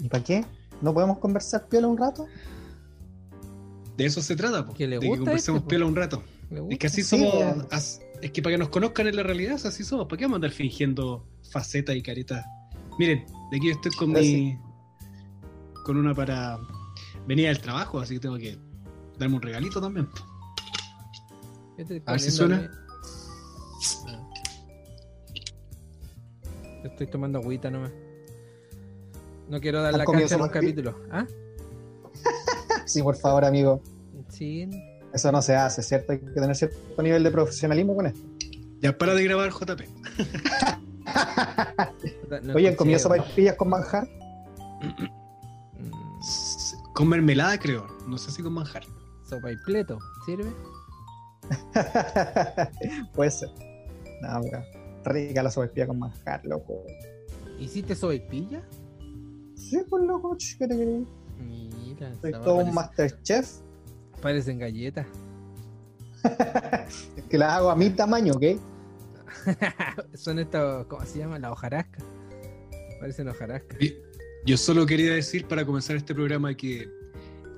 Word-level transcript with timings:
¿Y 0.00 0.08
para 0.08 0.22
qué? 0.24 0.44
¿No 0.82 0.92
podemos 0.94 1.18
conversar 1.18 1.66
piola 1.68 1.86
un 1.88 1.96
rato? 1.98 2.26
De 3.96 4.04
eso 4.06 4.20
se 4.20 4.36
trata, 4.36 4.64
po, 4.66 4.74
Que 4.74 4.86
le 4.86 4.96
de 4.96 5.00
que 5.00 5.08
gusta 5.08 5.24
conversemos 5.24 5.60
este, 5.62 5.68
piola 5.70 5.86
un 5.86 5.96
rato. 5.96 6.22
Es 6.50 6.60
gusta. 6.60 6.76
que 6.78 6.86
así 6.86 7.02
Sí, 7.02 7.08
somos. 7.18 7.66
as- 7.70 8.00
es 8.22 8.30
que 8.30 8.42
para 8.42 8.54
que 8.54 8.58
nos 8.58 8.68
conozcan 8.68 9.06
en 9.06 9.16
la 9.16 9.22
realidad, 9.22 9.58
así 9.64 9.84
somos. 9.84 10.06
¿Para 10.06 10.18
qué 10.18 10.24
vamos 10.26 10.34
a 10.34 10.38
andar 10.38 10.50
fingiendo 10.50 11.26
facetas 11.50 11.96
y 11.96 12.02
caretas? 12.02 12.44
Miren, 12.98 13.24
de 13.50 13.56
aquí 13.56 13.66
yo 13.68 13.72
estoy 13.72 13.92
con 13.92 14.12
Pero 14.12 14.24
mi. 14.24 14.58
con 15.84 15.96
una 15.96 16.14
para. 16.14 16.58
venía 17.26 17.48
del 17.48 17.60
trabajo, 17.60 17.98
así 18.00 18.14
que 18.14 18.20
tengo 18.20 18.36
que 18.38 18.58
darme 19.18 19.36
un 19.36 19.42
regalito 19.42 19.80
también. 19.80 20.08
Estoy 21.78 22.02
A 22.06 22.12
ver 22.12 22.20
si 22.20 22.30
comiéndome- 22.38 22.70
Ah. 24.08 24.28
Yo 26.82 26.90
Estoy 26.90 27.06
tomando 27.08 27.38
agüita 27.38 27.70
nomás. 27.70 27.92
No 29.48 29.60
quiero 29.60 29.80
dar 29.82 29.92
¿Has 29.92 29.98
la 29.98 30.04
cancha 30.04 30.18
en 30.18 30.24
un 30.24 30.46
sopaipilla? 30.48 30.60
capítulo. 30.74 30.98
¿Ah? 31.10 31.26
Sí, 32.86 33.02
por 33.02 33.16
favor, 33.16 33.44
amigo. 33.44 33.80
Sí. 34.28 34.68
Eso 35.12 35.32
no 35.32 35.42
se 35.42 35.56
hace, 35.56 35.82
¿cierto? 35.82 36.12
Hay 36.12 36.20
que 36.20 36.26
tener 36.30 36.54
cierto 36.54 37.02
nivel 37.02 37.24
de 37.24 37.30
profesionalismo 37.32 37.96
con 37.96 38.06
esto. 38.06 38.20
Ya 38.80 38.96
para 38.96 39.14
de 39.14 39.24
grabar, 39.24 39.50
JP. 39.50 39.80
No 42.42 42.54
Oye, 42.54 42.68
¿han 42.68 42.76
comido 42.76 42.98
sopaipillas 42.98 43.56
con 43.56 43.70
manjar? 43.70 44.08
Mm, 44.82 45.06
Con 46.92 47.08
mermelada, 47.08 47.58
creo. 47.58 47.86
No 48.06 48.18
sé 48.18 48.30
si 48.30 48.42
con 48.42 48.52
manjar. 48.52 48.84
Sopa 49.28 49.50
y 49.50 49.56
pleto, 49.64 49.98
¿sirve? 50.24 50.52
Puede 53.14 53.30
ser. 53.30 53.48
No, 54.22 54.40
weón. 54.40 54.64
Rica 55.04 55.42
la 55.42 55.50
sopaipilla 55.50 55.86
con 55.88 55.98
manjar, 55.98 56.44
loco. 56.44 56.84
¿Hiciste 57.58 57.94
sopa 57.94 58.14
y 58.14 58.20
pilla? 58.20 58.62
Sí, 59.56 59.78
pues 59.88 60.04
loco, 60.04 60.36
¿qué 60.58 60.66
te 60.68 60.74
creí? 60.74 61.06
Mira, 61.40 62.12
Soy 62.20 62.32
todo 62.32 62.54
un 62.56 62.58
parece- 62.60 62.74
masterchef. 62.74 63.50
parecen 64.22 64.58
galletas. 64.58 65.06
Es 66.24 67.24
que 67.30 67.38
las 67.38 67.52
hago 67.54 67.70
a 67.70 67.76
mi 67.76 67.90
tamaño, 67.90 68.34
¿ok? 68.34 68.44
Son 70.14 70.38
estos, 70.38 70.86
¿cómo 70.86 71.04
se 71.04 71.18
llama? 71.18 71.38
La 71.38 71.52
hojarasca. 71.52 71.98
Parecen 73.00 73.28
hojarasca. 73.28 73.76
Y- 73.80 73.94
Yo 74.44 74.56
solo 74.56 74.86
quería 74.86 75.12
decir 75.14 75.46
para 75.46 75.64
comenzar 75.66 75.96
este 75.96 76.14
programa 76.14 76.54
que 76.54 76.88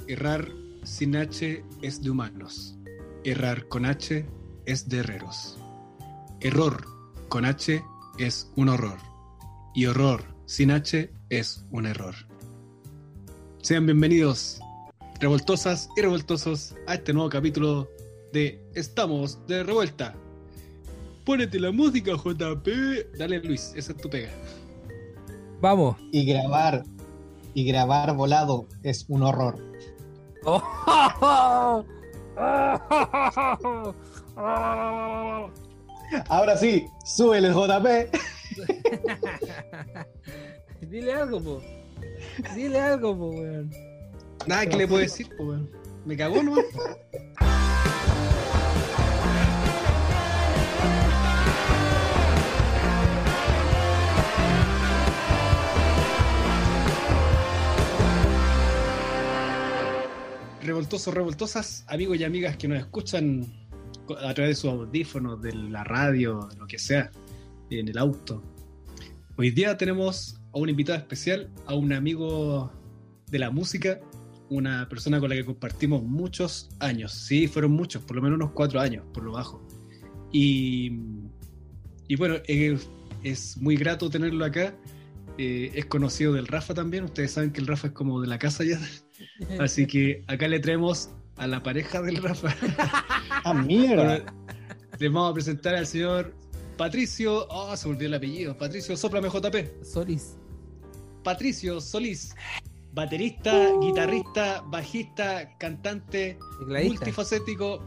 errar 0.06 0.48
sin 0.84 1.16
H 1.16 1.64
es 1.82 2.02
de 2.02 2.10
humanos. 2.10 2.78
Errar 3.24 3.66
con 3.68 3.84
H 3.84 4.24
es 4.66 4.88
de 4.88 4.98
herreros. 4.98 5.58
Error 6.40 6.84
con 7.28 7.44
H 7.44 7.82
es 8.18 8.50
un 8.56 8.68
horror. 8.70 8.98
Y 9.74 9.86
horror 9.86 10.24
sin 10.46 10.70
H 10.70 11.10
es 11.30 11.64
un 11.70 11.86
error. 11.86 12.14
Sean 13.62 13.86
bienvenidos, 13.86 14.60
revoltosas 15.20 15.88
y 15.96 16.00
revoltosos, 16.00 16.74
a 16.86 16.94
este 16.94 17.12
nuevo 17.12 17.28
capítulo 17.28 17.88
de 18.32 18.62
Estamos 18.74 19.44
de 19.46 19.62
Revuelta. 19.62 20.14
Pónete 21.24 21.60
la 21.60 21.70
música, 21.70 22.12
JP. 22.12 22.68
Dale, 23.18 23.40
Luis, 23.40 23.72
esa 23.76 23.92
es 23.92 23.98
tu 23.98 24.08
pega. 24.08 24.30
Vamos. 25.60 25.96
Y 26.12 26.24
grabar, 26.24 26.84
y 27.52 27.64
grabar 27.64 28.14
volado 28.14 28.66
es 28.82 29.04
un 29.08 29.22
horror. 29.22 29.62
Ahora 36.28 36.56
sí, 36.56 36.86
sube 37.04 37.38
el 37.38 37.52
JP. 37.52 38.16
Dile 40.80 41.12
algo, 41.12 41.42
po. 41.42 41.62
Dile 42.54 42.80
algo, 42.80 43.16
po, 43.16 43.30
weón. 43.30 43.70
Nada 44.46 44.66
que 44.66 44.76
le 44.76 44.86
puedo 44.86 45.00
decir, 45.00 45.28
pues, 45.36 45.40
weón. 45.40 45.70
Me 46.04 46.16
cagó 46.16 46.40
po. 46.42 46.62
Revoltosos, 60.62 61.14
revoltosas, 61.14 61.84
amigos 61.88 62.18
y 62.18 62.24
amigas 62.24 62.56
que 62.56 62.68
nos 62.68 62.78
escuchan 62.78 63.46
a 64.22 64.32
través 64.32 64.50
de 64.50 64.54
sus 64.54 64.70
audífonos, 64.70 65.42
de 65.42 65.54
la 65.54 65.82
radio, 65.82 66.48
de 66.50 66.56
lo 66.56 66.66
que 66.66 66.78
sea, 66.78 67.10
en 67.70 67.88
el 67.88 67.98
auto. 67.98 68.42
Hoy 69.36 69.50
día 69.50 69.76
tenemos 69.76 70.37
a 70.52 70.58
un 70.58 70.68
invitado 70.68 70.98
especial, 70.98 71.50
a 71.66 71.74
un 71.74 71.92
amigo 71.92 72.72
de 73.30 73.38
la 73.38 73.50
música, 73.50 74.00
una 74.50 74.88
persona 74.88 75.20
con 75.20 75.30
la 75.30 75.36
que 75.36 75.44
compartimos 75.44 76.02
muchos 76.02 76.70
años. 76.80 77.12
Sí, 77.12 77.48
fueron 77.48 77.72
muchos, 77.72 78.02
por 78.02 78.16
lo 78.16 78.22
menos 78.22 78.36
unos 78.36 78.52
cuatro 78.52 78.80
años, 78.80 79.04
por 79.12 79.24
lo 79.24 79.32
bajo. 79.32 79.66
Y, 80.32 80.92
y 82.06 82.16
bueno, 82.16 82.36
es 83.22 83.56
muy 83.58 83.76
grato 83.76 84.10
tenerlo 84.10 84.44
acá. 84.44 84.74
Eh, 85.36 85.70
es 85.74 85.86
conocido 85.86 86.32
del 86.32 86.46
Rafa 86.46 86.74
también. 86.74 87.04
Ustedes 87.04 87.32
saben 87.32 87.52
que 87.52 87.60
el 87.60 87.66
Rafa 87.66 87.88
es 87.88 87.92
como 87.92 88.20
de 88.20 88.26
la 88.26 88.38
casa 88.38 88.64
ya. 88.64 88.80
Así 89.60 89.86
que 89.86 90.24
acá 90.26 90.48
le 90.48 90.58
traemos 90.58 91.10
a 91.36 91.46
la 91.46 91.62
pareja 91.62 92.02
del 92.02 92.16
Rafa. 92.16 92.54
Ah, 93.44 93.54
mierda. 93.54 94.18
Bueno, 94.18 94.24
les 94.98 95.12
vamos 95.12 95.30
a 95.30 95.34
presentar 95.34 95.74
al 95.76 95.86
señor 95.86 96.34
Patricio. 96.78 97.46
Oh, 97.50 97.76
se 97.76 97.86
me 97.88 97.94
olvidó 97.94 98.08
el 98.08 98.14
apellido. 98.14 98.56
Patricio 98.56 98.96
Soplame 98.96 99.28
JP. 99.28 99.84
Solis. 99.84 100.36
Patricio 101.24 101.80
Solís, 101.80 102.34
baterista, 102.94 103.72
guitarrista, 103.82 104.62
bajista, 104.68 105.58
cantante, 105.58 106.38
Tecladista. 106.60 106.94
multifacético, 106.94 107.80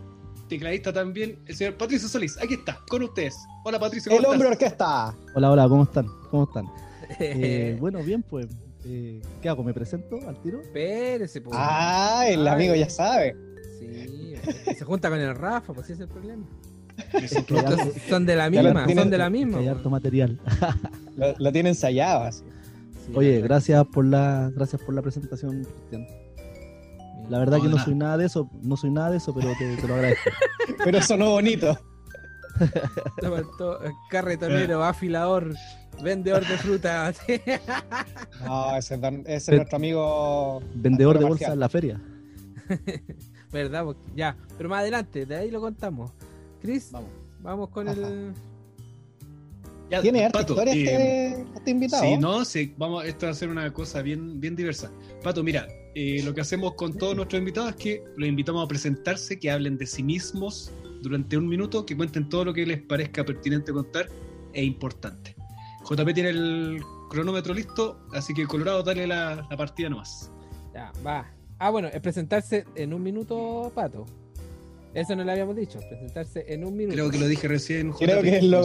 tecladista 0.50 0.94
también. 0.94 1.40
El 1.48 1.56
señor 1.56 1.78
Patricio 1.78 2.08
Solís, 2.08 2.38
aquí 2.40 2.56
está, 2.56 2.78
con 2.90 3.02
ustedes. 3.02 3.36
Hola 3.64 3.80
Patricio, 3.80 4.12
¿cómo 4.12 4.20
El 4.22 4.26
hombre 4.28 4.50
orquesta. 4.50 5.16
Hola, 5.34 5.50
hola, 5.52 5.68
¿cómo 5.70 5.84
están? 5.84 6.06
¿Cómo 6.30 6.44
están? 6.44 6.66
Eh, 7.20 7.76
bueno, 7.80 8.02
bien, 8.04 8.24
pues, 8.24 8.48
eh, 8.86 9.22
¿qué 9.42 9.50
hago? 9.50 9.64
¿Me 9.66 9.74
presento 9.74 10.18
al 10.28 10.40
tiro? 10.42 10.62
Espérese, 10.62 11.42
po. 11.42 11.50
Ah, 11.54 12.24
el 12.28 12.48
Ay. 12.48 12.54
amigo 12.54 12.76
ya 12.76 12.90
sabe. 12.90 13.36
Sí, 13.80 14.36
se 14.78 14.86
junta 14.86 15.10
con 15.10 15.20
el 15.20 15.36
Rafa, 15.36 15.74
pues 15.74 15.88
ese 15.88 15.94
es 15.94 16.00
el 16.02 16.08
problema. 16.08 16.46
Entonces, 17.14 18.02
son 18.10 18.26
de 18.26 18.36
la 18.36 18.50
misma, 18.50 18.86
tienen- 18.86 19.04
son 19.04 19.10
de 19.12 19.18
la 19.18 19.30
misma. 19.30 19.58
hay 19.60 19.68
harto 19.68 19.90
material. 19.90 20.40
Lo, 21.18 21.34
lo 21.38 21.52
tiene 21.52 21.70
ensayado 21.70 22.24
así. 22.24 22.44
Sí, 23.06 23.12
Oye, 23.16 23.40
la- 23.42 23.48
gracias 23.48 23.86
por 23.88 24.06
la 24.06 24.50
gracias 24.56 24.82
por 24.82 24.94
la 24.96 25.02
presentación, 25.02 25.64
Cristian. 25.64 26.08
La 27.30 27.40
verdad 27.40 27.58
No, 27.58 27.64
que 27.64 27.70
no 27.70 27.76
nada. 27.76 27.86
soy 27.86 27.96
nada 27.96 28.18
de 28.18 28.26
eso, 28.26 28.50
no 28.62 28.78
soy 28.78 28.92
nada 28.92 29.12
de 29.12 29.18
eso, 29.18 29.34
pero 29.34 29.52
te, 29.60 29.76
te 29.78 29.88
lo 29.88 29.94
agradezco. 29.96 30.30
Pero 30.84 31.02
sonó 31.02 31.32
bonito. 31.32 31.78
Eh, 32.60 33.92
Carretonero, 34.10 34.84
afilador, 34.84 35.54
vendedor 36.04 36.46
de 36.46 36.58
fruta. 36.58 37.14
No, 38.46 38.76
ese, 38.78 39.00
es 39.26 39.50
nuestro 39.50 39.76
amigo. 39.78 40.62
Vendedor 40.76 41.20
de 41.20 41.26
bolsa 41.26 41.54
en 41.54 41.60
la 41.60 41.70
feria. 41.70 42.02
¿Verdad? 43.52 43.84
Porque- 43.86 44.02
Ya, 44.16 44.36
pero 44.58 44.70
más 44.70 44.82
adelante, 44.82 45.26
de 45.26 45.36
ahí 45.36 45.52
lo 45.52 45.60
contamos. 45.62 46.12
Chris, 46.62 46.92
Vamos. 46.92 47.10
vamos 47.42 47.70
con 47.70 47.88
Ajá. 47.88 48.00
el. 48.00 48.34
Ya, 49.90 50.02
Tiene 50.02 50.24
harta 50.24 50.40
Pato, 50.40 50.54
historia 50.54 50.74
eh, 50.74 51.32
este, 51.32 51.46
este 51.56 51.72
invitado. 51.72 52.04
Sí, 52.04 52.18
no, 52.18 52.46
sí, 52.46 52.74
vamos, 52.78 53.04
esto 53.04 53.26
va 53.26 53.34
a 53.34 53.36
ser 53.36 53.50
una 53.50 53.74
cosa 53.74 54.02
bien, 54.02 54.40
bien 54.40 54.56
diversa. 54.56 54.90
Pato, 55.22 55.44
mira, 55.44 55.68
eh, 55.96 56.22
lo 56.24 56.34
que 56.34 56.40
hacemos 56.40 56.76
con 56.76 56.98
todos 56.98 57.14
nuestros 57.14 57.40
invitados 57.40 57.72
es 57.72 57.76
que 57.76 58.04
los 58.16 58.30
invitamos 58.30 58.64
a 58.64 58.68
presentarse, 58.70 59.38
que 59.38 59.52
hablen 59.52 59.78
de 59.78 59.86
sí 59.86 60.02
mismos 60.02 60.72
durante 61.02 61.36
un 61.36 61.46
minuto, 61.46 61.86
que 61.86 61.98
cuenten 61.98 62.30
todo 62.30 62.46
lo 62.46 62.54
que 62.54 62.66
les 62.66 62.82
parezca 62.82 63.26
pertinente 63.26 63.74
contar 63.74 64.08
e 64.54 64.64
importante. 64.64 65.36
JP 65.90 66.14
tiene 66.14 66.30
el 66.30 66.82
cronómetro 67.10 67.54
listo, 67.54 68.00
así 68.14 68.34
que 68.34 68.48
Colorado, 68.48 68.84
dale 68.84 69.06
la, 69.08 69.46
la 69.50 69.58
partida 69.58 69.90
nomás. 69.90 70.32
Ya, 70.74 70.94
va. 71.06 71.30
Ah, 71.60 71.70
bueno, 71.70 71.90
es 71.90 72.00
presentarse 72.00 72.66
en 72.76 72.94
un 72.94 73.04
minuto, 73.04 73.72
Pato. 73.76 74.06
Eso 74.94 75.16
no 75.16 75.24
lo 75.24 75.32
habíamos 75.32 75.56
dicho, 75.56 75.80
presentarse 75.90 76.44
en 76.54 76.66
un 76.66 76.76
minuto. 76.76 76.96
Creo 76.96 77.10
que 77.10 77.18
lo 77.18 77.28
dije 77.28 77.48
recién. 77.48 77.92
Creo 77.94 78.22
que 78.22 78.38
es 78.38 78.44
lo, 78.44 78.62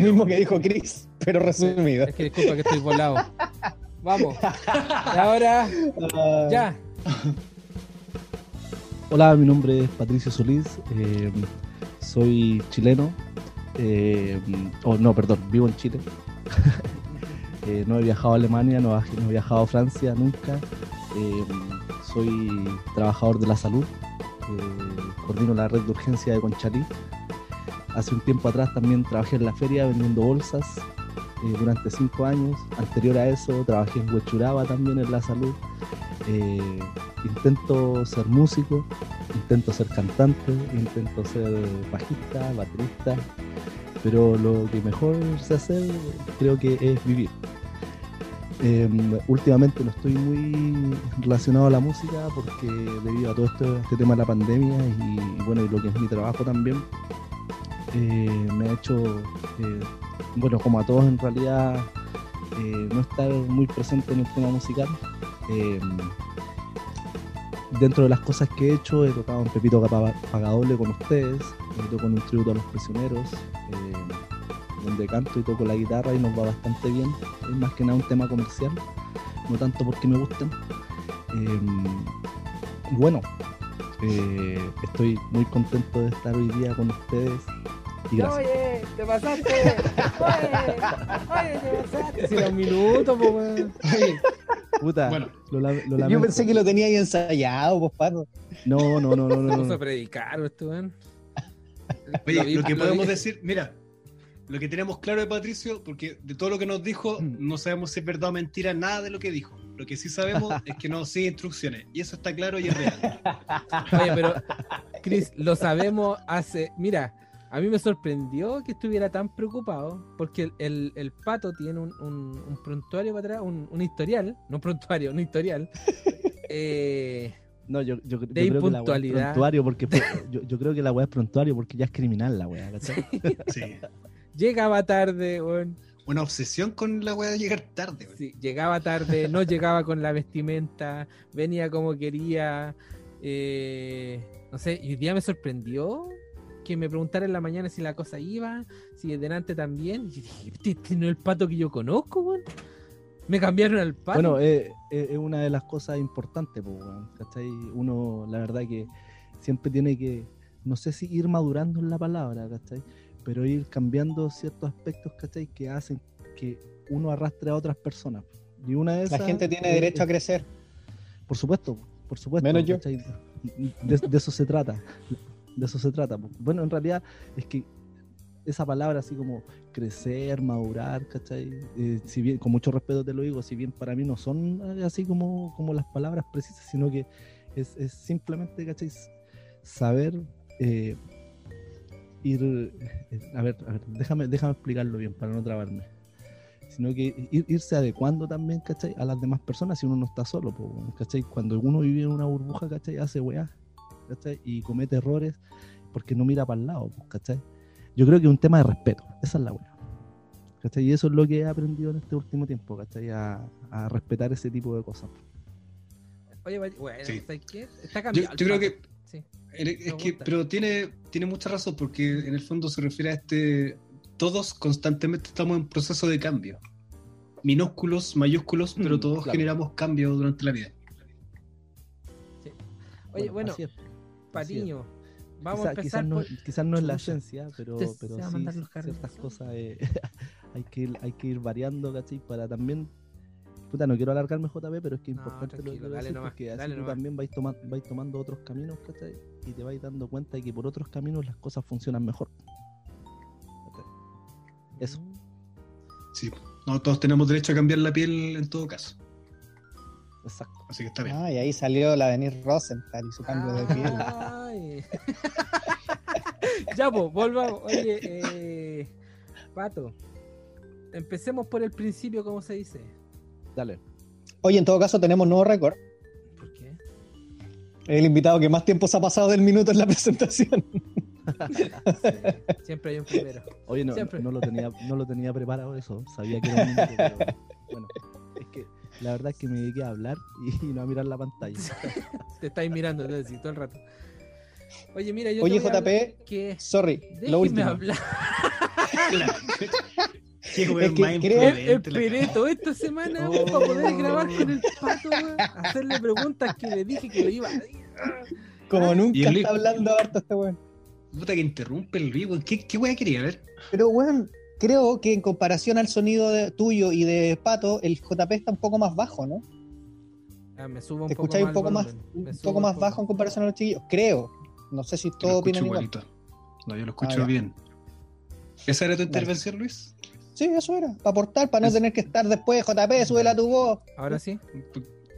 mismo 0.00 0.26
que 0.26 0.36
dijo 0.36 0.60
Chris, 0.60 1.08
pero 1.18 1.40
resumido. 1.40 2.06
Es 2.06 2.14
que 2.14 2.24
disculpa 2.24 2.54
que 2.54 2.60
estoy 2.60 2.78
volado. 2.80 3.16
Vamos. 4.02 4.36
Y 5.14 5.18
ahora, 5.18 5.68
Ah, 6.14 6.48
ya. 6.50 6.76
Hola, 9.10 9.34
mi 9.36 9.46
nombre 9.46 9.80
es 9.84 9.88
Patricio 9.90 10.30
Solís, 10.30 10.66
eh, 10.96 11.32
soy 12.00 12.62
chileno, 12.70 13.10
eh, 13.78 14.38
oh, 14.84 14.96
no, 14.96 15.14
perdón, 15.14 15.38
vivo 15.50 15.66
en 15.68 15.76
Chile. 15.76 15.98
Eh, 17.66 17.84
no 17.86 17.98
he 17.98 18.02
viajado 18.02 18.32
a 18.32 18.36
Alemania, 18.36 18.80
no, 18.80 18.98
he- 18.98 19.20
no 19.20 19.26
he 19.28 19.32
viajado 19.32 19.60
a 19.60 19.66
Francia 19.66 20.14
nunca. 20.16 20.54
Eh, 21.14 21.44
soy 22.10 22.48
trabajador 22.94 23.38
de 23.38 23.46
la 23.46 23.54
salud, 23.54 23.84
coordino 25.26 25.54
la 25.54 25.68
red 25.68 25.80
de 25.80 25.90
urgencia 25.90 26.34
de 26.34 26.40
Conchalí. 26.40 26.84
Hace 27.94 28.14
un 28.14 28.20
tiempo 28.20 28.48
atrás 28.48 28.72
también 28.74 29.04
trabajé 29.04 29.36
en 29.36 29.44
la 29.44 29.52
feria 29.52 29.86
vendiendo 29.86 30.22
bolsas 30.22 30.78
eh, 30.78 31.54
durante 31.58 31.90
cinco 31.90 32.24
años. 32.24 32.58
Anterior 32.78 33.18
a 33.18 33.28
eso 33.28 33.64
trabajé 33.64 34.00
en 34.00 34.12
Huechuraba 34.14 34.64
también 34.64 34.98
en 34.98 35.10
la 35.10 35.20
salud. 35.20 35.54
Eh, 36.28 36.78
intento 37.24 38.04
ser 38.06 38.26
músico, 38.26 38.84
intento 39.34 39.72
ser 39.72 39.86
cantante, 39.88 40.52
intento 40.72 41.24
ser 41.24 41.66
bajista, 41.90 42.52
baterista, 42.56 43.16
pero 44.02 44.36
lo 44.36 44.70
que 44.70 44.80
mejor 44.82 45.16
sé 45.40 45.54
hacer 45.54 45.90
creo 46.38 46.58
que 46.58 46.78
es 46.80 47.04
vivir. 47.04 47.30
Em, 48.62 49.18
últimamente 49.26 49.82
no 49.82 49.90
estoy 49.90 50.12
muy 50.12 50.94
relacionado 51.22 51.66
a 51.66 51.70
la 51.70 51.80
música 51.80 52.28
porque 52.34 52.66
debido 52.66 53.30
a 53.30 53.34
todo 53.34 53.46
este 53.46 53.96
tema 53.96 54.14
de 54.14 54.18
la 54.18 54.26
pandemia 54.26 54.76
y, 54.86 55.42
bueno, 55.44 55.64
y 55.64 55.68
lo 55.68 55.80
que 55.80 55.88
es 55.88 55.98
mi 55.98 56.06
trabajo 56.08 56.44
también, 56.44 56.82
eh, 57.94 58.48
me 58.54 58.68
ha 58.68 58.72
hecho, 58.74 59.20
eh, 59.60 59.80
bueno, 60.36 60.58
como 60.58 60.78
a 60.78 60.84
todos 60.84 61.06
en 61.06 61.18
realidad, 61.18 61.76
eh, 62.58 62.88
no 62.92 63.00
estar 63.00 63.30
muy 63.30 63.66
presente 63.66 64.12
en 64.12 64.20
el 64.20 64.34
tema 64.34 64.48
musical. 64.48 64.88
Em, 65.48 65.98
dentro 67.80 68.02
de 68.02 68.10
las 68.10 68.20
cosas 68.20 68.46
que 68.58 68.68
he 68.68 68.74
hecho, 68.74 69.06
he 69.06 69.10
tocado 69.10 69.40
en 69.40 69.48
Pepito 69.48 69.80
Pagadoble 70.30 70.76
con 70.76 70.90
ustedes, 70.90 71.40
he 71.78 71.82
tocado 71.84 71.98
con 71.98 72.12
un 72.12 72.20
tributo 72.26 72.50
a 72.50 72.54
los 72.54 72.64
prisioneros, 72.64 73.30
donde 74.84 75.06
canto 75.06 75.38
y 75.38 75.42
toco 75.42 75.64
la 75.64 75.74
guitarra 75.74 76.12
y 76.12 76.18
nos 76.18 76.38
va 76.38 76.46
bastante 76.46 76.88
bien. 76.90 77.10
Es 77.42 77.56
más 77.56 77.72
que 77.74 77.84
nada 77.84 77.96
un 77.98 78.08
tema 78.08 78.28
comercial, 78.28 78.72
no 79.48 79.56
tanto 79.56 79.84
porque 79.84 80.06
me 80.08 80.18
gusten. 80.18 80.50
Em, 81.30 81.84
bueno, 82.92 83.20
eh, 84.02 84.58
estoy 84.82 85.18
muy 85.30 85.44
contento 85.46 86.00
de 86.00 86.08
estar 86.08 86.34
hoy 86.34 86.48
día 86.58 86.74
con 86.74 86.90
ustedes. 86.90 87.40
Y 88.10 88.16
gracias. 88.16 88.46
Oye, 88.46 88.82
te 88.96 89.04
pasaste. 89.04 89.52
Oye, 90.18 90.50
oye, 91.30 91.58
te 91.58 91.88
pasaste. 91.88 92.28
Si 92.28 92.34
era 92.36 92.48
un 92.48 92.56
minuto, 92.56 93.14
weón. 93.14 93.72
Puta, 94.80 95.08
Bueno, 95.10 95.28
lo, 95.52 95.60
la- 95.60 95.72
lo 95.86 96.08
Yo 96.08 96.20
pensé 96.20 96.46
que 96.46 96.54
lo 96.54 96.64
tenía 96.64 96.86
ahí 96.86 96.96
ensayado, 96.96 97.78
pues, 97.78 97.92
pato. 97.96 98.26
No, 98.64 98.98
no, 99.00 99.14
no, 99.14 99.28
no, 99.28 99.36
no. 99.36 99.48
Vamos 99.48 99.68
no. 99.68 99.74
a 99.74 99.78
predicar, 99.78 100.40
weón. 100.60 100.92
Oye, 102.26 102.44
vi- 102.44 102.54
lo 102.54 102.64
que 102.64 102.74
vi- 102.74 102.80
podemos 102.80 103.06
decir, 103.06 103.38
mira, 103.42 103.72
lo 104.50 104.58
que 104.58 104.68
tenemos 104.68 104.98
claro 104.98 105.20
de 105.20 105.26
Patricio, 105.26 105.82
porque 105.84 106.18
de 106.22 106.34
todo 106.34 106.50
lo 106.50 106.58
que 106.58 106.66
nos 106.66 106.82
dijo, 106.82 107.20
Mm. 107.20 107.36
no 107.48 107.56
sabemos 107.56 107.92
si 107.92 108.00
es 108.00 108.06
verdad 108.06 108.30
o 108.30 108.32
mentira 108.32 108.74
nada 108.74 109.00
de 109.02 109.10
lo 109.10 109.18
que 109.18 109.30
dijo. 109.30 109.56
Lo 109.76 109.86
que 109.86 109.96
sí 109.96 110.08
sabemos 110.08 110.52
es 110.66 110.76
que 110.76 110.88
no 110.88 111.04
sigue 111.06 111.28
instrucciones. 111.28 111.86
Y 111.92 112.00
eso 112.00 112.16
está 112.16 112.34
claro 112.34 112.58
y 112.58 112.68
es 112.68 112.76
real. 112.76 113.20
Oye, 114.02 114.12
pero, 114.14 114.34
Chris, 115.02 115.32
lo 115.36 115.56
sabemos 115.56 116.18
hace. 116.26 116.70
Mira, 116.78 117.14
a 117.50 117.60
mí 117.60 117.68
me 117.68 117.78
sorprendió 117.78 118.62
que 118.62 118.72
estuviera 118.72 119.08
tan 119.08 119.34
preocupado, 119.34 120.04
porque 120.18 120.42
el, 120.42 120.52
el- 120.58 120.92
el 120.96 121.12
pato 121.12 121.52
tiene 121.52 121.78
un, 121.80 121.92
un- 122.00 122.38
un 122.46 122.62
prontuario 122.62 123.14
para 123.14 123.26
atrás, 123.26 123.42
un, 123.42 123.68
un 123.70 123.80
historial, 123.82 124.36
no 124.48 124.56
un 124.56 124.60
prontuario, 124.60 125.10
un 125.12 125.20
historial. 125.20 125.70
eh, 126.48 127.34
No, 127.68 127.82
yo, 127.82 127.96
yo, 128.04 128.20
yo 128.20 128.26
De 128.26 128.48
creo 128.48 128.60
que 128.62 128.70
la 128.70 128.82
weá 128.82 128.96
es 128.98 129.12
prontuario 129.12 129.64
porque 129.64 129.88
yo, 130.30 130.42
yo 130.42 130.58
creo 130.58 130.74
que 130.74 130.82
la 130.82 130.90
weá 130.92 131.04
es 131.04 131.10
prontuario 131.10 131.54
porque 131.54 131.76
ya 131.76 131.84
es 131.86 131.90
criminal 131.92 132.36
la 132.38 132.46
weá, 132.48 132.70
¿cachai? 132.72 133.06
Sí. 133.48 133.76
Llegaba 134.40 134.82
tarde, 134.84 135.42
weón. 135.42 135.76
Una 136.06 136.22
obsesión 136.22 136.72
con 136.72 137.04
la 137.04 137.14
weá 137.14 137.30
de 137.30 137.38
llegar 137.38 137.60
tarde. 137.74 138.06
weón. 138.06 138.18
Sí, 138.18 138.34
llegaba 138.40 138.80
tarde, 138.80 139.28
no 139.28 139.42
llegaba 139.42 139.84
con 139.84 140.02
la 140.02 140.12
vestimenta, 140.12 141.06
venía 141.32 141.70
como 141.70 141.96
quería. 141.96 142.74
eh, 143.22 144.24
no 144.50 144.58
sé, 144.58 144.80
y 144.82 144.90
hoy 144.90 144.96
día 144.96 145.14
me 145.14 145.20
sorprendió 145.20 146.08
que 146.64 146.76
me 146.76 146.88
preguntara 146.88 147.24
en 147.24 147.32
la 147.32 147.40
mañana 147.40 147.68
si 147.68 147.80
la 147.82 147.94
cosa 147.94 148.18
iba, 148.18 148.64
si 148.96 149.16
delante 149.16 149.54
también. 149.54 150.06
Y 150.06 150.20
dije, 150.20 150.48
este, 150.52 150.70
este 150.70 150.96
no 150.96 151.04
es 151.04 151.10
el 151.10 151.16
pato 151.16 151.46
que 151.46 151.56
yo 151.56 151.70
conozco, 151.70 152.20
weón. 152.20 152.40
Me 153.28 153.38
cambiaron 153.38 153.78
al 153.78 153.94
pato. 153.94 154.20
Bueno, 154.20 154.40
eh, 154.40 154.72
eh, 154.90 155.08
es 155.10 155.18
una 155.18 155.40
de 155.40 155.50
las 155.50 155.62
cosas 155.64 155.98
importantes, 155.98 156.62
po, 156.64 156.70
weón, 156.70 157.10
¿cachai? 157.16 157.46
Uno, 157.48 158.26
la 158.28 158.38
verdad 158.38 158.62
que 158.68 158.88
siempre 159.38 159.70
tiene 159.70 159.96
que, 159.96 160.26
no 160.64 160.74
sé 160.74 160.90
si 160.90 161.06
ir 161.06 161.28
madurando 161.28 161.78
en 161.78 161.90
la 161.90 161.98
palabra, 161.98 162.48
¿cachai? 162.48 162.82
Pero 163.32 163.46
ir 163.46 163.64
cambiando 163.66 164.28
ciertos 164.28 164.70
aspectos, 164.70 165.12
¿cachai? 165.12 165.46
Que 165.46 165.70
hacen 165.70 166.00
que 166.36 166.58
uno 166.90 167.12
arrastre 167.12 167.48
a 167.50 167.54
otras 167.54 167.76
personas. 167.76 168.24
Y 168.66 168.74
una 168.74 168.94
de 168.94 168.98
La 168.98 169.04
esas 169.04 169.22
gente 169.24 169.46
tiene 169.48 169.68
es- 169.68 169.74
derecho 169.76 170.02
a 170.02 170.06
crecer. 170.08 170.44
Por 171.28 171.36
supuesto, 171.36 171.76
por 172.08 172.18
supuesto. 172.18 172.42
Menos 172.44 172.64
yo. 172.64 172.76
De, 172.78 173.98
de 173.98 174.16
eso 174.16 174.32
se 174.32 174.44
trata. 174.44 174.82
De 175.56 175.64
eso 175.64 175.78
se 175.78 175.92
trata. 175.92 176.16
Bueno, 176.40 176.64
en 176.64 176.70
realidad 176.70 177.04
es 177.36 177.46
que 177.46 177.62
esa 178.44 178.66
palabra 178.66 178.98
así 178.98 179.14
como 179.14 179.44
crecer, 179.70 180.42
madurar, 180.42 181.06
¿cachai? 181.06 181.52
Eh, 181.78 182.00
si 182.06 182.22
bien, 182.22 182.38
con 182.38 182.50
mucho 182.50 182.72
respeto 182.72 183.04
te 183.04 183.14
lo 183.14 183.22
digo, 183.22 183.42
si 183.42 183.54
bien 183.54 183.70
para 183.70 183.94
mí 183.94 184.02
no 184.02 184.16
son 184.16 184.60
eh, 184.80 184.82
así 184.84 185.04
como, 185.04 185.54
como 185.56 185.72
las 185.72 185.84
palabras 185.94 186.24
precisas, 186.32 186.66
sino 186.68 186.90
que 186.90 187.06
es, 187.54 187.76
es 187.76 187.92
simplemente, 187.92 188.66
¿cachai? 188.66 188.90
Saber 189.62 190.20
eh, 190.58 190.96
ir, 192.22 192.40
eh, 193.10 193.20
a 193.34 193.42
ver, 193.42 193.56
a 193.66 193.72
ver, 193.72 193.80
déjame, 193.86 194.28
déjame 194.28 194.52
explicarlo 194.52 194.98
bien 194.98 195.14
para 195.14 195.32
no 195.32 195.42
trabarme. 195.42 195.82
Sino 196.68 196.94
que 196.94 197.28
ir- 197.32 197.44
irse 197.48 197.74
adecuando 197.76 198.28
también, 198.28 198.60
¿cachai? 198.60 198.94
A 198.96 199.04
las 199.04 199.20
demás 199.20 199.40
personas 199.40 199.78
si 199.80 199.86
uno 199.86 199.96
no 199.96 200.04
está 200.06 200.24
solo, 200.24 200.54
¿cachai? 200.96 201.22
Cuando 201.22 201.58
uno 201.58 201.80
vive 201.80 202.02
en 202.02 202.08
una 202.12 202.26
burbuja, 202.26 202.68
¿cachai? 202.68 202.96
Hace 202.98 203.20
weá, 203.20 203.50
¿cachai? 204.08 204.40
Y 204.44 204.62
comete 204.62 204.96
errores 204.96 205.34
porque 205.92 206.14
no 206.14 206.24
mira 206.24 206.46
para 206.46 206.60
el 206.60 206.66
lado, 206.68 206.92
¿cachai? 207.08 207.40
Yo 207.96 208.06
creo 208.06 208.20
que 208.20 208.26
es 208.26 208.30
un 208.30 208.38
tema 208.38 208.58
de 208.58 208.64
respeto, 208.64 209.02
esa 209.22 209.38
es 209.38 209.44
la 209.44 209.52
weá. 209.52 209.76
¿Cachai? 210.62 210.84
Y 210.84 210.92
eso 210.92 211.06
es 211.08 211.12
lo 211.14 211.26
que 211.26 211.38
he 211.40 211.46
aprendido 211.46 211.90
en 211.90 211.96
este 211.96 212.14
último 212.14 212.46
tiempo, 212.46 212.76
¿cachai? 212.76 213.08
A, 213.10 213.40
a 213.70 213.88
respetar 213.88 214.32
ese 214.32 214.50
tipo 214.50 214.76
de 214.76 214.82
cosas. 214.84 215.10
Oye, 216.44 216.58
bueno, 216.58 216.76
Sí. 217.02 217.12
Está 217.12 217.34
Yo, 217.34 218.02
cambiando. 218.02 218.36
yo 218.36 218.46
creo 218.46 218.58
que 218.60 218.80
Sí. 219.04 219.24
Es 219.52 219.94
que, 219.94 220.12
pero 220.14 220.46
tiene, 220.46 220.88
tiene 221.10 221.26
mucha 221.26 221.48
razón 221.50 221.74
porque 221.76 222.08
en 222.10 222.34
el 222.34 222.40
fondo 222.40 222.68
se 222.68 222.80
refiere 222.80 223.10
a 223.10 223.14
este. 223.14 223.78
Todos 224.16 224.54
constantemente 224.54 225.28
estamos 225.28 225.56
en 225.56 225.66
proceso 225.68 226.06
de 226.06 226.18
cambio. 226.20 226.58
Minúsculos, 227.42 228.16
mayúsculos, 228.16 228.74
pero 228.74 228.96
Mm, 228.96 229.00
todos 229.00 229.22
claro. 229.24 229.32
generamos 229.32 229.72
cambios 229.72 230.16
durante 230.16 230.44
la 230.44 230.52
vida. 230.52 230.72
Oye, 233.12 233.30
bueno, 233.30 233.54
es. 233.58 233.70
Patiño, 234.32 234.84
vamos 235.42 235.60
Quizá- 235.60 235.68
a 235.68 235.70
empezar 235.70 235.82
quizás, 235.82 236.06
no, 236.06 236.16
por... 236.16 236.26
quizás 236.44 236.66
no 236.66 236.78
es 236.78 236.84
la 236.84 236.94
esencia, 236.94 237.48
pero, 237.56 237.76
pero 238.00 238.18
sí 238.30 238.64
ciertas 238.82 239.12
cosas 239.16 239.48
eh, 239.52 239.78
hay, 240.54 240.62
que 240.64 240.82
ir, 240.82 240.98
hay 241.02 241.12
que 241.12 241.26
ir 241.28 241.40
variando, 241.40 241.92
¿cachai? 241.92 242.20
Para 242.20 242.46
también. 242.46 242.88
Puta, 243.70 243.86
no 243.86 243.96
quiero 243.96 244.10
alargarme 244.12 244.48
JP, 244.48 244.80
pero 244.82 244.96
es 244.96 245.02
que 245.02 245.12
es 245.12 245.16
No, 245.16 245.22
importante 245.22 245.56
lo 245.58 245.62
que 245.64 245.70
quiero 245.70 245.88
dale 245.90 246.02
decir 246.02 246.14
nomás, 246.14 246.30
porque 246.32 246.50
así 246.50 246.62
tú 246.70 246.76
nomás. 246.76 246.86
también 246.94 247.16
vais, 247.16 247.30
toma- 247.30 247.54
vais 247.64 247.82
tomando 247.84 248.18
otros 248.18 248.38
caminos, 248.40 248.78
¿cachai? 248.86 249.16
Y 249.46 249.52
te 249.52 249.62
vais 249.62 249.80
dando 249.80 250.08
cuenta 250.08 250.36
de 250.36 250.42
que 250.42 250.52
por 250.52 250.66
otros 250.66 250.88
caminos 250.88 251.24
las 251.24 251.36
cosas 251.36 251.64
funcionan 251.64 252.04
mejor. 252.04 252.28
¿cachai? 253.66 253.84
Eso. 254.80 255.00
Mm. 255.00 255.14
Sí. 256.14 256.30
No, 256.66 256.82
todos 256.82 256.98
tenemos 256.98 257.28
derecho 257.28 257.52
a 257.52 257.54
cambiar 257.54 257.78
la 257.78 257.92
piel 257.92 258.36
en 258.36 258.48
todo 258.50 258.66
caso. 258.66 258.96
Exacto. 260.24 260.58
Así 260.68 260.82
que 260.82 260.88
está 260.88 261.02
bien. 261.04 261.16
Ah, 261.16 261.30
y 261.32 261.38
ahí 261.38 261.52
salió 261.52 261.94
la 261.96 262.08
Denise 262.08 262.42
Rosenthal 262.42 263.04
y 263.08 263.12
su 263.12 263.22
cambio 263.22 263.52
de 263.54 263.66
piel. 263.74 263.92
Ay. 263.96 264.84
ya, 266.76 266.90
pues, 266.90 267.12
volvamos. 267.12 267.62
Oye, 267.64 268.00
eh, 268.02 268.88
Pato, 269.54 269.94
empecemos 270.92 271.46
por 271.46 271.62
el 271.62 271.70
principio, 271.70 272.22
¿cómo 272.24 272.42
se 272.42 272.54
dice? 272.54 272.80
Dale. 273.60 273.78
Oye, 274.40 274.56
en 274.58 274.64
todo 274.64 274.78
caso 274.78 274.98
tenemos 274.98 275.28
nuevo 275.28 275.44
récord. 275.44 275.74
¿Por 276.38 276.50
qué? 276.54 276.74
El 277.88 278.06
invitado 278.06 278.40
que 278.40 278.48
más 278.48 278.64
tiempo 278.64 278.88
se 278.88 278.96
ha 278.96 279.00
pasado 279.02 279.28
del 279.28 279.42
minuto 279.42 279.70
en 279.70 279.76
la 279.76 279.84
presentación. 279.92 280.64
Sí, 281.54 281.70
siempre 282.64 282.92
hay 282.92 282.98
un 283.00 283.04
primero. 283.04 283.42
Oye, 283.66 283.84
no, 283.84 283.92
Siempre. 283.92 284.20
no, 284.20 284.32
lo 284.32 284.40
tenía, 284.40 284.72
no 284.88 284.96
lo 284.96 285.06
tenía 285.06 285.30
preparado 285.34 285.76
eso. 285.76 286.02
Sabía 286.16 286.40
que 286.40 286.48
era 286.50 286.62
un 286.62 286.68
minuto, 286.70 286.92
pero 286.96 287.16
bueno. 287.70 287.88
Es 288.40 288.46
que 288.46 288.64
la 289.02 289.12
verdad 289.12 289.32
es 289.32 289.36
que 289.36 289.46
me 289.46 289.60
dediqué 289.60 289.84
a 289.84 289.88
hablar 289.88 290.16
y, 290.62 290.66
no 290.68 290.80
a 290.80 290.86
mirar 290.86 291.04
la 291.04 291.18
pantalla. 291.18 291.58
Te 292.40 292.46
estáis 292.46 292.70
mirando, 292.70 293.06
te 293.06 293.12
decís, 293.12 293.38
todo 293.42 293.50
el 293.50 293.56
rato. 293.56 293.78
Oye, 294.94 295.12
mira, 295.12 295.32
yo. 295.32 295.40
te 295.40 295.44
Oye, 295.44 295.60
voy 295.60 295.68
a 295.70 295.76
hablar 295.76 295.84
JP, 296.14 296.24
Que... 296.24 296.56
sorry, 296.58 296.96
Déjeme 296.96 297.28
lo 297.28 297.40
último. 297.40 297.68
hablar. 297.68 297.98
Qué 300.54 300.68
weón 300.70 300.94
que 300.94 301.02
más 301.02 301.18
creo- 301.18 301.42
Esperé 301.42 302.26
toda 302.28 302.50
esta 302.50 302.74
semana 302.74 303.28
Oh. 303.30 303.44
para 303.46 303.66
poder 303.66 303.96
grabar 303.96 304.26
con 304.26 304.50
el 304.50 304.60
pato, 304.80 305.08
weón, 305.10 305.36
hacerle 305.56 306.00
preguntas 306.00 306.54
que 306.56 306.66
le 306.68 306.84
dije 306.84 307.08
que 307.08 307.24
lo 307.24 307.30
iba 307.30 307.48
a 307.48 307.52
Como 308.68 308.92
Y 308.92 308.96
nunca 308.96 309.30
está 309.30 309.48
hablando 309.50 309.90
harto 309.98 310.18
este 310.18 310.34
weón. 310.34 310.58
Puta 311.18 311.34
que 311.34 311.40
interrumpe 311.40 311.98
el 311.98 312.10
vivo. 312.12 312.38
¿Qué, 312.44 312.58
qué 312.60 312.78
weá 312.78 312.94
quería 312.94 313.22
ver? 313.22 313.42
Pero 313.70 313.88
weón, 313.88 314.30
creo 314.58 315.00
que 315.00 315.12
en 315.12 315.20
comparación 315.20 315.76
al 315.78 315.88
sonido 315.88 316.30
de- 316.30 316.50
tuyo 316.52 316.92
y 316.92 317.04
de 317.04 317.38
Pato, 317.42 317.80
el 317.82 318.00
JP 318.00 318.32
está 318.34 318.52
un 318.52 318.58
poco 318.58 318.78
más 318.78 318.94
bajo, 318.94 319.26
¿no? 319.26 319.42
Ah, 320.56 320.68
me 320.68 320.80
subo 320.82 321.04
un 321.04 321.08
Te 321.08 321.16
poco 321.16 321.26
escucháis 321.26 321.46
un 321.46 321.52
poco 321.54 321.70
más, 321.70 321.86
un 322.14 322.24
me 322.24 322.32
subo 322.34 322.42
poco 322.42 322.60
más 322.60 322.76
bajo 322.76 323.00
en 323.00 323.06
comparación 323.06 323.42
a 323.44 323.46
los 323.46 323.54
chiquillos. 323.54 323.82
Creo. 323.88 324.30
No 324.70 324.84
sé 324.84 324.96
si 324.96 325.10
todos 325.18 325.40
opinan 325.40 325.64
igual. 325.64 325.84
igualito. 325.84 326.06
No, 326.66 326.76
yo 326.76 326.84
lo 326.84 326.90
escucho 326.92 327.18
ya. 327.18 327.24
bien. 327.24 327.54
¿Esa 328.66 328.84
era 328.84 328.96
tu 328.96 329.02
intervención, 329.02 329.58
Luis? 329.58 329.94
Sí, 330.40 330.46
eso 330.56 330.74
era. 330.74 330.88
Para 331.02 331.10
aportar, 331.10 331.50
para 331.50 331.60
no 331.60 331.66
Es- 331.68 331.74
tener 331.74 331.92
que 331.92 332.00
estar 332.00 332.26
después, 332.26 332.64
JP, 332.64 333.04
súbela 333.04 333.36
tu 333.36 333.46
voz. 333.46 333.80
Ahora 333.98 334.18
sí. 334.18 334.38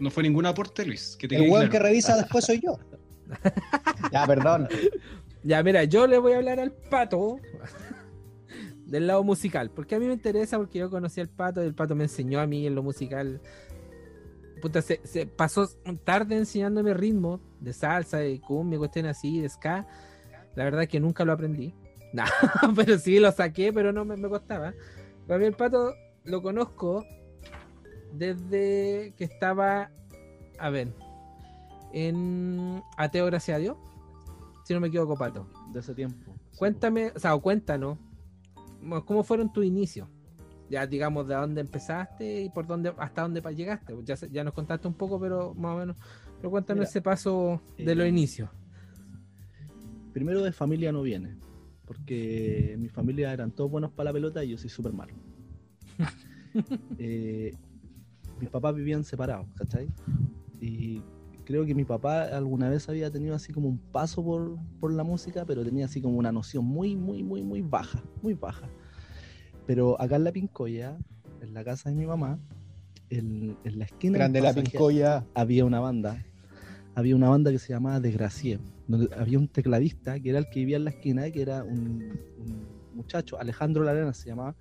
No 0.00 0.10
fue 0.10 0.24
ningún 0.24 0.46
aporte, 0.46 0.84
Luis. 0.84 1.16
Que 1.16 1.28
te 1.28 1.36
El 1.36 1.48
weón 1.48 1.70
que 1.70 1.78
revisa 1.78 2.16
después 2.16 2.44
soy 2.44 2.60
yo. 2.60 2.76
ya, 4.12 4.26
perdón. 4.26 4.68
Ya, 5.44 5.60
mira, 5.62 5.82
yo 5.84 6.06
le 6.06 6.18
voy 6.18 6.32
a 6.34 6.36
hablar 6.36 6.58
al 6.60 6.70
pato 6.72 7.36
del 8.86 9.06
lado 9.08 9.24
musical, 9.24 9.70
porque 9.70 9.94
a 9.96 9.98
mí 9.98 10.06
me 10.06 10.12
interesa, 10.12 10.56
porque 10.56 10.78
yo 10.80 10.88
conocí 10.90 11.20
al 11.20 11.28
pato 11.28 11.62
y 11.62 11.66
el 11.66 11.74
pato 11.74 11.94
me 11.96 12.04
enseñó 12.04 12.38
a 12.40 12.46
mí 12.46 12.64
en 12.66 12.74
lo 12.76 12.82
musical. 12.84 13.40
Puta, 14.60 14.82
se, 14.82 15.00
se 15.04 15.26
pasó 15.26 15.68
tarde 16.04 16.36
enseñándome 16.36 16.94
ritmo 16.94 17.40
de 17.60 17.72
salsa, 17.72 18.18
de 18.18 18.40
cumbia, 18.40 18.78
cuestiones 18.78 19.16
así, 19.18 19.40
de 19.40 19.48
ska. 19.48 19.86
La 20.56 20.62
verdad 20.64 20.86
que 20.86 20.98
nunca 21.00 21.24
lo 21.24 21.32
aprendí. 21.32 21.74
No, 22.12 22.24
pero 22.76 22.98
sí 22.98 23.18
lo 23.18 23.32
saqué, 23.32 23.72
pero 23.72 23.90
no 23.92 24.04
me, 24.04 24.16
me 24.18 24.28
costaba. 24.28 24.74
Para 25.26 25.38
mí 25.38 25.46
el 25.46 25.54
pato 25.54 25.94
lo 26.24 26.42
conozco 26.42 27.04
desde 28.12 29.14
que 29.16 29.24
estaba, 29.24 29.90
a 30.58 30.70
ver, 30.70 30.92
en 31.92 32.82
Ateo 32.96 33.26
Gracias 33.26 33.56
a 33.56 33.58
Dios, 33.58 33.76
si 34.64 34.74
no 34.74 34.80
me 34.80 34.88
equivoco, 34.88 35.16
pato. 35.16 35.46
De 35.72 35.80
ese 35.80 35.94
tiempo. 35.94 36.32
Sí, 36.50 36.58
Cuéntame, 36.58 37.12
o 37.14 37.18
sea, 37.18 37.34
o 37.34 37.40
cuéntanos, 37.40 37.98
mo- 38.80 39.04
¿cómo 39.04 39.24
fueron 39.24 39.52
tus 39.52 39.64
inicios? 39.64 40.08
Ya 40.68 40.86
digamos 40.86 41.28
de 41.28 41.34
dónde 41.34 41.60
empezaste 41.60 42.42
y 42.42 42.48
por 42.50 42.66
dónde, 42.66 42.94
hasta 42.96 43.22
dónde 43.22 43.42
llegaste. 43.54 43.94
Ya, 44.30 44.44
nos 44.44 44.54
contaste 44.54 44.88
un 44.88 44.94
poco, 44.94 45.20
pero 45.20 45.54
más 45.54 45.74
o 45.74 45.78
menos. 45.78 45.96
Pero 46.38 46.50
cuéntanos 46.50 46.80
Mira, 46.80 46.88
ese 46.88 47.02
paso 47.02 47.60
de 47.76 47.94
los 47.94 48.06
eh, 48.06 48.08
inicios. 48.08 48.48
Primero 50.12 50.42
de 50.42 50.52
familia 50.52 50.92
no 50.92 51.02
viene, 51.02 51.36
porque 51.92 52.74
mi 52.78 52.88
familia 52.88 53.32
eran 53.34 53.50
todos 53.50 53.70
buenos 53.70 53.90
para 53.90 54.08
la 54.10 54.12
pelota 54.14 54.42
y 54.42 54.48
yo 54.50 54.58
soy 54.58 54.70
súper 54.70 54.92
malo. 54.92 55.12
Eh, 56.98 57.54
mis 58.38 58.50
papás 58.50 58.74
vivían 58.74 59.04
separados, 59.04 59.46
¿cachai? 59.54 59.88
Y 60.60 61.00
creo 61.46 61.64
que 61.64 61.74
mi 61.74 61.84
papá 61.86 62.24
alguna 62.24 62.68
vez 62.68 62.86
había 62.90 63.10
tenido 63.10 63.34
así 63.34 63.54
como 63.54 63.68
un 63.70 63.78
paso 63.78 64.22
por, 64.22 64.58
por 64.78 64.92
la 64.92 65.02
música, 65.02 65.46
pero 65.46 65.64
tenía 65.64 65.86
así 65.86 66.02
como 66.02 66.18
una 66.18 66.30
noción 66.30 66.66
muy, 66.66 66.94
muy, 66.94 67.22
muy, 67.22 67.42
muy 67.42 67.62
baja, 67.62 68.02
muy 68.20 68.34
baja. 68.34 68.68
Pero 69.66 69.98
acá 69.98 70.16
en 70.16 70.24
la 70.24 70.32
Pincoya, 70.32 70.98
en 71.40 71.54
la 71.54 71.64
casa 71.64 71.88
de 71.88 71.96
mi 71.96 72.04
mamá, 72.04 72.38
en, 73.08 73.56
en 73.64 73.78
la 73.78 73.86
esquina 73.86 74.18
Grande 74.18 74.42
la 74.42 74.48
pasaje, 74.50 74.68
pincoya. 74.72 75.24
había 75.34 75.64
una 75.64 75.80
banda. 75.80 76.22
Había 76.94 77.16
una 77.16 77.28
banda 77.28 77.50
que 77.50 77.58
se 77.58 77.72
llamaba 77.72 78.00
Desgracié, 78.00 78.60
donde 78.86 79.14
había 79.16 79.38
un 79.38 79.48
tecladista 79.48 80.20
que 80.20 80.30
era 80.30 80.38
el 80.38 80.46
que 80.50 80.60
vivía 80.60 80.76
en 80.76 80.84
la 80.84 80.90
esquina, 80.90 81.30
que 81.30 81.42
era 81.42 81.64
un, 81.64 82.02
un 82.38 82.66
muchacho, 82.94 83.38
Alejandro 83.40 83.84
Larena 83.84 84.12
se 84.12 84.28
llamaba, 84.28 84.54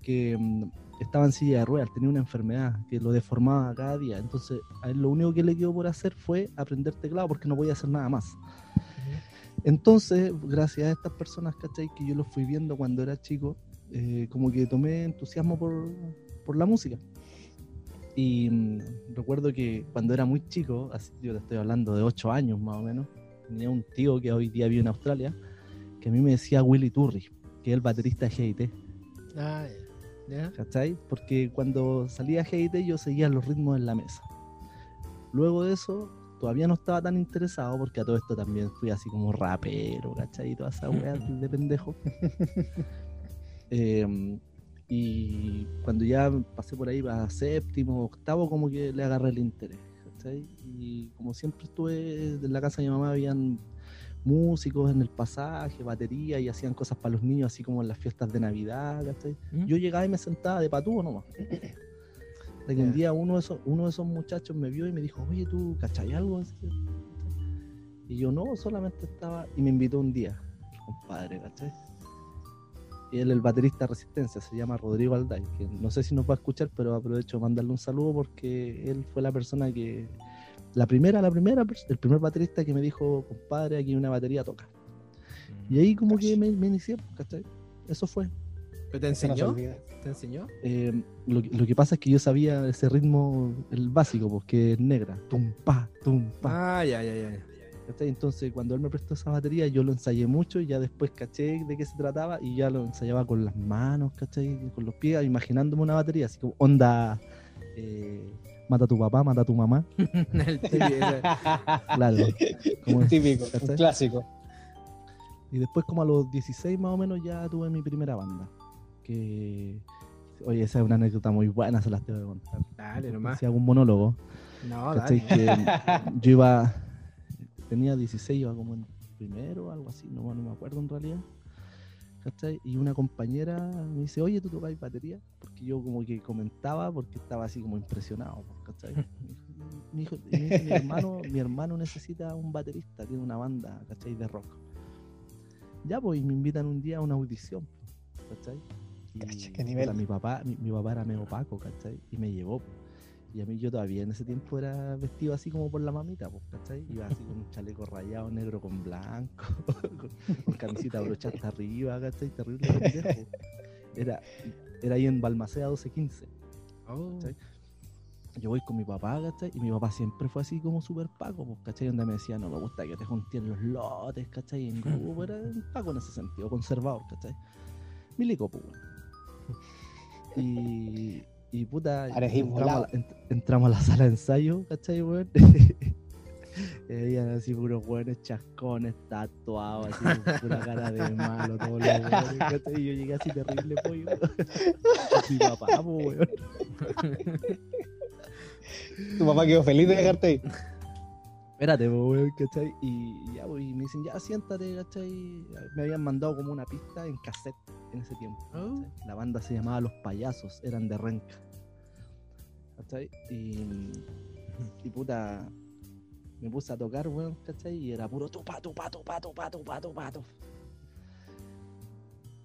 que 0.00 0.36
mm, 0.38 0.64
estaba 1.00 1.24
en 1.24 1.32
silla 1.32 1.58
de 1.60 1.64
ruedas, 1.64 1.92
tenía 1.92 2.08
una 2.08 2.20
enfermedad 2.20 2.76
que 2.88 3.00
lo 3.00 3.12
deformaba 3.12 3.74
cada 3.74 3.98
día. 3.98 4.18
Entonces, 4.18 4.60
a 4.82 4.90
él 4.90 4.98
lo 4.98 5.08
único 5.08 5.32
que 5.32 5.42
le 5.42 5.56
quedó 5.56 5.72
por 5.72 5.86
hacer 5.86 6.14
fue 6.14 6.50
aprender 6.56 6.94
teclado 6.94 7.28
porque 7.28 7.48
no 7.48 7.56
podía 7.56 7.72
hacer 7.72 7.90
nada 7.90 8.08
más. 8.08 8.36
Entonces, 9.64 10.32
gracias 10.42 10.88
a 10.88 10.90
estas 10.92 11.12
personas, 11.12 11.56
¿cachai? 11.56 11.88
Que 11.96 12.06
yo 12.06 12.14
los 12.14 12.28
fui 12.28 12.44
viendo 12.44 12.76
cuando 12.76 13.02
era 13.02 13.16
chico, 13.16 13.56
eh, 13.90 14.28
como 14.30 14.50
que 14.50 14.66
tomé 14.66 15.04
entusiasmo 15.04 15.58
por, 15.58 15.90
por 16.44 16.56
la 16.56 16.66
música. 16.66 16.98
Y 18.16 18.48
mm, 18.50 18.78
recuerdo 19.14 19.52
que 19.52 19.86
cuando 19.92 20.14
era 20.14 20.24
muy 20.24 20.46
chico, 20.48 20.90
así, 20.92 21.12
yo 21.20 21.32
te 21.32 21.38
estoy 21.38 21.56
hablando 21.58 21.94
de 21.96 22.02
8 22.02 22.30
años 22.30 22.60
más 22.60 22.76
o 22.76 22.82
menos, 22.82 23.06
tenía 23.48 23.68
un 23.70 23.84
tío 23.94 24.20
que 24.20 24.32
hoy 24.32 24.48
día 24.48 24.68
vive 24.68 24.80
en 24.82 24.88
Australia, 24.88 25.34
que 26.00 26.08
a 26.08 26.12
mí 26.12 26.20
me 26.20 26.32
decía 26.32 26.62
Willy 26.62 26.90
Turri, 26.90 27.24
que 27.62 27.70
es 27.70 27.74
el 27.74 27.80
baterista 27.80 28.26
de 28.26 28.30
GIT, 28.30 28.70
Ah, 29.36 29.66
ya. 30.28 30.52
¿cachai? 30.52 30.96
Porque 31.08 31.50
cuando 31.52 32.08
salía 32.08 32.44
GIT 32.44 32.76
yo 32.86 32.96
seguía 32.96 33.28
los 33.28 33.44
ritmos 33.46 33.76
en 33.76 33.86
la 33.86 33.94
mesa. 33.96 34.22
Luego 35.32 35.64
de 35.64 35.72
eso, 35.72 36.08
todavía 36.38 36.68
no 36.68 36.74
estaba 36.74 37.02
tan 37.02 37.16
interesado, 37.16 37.76
porque 37.78 38.00
a 38.00 38.04
todo 38.04 38.16
esto 38.16 38.36
también 38.36 38.70
fui 38.70 38.90
así 38.90 39.10
como 39.10 39.32
rapero, 39.32 40.14
¿cachai? 40.14 40.52
Y 40.52 40.56
toda 40.56 40.70
esa 40.70 40.88
weá 40.88 41.14
de 41.40 41.48
pendejo. 41.48 41.96
Eh, 43.70 44.38
y 44.88 45.66
cuando 45.82 46.04
ya 46.04 46.30
pasé 46.54 46.76
por 46.76 46.88
ahí 46.88 47.02
a 47.08 47.28
séptimo, 47.30 48.04
octavo, 48.04 48.48
como 48.48 48.70
que 48.70 48.92
le 48.92 49.02
agarré 49.02 49.30
el 49.30 49.38
interés, 49.38 49.78
¿cachai? 50.04 50.46
Y 50.78 51.08
como 51.16 51.32
siempre 51.32 51.64
estuve 51.64 52.34
en 52.34 52.52
la 52.52 52.60
casa 52.60 52.82
de 52.82 52.88
mi 52.88 52.92
mamá, 52.92 53.10
habían 53.12 53.58
músicos 54.24 54.90
en 54.90 55.00
el 55.00 55.08
pasaje, 55.08 55.82
batería, 55.82 56.38
y 56.40 56.48
hacían 56.48 56.74
cosas 56.74 56.98
para 56.98 57.12
los 57.12 57.22
niños, 57.22 57.52
así 57.52 57.62
como 57.62 57.82
en 57.82 57.88
las 57.88 57.98
fiestas 57.98 58.32
de 58.32 58.40
Navidad. 58.40 59.04
¿Mm? 59.52 59.64
Yo 59.66 59.76
llegaba 59.76 60.04
y 60.04 60.08
me 60.08 60.18
sentaba 60.18 60.60
de 60.60 60.68
patúo 60.68 61.02
nomás. 61.02 61.24
De 62.66 62.74
que 62.74 62.82
un 62.82 62.92
día 62.92 63.12
uno 63.12 63.34
de, 63.34 63.40
esos, 63.40 63.60
uno 63.66 63.84
de 63.84 63.90
esos 63.90 64.06
muchachos 64.06 64.56
me 64.56 64.70
vio 64.70 64.86
y 64.86 64.92
me 64.92 65.02
dijo, 65.02 65.26
oye, 65.28 65.44
¿tú 65.44 65.76
cachai 65.78 66.14
algo? 66.14 66.38
Así, 66.38 66.54
Y 68.08 68.16
yo 68.16 68.32
no, 68.32 68.56
solamente 68.56 69.04
estaba, 69.04 69.46
y 69.54 69.60
me 69.60 69.68
invitó 69.68 70.00
un 70.00 70.14
día, 70.14 70.40
compadre, 70.86 71.40
¿cachai? 71.42 71.70
Y 73.14 73.20
él, 73.20 73.30
el 73.30 73.40
baterista 73.40 73.84
de 73.84 73.86
Resistencia, 73.86 74.40
se 74.40 74.56
llama 74.56 74.76
Rodrigo 74.76 75.14
Alday, 75.14 75.40
que 75.56 75.68
no 75.80 75.88
sé 75.88 76.02
si 76.02 76.16
nos 76.16 76.28
va 76.28 76.34
a 76.34 76.36
escuchar, 76.36 76.68
pero 76.76 76.96
aprovecho 76.96 77.36
de 77.36 77.42
mandarle 77.42 77.70
un 77.70 77.78
saludo 77.78 78.12
porque 78.12 78.90
él 78.90 79.04
fue 79.12 79.22
la 79.22 79.30
persona 79.30 79.70
que, 79.72 80.08
la 80.74 80.84
primera, 80.86 81.22
la 81.22 81.30
primera, 81.30 81.64
el 81.88 81.96
primer 81.96 82.18
baterista 82.18 82.64
que 82.64 82.74
me 82.74 82.80
dijo, 82.80 83.24
compadre, 83.28 83.76
aquí 83.78 83.94
una 83.94 84.10
batería 84.10 84.42
toca. 84.42 84.68
Y 85.70 85.78
ahí 85.78 85.94
como 85.94 86.18
que 86.18 86.36
me, 86.36 86.50
me 86.50 86.66
inicié, 86.66 86.96
¿cachai? 87.16 87.44
Eso 87.88 88.08
fue. 88.08 88.28
¿Pero 88.90 89.00
te 89.00 89.08
enseñó? 89.08 89.54
¿Te 90.02 90.08
enseñó? 90.08 90.46
Eh, 90.64 90.92
lo, 91.28 91.40
que- 91.40 91.50
lo 91.50 91.66
que 91.66 91.74
pasa 91.76 91.94
es 91.94 92.00
que 92.00 92.10
yo 92.10 92.18
sabía 92.18 92.66
ese 92.68 92.88
ritmo, 92.88 93.54
el 93.70 93.90
básico, 93.90 94.28
porque 94.28 94.72
es 94.72 94.80
negra. 94.80 95.16
Tum, 95.30 95.52
pa, 95.64 95.88
tum, 96.02 96.30
pa. 96.42 96.78
Ah, 96.80 96.84
ya, 96.84 97.00
ya, 97.02 97.14
ya. 97.14 97.46
¿Cachai? 97.86 98.08
Entonces, 98.08 98.52
cuando 98.52 98.74
él 98.74 98.80
me 98.80 98.90
prestó 98.90 99.14
esa 99.14 99.30
batería, 99.30 99.66
yo 99.68 99.82
lo 99.82 99.92
ensayé 99.92 100.26
mucho 100.26 100.60
y 100.60 100.66
ya 100.66 100.78
después 100.80 101.10
caché 101.12 101.64
de 101.66 101.76
qué 101.76 101.84
se 101.84 101.96
trataba 101.96 102.38
y 102.40 102.56
ya 102.56 102.70
lo 102.70 102.84
ensayaba 102.84 103.24
con 103.26 103.44
las 103.44 103.54
manos, 103.56 104.12
¿cachai? 104.14 104.70
Con 104.74 104.84
los 104.84 104.94
pies, 104.94 105.24
imaginándome 105.24 105.82
una 105.82 105.94
batería, 105.94 106.26
así 106.26 106.38
como 106.38 106.54
onda. 106.58 107.20
eh, 107.76 108.20
mata 108.68 108.84
a 108.84 108.88
tu 108.88 108.98
papá, 108.98 109.22
mata 109.24 109.42
a 109.42 109.44
tu 109.44 109.54
mamá. 109.54 109.84
El 109.98 110.60
Claro. 111.94 112.16
como- 112.84 113.06
Típico, 113.06 113.44
clásico. 113.76 114.24
Y 115.52 115.58
después, 115.58 115.84
como 115.86 116.02
a 116.02 116.04
los 116.04 116.30
16 116.30 116.78
más 116.78 116.92
o 116.92 116.96
menos, 116.96 117.20
ya 117.22 117.48
tuve 117.48 117.70
mi 117.70 117.82
primera 117.82 118.16
banda. 118.16 118.48
Que. 119.04 119.78
Oye, 120.44 120.62
esa 120.64 120.80
es 120.80 120.84
una 120.84 120.96
anécdota 120.96 121.30
muy 121.30 121.46
buena, 121.48 121.80
se 121.80 121.90
las 121.90 122.02
tengo 122.04 122.18
que 122.18 122.24
contar. 122.26 122.60
Dale 122.76 123.12
nomás. 123.12 123.38
Si 123.38 123.46
hago 123.46 123.56
un 123.56 123.64
monólogo. 123.64 124.16
No, 124.68 124.94
dale. 124.94 125.22
Que 125.26 125.46
yo 126.20 126.30
iba, 126.32 126.74
tenía 127.74 127.96
16, 127.96 128.40
iba 128.40 128.54
como 128.54 128.74
en 128.74 128.86
primero 129.18 129.72
algo 129.72 129.88
así, 129.88 130.08
no, 130.08 130.32
no 130.32 130.42
me 130.42 130.50
acuerdo 130.50 130.78
en 130.78 130.88
realidad. 130.88 131.18
¿cachai? 132.22 132.60
Y 132.64 132.76
una 132.76 132.94
compañera 132.94 133.58
me 133.92 134.02
dice, 134.02 134.22
oye, 134.22 134.40
¿tú 134.40 134.48
tocas 134.48 134.78
batería? 134.78 135.20
Porque 135.40 135.64
yo 135.64 135.82
como 135.82 136.04
que 136.06 136.20
comentaba 136.22 136.90
porque 136.92 137.18
estaba 137.18 137.44
así 137.44 137.60
como 137.60 137.76
impresionado, 137.76 138.44
pues, 138.46 138.58
¿cachai? 138.64 138.94
Mi, 139.92 140.04
hijo- 140.04 140.16
dice, 140.30 140.62
mi 140.62 140.70
hermano, 140.72 141.20
mi 141.24 141.38
hermano 141.40 141.76
necesita 141.76 142.34
un 142.34 142.52
baterista, 142.52 143.04
tiene 143.04 143.22
una 143.22 143.36
banda, 143.36 143.84
¿cachai? 143.88 144.14
De 144.14 144.26
rock. 144.28 144.46
Ya, 145.84 146.00
pues, 146.00 146.20
y 146.20 146.24
me 146.24 146.32
invitan 146.32 146.66
un 146.66 146.80
día 146.80 146.98
a 146.98 147.00
una 147.00 147.14
audición, 147.14 147.66
¿cachai? 148.30 148.56
Y, 149.14 149.18
qué 149.52 149.64
nivel. 149.64 149.86
puta, 149.88 149.98
mi 149.98 150.06
papá, 150.06 150.42
mi, 150.44 150.56
mi 150.56 150.70
papá 150.70 150.92
era 150.92 151.04
medio 151.04 151.22
opaco, 151.22 151.58
¿cachai? 151.58 152.00
Y 152.10 152.16
me 152.18 152.32
llevó. 152.32 152.62
Y 153.34 153.42
a 153.42 153.46
mí 153.46 153.58
yo 153.58 153.68
todavía 153.68 154.04
en 154.04 154.12
ese 154.12 154.24
tiempo 154.24 154.58
era 154.58 154.94
vestido 154.94 155.34
así 155.34 155.50
como 155.50 155.68
por 155.68 155.80
la 155.80 155.90
mamita, 155.90 156.30
pues, 156.30 156.44
¿cachai? 156.52 156.86
Iba 156.88 157.06
así 157.06 157.20
con 157.24 157.38
un 157.38 157.50
chaleco 157.50 157.84
rayado 157.84 158.30
negro 158.30 158.60
con 158.60 158.84
blanco, 158.84 159.44
con, 159.98 160.10
con 160.44 160.54
camisita 160.54 161.00
brocha 161.00 161.30
hasta 161.30 161.48
arriba, 161.48 162.00
¿cachai? 162.00 162.30
Terrible 162.30 162.68
pendejo. 162.68 163.26
Era, 163.96 164.20
era 164.82 164.94
ahí 164.94 165.06
en 165.06 165.20
Balmaceda 165.20 165.66
1215. 165.66 166.28
Oh. 166.86 167.14
¿cachai? 167.14 167.36
Yo 168.40 168.50
voy 168.50 168.60
con 168.60 168.76
mi 168.76 168.84
papá, 168.84 169.20
¿cachai? 169.20 169.50
Y 169.54 169.58
mi 169.58 169.72
papá 169.72 169.90
siempre 169.90 170.28
fue 170.28 170.42
así 170.42 170.60
como 170.60 170.80
súper 170.80 171.08
paco, 171.18 171.44
pues, 171.44 171.58
¿cachai? 171.64 171.88
Donde 171.88 172.06
me 172.06 172.12
decía, 172.12 172.38
no 172.38 172.48
me 172.48 172.60
gusta 172.60 172.86
que 172.86 172.96
te 172.96 173.04
junten 173.04 173.48
los 173.48 173.60
lotes, 173.62 174.28
¿cachai? 174.28 174.68
En 174.68 174.80
grupo, 174.80 175.24
era 175.24 175.34
un 175.34 175.64
paco 175.72 175.90
en 175.90 175.96
ese 175.96 176.12
sentido, 176.12 176.48
conservador, 176.48 177.02
¿cachai? 177.10 177.34
Milico, 178.16 178.48
pues. 178.48 178.62
Y, 180.36 181.22
y 181.54 181.64
puta, 181.66 182.08
entramos 182.08 182.88
ent- 182.92 183.14
entramos 183.30 183.66
a 183.68 183.70
la 183.70 183.80
sala 183.80 184.04
de 184.04 184.10
ensayo, 184.10 184.64
¿cachai, 184.68 185.02
weón? 185.02 185.30
Y 186.88 186.92
habían 186.92 187.30
así 187.30 187.52
puros 187.52 187.84
buenos 187.84 188.22
chascones, 188.22 188.94
tatuados, 189.08 189.88
así 189.88 190.04
con 190.04 190.38
pura 190.40 190.60
cara 190.60 190.92
de 190.92 191.10
malo, 191.10 191.56
todos 191.58 191.80
los 191.80 191.88
weones, 191.88 192.38
¿cachai? 192.38 192.80
Y 192.80 192.84
yo 192.86 192.92
llegué 192.92 193.14
así 193.14 193.30
terrible, 193.30 193.74
pollo. 193.82 194.04
mi 195.30 195.38
papá, 195.38 195.66
pues, 195.82 196.06
weón. 196.06 196.28
Tu 199.18 199.26
papá 199.26 199.46
quedó 199.46 199.62
feliz 199.64 199.88
de 199.88 199.96
dejarte 199.96 200.26
ahí. 200.28 200.42
Espérate, 201.54 201.88
weón, 201.88 202.32
¿cachai? 202.36 202.74
Y 202.82 203.32
ya, 203.32 203.46
pues, 203.46 203.62
y 203.62 203.72
me 203.72 203.82
dicen, 203.82 204.02
ya 204.02 204.18
siéntate, 204.18 204.74
¿cachai? 204.74 205.08
Me 205.76 205.82
habían 205.82 206.02
mandado 206.02 206.34
como 206.34 206.52
una 206.52 206.64
pista 206.64 207.06
en 207.06 207.16
cassette 207.18 207.54
en 207.92 208.00
ese 208.00 208.12
tiempo. 208.16 208.38
Oh. 208.54 208.84
La 209.06 209.14
banda 209.14 209.40
se 209.40 209.54
llamaba 209.54 209.80
Los 209.80 209.92
Payasos, 210.02 210.60
eran 210.64 210.88
de 210.88 210.98
Renca. 210.98 211.40
¿Cachai? 212.76 213.08
Y, 213.30 213.68
y 214.82 214.90
puta, 214.90 215.48
me 216.40 216.50
puse 216.50 216.72
a 216.72 216.76
tocar, 216.76 217.06
weón, 217.06 217.36
¿cachai? 217.46 217.76
Y 217.76 217.92
era 217.92 218.08
puro 218.08 218.28
tupa, 218.28 218.60
tupa, 218.60 218.90
tupa, 218.90 219.20
tupa, 219.20 219.48
tupa, 219.48 219.80
tupa, 219.80 220.10
tupa. 220.10 220.26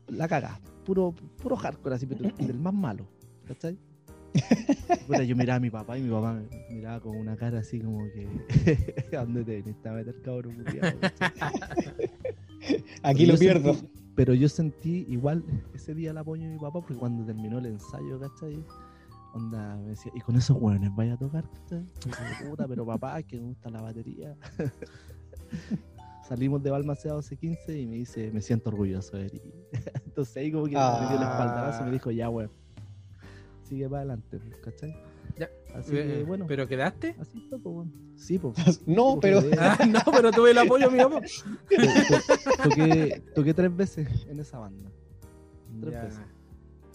La 0.05 0.27
cagada, 0.27 0.61
puro, 0.85 1.15
puro 1.41 1.55
hardcore 1.55 1.95
así, 1.95 2.05
pero 2.05 2.29
del 2.37 2.59
más 2.59 2.75
malo, 2.75 3.07
¿cachai? 3.47 3.75
Puta, 5.07 5.23
yo 5.23 5.35
miraba 5.35 5.57
a 5.57 5.59
mi 5.59 5.69
papá 5.69 5.97
y 5.97 6.01
mi 6.01 6.09
papá 6.09 6.33
me 6.33 6.75
miraba 6.75 6.99
con 6.99 7.15
una 7.17 7.35
cara 7.35 7.59
así 7.59 7.79
como 7.79 8.05
que 8.11 8.27
¿a 9.17 9.21
dónde 9.21 9.43
te 9.43 9.61
viniste 9.61 9.89
a 9.89 9.93
meter 9.93 10.21
cabrón 10.21 10.55
culiao?" 10.55 10.85
Aquí 13.03 13.21
Pero 13.25 13.33
lo 13.33 13.39
pierdo. 13.39 13.73
sentí- 13.73 13.89
pero 14.15 14.33
yo 14.33 14.49
sentí 14.49 15.05
igual 15.09 15.43
ese 15.73 15.95
día 15.95 16.11
el 16.11 16.17
apoyo 16.17 16.43
de 16.43 16.49
mi 16.49 16.57
papá, 16.59 16.81
porque 16.81 16.95
cuando 16.95 17.23
terminó 17.25 17.59
el 17.59 17.67
ensayo, 17.67 18.19
¿cachai? 18.19 18.61
Onda, 19.33 19.77
me 19.77 19.89
decía, 19.91 20.11
y 20.13 20.19
con 20.19 20.35
esos 20.35 20.57
hueones 20.59 20.93
vaya 20.93 21.13
a 21.13 21.17
tocar, 21.17 21.45
¿cachai? 21.49 21.85
Puta, 22.49 22.67
pero 22.67 22.85
papá, 22.85 23.21
que 23.23 23.39
me 23.39 23.47
gusta 23.47 23.69
la 23.69 23.81
batería. 23.81 24.35
Salimos 26.27 26.61
de 26.61 26.69
Balmaceda 26.69 27.15
12-15 27.15 27.81
y 27.81 27.87
me 27.87 27.95
dice, 27.95 28.29
me 28.31 28.41
siento 28.41 28.69
orgulloso 28.69 29.17
de 29.17 29.29
ti. 29.29 29.41
Entonces 30.05 30.35
ahí 30.37 30.51
como 30.51 30.65
que 30.65 30.75
me 30.75 31.07
dio 31.07 31.17
el 31.17 31.23
espaldarazo 31.23 31.81
y 31.83 31.85
me 31.85 31.91
dijo, 31.91 32.11
ya, 32.11 32.29
weón, 32.29 32.51
sigue 33.69 33.85
para 33.87 33.99
adelante, 34.01 34.39
¿cachai? 34.63 34.95
Ya. 35.37 35.49
Así 35.75 35.91
que, 35.91 36.19
Eh, 36.19 36.23
bueno, 36.23 36.45
¿Pero 36.47 36.67
quedaste? 36.67 37.15
así 37.19 37.39
fue, 37.49 37.59
pues, 37.59 37.75
weón. 37.75 37.93
Sí, 38.17 38.37
pues. 38.39 38.55
No, 38.87 39.19
pero 39.21 39.39
Ah, 39.59 39.77
no, 39.87 39.99
pero 40.11 40.31
tuve 40.31 40.51
el 40.51 40.57
apoyo 40.57 40.91
mi 40.91 40.97
to- 40.99 41.21
toqué, 42.63 43.23
toqué 43.35 43.53
tres 43.53 43.75
veces 43.75 44.07
en 44.29 44.39
esa 44.39 44.59
banda. 44.59 44.89
Tres 45.79 45.93
Ya. 45.93 46.03
veces. 46.03 46.19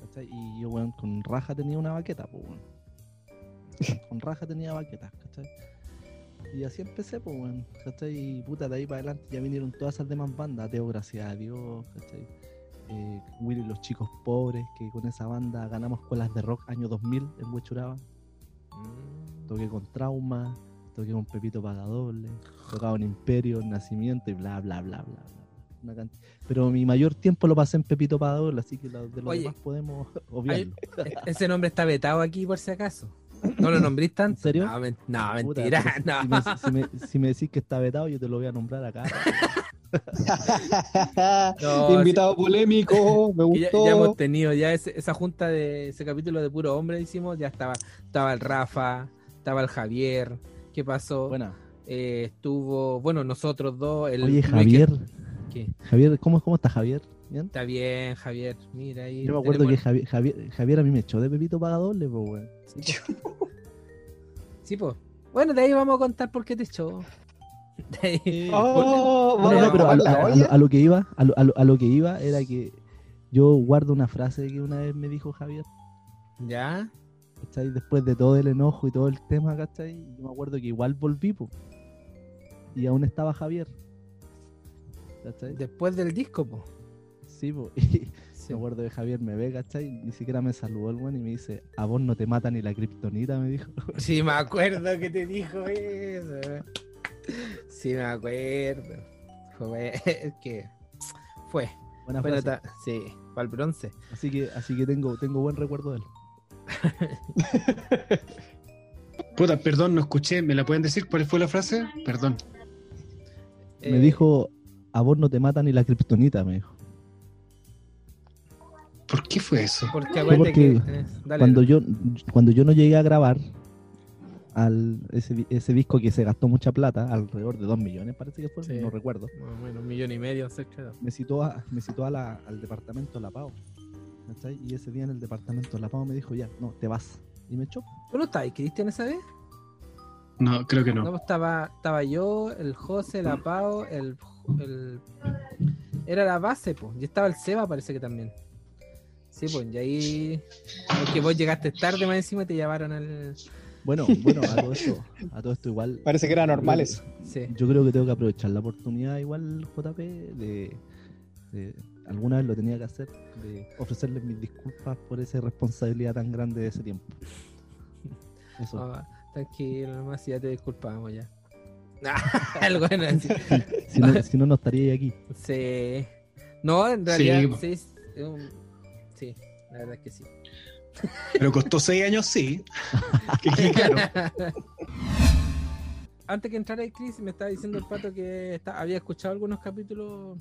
¿cachai? 0.00 0.28
Y 0.30 0.60
yo, 0.62 0.68
weón, 0.70 0.92
con 0.92 1.22
raja 1.24 1.54
tenía 1.54 1.78
una 1.78 1.92
baqueta, 1.92 2.26
pues, 2.26 2.44
weón. 2.44 2.60
Con 4.08 4.20
raja 4.20 4.46
tenía 4.46 4.72
baquetas, 4.72 5.12
¿cachai? 5.22 5.44
Y 6.54 6.62
así 6.64 6.82
empecé, 6.82 7.18
pues, 7.20 7.34
weón, 7.36 7.66
¿cachai? 7.84 8.16
Y 8.38 8.42
puta, 8.42 8.68
de 8.68 8.76
ahí 8.76 8.86
para 8.86 8.98
adelante 9.00 9.24
ya 9.30 9.40
vinieron 9.40 9.72
todas 9.72 9.94
esas 9.94 10.08
demás 10.08 10.34
bandas, 10.36 10.70
Teo, 10.70 10.86
gracias 10.86 11.26
a 11.30 11.34
Dios, 11.34 11.84
¿cachai? 11.94 12.28
Eh, 12.88 13.20
Willy 13.40 13.62
y 13.62 13.64
los 13.64 13.80
chicos 13.80 14.08
pobres, 14.24 14.64
que 14.78 14.90
con 14.90 15.06
esa 15.06 15.26
banda 15.26 15.66
ganamos 15.68 16.00
escuelas 16.00 16.32
de 16.34 16.42
rock 16.42 16.62
año 16.68 16.86
2000 16.88 17.28
en 17.40 17.52
Huechuraba. 17.54 17.94
Mm. 17.96 19.46
Toqué 19.46 19.68
con 19.68 19.84
Trauma, 19.92 20.54
toqué 20.94 21.12
con 21.12 21.24
Pepito 21.24 21.62
Pagadoble, 21.62 22.28
tocaba 22.70 22.96
en 22.96 23.02
Imperio, 23.02 23.60
en 23.60 23.70
Nacimiento 23.70 24.30
y 24.30 24.34
bla, 24.34 24.60
bla, 24.60 24.80
bla, 24.82 25.02
bla. 25.02 25.22
bla. 25.22 25.92
Una 25.92 26.08
Pero 26.48 26.70
mi 26.70 26.86
mayor 26.86 27.14
tiempo 27.14 27.46
lo 27.46 27.54
pasé 27.54 27.76
en 27.76 27.82
Pepito 27.84 28.18
Pagadoble, 28.18 28.60
así 28.60 28.78
que 28.78 28.88
lo- 28.88 29.06
de 29.08 29.20
lo 29.22 29.30
Oye, 29.30 29.40
demás 29.40 29.54
podemos 29.62 30.06
obviarlo. 30.30 30.74
E- 31.04 31.14
Ese 31.26 31.46
nombre 31.48 31.68
está 31.68 31.84
vetado 31.84 32.20
aquí 32.22 32.46
por 32.46 32.58
si 32.58 32.70
acaso. 32.70 33.08
¿No 33.58 33.70
lo 33.70 33.78
nombrís 33.80 34.14
tanto? 34.14 34.38
¿En 34.38 34.42
serio? 34.42 34.66
No, 34.66 34.80
men- 34.80 34.96
no, 35.06 35.18
Puta, 35.42 35.60
mentira. 35.60 35.84
no. 36.04 36.22
Si, 36.22 36.70
me, 36.70 36.88
si 36.88 36.98
me- 36.98 37.06
si 37.06 37.18
me 37.18 37.28
decís 37.28 37.50
que 37.50 37.58
está 37.58 37.78
vetado, 37.78 38.08
yo 38.08 38.18
te 38.18 38.28
lo 38.28 38.36
voy 38.38 38.46
a 38.46 38.52
nombrar 38.52 38.82
acá. 38.84 39.02
No, 41.62 41.94
Invitado 41.98 42.34
polémico, 42.36 43.32
me 43.34 43.44
ya, 43.58 43.68
gustó. 43.68 43.84
ya 43.86 43.92
hemos 43.92 44.16
tenido 44.16 44.52
ya 44.52 44.72
ese- 44.72 44.92
esa 44.98 45.14
junta 45.14 45.48
de 45.48 45.88
ese 45.88 46.04
capítulo 46.04 46.40
de 46.42 46.50
puro 46.50 46.76
hombre 46.76 47.00
hicimos, 47.00 47.38
ya 47.38 47.48
estaba, 47.48 47.74
estaba 48.04 48.32
el 48.32 48.40
Rafa, 48.40 49.08
estaba 49.36 49.60
el 49.62 49.68
Javier, 49.68 50.38
¿qué 50.72 50.84
pasó? 50.84 51.28
Buena. 51.28 51.54
Eh, 51.86 52.24
estuvo, 52.32 53.00
bueno, 53.00 53.24
nosotros 53.24 53.78
dos, 53.78 54.10
el 54.10 54.22
Oye, 54.24 54.42
Javier. 54.42 54.88
Javier, 55.82 56.18
¿cómo, 56.18 56.40
cómo 56.40 56.56
está 56.56 56.68
Javier? 56.68 57.00
¿Bien? 57.30 57.46
Está 57.46 57.62
bien, 57.64 58.14
Javier, 58.16 58.56
mira 58.72 59.04
ahí. 59.04 59.24
Yo 59.24 59.34
me 59.34 59.38
acuerdo 59.40 59.66
que 59.66 59.76
Javier, 59.76 60.06
Javier, 60.06 60.50
Javier 60.50 60.80
a 60.80 60.82
mí 60.82 60.90
me 60.90 60.98
echó 61.00 61.20
de 61.20 61.30
Pepito 61.30 61.58
Pagadoble, 61.60 62.08
pues, 62.08 62.30
weón. 62.30 62.48
Sí, 64.62 64.76
pues. 64.76 64.94
Bueno, 65.32 65.52
de 65.52 65.60
ahí 65.62 65.72
vamos 65.72 65.96
a 65.96 65.98
contar 65.98 66.30
por 66.30 66.44
qué 66.44 66.56
te 66.56 66.62
echó. 66.62 67.04
Oh, 68.52 69.38
No, 69.40 69.48
a 69.66 69.72
pero 69.72 69.88
a, 69.90 69.96
lo- 69.96 70.06
a- 70.06 70.28
lo- 70.36 70.50
a 70.50 70.58
lo 70.58 70.68
que 70.68 70.78
iba, 70.78 71.06
a 71.16 71.24
lo, 71.24 71.34
a 71.36 71.44
lo- 71.44 71.56
a 71.56 71.64
lo 71.64 71.76
que 71.78 71.86
iba 71.86 72.20
era 72.20 72.44
que 72.44 72.72
yo 73.32 73.54
guardo 73.54 73.92
una 73.92 74.06
frase 74.08 74.46
que 74.48 74.60
una 74.60 74.78
vez 74.78 74.94
me 74.94 75.08
dijo 75.08 75.32
Javier, 75.32 75.64
¿Ya? 76.40 76.90
¿cachai? 77.40 77.70
Después 77.70 78.04
de 78.04 78.14
todo 78.16 78.36
el 78.36 78.46
enojo 78.46 78.86
y 78.86 78.92
todo 78.92 79.08
el 79.08 79.20
tema, 79.28 79.56
¿cachai? 79.56 79.96
Yo 80.16 80.22
me 80.24 80.30
acuerdo 80.30 80.58
que 80.58 80.66
igual 80.68 80.94
volví, 80.94 81.32
po, 81.32 81.48
y 82.76 82.86
aún 82.86 83.04
estaba 83.04 83.32
Javier, 83.34 83.66
¿cachai? 85.22 85.54
Después 85.56 85.96
del 85.96 86.12
disco, 86.12 86.44
pues. 86.46 86.62
Sí, 87.26 87.52
po, 87.52 87.70
y 87.76 88.10
Sí. 88.34 88.52
me 88.52 88.56
acuerdo 88.56 88.82
que 88.82 88.90
Javier 88.90 89.20
me 89.20 89.34
ve, 89.34 89.52
¿cachai? 89.52 89.90
Ni 89.90 90.12
siquiera 90.12 90.40
me 90.42 90.52
saludó 90.52 90.90
el 90.90 90.96
weón 90.96 91.16
y 91.16 91.18
me 91.18 91.30
dice, 91.30 91.62
a 91.76 91.86
vos 91.86 92.00
no 92.00 92.14
te 92.16 92.26
mata 92.26 92.50
ni 92.50 92.62
la 92.62 92.74
kriptonita, 92.74 93.38
me 93.40 93.48
dijo. 93.48 93.70
Sí, 93.96 94.22
me 94.22 94.32
acuerdo 94.32 94.98
que 94.98 95.10
te 95.10 95.26
dijo 95.26 95.64
eso. 95.66 96.40
Sí, 97.68 97.94
me 97.94 98.02
acuerdo. 98.02 98.96
Fue 99.58 99.92
es 100.04 100.34
que 100.42 100.68
fue. 101.50 101.68
Buena 102.04 102.20
Bueno, 102.20 102.42
ta- 102.42 102.60
sí, 102.84 103.00
para 103.34 103.44
el 103.44 103.48
bronce. 103.48 103.90
Así 104.12 104.30
que, 104.30 104.48
así 104.54 104.76
que 104.76 104.84
tengo, 104.86 105.16
tengo 105.16 105.40
buen 105.40 105.56
recuerdo 105.56 105.92
de 105.92 105.98
él. 105.98 106.04
Puta, 109.36 109.56
perdón, 109.58 109.94
no 109.94 110.00
escuché. 110.00 110.42
¿Me 110.42 110.54
la 110.54 110.64
pueden 110.64 110.82
decir 110.82 111.06
cuál 111.08 111.24
fue 111.26 111.38
la 111.38 111.48
frase? 111.48 111.86
Perdón. 112.04 112.36
Me 113.80 113.96
Eh, 113.96 114.00
dijo, 114.00 114.50
a 114.92 115.00
vos 115.00 115.18
no 115.18 115.28
te 115.28 115.40
mata 115.40 115.62
ni 115.62 115.72
la 115.72 115.84
kriptonita, 115.84 116.44
me 116.44 116.54
dijo. 116.54 116.72
¿Por 119.06 119.22
qué 119.28 119.40
fue 119.40 119.62
eso? 119.64 119.86
Porque 119.92 120.24
porque 120.24 120.52
que. 120.52 120.70
eh, 120.86 121.04
dale, 121.24 121.38
cuando 121.38 121.62
yo 121.62 121.80
cuando 122.32 122.50
yo 122.52 122.64
no 122.64 122.72
llegué 122.72 122.96
a 122.96 123.02
grabar 123.02 123.36
al 124.54 125.00
ese, 125.12 125.46
ese 125.50 125.72
disco 125.74 125.98
que 125.98 126.10
se 126.10 126.24
gastó 126.24 126.48
mucha 126.48 126.72
plata, 126.72 127.12
alrededor 127.12 127.58
de 127.58 127.66
2 127.66 127.78
millones 127.78 128.14
parece 128.16 128.42
que 128.42 128.48
fue, 128.48 128.62
Sí. 128.64 128.78
no 128.80 128.90
recuerdo, 128.90 129.26
Más 129.40 129.50
o 129.60 129.62
menos 129.64 129.82
un 129.82 129.88
millón 129.88 130.12
y 130.12 130.18
medio, 130.18 130.48
cerca. 130.48 130.92
me 131.00 131.10
citó, 131.10 131.42
a, 131.42 131.64
me 131.70 131.80
citó 131.80 132.04
a 132.04 132.10
la- 132.10 132.40
al 132.46 132.60
departamento 132.60 133.18
La 133.20 133.30
Pau. 133.30 133.50
¿cachai? 134.28 134.58
Y 134.66 134.74
ese 134.74 134.90
día 134.90 135.04
en 135.04 135.10
el 135.10 135.20
departamento 135.20 135.78
La 135.78 135.88
Pau 135.90 136.04
me 136.06 136.14
dijo, 136.14 136.34
ya, 136.34 136.48
no, 136.60 136.70
te 136.80 136.88
vas. 136.88 137.20
Y 137.50 137.56
me 137.56 137.64
echó. 137.64 137.82
¿Tú 138.10 138.16
no 138.18 138.24
estabas, 138.24 138.50
Cristian, 138.54 138.88
esa 138.88 139.04
vez? 139.04 139.18
No, 140.38 140.66
creo 140.66 140.82
que 140.82 140.92
No, 140.94 141.04
no. 141.04 141.10
pues 141.10 141.22
estaba, 141.22 141.70
estaba 141.76 142.02
yo, 142.02 142.50
el 142.52 142.74
José, 142.74 143.22
la 143.22 143.36
Pau, 143.36 143.84
el, 143.90 144.16
el- 144.58 145.00
Era 146.06 146.24
la 146.24 146.38
base, 146.38 146.74
pues. 146.74 146.92
Y 147.00 147.04
estaba 147.04 147.26
el 147.26 147.34
Seba, 147.34 147.66
parece 147.66 147.92
que 147.92 148.00
también. 148.00 148.32
Sí, 149.30 149.46
pues, 149.52 149.66
y 149.72 149.78
ahí. 149.78 150.42
Porque 151.04 151.20
vos 151.20 151.36
llegaste 151.36 151.70
tarde 151.72 152.06
más 152.06 152.16
encima 152.16 152.42
y 152.44 152.46
te 152.46 152.54
llevaron 152.54 152.92
al. 152.92 153.34
Bueno, 153.84 154.06
bueno, 154.22 154.40
a 154.42 154.56
todo 154.56 154.72
esto, 154.72 155.04
a 155.32 155.42
todo 155.42 155.52
esto 155.52 155.68
igual. 155.68 156.00
Parece 156.04 156.26
que 156.26 156.32
eran 156.32 156.48
normales. 156.48 157.02
Sí. 157.22 157.46
Yo 157.54 157.68
creo 157.68 157.84
que 157.84 157.92
tengo 157.92 158.06
que 158.06 158.12
aprovechar 158.12 158.50
la 158.50 158.60
oportunidad 158.60 159.18
igual, 159.18 159.66
JP, 159.76 159.98
de, 159.98 160.76
de- 161.52 161.74
alguna 162.06 162.38
vez 162.38 162.46
lo 162.46 162.54
tenía 162.56 162.78
que 162.78 162.84
hacer, 162.84 163.08
de 163.42 163.68
ofrecerles 163.78 164.22
mis 164.24 164.40
disculpas 164.40 164.96
por 165.08 165.20
esa 165.20 165.40
responsabilidad 165.40 166.14
tan 166.14 166.32
grande 166.32 166.62
de 166.62 166.68
ese 166.68 166.82
tiempo. 166.82 167.04
Eso. 168.60 168.78
Ah, 168.82 169.06
tranquilo, 169.32 169.94
nomás, 169.94 170.24
ya 170.24 170.38
te 170.40 170.48
disculpamos 170.48 171.12
ya. 171.12 171.28
Algo 172.60 172.86
bueno, 172.88 173.04
así. 173.06 173.28
Si 173.88 174.00
no, 174.00 174.22
si 174.22 174.36
no, 174.36 174.46
no 174.46 174.54
estaría 174.56 174.94
aquí. 174.94 175.12
Sí. 175.34 176.04
No, 176.62 176.86
en 176.88 177.04
realidad, 177.04 177.42
Sí, 177.60 177.76
sí. 177.76 177.86
sí, 179.14 179.34
la 179.72 179.78
verdad 179.78 179.94
es 179.94 180.00
que 180.00 180.10
sí. 180.10 180.24
Pero 181.32 181.52
costó 181.52 181.78
seis 181.80 182.04
años, 182.04 182.26
sí. 182.26 182.64
Que 183.42 183.70
claro. 183.72 183.96
Antes 186.26 186.50
que 186.50 186.56
entrara 186.56 186.82
el 186.82 186.92
Chris, 186.92 187.20
me 187.20 187.30
estaba 187.32 187.50
diciendo 187.50 187.76
el 187.78 187.84
pato 187.84 188.12
que 188.12 188.54
está- 188.54 188.80
había 188.80 188.96
escuchado 188.96 189.32
algunos 189.32 189.58
capítulos 189.60 190.38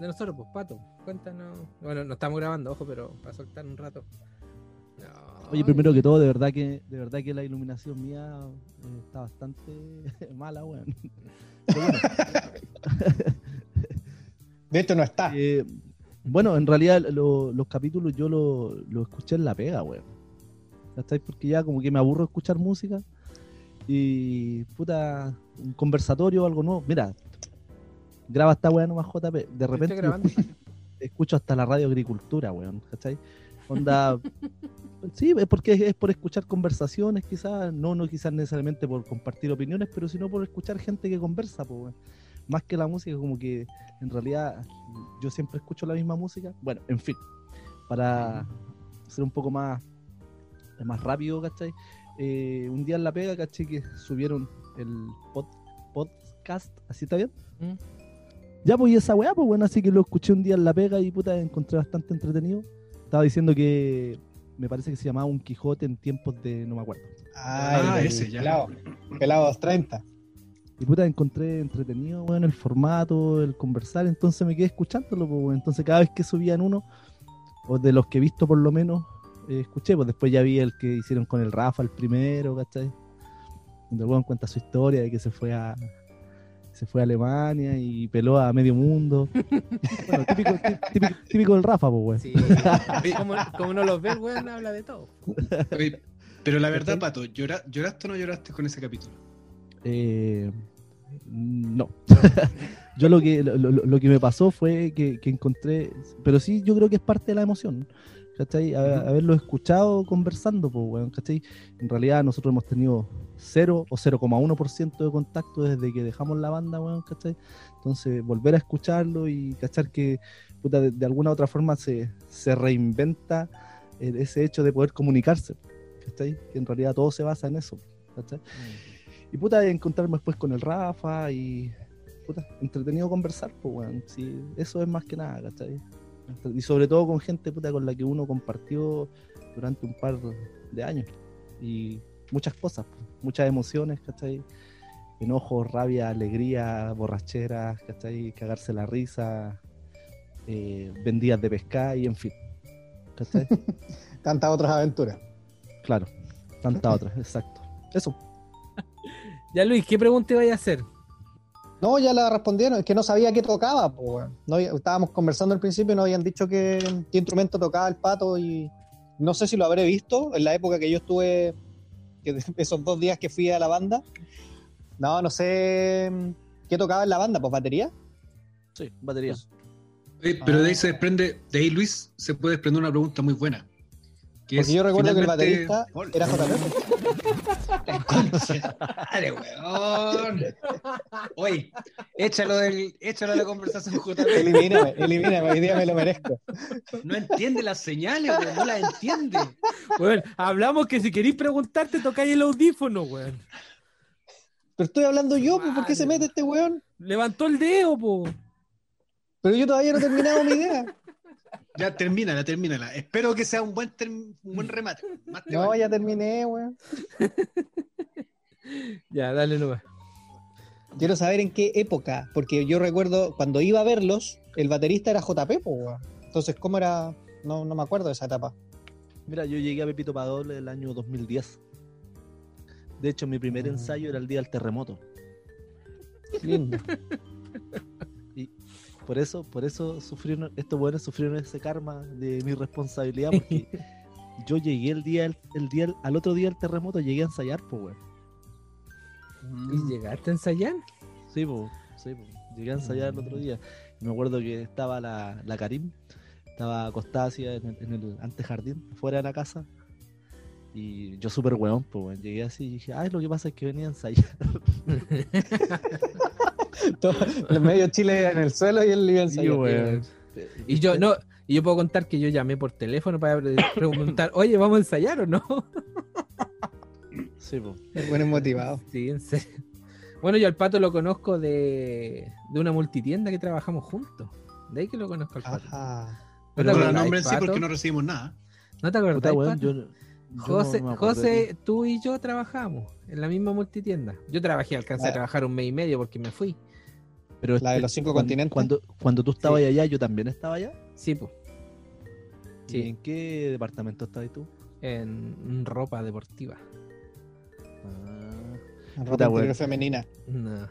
de 0.00 0.06
nosotros, 0.06 0.36
pues 0.36 0.48
pato, 0.52 0.78
cuéntanos. 1.04 1.58
Bueno, 1.80 2.04
no 2.04 2.12
estamos 2.14 2.38
grabando, 2.38 2.72
ojo, 2.72 2.86
pero 2.86 3.10
para 3.22 3.34
soltar 3.34 3.64
un 3.66 3.76
rato. 3.76 4.04
No, 4.98 5.48
Oye, 5.50 5.64
primero 5.64 5.92
que 5.94 6.02
todo, 6.02 6.18
de 6.18 6.26
verdad 6.26 6.52
que, 6.52 6.82
de 6.88 6.98
verdad 6.98 7.20
que 7.22 7.32
la 7.32 7.42
iluminación 7.42 8.00
mía 8.04 8.36
eh, 8.84 9.00
está 9.06 9.20
bastante 9.20 9.62
mala, 10.34 10.64
weón. 10.64 10.94
Bueno, 11.74 11.98
De 14.70 14.80
esto 14.80 14.94
no 14.94 15.02
está. 15.02 15.32
eh, 15.34 15.64
bueno, 16.30 16.56
en 16.56 16.66
realidad 16.66 17.02
lo- 17.10 17.52
los 17.52 17.66
capítulos 17.66 18.14
yo 18.14 18.28
los 18.28 18.86
lo 18.88 19.02
escuché 19.02 19.34
en 19.36 19.44
la 19.44 19.54
pega, 19.54 19.82
weón. 19.82 20.04
¿Cachai? 20.96 21.18
Porque 21.20 21.48
ya 21.48 21.62
como 21.62 21.80
que 21.80 21.90
me 21.90 21.98
aburro 21.98 22.24
escuchar 22.24 22.58
música 22.58 23.00
y 23.86 24.64
puta, 24.76 25.34
un 25.64 25.72
conversatorio 25.72 26.42
o 26.42 26.46
algo 26.46 26.62
nuevo. 26.62 26.84
Mira, 26.86 27.14
graba 28.28 28.52
esta 28.52 28.70
weá 28.70 28.86
nomás 28.86 29.06
JP. 29.06 29.32
De 29.32 29.40
¿Estás 29.44 29.70
repente 29.70 29.94
grabando? 29.96 30.28
escucho 31.00 31.36
hasta 31.36 31.54
la 31.54 31.64
radio 31.64 31.86
agricultura, 31.86 32.50
weón, 32.52 32.82
¿cachai? 32.90 33.16
Onda, 33.68 34.18
sí, 35.14 35.32
es 35.36 35.46
porque 35.46 35.72
es, 35.72 35.80
es 35.80 35.94
por 35.94 36.10
escuchar 36.10 36.46
conversaciones, 36.46 37.24
quizás, 37.24 37.72
no, 37.72 37.94
no 37.94 38.08
quizás 38.08 38.32
necesariamente 38.32 38.88
por 38.88 39.04
compartir 39.06 39.52
opiniones, 39.52 39.88
pero 39.94 40.08
sino 40.08 40.28
por 40.28 40.42
escuchar 40.42 40.78
gente 40.78 41.08
que 41.08 41.18
conversa, 41.18 41.64
pues, 41.64 41.80
weón. 41.80 41.94
Más 42.48 42.62
que 42.64 42.76
la 42.76 42.86
música, 42.86 43.16
como 43.16 43.38
que 43.38 43.66
en 44.00 44.10
realidad 44.10 44.64
yo 45.22 45.30
siempre 45.30 45.58
escucho 45.58 45.86
la 45.86 45.94
misma 45.94 46.16
música. 46.16 46.52
Bueno, 46.62 46.80
en 46.88 46.98
fin, 46.98 47.14
para 47.88 48.46
ser 49.08 49.24
un 49.24 49.30
poco 49.30 49.50
más, 49.50 49.82
más 50.84 51.02
rápido, 51.02 51.40
¿cachai? 51.42 51.72
Eh, 52.18 52.68
un 52.70 52.84
día 52.84 52.96
en 52.96 53.04
la 53.04 53.12
pega, 53.12 53.36
¿cachai? 53.36 53.66
Que 53.66 53.82
subieron 53.96 54.48
el 54.78 54.88
pod- 55.34 55.48
podcast, 55.92 56.72
¿así 56.88 57.04
está 57.04 57.16
bien? 57.16 57.30
¿Mm? 57.60 57.72
Ya, 58.64 58.76
pues 58.76 58.92
y 58.92 58.96
esa 58.96 59.14
weá, 59.14 59.34
pues 59.34 59.46
bueno, 59.46 59.64
así 59.64 59.80
que 59.80 59.90
lo 59.90 60.00
escuché 60.00 60.32
un 60.32 60.42
día 60.42 60.54
en 60.54 60.64
la 60.64 60.74
pega 60.74 61.00
y 61.00 61.10
puta, 61.10 61.38
encontré 61.38 61.78
bastante 61.78 62.12
entretenido. 62.14 62.64
Estaba 63.04 63.22
diciendo 63.22 63.54
que 63.54 64.18
me 64.58 64.68
parece 64.68 64.90
que 64.90 64.96
se 64.96 65.04
llamaba 65.04 65.24
Un 65.26 65.38
Quijote 65.38 65.86
en 65.86 65.96
tiempos 65.96 66.34
de, 66.42 66.66
no 66.66 66.74
me 66.74 66.82
acuerdo. 66.82 67.02
Ah, 67.36 67.98
el 68.00 68.06
ese, 68.08 68.28
ya. 68.30 68.40
Pelado, 68.40 68.66
pelado 69.18 69.44
230. 69.46 70.02
Y 70.80 70.86
puta, 70.86 71.04
encontré 71.04 71.58
entretenido, 71.60 72.22
bueno, 72.24 72.46
el 72.46 72.52
formato, 72.52 73.42
el 73.42 73.56
conversar, 73.56 74.06
entonces 74.06 74.46
me 74.46 74.54
quedé 74.54 74.66
escuchándolo, 74.66 75.26
pues, 75.28 75.40
weón. 75.42 75.54
entonces 75.56 75.84
cada 75.84 76.00
vez 76.00 76.10
que 76.14 76.22
subían 76.22 76.60
uno, 76.60 76.84
o 77.66 77.78
de 77.78 77.92
los 77.92 78.06
que 78.06 78.18
he 78.18 78.20
visto 78.20 78.46
por 78.46 78.58
lo 78.58 78.70
menos, 78.70 79.04
eh, 79.48 79.60
escuché, 79.60 79.96
pues 79.96 80.06
después 80.06 80.30
ya 80.30 80.40
vi 80.42 80.60
el 80.60 80.72
que 80.78 80.94
hicieron 80.98 81.24
con 81.24 81.40
el 81.40 81.50
Rafa, 81.50 81.82
el 81.82 81.90
primero, 81.90 82.54
¿cachai? 82.54 82.92
Donde 83.90 84.04
el 84.04 84.10
weón 84.10 84.22
cuenta 84.22 84.46
su 84.46 84.58
historia 84.60 85.00
de 85.02 85.10
que 85.10 85.18
se 85.18 85.30
fue 85.30 85.52
a 85.52 85.74
se 86.70 86.86
fue 86.86 87.00
a 87.00 87.04
Alemania 87.04 87.76
y 87.76 88.06
peló 88.06 88.38
a 88.38 88.52
medio 88.52 88.72
mundo. 88.72 89.28
Bueno, 90.06 90.24
típico, 90.28 90.52
tí- 90.52 90.78
típico, 90.92 91.14
típico 91.28 91.54
del 91.54 91.62
Rafa, 91.64 91.90
pues, 91.90 92.02
weón. 92.04 92.20
Sí. 92.20 93.12
como, 93.16 93.34
como 93.56 93.74
no 93.74 93.82
los 93.84 94.00
ven, 94.00 94.18
weón, 94.22 94.48
habla 94.48 94.70
de 94.70 94.84
todo. 94.84 95.08
Pero 96.44 96.58
la 96.60 96.70
verdad, 96.70 96.98
Pato, 97.00 97.24
¿llora- 97.24 97.64
¿lloraste 97.68 98.06
o 98.06 98.10
no 98.12 98.16
lloraste 98.16 98.52
con 98.52 98.64
ese 98.64 98.80
capítulo? 98.80 99.12
Eh, 99.90 100.50
no. 101.26 101.88
yo 102.98 103.08
lo 103.08 103.20
que, 103.20 103.42
lo, 103.42 104.00
que 104.00 104.08
me 104.08 104.20
pasó 104.20 104.50
fue 104.50 104.92
que, 104.92 105.18
que 105.20 105.30
encontré, 105.30 105.90
pero 106.24 106.40
sí 106.40 106.62
yo 106.62 106.74
creo 106.74 106.88
que 106.88 106.96
es 106.96 107.02
parte 107.02 107.26
de 107.32 107.36
la 107.36 107.42
emoción, 107.42 107.86
¿cachai? 108.36 108.74
A- 108.74 109.00
haberlo 109.08 109.34
escuchado 109.34 110.04
conversando, 110.04 110.70
pues, 110.70 110.84
weón, 110.86 111.10
¿cachai? 111.10 111.42
En 111.78 111.88
realidad 111.88 112.22
nosotros 112.24 112.52
hemos 112.52 112.66
tenido 112.66 113.08
0 113.36 113.86
o 113.88 113.96
0,1% 113.96 115.04
de 115.04 115.10
contacto 115.10 115.62
desde 115.62 115.92
que 115.92 116.02
dejamos 116.02 116.38
la 116.38 116.50
banda, 116.50 116.80
weón, 116.80 117.02
¿cachai? 117.02 117.36
Entonces 117.76 118.22
volver 118.22 118.54
a 118.54 118.58
escucharlo 118.58 119.28
y 119.28 119.54
cachar 119.54 119.90
que 119.90 120.18
puta, 120.60 120.80
de, 120.80 120.90
de 120.90 121.06
alguna 121.06 121.30
u 121.30 121.32
otra 121.32 121.46
forma 121.46 121.76
se, 121.76 122.10
se 122.28 122.54
reinventa 122.54 123.48
el- 124.00 124.16
ese 124.16 124.44
hecho 124.44 124.62
de 124.62 124.72
poder 124.72 124.92
comunicarse, 124.92 125.54
¿cachai? 126.04 126.36
Que 126.52 126.58
en 126.58 126.66
realidad 126.66 126.94
todo 126.94 127.10
se 127.12 127.22
basa 127.22 127.46
en 127.46 127.56
eso, 127.56 127.78
¿cachai? 128.16 128.40
Y 129.32 129.36
puta, 129.36 129.66
encontrarme 129.66 130.16
después 130.16 130.36
con 130.36 130.52
el 130.52 130.60
Rafa 130.60 131.30
y 131.30 131.72
puta, 132.26 132.46
entretenido 132.60 133.08
conversar, 133.08 133.52
pues 133.62 133.74
weón. 133.74 134.04
Sí, 134.06 134.42
eso 134.56 134.82
es 134.82 134.88
más 134.88 135.04
que 135.04 135.16
nada, 135.16 135.42
¿cachai? 135.42 135.80
Y 136.54 136.60
sobre 136.60 136.86
todo 136.86 137.06
con 137.06 137.20
gente 137.20 137.50
puta 137.50 137.72
con 137.72 137.86
la 137.86 137.94
que 137.94 138.04
uno 138.04 138.26
compartió 138.26 139.08
durante 139.54 139.86
un 139.86 139.94
par 139.94 140.18
de 140.72 140.84
años. 140.84 141.06
Y 141.60 142.00
muchas 142.30 142.54
cosas, 142.54 142.86
pues, 142.86 143.00
muchas 143.22 143.48
emociones, 143.48 144.00
¿cachai? 144.00 144.42
Enojos, 145.20 145.70
rabia, 145.70 146.10
alegría, 146.10 146.92
borracheras, 146.92 147.80
¿cachai? 147.82 148.32
Cagarse 148.32 148.72
la 148.72 148.86
risa, 148.86 149.60
eh, 150.46 150.92
vendidas 151.04 151.40
de 151.40 151.50
pescado 151.50 151.96
y 151.96 152.06
en 152.06 152.14
fin. 152.14 152.32
¿Cachai? 153.16 153.48
Tantas 154.22 154.50
otras 154.50 154.70
aventuras. 154.70 155.18
claro, 155.82 156.06
tantas 156.60 156.94
otras, 156.94 157.16
exacto. 157.16 157.60
Eso. 157.94 158.14
Ya, 159.54 159.64
Luis, 159.64 159.84
¿qué 159.86 159.98
pregunta 159.98 160.34
iba 160.34 160.52
a 160.52 160.54
hacer? 160.54 160.84
No, 161.80 161.98
ya 161.98 162.12
la 162.12 162.28
respondieron, 162.28 162.78
es 162.80 162.84
que 162.84 162.94
no 162.94 163.02
sabía 163.02 163.32
qué 163.32 163.40
tocaba, 163.40 163.94
pues, 163.94 164.26
no, 164.46 164.58
estábamos 164.58 165.10
conversando 165.10 165.54
al 165.54 165.60
principio 165.60 165.92
y 165.92 165.96
nos 165.96 166.04
habían 166.04 166.24
dicho 166.24 166.48
que, 166.48 166.78
qué 167.12 167.18
instrumento 167.18 167.58
tocaba 167.58 167.86
el 167.88 167.96
pato 167.96 168.36
y 168.36 168.68
no 169.20 169.32
sé 169.32 169.46
si 169.46 169.56
lo 169.56 169.64
habré 169.64 169.84
visto 169.84 170.34
en 170.34 170.44
la 170.44 170.54
época 170.54 170.78
que 170.78 170.90
yo 170.90 170.98
estuve, 170.98 171.54
que 172.24 172.36
esos 172.56 172.82
dos 172.84 172.98
días 172.98 173.18
que 173.18 173.28
fui 173.28 173.50
a 173.50 173.58
la 173.58 173.68
banda. 173.68 174.02
No, 174.98 175.22
no 175.22 175.30
sé 175.30 176.10
qué 176.68 176.76
tocaba 176.76 177.04
en 177.04 177.10
la 177.10 177.18
banda, 177.18 177.40
pues 177.40 177.52
batería. 177.52 177.90
Sí, 178.72 178.90
batería. 179.00 179.34
Pero 180.20 180.60
de 180.62 180.66
ahí 180.66 180.72
Ah. 180.72 180.74
se 180.74 180.88
desprende, 180.88 181.40
de 181.52 181.58
ahí 181.60 181.70
Luis 181.70 182.10
se 182.16 182.34
puede 182.34 182.56
desprender 182.56 182.82
una 182.82 182.90
pregunta 182.90 183.22
muy 183.22 183.34
buena. 183.34 183.64
Que 184.48 184.56
Porque 184.56 184.72
yo 184.72 184.82
recuerdo 184.82 185.14
que 185.14 185.20
el 185.20 185.26
baterista 185.26 185.86
era 186.14 186.26
JP. 186.26 186.40
Dale, 189.12 189.32
weón. 189.32 190.44
Oye, 191.36 191.70
échalo, 192.16 192.56
del, 192.56 192.96
échalo 192.98 193.32
de 193.32 193.38
la 193.38 193.44
conversación, 193.44 193.96
JP. 193.96 194.20
Elimíname, 194.20 194.94
elimíname, 194.96 195.50
hoy 195.50 195.60
día 195.60 195.76
me 195.76 195.84
lo 195.84 195.94
merezco. 195.94 196.40
No 197.04 197.16
entiende 197.16 197.62
las 197.62 197.78
señales, 197.78 198.30
weón, 198.38 198.56
no 198.56 198.64
las 198.64 198.82
entiende. 198.82 199.38
Weón, 199.98 200.22
hablamos 200.38 200.86
que 200.86 200.98
si 200.98 201.10
queréis 201.10 201.34
preguntarte, 201.34 202.00
tocáis 202.00 202.32
el 202.32 202.40
audífono, 202.40 203.02
weón. 203.02 203.38
Pero 204.76 204.86
estoy 204.86 205.04
hablando 205.04 205.36
yo, 205.36 205.60
pues, 205.60 205.74
¿por 205.74 205.84
qué 205.84 205.94
se 205.94 206.06
mete 206.06 206.24
este 206.24 206.42
weón? 206.42 206.82
Levantó 206.98 207.46
el 207.46 207.58
dedo, 207.58 207.98
po. 207.98 208.24
Pero 209.42 209.56
yo 209.56 209.66
todavía 209.66 209.92
no 209.92 209.98
he 209.98 210.02
terminado 210.02 210.42
mi 210.42 210.52
idea. 210.52 210.86
Ya, 211.76 211.94
termínala, 211.96 212.44
termínala. 212.44 212.94
Espero 212.94 213.34
que 213.34 213.44
sea 213.44 213.62
un 213.62 213.72
buen, 213.74 213.90
term- 213.96 214.34
un 214.42 214.54
buen 214.56 214.68
remate. 214.68 215.02
Más 215.26 215.42
No, 215.46 215.68
vale. 215.68 215.80
ya 215.80 215.88
terminé, 215.88 216.44
weón. 216.46 216.76
Ya, 219.10 219.32
dale 219.32 219.58
nomás. 219.58 219.82
Quiero 220.98 221.16
saber 221.16 221.40
en 221.40 221.50
qué 221.52 221.72
época, 221.74 222.28
porque 222.34 222.66
yo 222.66 222.78
recuerdo 222.78 223.34
cuando 223.36 223.60
iba 223.60 223.80
a 223.80 223.84
verlos, 223.84 224.40
el 224.56 224.68
baterista 224.68 225.10
era 225.10 225.20
JP, 225.22 225.46
pues, 225.46 225.62
weón. 225.64 226.02
Entonces, 226.22 226.54
¿cómo 226.56 226.76
era? 226.76 227.16
No, 227.44 227.64
no 227.64 227.74
me 227.74 227.82
acuerdo 227.82 228.06
de 228.06 228.12
esa 228.12 228.26
etapa. 228.26 228.52
Mira, 229.26 229.44
yo 229.46 229.58
llegué 229.58 229.82
a 229.82 229.86
Pepito 229.86 230.12
Padoble 230.12 230.58
el 230.58 230.68
año 230.68 230.92
2010. 230.92 231.60
De 233.00 233.08
hecho, 233.10 233.26
mi 233.26 233.38
primer 233.38 233.66
Ah. 233.66 233.68
ensayo 233.70 234.08
era 234.08 234.18
el 234.18 234.26
día 234.26 234.40
del 234.42 234.50
terremoto. 234.50 234.98
Lindo. 236.42 236.76
Por 239.08 239.18
eso, 239.18 239.42
por 239.42 239.64
eso 239.64 240.02
sufrieron, 240.02 240.52
estos 240.54 240.78
buenos 240.78 241.00
sufrieron 241.00 241.38
ese 241.38 241.58
karma 241.58 242.02
de 242.02 242.44
mi 242.44 242.52
responsabilidad, 242.52 243.30
porque 243.30 243.66
yo 244.46 244.58
llegué 244.58 244.90
el 244.90 245.02
día, 245.02 245.24
el, 245.24 245.34
el 245.54 245.70
día, 245.70 245.94
al 246.02 246.14
otro 246.14 246.34
día 246.34 246.50
del 246.50 246.58
terremoto, 246.58 247.00
llegué 247.00 247.22
a 247.22 247.24
ensayar, 247.24 247.58
pues, 247.70 247.84
weón. 247.84 247.96
¿Y 249.72 249.90
llegaste 249.90 250.28
a 250.28 250.32
ensayar? 250.34 250.74
Sí, 251.32 251.46
pues, 251.46 251.70
sí, 251.96 252.14
po. 252.14 252.22
Llegué 252.54 252.72
a 252.72 252.74
ensayar 252.74 253.14
el 253.14 253.18
otro 253.18 253.38
día. 253.38 253.58
Y 253.98 254.04
me 254.04 254.12
acuerdo 254.12 254.40
que 254.40 254.60
estaba 254.60 255.00
la, 255.00 255.40
la 255.42 255.56
Karim, 255.56 255.90
estaba 256.44 256.86
acostada 256.88 257.28
así 257.28 257.46
en 257.46 257.64
el, 257.64 257.78
en 257.80 257.92
el 257.94 258.18
antejardín, 258.20 258.90
fuera 258.94 259.16
de 259.16 259.22
la 259.22 259.32
casa. 259.32 259.64
Y 260.74 261.16
yo 261.16 261.30
súper 261.30 261.54
weón, 261.54 261.82
pues, 261.82 262.04
weón. 262.04 262.20
Llegué 262.20 262.42
así 262.42 262.66
y 262.66 262.70
dije, 262.72 262.92
ay, 262.92 263.08
lo 263.08 263.20
que 263.20 263.28
pasa 263.30 263.48
es 263.48 263.54
que 263.54 263.64
venía 263.64 263.86
a 263.86 263.88
ensayar. 263.88 264.36
Todo, 267.00 267.14
el 267.50 267.60
medio 267.60 267.86
Chile 267.88 268.30
en 268.30 268.38
el 268.38 268.50
suelo 268.52 268.84
y 268.84 268.90
él 268.90 269.30
weón. 269.58 270.02
Y 270.66 270.78
yo, 270.78 270.98
no, 270.98 271.14
y 271.46 271.54
yo 271.56 271.62
puedo 271.62 271.76
contar 271.76 272.06
que 272.08 272.20
yo 272.20 272.28
llamé 272.28 272.56
por 272.56 272.72
teléfono 272.72 273.18
para 273.18 273.40
pre- 273.40 273.56
preguntar, 273.74 274.30
oye, 274.34 274.56
¿vamos 274.56 274.76
a 274.76 274.78
ensayar 274.78 275.20
o 275.20 275.26
no? 275.26 275.42
Sí, 277.38 277.60
pues. 277.60 277.80
El 277.94 278.08
buen 278.08 278.28
motivado. 278.28 278.80
Sí, 278.90 279.10
en 279.10 279.20
serio. 279.20 279.48
Bueno, 280.20 280.36
yo 280.38 280.46
al 280.46 280.56
pato 280.56 280.80
lo 280.80 280.90
conozco 280.92 281.38
de, 281.38 282.30
de 282.52 282.60
una 282.60 282.72
multitienda 282.72 283.30
que 283.30 283.38
trabajamos 283.38 283.84
juntos. 283.84 284.28
De 284.72 284.82
ahí 284.82 284.88
que 284.88 284.96
lo 284.96 285.08
conozco 285.08 285.36
al 285.36 285.42
pato. 285.42 285.64
Ajá. 285.68 286.24
¿No 286.56 286.64
te 286.64 286.64
No 286.64 286.64
lo 286.64 286.70
acordás, 286.84 286.94
nombren 286.94 287.24
sí 287.24 287.36
porque 287.38 287.60
no 287.60 287.68
recibimos 287.68 288.04
nada. 288.04 288.34
¿No 288.82 288.90
te 288.92 288.98
acordás, 288.98 289.16
Puta, 289.16 289.32
weón, 289.32 289.54
Pato? 289.54 289.62
yo, 289.62 289.72
yo 289.74 289.88
José, 290.42 290.80
no 290.82 290.96
José, 290.96 291.56
tú 291.64 291.84
y 291.86 292.00
yo 292.02 292.18
trabajamos 292.20 292.92
en 293.08 293.20
la 293.20 293.28
misma 293.28 293.52
multitienda. 293.52 294.14
Yo 294.28 294.42
trabajé, 294.42 294.76
alcancé 294.76 295.06
a 295.06 295.10
Ah. 295.10 295.12
trabajar 295.12 295.44
un 295.44 295.54
mes 295.54 295.66
y 295.66 295.72
medio 295.72 295.98
porque 295.98 296.18
me 296.18 296.30
fui. 296.30 296.54
Pero 297.40 297.54
La 297.58 297.70
de 297.70 297.76
este, 297.76 297.80
los 297.82 297.92
cinco 297.92 298.12
cuando- 298.12 298.20
continentes. 298.28 298.52
Cuando, 298.52 298.80
cuando 299.00 299.22
tú 299.24 299.30
estabas 299.32 299.62
allá, 299.62 299.84
yo 299.84 299.98
también 299.98 300.28
estaba 300.28 300.54
allá. 300.54 300.72
Sí, 300.94 301.14
pues, 301.14 301.30
¿Y 302.68 302.70
Sí. 302.72 302.82
en 302.88 302.96
qué 302.98 303.48
departamento 303.52 304.04
estabas 304.06 304.30
tú? 304.32 304.46
en 304.80 305.64
ropa 305.64 306.02
deportiva. 306.04 306.56
Ah, 307.84 308.56
Ropa 308.96 309.10
Puta, 309.10 309.24
interior 309.24 309.42
weón. 309.44 309.54
femenina. 309.54 310.06
No. 310.26 310.68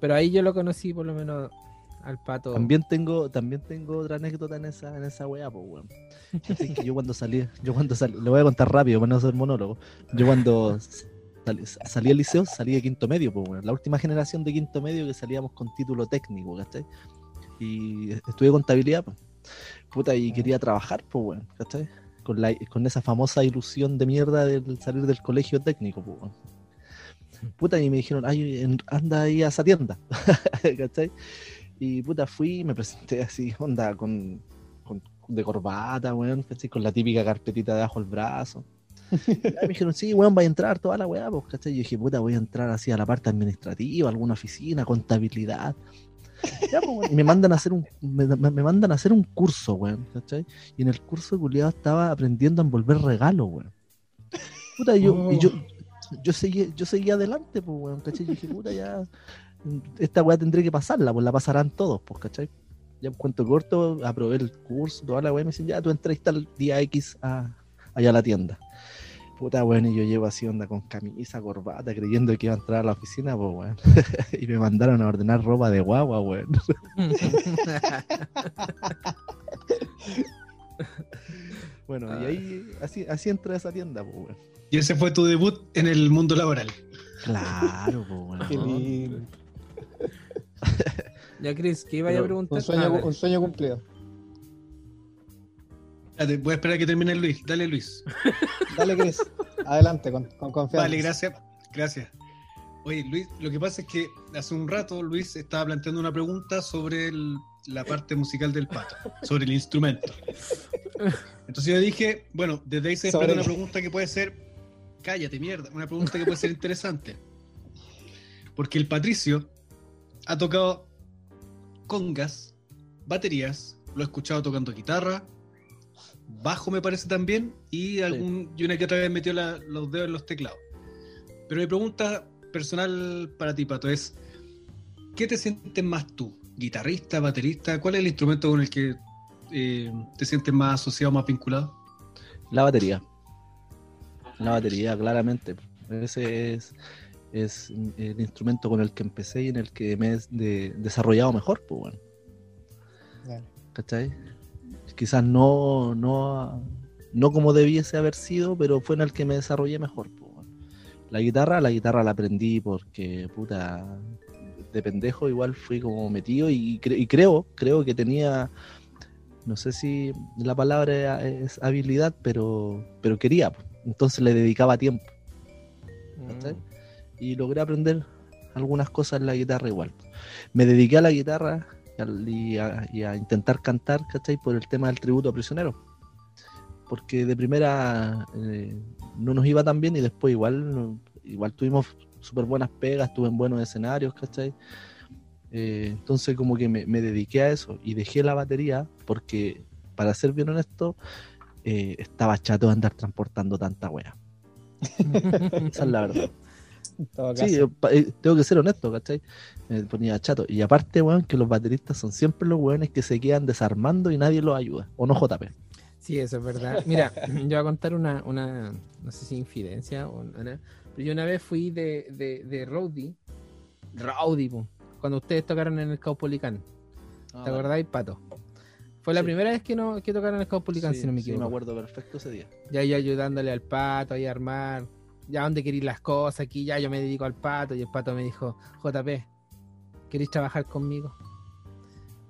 Pero 0.00 0.14
ahí 0.14 0.30
yo 0.30 0.42
lo 0.42 0.52
conocí 0.52 0.92
por 0.92 1.06
lo 1.06 1.14
menos 1.14 1.50
al 2.02 2.22
pato. 2.22 2.52
También 2.52 2.82
tengo, 2.88 3.30
también 3.30 3.62
tengo 3.62 3.96
otra 3.98 4.16
anécdota 4.16 4.56
en 4.56 4.66
esa, 4.66 4.94
en 4.96 5.04
esa 5.04 5.26
weá, 5.26 5.50
pues 5.50 5.64
weón. 5.66 5.88
Así 6.50 6.74
que 6.74 6.84
yo 6.84 6.92
cuando 6.94 7.14
salí, 7.14 7.48
yo 7.62 7.72
cuando 7.72 7.94
salí, 7.94 8.14
le 8.20 8.28
voy 8.28 8.40
a 8.40 8.44
contar 8.44 8.70
rápido 8.70 9.00
para 9.00 9.08
no 9.10 9.16
hacer 9.16 9.32
monólogo. 9.34 9.78
Yo 10.12 10.26
cuando 10.26 10.78
salí, 11.44 11.64
salí 11.66 12.10
al 12.10 12.16
liceo, 12.16 12.44
salí 12.44 12.72
de 12.74 12.82
quinto 12.82 13.06
medio, 13.08 13.32
pues 13.32 13.48
weón. 13.48 13.64
La 13.66 13.72
última 13.72 13.98
generación 13.98 14.44
de 14.44 14.52
quinto 14.52 14.80
medio 14.82 15.06
que 15.06 15.14
salíamos 15.14 15.52
con 15.52 15.68
título 15.74 16.06
técnico, 16.06 16.56
¿cachai? 16.56 16.84
Y 17.60 18.12
estudié 18.12 18.50
contabilidad, 18.50 19.04
pues. 19.04 19.16
Puta, 19.92 20.14
y 20.14 20.32
quería 20.32 20.58
trabajar, 20.58 21.04
pues 21.10 21.24
weón, 21.24 21.48
¿cachai? 21.58 21.88
Con, 22.22 22.40
la, 22.40 22.54
con 22.70 22.86
esa 22.86 23.02
famosa 23.02 23.44
ilusión 23.44 23.98
de 23.98 24.06
mierda 24.06 24.46
del 24.46 24.78
salir 24.80 25.02
del 25.06 25.20
colegio 25.20 25.60
técnico, 25.60 26.02
pues 26.02 26.32
puta, 27.58 27.78
y 27.78 27.90
me 27.90 27.98
dijeron, 27.98 28.24
ay, 28.26 28.62
en- 28.62 28.78
anda 28.86 29.22
ahí 29.22 29.42
a 29.42 29.48
esa 29.48 29.62
tienda, 29.62 29.98
¿cachai? 30.78 31.12
Y 31.78 32.02
puta, 32.02 32.26
fui 32.26 32.64
me 32.64 32.74
presenté 32.74 33.22
así, 33.22 33.52
onda, 33.58 33.94
con, 33.94 34.40
con- 34.82 35.02
de 35.28 35.44
corbata, 35.44 36.14
weón, 36.14 36.42
¿cachai? 36.42 36.70
Con 36.70 36.82
la 36.82 36.92
típica 36.92 37.24
carpetita 37.24 37.74
debajo 37.74 38.00
del 38.00 38.08
brazo. 38.08 38.64
Y 39.10 39.42
me 39.62 39.68
dijeron, 39.68 39.94
sí, 39.94 40.12
weón, 40.14 40.34
va 40.36 40.42
a 40.42 40.44
entrar 40.44 40.78
toda 40.78 40.96
la 40.98 41.06
weá, 41.06 41.30
pues, 41.30 41.44
¿cachai? 41.50 41.72
Yo 41.72 41.78
dije, 41.78 41.96
puta, 41.98 42.20
voy 42.20 42.34
a 42.34 42.38
entrar 42.38 42.70
así 42.70 42.90
a 42.90 42.96
la 42.96 43.06
parte 43.06 43.30
administrativa, 43.30 44.08
alguna 44.08 44.32
oficina, 44.32 44.84
contabilidad. 44.84 45.74
Ya, 46.70 46.80
pues, 46.80 47.10
y 47.10 47.14
me 47.14 47.24
mandan 47.24 47.52
a 47.52 47.54
hacer 47.56 47.72
un, 47.72 47.86
me, 48.00 48.26
me- 48.26 48.62
mandan 48.62 48.92
a 48.92 48.96
hacer 48.96 49.12
un 49.12 49.22
curso, 49.22 49.74
weón, 49.74 50.06
¿cachai? 50.12 50.44
Y 50.76 50.82
en 50.82 50.88
el 50.88 51.00
curso, 51.00 51.38
culiado, 51.38 51.70
estaba 51.70 52.10
aprendiendo 52.10 52.60
a 52.60 52.64
envolver 52.64 52.98
regalos, 52.98 53.48
weón. 53.50 53.72
Puta, 54.76 54.96
yo, 54.96 55.28
y 55.30 55.38
yo, 55.38 55.50
yo 56.22 56.32
seguí, 56.32 56.72
yo 56.74 56.84
seguí 56.84 57.10
adelante, 57.10 57.62
pues, 57.62 57.78
weón, 57.80 58.00
¿cachai? 58.00 58.26
Yo 58.26 58.32
dije, 58.32 58.48
puta, 58.48 58.72
ya, 58.72 59.02
esta 59.98 60.22
weá 60.22 60.36
tendré 60.36 60.62
que 60.62 60.72
pasarla, 60.72 61.12
pues 61.12 61.24
la 61.24 61.32
pasarán 61.32 61.70
todos, 61.70 62.00
pues, 62.04 62.20
¿cachai? 62.20 62.50
Ya 63.00 63.10
un 63.10 63.16
cuento 63.16 63.46
corto, 63.46 64.00
aprobé 64.04 64.36
el 64.36 64.50
curso, 64.58 65.04
toda 65.06 65.22
la 65.22 65.32
weá, 65.32 65.44
me 65.44 65.50
dicen, 65.50 65.66
ya, 65.66 65.80
tú 65.80 65.90
entraste 65.90 66.30
al 66.30 66.48
día 66.58 66.80
X 66.80 67.16
a, 67.22 67.54
allá 67.94 68.10
a 68.10 68.12
la 68.12 68.22
tienda. 68.22 68.58
Puta, 69.38 69.64
weón, 69.64 69.86
y 69.86 69.96
yo 69.96 70.04
llevo 70.04 70.26
así 70.26 70.46
onda 70.46 70.66
con 70.66 70.82
camisa, 70.82 71.40
corbata, 71.40 71.94
creyendo 71.94 72.36
que 72.38 72.46
iba 72.46 72.54
a 72.54 72.58
entrar 72.58 72.80
a 72.80 72.84
la 72.84 72.92
oficina, 72.92 73.36
pues, 73.36 73.50
weón. 73.52 73.76
y 74.40 74.46
me 74.46 74.58
mandaron 74.58 75.02
a 75.02 75.08
ordenar 75.08 75.42
ropa 75.42 75.70
de 75.70 75.80
guagua, 75.80 76.20
weón. 76.20 76.48
Bueno, 81.86 82.08
y 82.22 82.24
ahí, 82.24 82.66
así, 82.80 83.04
así 83.08 83.28
entré 83.28 83.54
a 83.54 83.56
esa 83.58 83.70
tienda, 83.70 84.02
pues, 84.02 84.16
weón. 84.16 84.36
Y 84.70 84.78
ese 84.78 84.94
fue 84.94 85.10
tu 85.10 85.24
debut 85.24 85.60
en 85.74 85.86
el 85.86 86.10
mundo 86.10 86.34
laboral. 86.34 86.68
Claro, 87.24 88.04
pues, 88.08 88.20
weón. 88.20 88.48
Qué 88.48 88.56
lindo. 88.56 89.20
ya, 91.42 91.54
Chris, 91.54 91.84
¿qué 91.84 91.98
iba 91.98 92.10
a 92.10 92.22
preguntar? 92.22 92.56
Un 92.56 92.62
sueño, 92.62 92.82
Ah, 92.84 93.00
un 93.04 93.12
sueño 93.14 93.40
cumplido. 93.40 93.80
Espérate, 96.16 96.36
voy 96.38 96.52
a 96.52 96.54
esperar 96.54 96.76
a 96.76 96.78
que 96.78 96.86
termine 96.86 97.14
Luis. 97.16 97.44
Dale, 97.44 97.66
Luis. 97.66 98.04
Dale, 98.76 98.96
Chris. 98.96 99.18
Adelante, 99.66 100.12
con, 100.12 100.24
con 100.38 100.52
confianza. 100.52 100.84
Vale, 100.86 100.98
gracias. 100.98 101.32
Gracias. 101.72 102.08
Oye, 102.84 103.04
Luis, 103.10 103.26
lo 103.40 103.50
que 103.50 103.58
pasa 103.58 103.80
es 103.80 103.88
que 103.88 104.06
hace 104.34 104.54
un 104.54 104.68
rato 104.68 105.02
Luis 105.02 105.34
estaba 105.36 105.64
planteando 105.66 106.00
una 106.00 106.12
pregunta 106.12 106.60
sobre 106.62 107.08
el- 107.08 107.36
la 107.66 107.82
parte 107.84 108.14
musical 108.14 108.52
del 108.52 108.68
pato, 108.68 108.94
sobre 109.22 109.44
el 109.44 109.52
instrumento. 109.52 110.12
Entonces 111.48 111.72
yo 111.74 111.80
dije, 111.80 112.28
bueno, 112.34 112.62
desde 112.66 112.90
ahí 112.90 112.96
se 112.96 113.06
desprende 113.08 113.32
una 113.34 113.42
pregunta 113.42 113.80
que 113.80 113.90
puede 113.90 114.06
ser, 114.06 114.34
cállate 115.02 115.40
mierda, 115.40 115.70
una 115.72 115.86
pregunta 115.86 116.18
que 116.18 116.24
puede 116.26 116.36
ser 116.36 116.50
interesante. 116.50 117.16
Porque 118.54 118.76
el 118.78 118.86
Patricio 118.86 119.48
ha 120.26 120.36
tocado 120.38 120.86
congas, 121.86 122.54
baterías, 123.06 123.78
lo 123.94 124.02
he 124.02 124.04
escuchado 124.04 124.42
tocando 124.42 124.72
guitarra, 124.72 125.24
bajo 126.42 126.70
me 126.70 126.80
parece 126.82 127.08
también, 127.08 127.54
y, 127.70 128.00
algún, 128.00 128.50
y 128.56 128.64
una 128.64 128.76
que 128.76 128.84
otra 128.84 128.98
vez 128.98 129.10
metió 129.10 129.32
la- 129.32 129.58
los 129.68 129.90
dedos 129.90 130.06
en 130.06 130.12
los 130.12 130.26
teclados. 130.26 130.58
Pero 131.48 131.60
mi 131.60 131.66
pregunta 131.66 132.26
personal 132.52 133.30
para 133.38 133.54
ti, 133.54 133.64
Pato, 133.64 133.88
es, 133.88 134.14
¿qué 135.16 135.26
te 135.26 135.36
sientes 135.36 135.82
más 135.84 136.06
tú? 136.14 136.36
¿Guitarrista, 136.56 137.20
baterista? 137.20 137.80
¿Cuál 137.80 137.96
es 137.96 138.00
el 138.00 138.06
instrumento 138.06 138.50
con 138.50 138.60
el 138.60 138.70
que 138.70 138.94
eh, 139.52 139.92
te 140.16 140.24
sientes 140.24 140.52
más 140.54 140.80
asociado, 140.80 141.12
más 141.12 141.26
vinculado? 141.26 141.74
La 142.50 142.62
batería. 142.62 143.02
La 144.38 144.52
batería, 144.52 144.96
claramente. 144.96 145.54
Ese 145.90 146.54
es, 146.54 146.72
es 147.32 147.70
el 147.70 148.20
instrumento 148.20 148.68
con 148.68 148.80
el 148.80 148.92
que 148.92 149.02
empecé 149.02 149.42
y 149.42 149.48
en 149.48 149.56
el 149.56 149.70
que 149.72 149.96
me 149.96 150.12
he 150.14 150.18
de- 150.30 150.72
desarrollado 150.76 151.32
mejor, 151.32 151.62
pues 151.68 151.80
bueno. 151.80 151.98
¿Cachai? 153.72 154.12
Quizás 154.96 155.24
no, 155.24 155.94
no, 155.94 156.62
no 157.12 157.30
como 157.32 157.52
debiese 157.52 157.96
haber 157.96 158.14
sido, 158.14 158.56
pero 158.56 158.80
fue 158.80 158.96
en 158.96 159.02
el 159.02 159.12
que 159.12 159.24
me 159.24 159.34
desarrollé 159.34 159.78
mejor. 159.78 160.10
La 161.10 161.20
guitarra, 161.20 161.60
la 161.60 161.70
guitarra 161.70 162.02
la 162.02 162.10
aprendí 162.12 162.60
porque, 162.60 163.28
puta, 163.34 163.86
de 164.72 164.82
pendejo 164.82 165.28
igual 165.28 165.54
fui 165.54 165.80
como 165.80 166.08
metido 166.10 166.50
y, 166.50 166.80
cre- 166.80 166.98
y 166.98 167.06
creo, 167.06 167.46
creo 167.54 167.84
que 167.84 167.94
tenía, 167.94 168.50
no 169.46 169.56
sé 169.56 169.70
si 169.70 170.12
la 170.36 170.54
palabra 170.56 171.24
es 171.24 171.62
habilidad, 171.62 172.14
pero, 172.22 172.84
pero 173.00 173.16
quería, 173.18 173.52
entonces 173.84 174.20
le 174.24 174.34
dedicaba 174.34 174.76
tiempo 174.76 175.04
¿cachai? 176.28 176.56
y 177.20 177.36
logré 177.36 177.60
aprender 177.60 178.04
algunas 178.54 178.90
cosas 178.90 179.20
en 179.20 179.26
la 179.26 179.34
guitarra 179.34 179.68
igual. 179.68 179.92
Me 180.52 180.66
dediqué 180.66 180.98
a 180.98 181.02
la 181.02 181.10
guitarra 181.10 181.68
y 182.26 182.58
a, 182.58 182.86
y 182.92 183.02
a 183.02 183.16
intentar 183.16 183.60
cantar, 183.62 184.06
¿cachai? 184.08 184.36
Por 184.36 184.54
el 184.56 184.66
tema 184.68 184.88
del 184.88 185.00
tributo 185.00 185.28
a 185.28 185.32
prisioneros. 185.32 185.74
Porque 186.88 187.24
de 187.24 187.36
primera 187.36 188.26
eh, 188.36 188.76
no 189.16 189.32
nos 189.34 189.46
iba 189.46 189.62
tan 189.64 189.80
bien 189.80 189.96
y 189.96 190.00
después 190.00 190.32
igual, 190.32 190.98
igual 191.22 191.52
tuvimos 191.52 191.86
súper 192.20 192.44
buenas 192.44 192.68
pegas, 192.80 193.08
estuve 193.08 193.28
en 193.28 193.36
buenos 193.36 193.60
escenarios, 193.60 194.12
¿cachai? 194.14 194.54
Eh, 195.50 195.88
entonces 195.92 196.34
como 196.36 196.56
que 196.56 196.68
me, 196.68 196.84
me 196.86 197.00
dediqué 197.00 197.42
a 197.42 197.50
eso 197.50 197.78
y 197.82 197.94
dejé 197.94 198.22
la 198.22 198.34
batería 198.34 198.88
porque, 199.06 199.62
para 199.94 200.12
ser 200.14 200.32
bien 200.32 200.48
honesto, 200.48 200.96
eh, 201.64 201.94
estaba 201.98 202.36
chato 202.38 202.66
de 202.66 202.72
andar 202.72 202.94
transportando 202.94 203.56
tanta 203.56 203.88
wea. 203.88 204.16
Esa 205.72 205.84
es 205.84 205.90
la 205.90 206.00
verdad. 206.02 206.30
Sí, 207.48 207.56
yo 207.56 207.68
pa- 207.70 207.92
eh, 207.92 208.12
tengo 208.20 208.36
que 208.36 208.44
ser 208.44 208.58
honesto, 208.58 208.90
¿cachai? 208.92 209.22
Me 209.68 209.82
ponía 209.84 210.18
chato. 210.18 210.44
Y 210.48 210.60
aparte, 210.62 211.00
weón, 211.02 211.22
que 211.22 211.36
los 211.36 211.48
bateristas 211.48 211.96
son 211.96 212.12
siempre 212.12 212.46
los 212.48 212.58
weones 212.60 212.90
que 212.90 213.02
se 213.02 213.18
quedan 213.18 213.46
desarmando 213.46 214.10
y 214.10 214.18
nadie 214.18 214.42
los 214.42 214.56
ayuda. 214.56 214.88
O 214.96 215.06
no 215.06 215.14
JP. 215.14 215.44
Sí, 215.98 216.18
eso 216.18 216.36
es 216.36 216.44
verdad. 216.44 216.82
Mira, 216.86 217.12
yo 217.28 217.44
voy 217.44 217.54
a 217.54 217.62
contar 217.62 217.94
una, 217.94 218.22
una 218.26 218.72
no 219.02 219.10
sé 219.10 219.24
si 219.24 219.36
infidencia 219.36 220.06
o 220.06 220.20
una, 220.20 220.60
pero 220.94 221.06
yo 221.06 221.12
una 221.12 221.24
vez 221.24 221.42
fui 221.42 221.70
de, 221.70 222.06
de, 222.10 222.44
de 222.44 222.64
Rowdy, 222.66 223.14
Rowdy, 223.94 224.50
cuando 225.00 225.18
ustedes 225.18 225.44
tocaron 225.46 225.78
en 225.78 225.90
el 225.90 225.98
Caupolicán. 225.98 226.62
¿Te 227.32 227.50
acordáis, 227.50 227.86
Pato? 227.86 228.20
Fue 229.00 229.12
la 229.12 229.20
Sí. 229.20 229.24
primera 229.24 229.50
vez 229.50 229.62
que, 229.62 229.74
no, 229.76 230.00
que 230.02 230.12
tocaron 230.12 230.36
en 230.36 230.42
el 230.42 230.48
Caupolicán, 230.48 230.94
Sí, 230.94 231.00
si 231.00 231.06
no 231.06 231.12
me 231.12 231.20
sí, 231.20 231.30
equivoco. 231.30 231.40
me 231.42 231.46
acuerdo 231.48 231.74
perfecto 231.74 232.16
ese 232.18 232.30
día. 232.30 232.46
Ya 232.70 232.82
yo 232.84 232.96
ayudándole 232.96 233.50
al 233.50 233.60
Pato 233.62 234.14
ahí 234.14 234.26
a 234.26 234.30
armar. 234.30 234.86
Ya 235.28 235.42
dónde 235.42 235.62
queréis 235.64 235.84
las 235.84 236.00
cosas, 236.00 236.40
aquí 236.40 236.64
ya 236.66 236.78
yo 236.78 236.90
me 236.90 237.00
dedico 237.00 237.24
al 237.24 237.34
Pato. 237.34 237.74
Y 237.74 237.80
el 237.80 237.88
Pato 237.90 238.14
me 238.14 238.22
dijo, 238.22 238.56
JP, 238.82 239.24
¿queréis 240.14 240.30
trabajar 240.30 240.64
conmigo? 240.66 241.12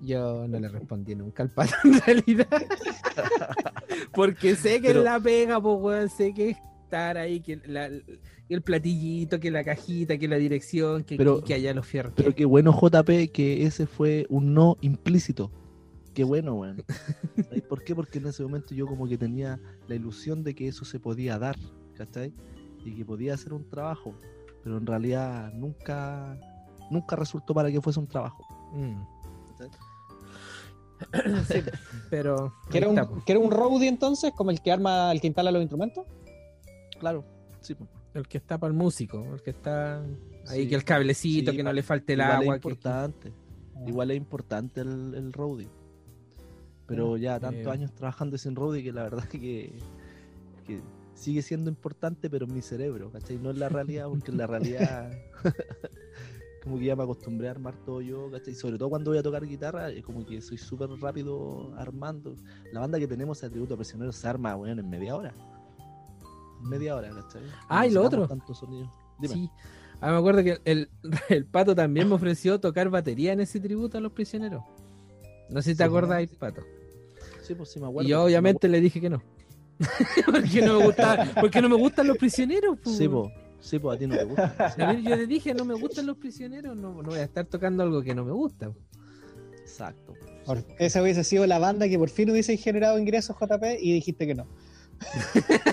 Yo 0.00 0.48
no 0.48 0.58
le 0.58 0.68
respondí 0.68 1.14
nunca 1.14 1.42
al 1.42 1.50
Pato 1.50 1.74
en 1.84 2.00
realidad. 2.00 2.48
Porque 4.14 4.56
sé 4.56 4.80
que 4.80 4.88
Pero- 4.88 5.00
es 5.00 5.04
la 5.04 5.20
pega, 5.20 5.60
pues 5.60 5.76
weón, 5.78 6.08
sé 6.08 6.32
que 6.32 6.56
estar 6.84 7.18
ahí, 7.18 7.40
que 7.40 7.60
la- 7.66 7.90
el 8.48 8.62
platillito, 8.62 9.38
que 9.38 9.50
la 9.50 9.62
cajita, 9.64 10.16
que 10.16 10.28
la 10.28 10.36
dirección, 10.36 11.04
que, 11.04 11.16
Pero- 11.18 11.44
que 11.44 11.52
allá 11.52 11.74
los 11.74 11.86
fierros. 11.86 12.14
Pero 12.16 12.34
qué 12.34 12.46
bueno, 12.46 12.72
JP, 12.72 13.28
que 13.32 13.66
ese 13.66 13.86
fue 13.86 14.24
un 14.30 14.54
no 14.54 14.78
implícito. 14.80 15.50
Qué 16.14 16.24
bueno, 16.24 16.54
weón. 16.54 16.82
¿Sabes 17.36 17.62
por 17.62 17.84
qué? 17.84 17.94
Porque 17.94 18.18
en 18.18 18.26
ese 18.28 18.42
momento 18.44 18.74
yo 18.74 18.86
como 18.86 19.06
que 19.06 19.18
tenía 19.18 19.60
la 19.88 19.94
ilusión 19.94 20.42
de 20.42 20.54
que 20.54 20.68
eso 20.68 20.86
se 20.86 20.98
podía 21.00 21.38
dar, 21.38 21.56
¿cachai? 21.98 22.32
Y 22.82 22.94
que 22.94 23.04
podía 23.04 23.36
ser 23.36 23.52
un 23.52 23.68
trabajo. 23.68 24.14
Pero 24.62 24.78
en 24.78 24.86
realidad 24.86 25.52
nunca, 25.52 26.38
nunca 26.90 27.16
resultó 27.16 27.54
para 27.54 27.70
que 27.70 27.80
fuese 27.80 28.00
un 28.00 28.06
trabajo. 28.06 28.44
Mm. 28.72 29.02
Sí, 31.48 31.60
pero. 32.10 32.54
¿Que 32.70 32.78
era, 32.78 32.86
ahí 32.88 32.94
está, 32.96 33.10
un, 33.10 33.22
era 33.26 33.38
un 33.38 33.50
roadie 33.50 33.88
entonces? 33.88 34.32
¿Como 34.36 34.50
el 34.50 34.60
que 34.60 34.72
arma, 34.72 35.12
el 35.12 35.20
que 35.20 35.26
instala 35.26 35.50
los 35.50 35.60
instrumentos? 35.62 36.06
Claro, 36.98 37.24
sí. 37.60 37.76
El 38.14 38.28
que 38.28 38.38
está 38.38 38.58
para 38.58 38.70
el 38.70 38.76
músico, 38.78 39.24
el 39.34 39.42
que 39.42 39.50
está 39.50 40.00
ahí, 40.48 40.62
Sí, 40.62 40.68
que 40.68 40.74
el 40.76 40.84
cablecito, 40.84 41.50
sí, 41.50 41.56
que 41.56 41.62
no 41.64 41.72
le 41.72 41.82
falte 41.82 42.12
el 42.12 42.20
Igual 42.20 42.32
agua. 42.42 42.56
es 42.56 42.62
que- 42.62 42.68
importante. 42.68 43.32
Igual 43.86 44.10
es 44.12 44.16
importante 44.16 44.80
el, 44.82 45.14
el 45.14 45.32
roadie. 45.32 45.68
Pero 46.86 47.16
ya 47.16 47.40
tantos 47.40 47.66
Eh. 47.66 47.70
años 47.70 47.92
trabajando 47.92 48.38
sin 48.38 48.54
roadie 48.54 48.82
que 48.84 48.92
la 48.92 49.02
verdad 49.02 49.24
que, 49.28 49.76
que 50.66 50.80
sigue 51.14 51.42
siendo 51.42 51.70
importante, 51.70 52.30
pero 52.30 52.46
en 52.46 52.54
mi 52.54 52.62
cerebro, 52.62 53.10
¿cachai? 53.10 53.36
No 53.38 53.50
en 53.50 53.58
la 53.58 53.68
realidad, 53.68 54.06
porque 54.08 54.30
en 54.30 54.38
la 54.38 54.46
realidad 54.46 55.10
como 56.64 56.78
que 56.78 56.86
ya 56.86 56.96
me 56.96 57.02
acostumbré 57.04 57.48
a 57.48 57.50
armar 57.52 57.76
todo 57.84 58.00
yo, 58.00 58.30
¿cachai? 58.30 58.54
Sobre 58.54 58.78
todo 58.78 58.88
cuando 58.88 59.10
voy 59.10 59.18
a 59.18 59.22
tocar 59.22 59.46
guitarra, 59.46 59.90
es 59.90 60.02
como 60.04 60.24
que 60.26 60.40
soy 60.40 60.56
súper 60.58 60.88
rápido 61.00 61.72
armando. 61.76 62.34
La 62.72 62.80
banda 62.80 62.98
que 62.98 63.06
tenemos, 63.06 63.42
el 63.42 63.50
tributo 63.50 63.74
a 63.74 63.76
prisioneros, 63.76 64.16
se 64.16 64.26
arma, 64.26 64.56
weón, 64.56 64.78
en 64.78 64.88
media 64.88 65.14
hora. 65.14 65.34
En 66.62 66.68
media 66.68 66.96
hora, 66.96 67.10
¿cachai? 67.10 67.42
Ah, 67.68 67.86
y 67.86 67.90
lo 67.90 68.02
otro. 68.02 68.26
tanto 68.26 68.54
sonido. 68.54 68.90
Dime. 69.20 69.34
Sí. 69.34 69.50
Ah, 70.00 70.10
me 70.10 70.16
acuerdo 70.18 70.42
que 70.42 70.58
el, 70.64 70.88
el 71.28 71.44
pato 71.46 71.74
también 71.74 72.08
me 72.08 72.14
ofreció 72.14 72.58
tocar 72.58 72.88
batería 72.90 73.32
en 73.32 73.40
ese 73.40 73.60
tributo 73.60 73.98
a 73.98 74.00
los 74.00 74.12
prisioneros. 74.12 74.62
No 75.50 75.60
sé 75.62 75.72
si 75.72 75.76
te 75.76 75.84
Sí. 75.84 75.88
acordáis, 75.88 76.30
pato. 76.34 76.62
Sí, 77.42 77.54
pues 77.54 77.70
sí 77.70 77.78
me 77.78 77.86
acuerdo. 77.86 78.08
Y 78.08 78.10
yo 78.10 78.24
obviamente 78.24 78.68
le 78.68 78.80
dije 78.80 79.00
que 79.00 79.10
no. 79.10 79.22
porque 80.26 80.62
no 80.62 80.78
me 80.78 80.86
gusta, 80.86 81.30
porque 81.40 81.60
no 81.60 81.68
me 81.68 81.76
gustan 81.76 82.06
los 82.06 82.16
prisioneros. 82.16 82.78
po. 82.78 82.90
Sí, 82.90 83.06
po. 83.08 83.30
Sí, 83.64 83.78
pues 83.78 83.96
a 83.96 83.98
ti 83.98 84.06
no 84.06 84.14
te 84.14 84.24
gusta. 84.24 84.74
A 84.78 84.92
mí, 84.92 85.02
yo 85.02 85.16
te 85.16 85.26
dije, 85.26 85.54
no 85.54 85.64
me 85.64 85.72
gustan 85.72 86.04
los 86.04 86.18
prisioneros, 86.18 86.76
no, 86.76 87.02
no 87.02 87.08
voy 87.08 87.18
a 87.18 87.24
estar 87.24 87.46
tocando 87.46 87.82
algo 87.82 88.02
que 88.02 88.14
no 88.14 88.22
me 88.22 88.32
gusta. 88.32 88.70
Exacto. 89.58 90.12
Por- 90.44 90.62
Esa 90.78 91.02
hubiese 91.02 91.24
sido 91.24 91.46
la 91.46 91.58
banda 91.58 91.88
que 91.88 91.98
por 91.98 92.10
fin 92.10 92.30
hubiese 92.30 92.58
generado 92.58 92.98
ingresos 92.98 93.34
JP 93.40 93.80
y 93.80 93.94
dijiste 93.94 94.26
que 94.26 94.34
no. 94.34 94.46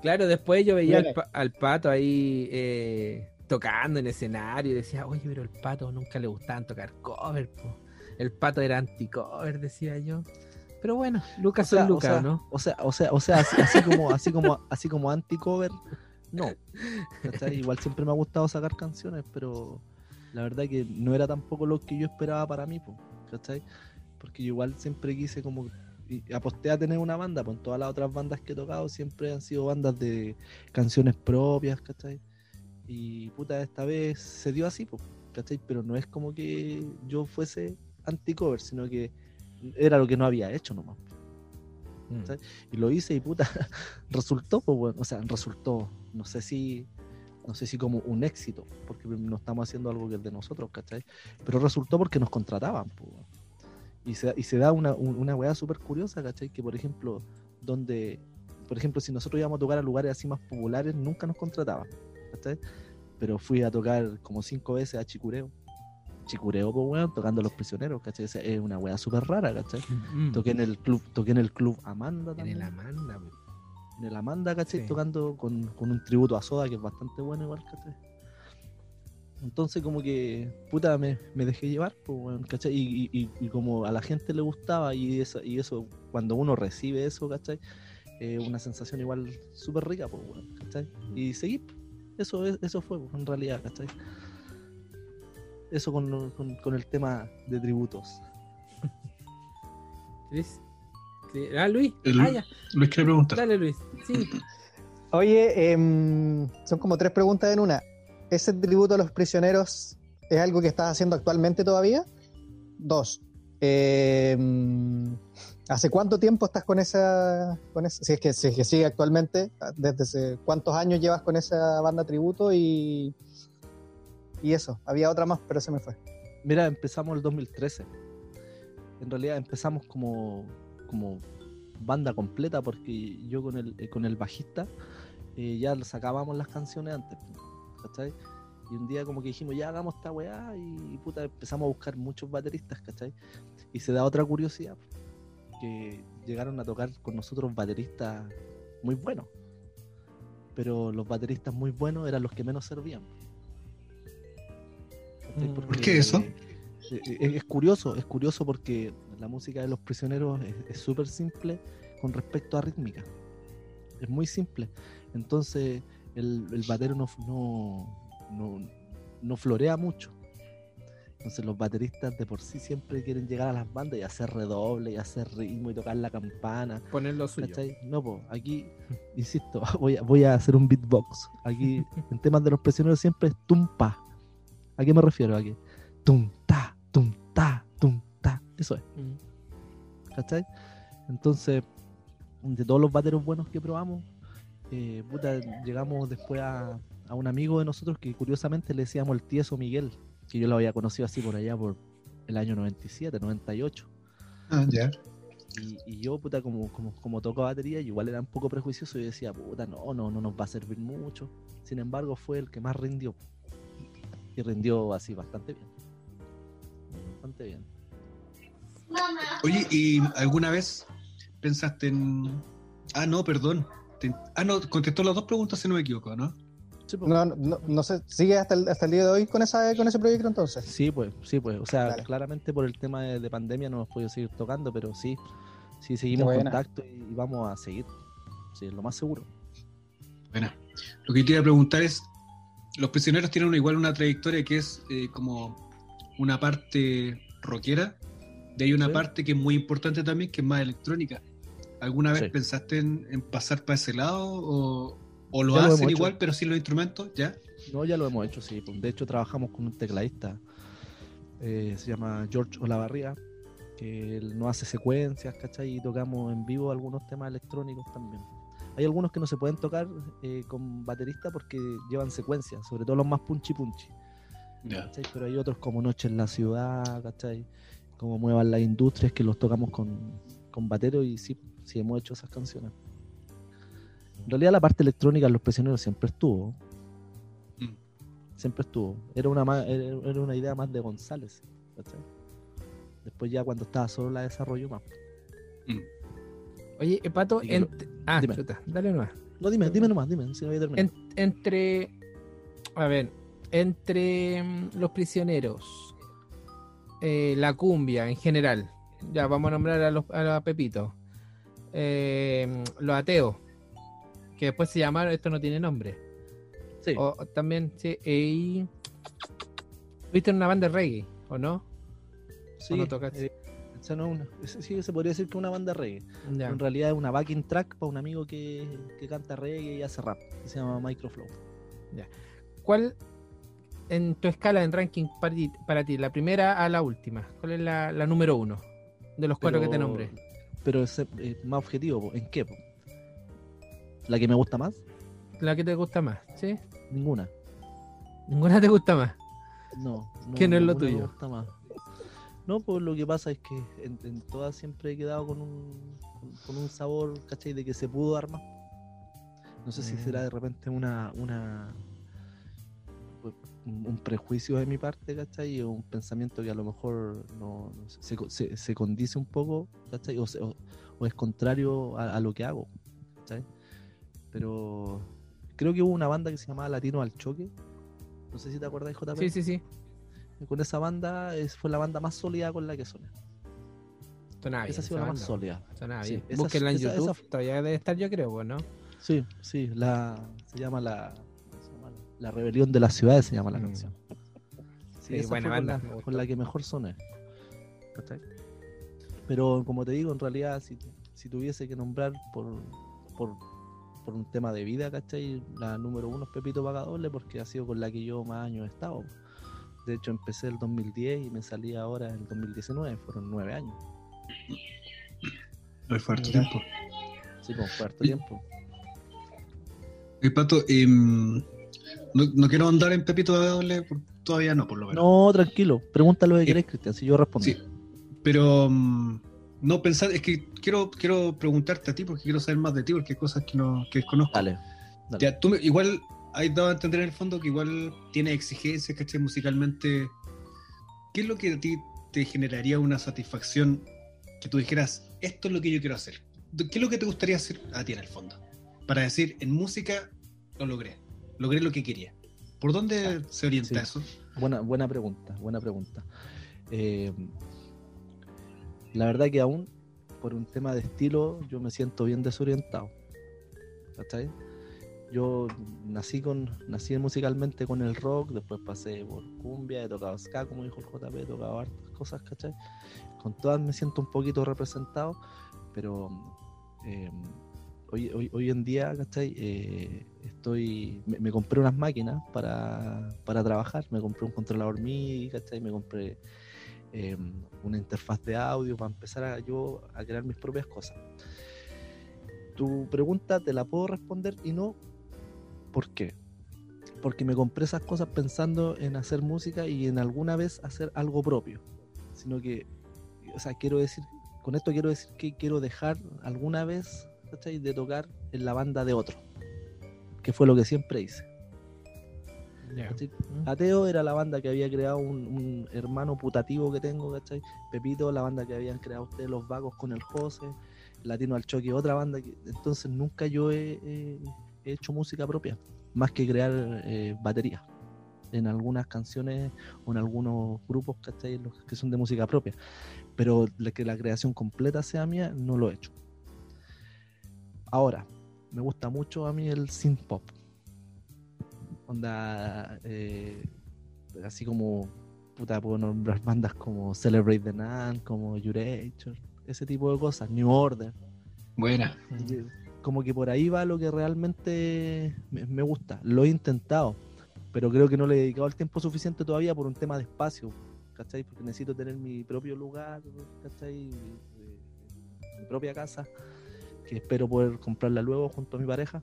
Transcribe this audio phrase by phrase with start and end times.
[0.00, 5.42] Claro, después yo veía al, pato ahí eh, tocando en escenario y decía, oye, pero
[5.42, 7.78] el pato nunca le gustaban tocar cover, po.
[8.18, 10.22] El pato era anti-cover, decía yo.
[10.82, 12.46] Pero bueno, Lucas o sea, son Lucas, o sea, ¿no?
[12.50, 15.70] O sea, o sea, o sea, así, así como, así como, así como anti-cover,
[16.34, 16.52] no.
[17.22, 17.58] ¿cachai?
[17.60, 19.80] Igual siempre me ha gustado sacar canciones, pero
[20.32, 22.96] la verdad que no era tampoco lo que yo esperaba para mí, po,
[23.30, 23.62] ¿cachai?
[24.18, 25.70] Porque yo igual siempre quise como
[26.08, 28.88] y aposté a tener una banda, pues en todas las otras bandas que he tocado
[28.88, 30.36] siempre han sido bandas de
[30.72, 32.20] canciones propias, ¿cachai?
[32.86, 35.58] Y puta, esta vez se dio así, pues, ¿cachai?
[35.66, 39.10] Pero no es como que yo fuese anti-cover, sino que
[39.76, 40.98] era lo que no había hecho nomás.
[42.10, 42.18] Mm.
[42.20, 42.38] ¿cachai?
[42.72, 43.48] Y lo hice y puta,
[44.10, 46.86] resultó, pues bueno, o sea, resultó, no sé si,
[47.46, 50.70] no sé si como un éxito, porque no estamos haciendo algo que es de nosotros,
[50.70, 51.04] ¿cachai?
[51.44, 53.10] Pero resultó porque nos contrataban, pues.
[54.06, 56.50] Y se, y se da una, un- una weá súper curiosa, ¿cachai?
[56.50, 57.22] Que por ejemplo,
[57.62, 58.20] donde,
[58.68, 61.88] por ejemplo, si nosotros íbamos a tocar a lugares así más populares, nunca nos contrataban,
[62.32, 62.58] ¿cachai?
[63.18, 65.50] Pero fui a tocar como cinco veces a Chicureo.
[66.24, 68.24] Chicureo, pues weón, tocando a los prisioneros, ¿cachai?
[68.26, 69.80] Es una weá súper rara, ¿cachai?
[70.12, 70.32] Mm.
[70.32, 72.56] Toqué en el club, toqué en el club Amanda En también.
[72.58, 73.30] el Amanda, po.
[73.98, 74.80] En el Amanda, ¿cachai?
[74.80, 74.86] Sí.
[74.86, 77.94] Tocando con, con un tributo a Soda que es bastante bueno igual, ¿cachai?
[79.42, 82.72] Entonces como que, puta, me, me dejé llevar, pues, weón, ¿cachai?
[82.74, 86.56] Y, y- y- como a la gente le gustaba y eso, y eso cuando uno
[86.56, 87.60] recibe eso, ¿cachai?
[88.20, 90.88] Es una sensación igual súper rica, pues, weón, ¿cachai?
[91.14, 91.60] Y seguí,
[92.16, 93.86] eso, es- eso fue, pues, en realidad, ¿cachai?
[95.74, 98.20] Eso con, con- con el tema de tributos.
[100.30, 100.60] Luis.
[101.58, 101.92] Ah, Luis.
[102.04, 102.44] El- Ah, ya.
[102.74, 103.38] Luis quiere preguntar.
[103.38, 103.76] Dale, Luis.
[104.06, 104.28] Sí.
[105.10, 107.82] Oye, em, son como tres preguntas en una.
[108.30, 109.96] ¿Ese tributo a los prisioneros
[110.30, 112.04] es algo que estás haciendo actualmente todavía?
[112.78, 113.20] Dos.
[113.60, 115.16] em,
[115.68, 118.84] ¿Hace cuánto tiempo estás con esa, con esa- si es que, si es que sigue
[118.84, 123.14] actualmente, desde cuántos años llevas con esa banda tributo y,
[124.44, 124.78] y eso?
[124.84, 125.96] Había otra más, pero se me fue.
[126.44, 127.86] Mira, empezamos el 2013.
[129.00, 130.44] En realidad empezamos como,
[130.86, 131.18] como
[131.80, 134.68] banda completa porque yo con el, eh, con el bajista
[135.38, 137.18] eh, ya sacábamos las canciones antes.
[137.82, 138.12] ¿Cachai?
[138.70, 141.96] Y un día como que dijimos, ya hagamos esta weá y puta, empezamos a buscar
[141.96, 143.14] muchos bateristas, ¿cachai?
[143.72, 144.76] Y se da otra curiosidad,
[145.58, 148.26] que llegaron a tocar con nosotros bateristas
[148.82, 149.24] muy buenos.
[150.54, 153.02] Pero los bateristas muy buenos eran los que menos servían.
[155.34, 155.48] ¿Cachai?
[155.48, 155.54] Mm.
[155.54, 156.18] ¿Por qué eso?
[156.18, 156.32] eh,
[156.90, 161.60] eh, Es, es curioso, es curioso porque la música de los prisioneros es- súper simple
[162.00, 163.02] con respecto a rítmica.
[164.00, 164.68] Es muy simple.
[165.14, 165.82] Entonces
[166.14, 167.86] el, el batero no, no,
[168.30, 168.68] no,
[169.22, 170.10] no florea mucho.
[171.18, 174.90] Entonces los bateristas de por sí siempre quieren llegar a las bandas y hacer redoble
[174.92, 176.82] y hacer ritmo y tocar la campana.
[176.90, 177.46] Poner lo suyo.
[177.48, 177.78] ¿Cachai?
[177.82, 178.66] No, pues aquí,
[179.16, 181.30] insisto, voy a, voy a hacer un beatbox.
[181.44, 184.03] Aquí, en temas de los prisioneros, siempre es tumpa.
[184.76, 185.36] ¿A qué me refiero?
[185.36, 185.56] Aquí,
[186.04, 188.42] tum ta, tum ta, tum ta.
[188.56, 190.14] Eso es, Mm.
[190.14, 190.44] ¿cachai?
[191.08, 191.62] Entonces,
[192.42, 194.02] de todos los bateros buenos que probamos,
[194.70, 199.22] eh, puta, llegamos después a, a un amigo de nosotros que curiosamente le decíamos el
[199.22, 199.90] tieso Miguel,
[200.28, 201.76] que yo lo había conocido así por allá por
[202.26, 203.86] el año 97, 98.
[204.50, 204.90] Ah, ya.
[205.60, 209.04] Y, y yo, puta, como, como, como toco batería, igual era un poco prejuicioso y
[209.04, 211.30] decía, puta, no, no, no nos va a servir mucho.
[211.62, 213.14] Sin embargo, fue el que más rindió.
[214.36, 215.68] Y rindió así bastante bien.
[217.14, 217.64] Bastante bien.
[219.42, 220.86] Oye, ¿y alguna vez
[221.40, 222.42] pensaste en.
[222.94, 223.66] Ah, no, perdón.
[224.34, 226.34] Ah, no, contestó las dos preguntas si no me equivoco, ¿no?
[226.86, 229.40] Sí, pues, No, no, no sé, ¿sigue hasta el, hasta el día de hoy con,
[229.40, 230.64] esa, con ese proyecto entonces?
[230.64, 231.58] sí, pues, sí, pues.
[231.58, 232.02] O sea, Dale.
[232.02, 235.16] claramente por el tema de, de pandemia no hemos podido seguir tocando, pero sí,
[235.80, 237.86] sí seguimos en contacto y, y vamos a seguir.
[238.52, 239.24] Sí, lo más seguro.
[240.30, 240.50] Bueno,
[241.06, 242.02] lo que te iba a preguntar es,
[242.78, 245.56] los prisioneros tienen igual una trayectoria que es eh, como
[246.18, 247.96] una parte rockera,
[248.56, 248.92] de ahí una Sí.
[248.92, 251.22] parte que es muy importante también, que es más electrónica.
[251.80, 252.28] ¿Alguna vez Sí.
[252.30, 254.98] pensaste en, en pasar para ese lado o,
[255.30, 255.96] o lo Ya lo hacen hecho.
[255.96, 257.10] igual pero sin los instrumentos?
[257.14, 257.34] ¿Ya?
[257.72, 258.62] No, ya lo hemos hecho, sí.
[258.80, 260.38] De hecho, trabajamos con un tecladista.
[261.40, 263.14] eh, se llama George Olavarría.
[263.76, 265.76] Que él no hace secuencias, ¿cachai?
[265.76, 268.22] Y tocamos en vivo algunos temas electrónicos también.
[268.76, 269.88] Hay algunos que no se pueden tocar
[270.22, 271.58] eh, con baterista porque
[271.90, 273.88] llevan secuencias, sobre todo los más punchy punchy.
[274.68, 275.04] ¿cachai?
[275.12, 277.46] Pero hay otros como Noche en la Ciudad, ¿cachai?
[277.96, 280.20] Como Muevan las Industrias que los tocamos con,
[280.50, 282.72] con batero y sí, sí hemos hecho esas canciones.
[284.24, 286.54] En realidad la parte electrónica en Los Prisioneros siempre estuvo.
[287.58, 287.74] Mm.
[288.36, 288.96] Siempre estuvo.
[289.14, 291.42] Era una, era una idea más de González.
[291.76, 292.00] ¿cachai?
[293.04, 294.82] Después ya cuando estaba solo la desarrolló más.
[295.68, 295.78] Mm.
[296.80, 297.68] Oye, eh, Pato, ent-
[298.06, 298.34] ah, dime.
[298.34, 299.10] chuta, dale nomás.
[299.40, 300.80] No, dime, dime nomás, dime, si no voy a terminar.
[300.84, 301.88] En- entre,
[302.74, 303.10] a ver,
[303.50, 305.94] entre mm, los prisioneros,
[307.00, 308.70] eh, la cumbia en general,
[309.12, 310.92] ya vamos a nombrar a los, a los Pepitos,
[311.72, 313.36] eh, los ateos,
[314.38, 315.96] que después se llamaron, esto no tiene nombre,
[316.80, 316.94] Sí.
[316.96, 318.66] o, también, sí, y
[320.12, 321.62] viste en una banda de reggae, ¿o no?
[322.58, 323.14] sí, ¿O no tocas?
[323.20, 323.30] eh,
[323.84, 324.26] esa no es una-
[324.62, 326.02] sí, se podría decir que es una banda reggae.
[326.30, 328.66] En realidad es una backing track para un amigo que,
[328.98, 331.26] que canta reggae y hace rap, que se llama Microflow.
[332.62, 332.96] ¿Cuál,
[333.90, 337.52] en tu escala en ranking para ti, para ti, la primera a la última, cuál
[337.52, 338.58] es la, la número uno
[339.18, 340.10] de los cuatro que te nombré?
[340.64, 342.10] Pero es eh, más objetivo.
[342.14, 342.46] ¿en qué?
[342.46, 342.54] po?
[344.08, 344.74] ¿La que me gusta más?
[345.40, 346.58] La que te gusta más, ¿sí?
[346.90, 347.28] Ninguna.
[348.28, 349.12] Ninguna te gusta más.
[349.76, 350.10] No.
[350.36, 351.06] ¿Qué no es lo ninguna me tuyo?
[351.08, 351.46] gusta más.
[352.46, 355.98] No, pues lo que pasa es que en, en todas siempre he quedado con un,
[356.20, 357.52] con, con un sabor, ¿cachai?
[357.54, 358.42] De que se pudo armar.
[359.64, 359.98] No sé si Mm.
[359.98, 361.74] será de repente una, una
[363.66, 365.62] un prejuicio de mi parte, ¿cachai?
[365.62, 369.24] O un pensamiento que a lo mejor no, no sé, se, se, se condice un
[369.24, 370.18] poco, ¿cachai?
[370.18, 370.54] O, se- o-
[370.98, 372.68] o es contrario a, a lo que hago,
[373.20, 373.42] ¿cachai?
[374.30, 375.00] Pero
[375.56, 377.48] creo que hubo una banda que se llamaba Latino al Choque.
[378.30, 379.16] No sé si te acuerdas, JP.
[379.16, 379.62] Sí, sí, sí.
[380.48, 383.08] Con esa banda es, fue la banda más sólida con la que soné.
[384.42, 385.62] Sonaba esa ha sido la más sólida.
[385.78, 386.38] Sonaba Sí, bien.
[386.38, 387.10] Búsquenla en esa- YouTube.
[387.12, 388.56] esa- Todavía debe estar, yo creo, pues, ¿no?
[388.98, 390.16] Sí, sí, la,
[390.46, 391.14] se llama la,
[391.50, 391.90] ¿cómo se llama?
[392.18, 393.62] La rebelión de las ciudades se llama la Mm.
[393.62, 393.94] canción.
[395.00, 396.94] Sí, esa buena con banda, la- con, la, que mejor soné.
[399.26, 400.78] Pero como te digo, en realidad, si,
[401.14, 402.62] si tuviese que nombrar por,
[403.16, 403.30] por,
[404.04, 405.42] por un tema de vida, ¿cachai?
[405.58, 408.64] La número uno es Pepito Pagadoble porque ha sido con la que yo más años
[408.64, 409.04] he estado.
[409.86, 413.74] De hecho, empecé el 2010 y me salí ahora en el 2019, fueron nueve años.
[415.88, 416.62] No fue harto tiempo.
[417.42, 418.42] Sí, pues, fue harto Y- tiempo.
[420.22, 421.36] Oye, Pato, em,
[422.14, 423.86] no, no quiero andar en Pepito de doble,
[424.22, 425.04] todavía no, por lo menos.
[425.04, 425.82] No, tranquilo.
[425.92, 427.44] Pregúntalo lo que querés, Cristian, si yo respondo.
[427.44, 427.58] Sí,
[428.22, 429.20] pero mm,
[429.60, 432.94] no pensar, es que quiero, quiero preguntarte a ti porque quiero saber más de ti
[432.94, 434.32] porque hay cosas que no que desconozco.
[434.32, 434.52] Dale.
[435.10, 435.18] dale.
[435.20, 436.00] Ya, tú me- igual
[436.34, 439.20] has dado a entender en el fondo que igual tiene exigencias, ¿cachai?
[439.20, 440.08] Musicalmente.
[441.12, 441.76] ¿Qué es lo que a ti
[442.12, 443.84] te generaría una satisfacción
[444.40, 446.22] que tú dijeras, esto es lo que yo quiero hacer?
[446.56, 448.36] ¿Qué es lo que te gustaría hacer a ti en el fondo?
[448.86, 450.10] Para decir, en música
[450.58, 450.96] lo logré,
[451.38, 452.12] logré lo que quería.
[452.58, 454.00] ¿Por dónde se orienta sí.
[454.00, 454.02] eso?
[454.36, 456.04] Buena, buena pregunta, buena pregunta.
[456.70, 457.12] Eh,
[458.92, 459.68] la verdad que aún
[460.20, 462.90] por un tema de estilo yo me siento bien desorientado.
[463.96, 464.28] ¿Cachai?
[465.12, 465.46] Yo
[465.84, 470.64] nací con nací musicalmente con el rock, después pasé por cumbia, he tocado ska, como
[470.64, 472.54] dijo el JP, he tocado hartas cosas, ¿cachai?
[473.22, 475.16] Con todas me siento un poquito representado,
[475.72, 476.10] pero
[476.84, 477.10] eh,
[477.90, 479.34] hoy, hoy, hoy en día, ¿cachai?
[479.36, 485.60] Eh, estoy, me, compré unas máquinas para, para trabajar, me compré un controlador MIDI, ¿cachai?
[485.60, 486.18] Me compré
[486.92, 487.16] eh,
[487.62, 490.96] una interfaz de audio para empezar a, yo a crear mis propias cosas.
[492.56, 494.76] Tu pregunta te la puedo responder y no,
[495.74, 496.14] ¿por qué?
[497.02, 501.22] Porque me compré esas cosas pensando en hacer música y en alguna vez hacer algo
[501.22, 501.60] propio,
[502.14, 502.66] sino que,
[503.34, 504.04] o sea, quiero decir,
[504.42, 507.58] con esto quiero decir que quiero dejar alguna vez ¿cachai?
[507.58, 509.18] de tocar en la banda de otro,
[510.22, 511.24] que fue lo que siempre hice.
[512.88, 513.08] ¿cachai?
[513.08, 513.48] Mm.
[513.48, 517.42] Ateo era la banda que había creado un, un hermano putativo que tengo, ¿cachai?
[517.70, 520.46] Pepito, la banda que habían creado ustedes, Los Vagos con el José,
[521.02, 522.20] Latino al Choque, otra banda.
[522.22, 524.18] Que, entonces nunca yo he, he-
[524.64, 525.58] he hecho música propia,
[525.94, 526.50] más que crear
[526.84, 527.62] eh, batería
[528.32, 529.52] en algunas canciones
[529.84, 531.38] o en algunos grupos, ¿cachai?
[531.38, 532.52] Los que son de música propia.
[533.14, 535.92] Pero la- que la creación completa sea mía, no lo he hecho.
[537.70, 538.06] Ahora,
[538.50, 540.22] me gusta mucho a mí el synth pop.
[541.86, 543.44] Onda, eh,
[544.24, 544.88] así como,
[545.36, 550.50] puta, puedo nombrar bandas como Celebrate the Nun, como Jurator, ese tipo de cosas, New
[550.50, 550.92] Order.
[551.56, 551.96] Buena.
[552.84, 555.98] Como que por ahí va lo que realmente me, me gusta.
[556.02, 556.94] Lo he intentado,
[557.50, 560.02] pero creo que no le he dedicado el tiempo suficiente todavía por un tema de
[560.04, 560.52] espacio,
[560.92, 561.24] ¿cachai?
[561.24, 563.00] Porque necesito tener mi propio lugar,
[563.42, 563.72] ¿cachai?
[563.72, 566.06] Mi, mi- mi propia casa,
[566.86, 569.02] que espero poder comprarla luego junto a mi pareja.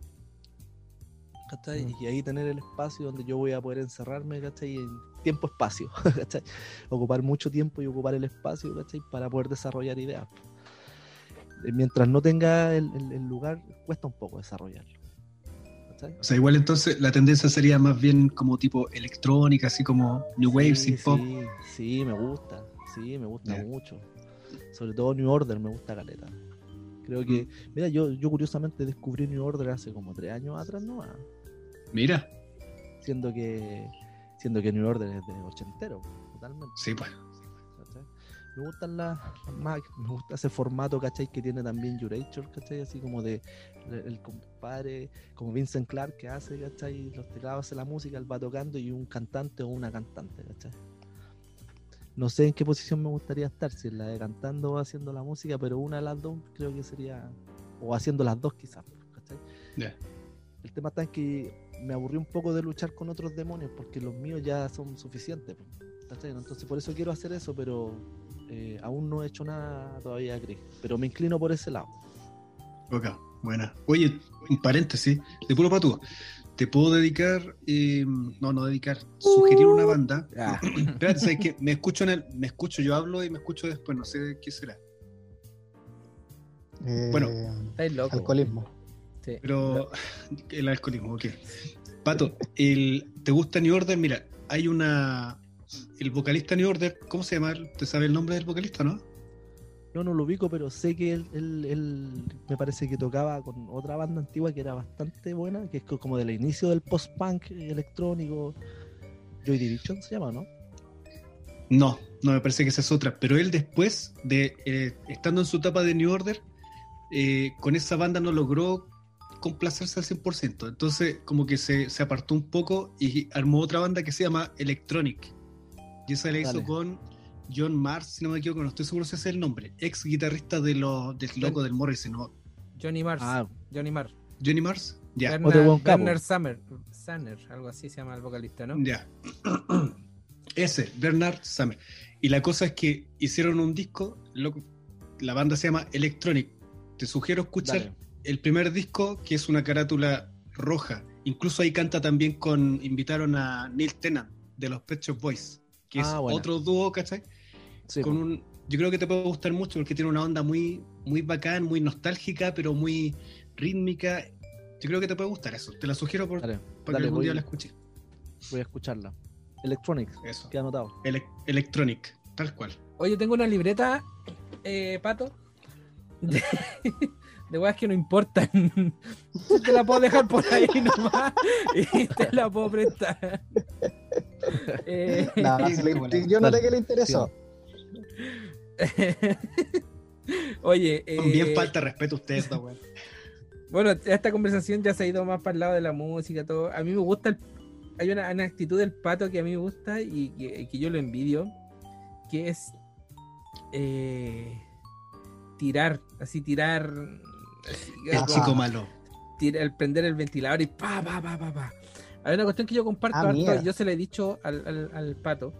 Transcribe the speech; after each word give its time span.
¿cachai? 1.50 1.86
Mm. 1.86 1.94
Y 2.00 2.06
ahí 2.06 2.24
tener 2.24 2.48
el 2.48 2.60
espacio 2.60 3.08
donde 3.08 3.24
yo 3.26 3.36
voy 3.38 3.52
a 3.52 3.60
poder 3.62 3.80
encerrarme, 3.80 4.40
¿cachai? 4.42 4.76
En 4.78 4.90
tiempo-espacio, 5.24 5.90
¿cachai? 6.16 6.42
Ocupar 6.90 7.22
mucho 7.24 7.50
tiempo 7.52 7.82
y 7.82 7.88
ocupar 7.88 8.14
el 8.14 8.24
espacio, 8.24 8.74
¿cachai? 8.76 9.02
Para 9.12 9.30
poder 9.30 9.50
desarrollar 9.50 9.98
ideas. 10.00 10.28
Eh, 11.66 11.72
Mientras 11.72 12.08
no 12.08 12.22
tenga 12.22 12.76
el, 12.76 12.92
el- 12.96 13.12
el 13.12 13.28
lugar, 13.28 13.60
cuesta 13.86 14.08
un 14.08 14.14
poco 14.14 14.38
desarrollarlo. 14.38 15.00
¿cachai? 15.90 16.16
O 16.20 16.24
sea, 16.24 16.36
igual 16.38 16.56
entonces 16.56 17.00
la 17.00 17.12
tendencia 17.12 17.50
sería 17.50 17.78
más 17.80 18.00
bien 18.00 18.30
como 18.30 18.58
tipo 18.58 18.90
electrónica, 18.92 19.68
así 19.68 19.84
como 19.84 20.26
New 20.38 20.52
Wave, 20.52 20.76
Sí, 20.76 20.98
synth 20.98 21.04
pop. 21.04 21.20
Sí, 21.20 21.40
sí, 21.76 22.06
me 22.06 22.14
gusta. 22.14 22.64
Sí, 22.96 23.18
me 23.18 23.26
gusta 23.26 23.56
mucho. 23.64 24.00
Sobre 24.74 24.94
todo 24.94 25.14
New 25.14 25.30
Order 25.30 25.60
me 25.60 25.70
gusta 25.70 25.96
caleta. 25.96 26.28
Creo 27.06 27.26
que, 27.26 27.44
Mm. 27.44 27.72
mira, 27.76 27.88
yo, 27.90 28.12
yo 28.12 28.30
curiosamente 28.30 28.86
descubrí 28.86 29.28
New 29.28 29.44
Order 29.44 29.70
hace 29.70 29.92
como 29.94 30.14
tres 30.14 30.32
años 30.32 30.58
atrás 30.60 30.82
nomás. 30.84 31.10
Mira, 31.94 32.28
Siendo 33.02 33.34
que, 33.34 33.88
siendo 34.38 34.62
que 34.62 34.72
New 34.72 34.86
Order 34.88 35.10
es 35.16 35.26
de 35.26 35.34
ochentero, 35.44 36.02
totalmente. 36.34 36.68
sí, 36.76 36.94
pues. 36.94 37.10
Me 38.56 38.64
gustan 38.66 38.98
las, 38.98 39.18
las 39.46 39.56
más, 39.56 39.80
me 39.98 40.10
gusta 40.10 40.36
ese 40.36 40.50
formato, 40.50 41.00
¿cachai? 41.00 41.28
Que 41.28 41.42
tiene 41.42 41.64
también 41.64 42.00
Jurator, 42.00 42.52
¿cachai? 42.52 42.82
Así 42.82 43.00
como 43.00 43.22
de 43.22 43.42
el, 43.88 43.94
el 44.00 44.22
compadre, 44.22 45.10
como 45.36 45.54
Vincent 45.54 45.88
Clark 45.88 46.18
que 46.18 46.28
hace, 46.28 46.60
¿cachai? 46.60 47.12
Los 47.12 47.30
teclados 47.30 47.66
hace 47.66 47.76
la 47.76 47.86
música, 47.86 48.18
él 48.18 48.30
va 48.30 48.40
tocando 48.40 48.78
y 48.78 48.92
un 48.92 49.06
cantante 49.06 49.64
o 49.64 49.68
una 49.68 49.92
cantante, 49.92 50.44
¿cachai? 50.44 50.72
No 52.16 52.28
sé 52.30 52.48
en 52.48 52.54
qué 52.54 52.66
posición 52.66 53.02
me 53.02 53.10
gustaría 53.10 53.48
estar, 53.48 53.72
si 53.72 53.88
en 53.88 53.98
la 53.98 54.08
de 54.08 54.20
cantando 54.20 54.74
o 54.74 54.78
haciendo 54.78 55.14
la 55.14 55.24
música, 55.24 55.58
pero 55.58 55.78
una 55.78 55.98
de 55.98 56.02
las 56.02 56.22
dos 56.22 56.38
creo 56.54 56.74
que 56.74 56.84
sería, 56.84 57.32
o 57.80 57.96
haciendo 57.96 58.24
las 58.26 58.40
dos 58.40 58.54
quizás, 58.56 58.84
¿cachai? 59.14 59.38
El 60.64 60.72
tema 60.74 60.90
está 60.90 61.04
en 61.04 61.08
que 61.08 61.70
me 61.82 61.94
aburrí 61.94 62.18
un 62.18 62.26
poco 62.26 62.54
de 62.54 62.62
luchar 62.62 62.94
con 62.94 63.10
otros 63.10 63.36
demonios 63.36 63.72
porque 63.76 64.00
los 64.02 64.14
míos 64.14 64.42
ya 64.44 64.68
son 64.70 64.98
suficientes. 64.98 65.58
¿cachai? 66.12 66.32
Entonces 66.32 66.66
por 66.66 66.78
eso 66.78 66.94
quiero 66.94 67.12
hacer 67.12 67.32
eso, 67.32 67.56
pero 67.56 67.94
eh, 68.52 68.80
aún 68.84 69.10
no 69.10 69.24
he 69.24 69.28
hecho 69.28 69.44
nada 69.46 69.98
todavía, 70.02 70.40
Chris. 70.42 70.58
Pero 70.82 70.98
me 70.98 71.08
inclino 71.08 71.40
por 71.40 71.52
ese 71.52 71.72
lado. 71.72 71.88
Ok, 72.92 73.08
buena. 73.42 73.74
Oye, 73.88 74.20
un 74.50 74.62
paréntesis, 74.62 75.20
de 75.48 75.56
puro 75.56 75.70
patúo. 75.70 76.00
¿Te 76.58 76.68
puedo 76.68 76.92
dedicar, 76.94 77.56
eh, 77.66 78.04
no, 78.06 78.52
no 78.54 78.66
dedicar, 78.66 78.98
sugerir 79.18 79.66
una 79.66 79.86
banda? 79.86 80.28
Ah, 80.38 80.60
Espérate, 80.78 81.20
¿sabes 81.20 81.40
qué? 81.40 81.56
Me 81.60 81.72
escucho, 81.72 82.04
en 82.04 82.10
el, 82.12 82.26
me 82.36 82.48
escucho, 82.48 82.82
yo 82.82 82.94
hablo 82.94 83.24
y 83.24 83.30
me 83.30 83.38
escucho 83.40 83.68
después, 83.68 83.98
no 83.98 84.04
sé 84.04 84.38
qué 84.42 84.52
será. 84.52 84.78
Eh, 86.86 87.10
Bueno. 87.12 87.30
loco. 87.94 88.16
alcoholismo. 88.18 88.66
Sí. 89.24 89.38
Pero 89.42 89.90
el 90.50 90.68
alcoholismo, 90.68 91.14
ok. 91.14 91.26
Pato, 92.04 92.36
el, 92.56 93.14
¿te 93.24 93.32
gusta 93.32 93.60
New 93.60 93.76
Order? 93.76 93.98
Mira, 93.98 94.26
hay 94.50 94.68
una. 94.68 95.41
El 96.02 96.10
vocalista 96.10 96.56
New 96.56 96.68
Order, 96.68 96.98
¿cómo 97.10 97.22
se 97.24 97.36
llama? 97.36 97.54
¿Te 97.78 97.86
sabe 97.86 98.08
el 98.08 98.14
nombre 98.14 98.34
del 98.34 98.44
vocalista, 98.44 98.84
no? 98.84 99.00
Yo 99.94 100.04
no 100.04 100.16
lo 100.16 100.24
ubico, 100.24 100.50
pero 100.50 100.72
sé 100.72 100.96
que 100.96 101.14
él, 101.14 101.28
él- 101.32 101.66
él 101.70 102.24
me 102.50 102.58
parece 102.58 102.90
que 102.90 102.98
tocaba 102.98 103.40
con 103.44 103.68
otra 103.70 103.98
banda 103.98 104.20
antigua 104.22 104.52
que 104.52 104.62
era 104.62 104.74
bastante 104.74 105.36
buena, 105.36 105.70
que 105.70 105.78
es 105.78 105.84
co- 105.84 106.00
como 106.00 106.18
del 106.18 106.32
inicio 106.32 106.70
del 106.70 106.82
post-punk 106.82 107.52
electrónico. 107.52 108.56
Joy 109.46 109.60
Division 109.60 110.02
se 110.02 110.16
llama, 110.16 110.32
¿no? 110.32 110.44
No, 111.70 112.00
no 112.24 112.32
me 112.32 112.42
parece 112.42 112.64
que 112.64 112.70
esa 112.70 112.82
es 112.82 112.92
otra. 112.92 113.20
Pero 113.20 113.38
él 113.38 113.52
después 113.52 114.16
de 114.24 114.56
eh, 114.66 114.98
estando 115.08 115.42
en 115.42 115.46
su 115.46 115.58
etapa 115.58 115.84
de 115.84 115.94
New 115.94 116.12
Order, 116.12 116.42
eh, 117.12 117.52
con 117.60 117.76
esa 117.76 117.96
banda 117.96 118.20
no 118.20 118.32
logró 118.32 118.88
complacerse 119.40 120.00
al 120.00 120.06
100%. 120.06 120.68
Entonces, 120.68 121.20
como 121.26 121.46
que 121.46 121.58
se, 121.58 121.92
se 121.92 122.02
apartó 122.02 122.34
un 122.34 122.50
poco 122.50 122.96
y 123.00 123.30
armó 123.34 123.60
otra 123.60 123.80
banda 123.80 124.02
que 124.02 124.12
se 124.12 124.24
llama 124.24 124.52
Electronic. 124.58 125.32
Y 126.12 126.16
esa 126.16 126.30
la 126.30 126.40
hizo 126.40 126.52
Dale. 126.52 126.66
con 126.66 127.00
John 127.56 127.74
Mars, 127.74 128.16
si 128.16 128.26
no 128.26 128.32
me 128.32 128.40
equivoco, 128.40 128.62
no 128.62 128.68
estoy 128.68 128.86
seguro 128.86 129.06
si 129.06 129.16
ese 129.16 129.30
es 129.30 129.34
el 129.34 129.40
nombre. 129.40 129.74
Ex 129.78 130.04
guitarrista 130.04 130.60
de 130.60 130.76
los 130.76 131.18
del 131.18 131.30
loco 131.38 131.64
del 131.64 131.72
Morrison, 131.72 132.12
¿no? 132.12 132.34
Johnny 132.82 133.02
Mars. 133.02 133.22
Ah, 133.24 133.48
Johnny 133.74 133.92
Mars. 133.92 134.14
Johnny 134.46 134.60
Mars. 134.60 135.00
Ya, 135.16 135.38
Werner, 135.38 136.20
Summer, 136.20 136.60
Sanner, 136.92 137.38
algo 137.50 137.70
así 137.70 137.90
se 137.90 137.98
llama 137.98 138.16
el 138.16 138.22
vocalista, 138.22 138.68
¿no? 138.68 138.76
ya. 138.84 139.08
Ese, 140.56 140.92
Bernard 140.98 141.40
Summer. 141.44 141.80
Y 142.20 142.28
la 142.28 142.42
cosa 142.42 142.66
es 142.66 142.74
que 142.74 143.08
hicieron 143.18 143.62
un 143.62 143.74
disco, 143.74 144.22
la 144.34 145.34
banda 145.34 145.56
se 145.56 145.70
llama 145.70 145.88
Electronic. 145.94 146.50
Te 146.98 147.06
sugiero 147.06 147.44
escuchar 147.44 147.80
dale. 147.80 147.96
el 148.26 148.40
primer 148.40 148.74
disco, 148.74 149.22
que 149.24 149.36
es 149.36 149.48
una 149.48 149.64
carátula 149.64 150.30
roja. 150.52 151.06
Incluso 151.24 151.62
ahí 151.62 151.72
canta 151.72 152.02
también 152.02 152.34
con. 152.34 152.84
Invitaron 152.84 153.36
a 153.36 153.70
Neil 153.70 153.96
Tennant 153.96 154.30
de 154.58 154.70
los 154.70 154.82
Pet 154.84 155.02
Shop 155.02 155.20
Boys, 155.20 155.61
que 155.92 156.00
es 156.00 156.08
Ah, 156.08 156.22
otro 156.22 156.58
dúo, 156.60 156.92
¿cachai? 156.92 157.22
Sí, 157.88 158.02
con 158.02 158.16
un, 158.18 158.42
yo 158.70 158.80
creo 158.80 158.90
que 158.90 158.98
te 158.98 159.06
puede 159.06 159.24
gustar 159.24 159.52
mucho 159.52 159.78
porque 159.78 159.94
tiene 159.94 160.10
una 160.10 160.24
onda 160.24 160.42
muy, 160.42 160.82
muy 161.06 161.22
bacán, 161.22 161.64
muy 161.64 161.82
nostálgica, 161.82 162.54
pero 162.54 162.74
muy 162.74 163.14
rítmica. 163.58 164.26
Yo 164.80 164.88
creo 164.88 165.02
que 165.02 165.08
te 165.08 165.16
puede 165.16 165.30
gustar 165.30 165.54
eso. 165.54 165.74
Te 165.74 165.86
la 165.86 165.94
sugiero 165.94 166.28
por, 166.28 166.40
Dale, 166.42 166.60
para 166.86 166.98
que 166.98 167.04
algún 167.04 167.18
voy, 167.20 167.26
día 167.26 167.34
la 167.34 167.42
escuches. 167.42 167.76
voy 168.50 168.60
a 168.62 168.64
escucharla. 168.64 169.14
Electronics, 169.64 170.14
Eso. 170.26 170.50
queda 170.50 170.62
anotado. 170.62 170.92
Ele- 171.04 171.24
Electronic, 171.46 172.18
tal 172.36 172.56
cual. 172.56 172.72
Oye, 172.98 173.18
tengo 173.18 173.34
una 173.34 173.46
libreta, 173.46 174.02
eh, 174.64 174.98
Pato, 175.04 175.30
de, 176.22 176.42
de 177.52 177.60
weas 177.60 177.76
que 177.76 177.88
no 177.88 177.94
importan. 177.94 178.50
Te 179.66 179.72
la 179.72 179.84
puedo 179.84 180.00
dejar 180.00 180.28
por 180.28 180.44
ahí 180.54 180.68
nomás 180.82 181.34
y 181.94 182.08
te 182.08 182.32
la 182.32 182.50
puedo 182.50 182.70
prestar. 182.72 183.42
Eh, 184.86 185.28
Nada, 185.36 185.68
Sí, 185.68 185.76
si 185.76 185.84
le- 185.84 186.28
yo 186.28 186.40
noté 186.40 186.62
que 186.62 186.72
le 186.72 186.78
interesó. 186.78 187.30
Oye, 190.62 191.04
eh, 191.06 191.22
bien 191.32 191.54
falta 191.56 191.80
de 191.80 191.86
respeto 191.86 192.16
a 192.16 192.20
ustedes, 192.20 192.50
weón. 192.52 192.78
Bueno, 193.70 193.92
esta 193.92 194.32
conversación 194.32 194.84
ya 194.84 194.94
se 194.94 195.04
ha 195.04 195.08
ido 195.08 195.24
más 195.26 195.42
para 195.42 195.54
el 195.54 195.60
lado 195.60 195.74
de 195.74 195.82
la 195.82 195.92
música, 195.94 196.46
todo. 196.46 196.72
A 196.72 196.84
mí 196.84 196.92
me 196.92 196.98
gusta, 196.98 197.30
el- 197.30 197.38
hay 198.00 198.12
una, 198.12 198.30
una 198.32 198.44
actitud 198.44 198.78
del 198.80 198.92
pato 198.94 199.30
que 199.30 199.40
a 199.40 199.44
mí 199.44 199.52
me 199.52 199.58
gusta 199.58 200.02
y 200.02 200.30
que, 200.38 200.68
que 200.70 200.80
yo 200.80 200.90
lo 200.90 200.98
envidio, 200.98 201.46
que 202.30 202.50
es 202.50 202.72
eh, 203.74 204.58
tirar, 205.58 206.00
así 206.20 206.42
tirar, 206.42 206.92
El 207.68 208.26
chico 208.26 208.56
malo. 208.56 208.88
tira- 209.40 209.62
el 209.62 209.74
prender 209.76 210.06
el 210.06 210.16
ventilador 210.16 210.62
y 210.62 210.68
pa, 210.68 211.02
pa, 211.04 211.22
pa, 211.22 211.38
pa, 211.38 211.54
pa. 211.54 211.74
Hay 212.24 212.36
una 212.36 212.44
cuestión 212.44 212.68
que 212.68 212.76
yo 212.76 212.84
comparto 212.84 213.18
Ah, 213.18 213.22
harto, 213.30 213.64
yo 213.64 213.74
se 213.74 213.84
le 213.86 213.94
he 213.94 213.98
dicho 213.98 214.40
al, 214.44 214.68
al- 214.68 214.92
al 214.94 215.16
pato, 215.16 215.54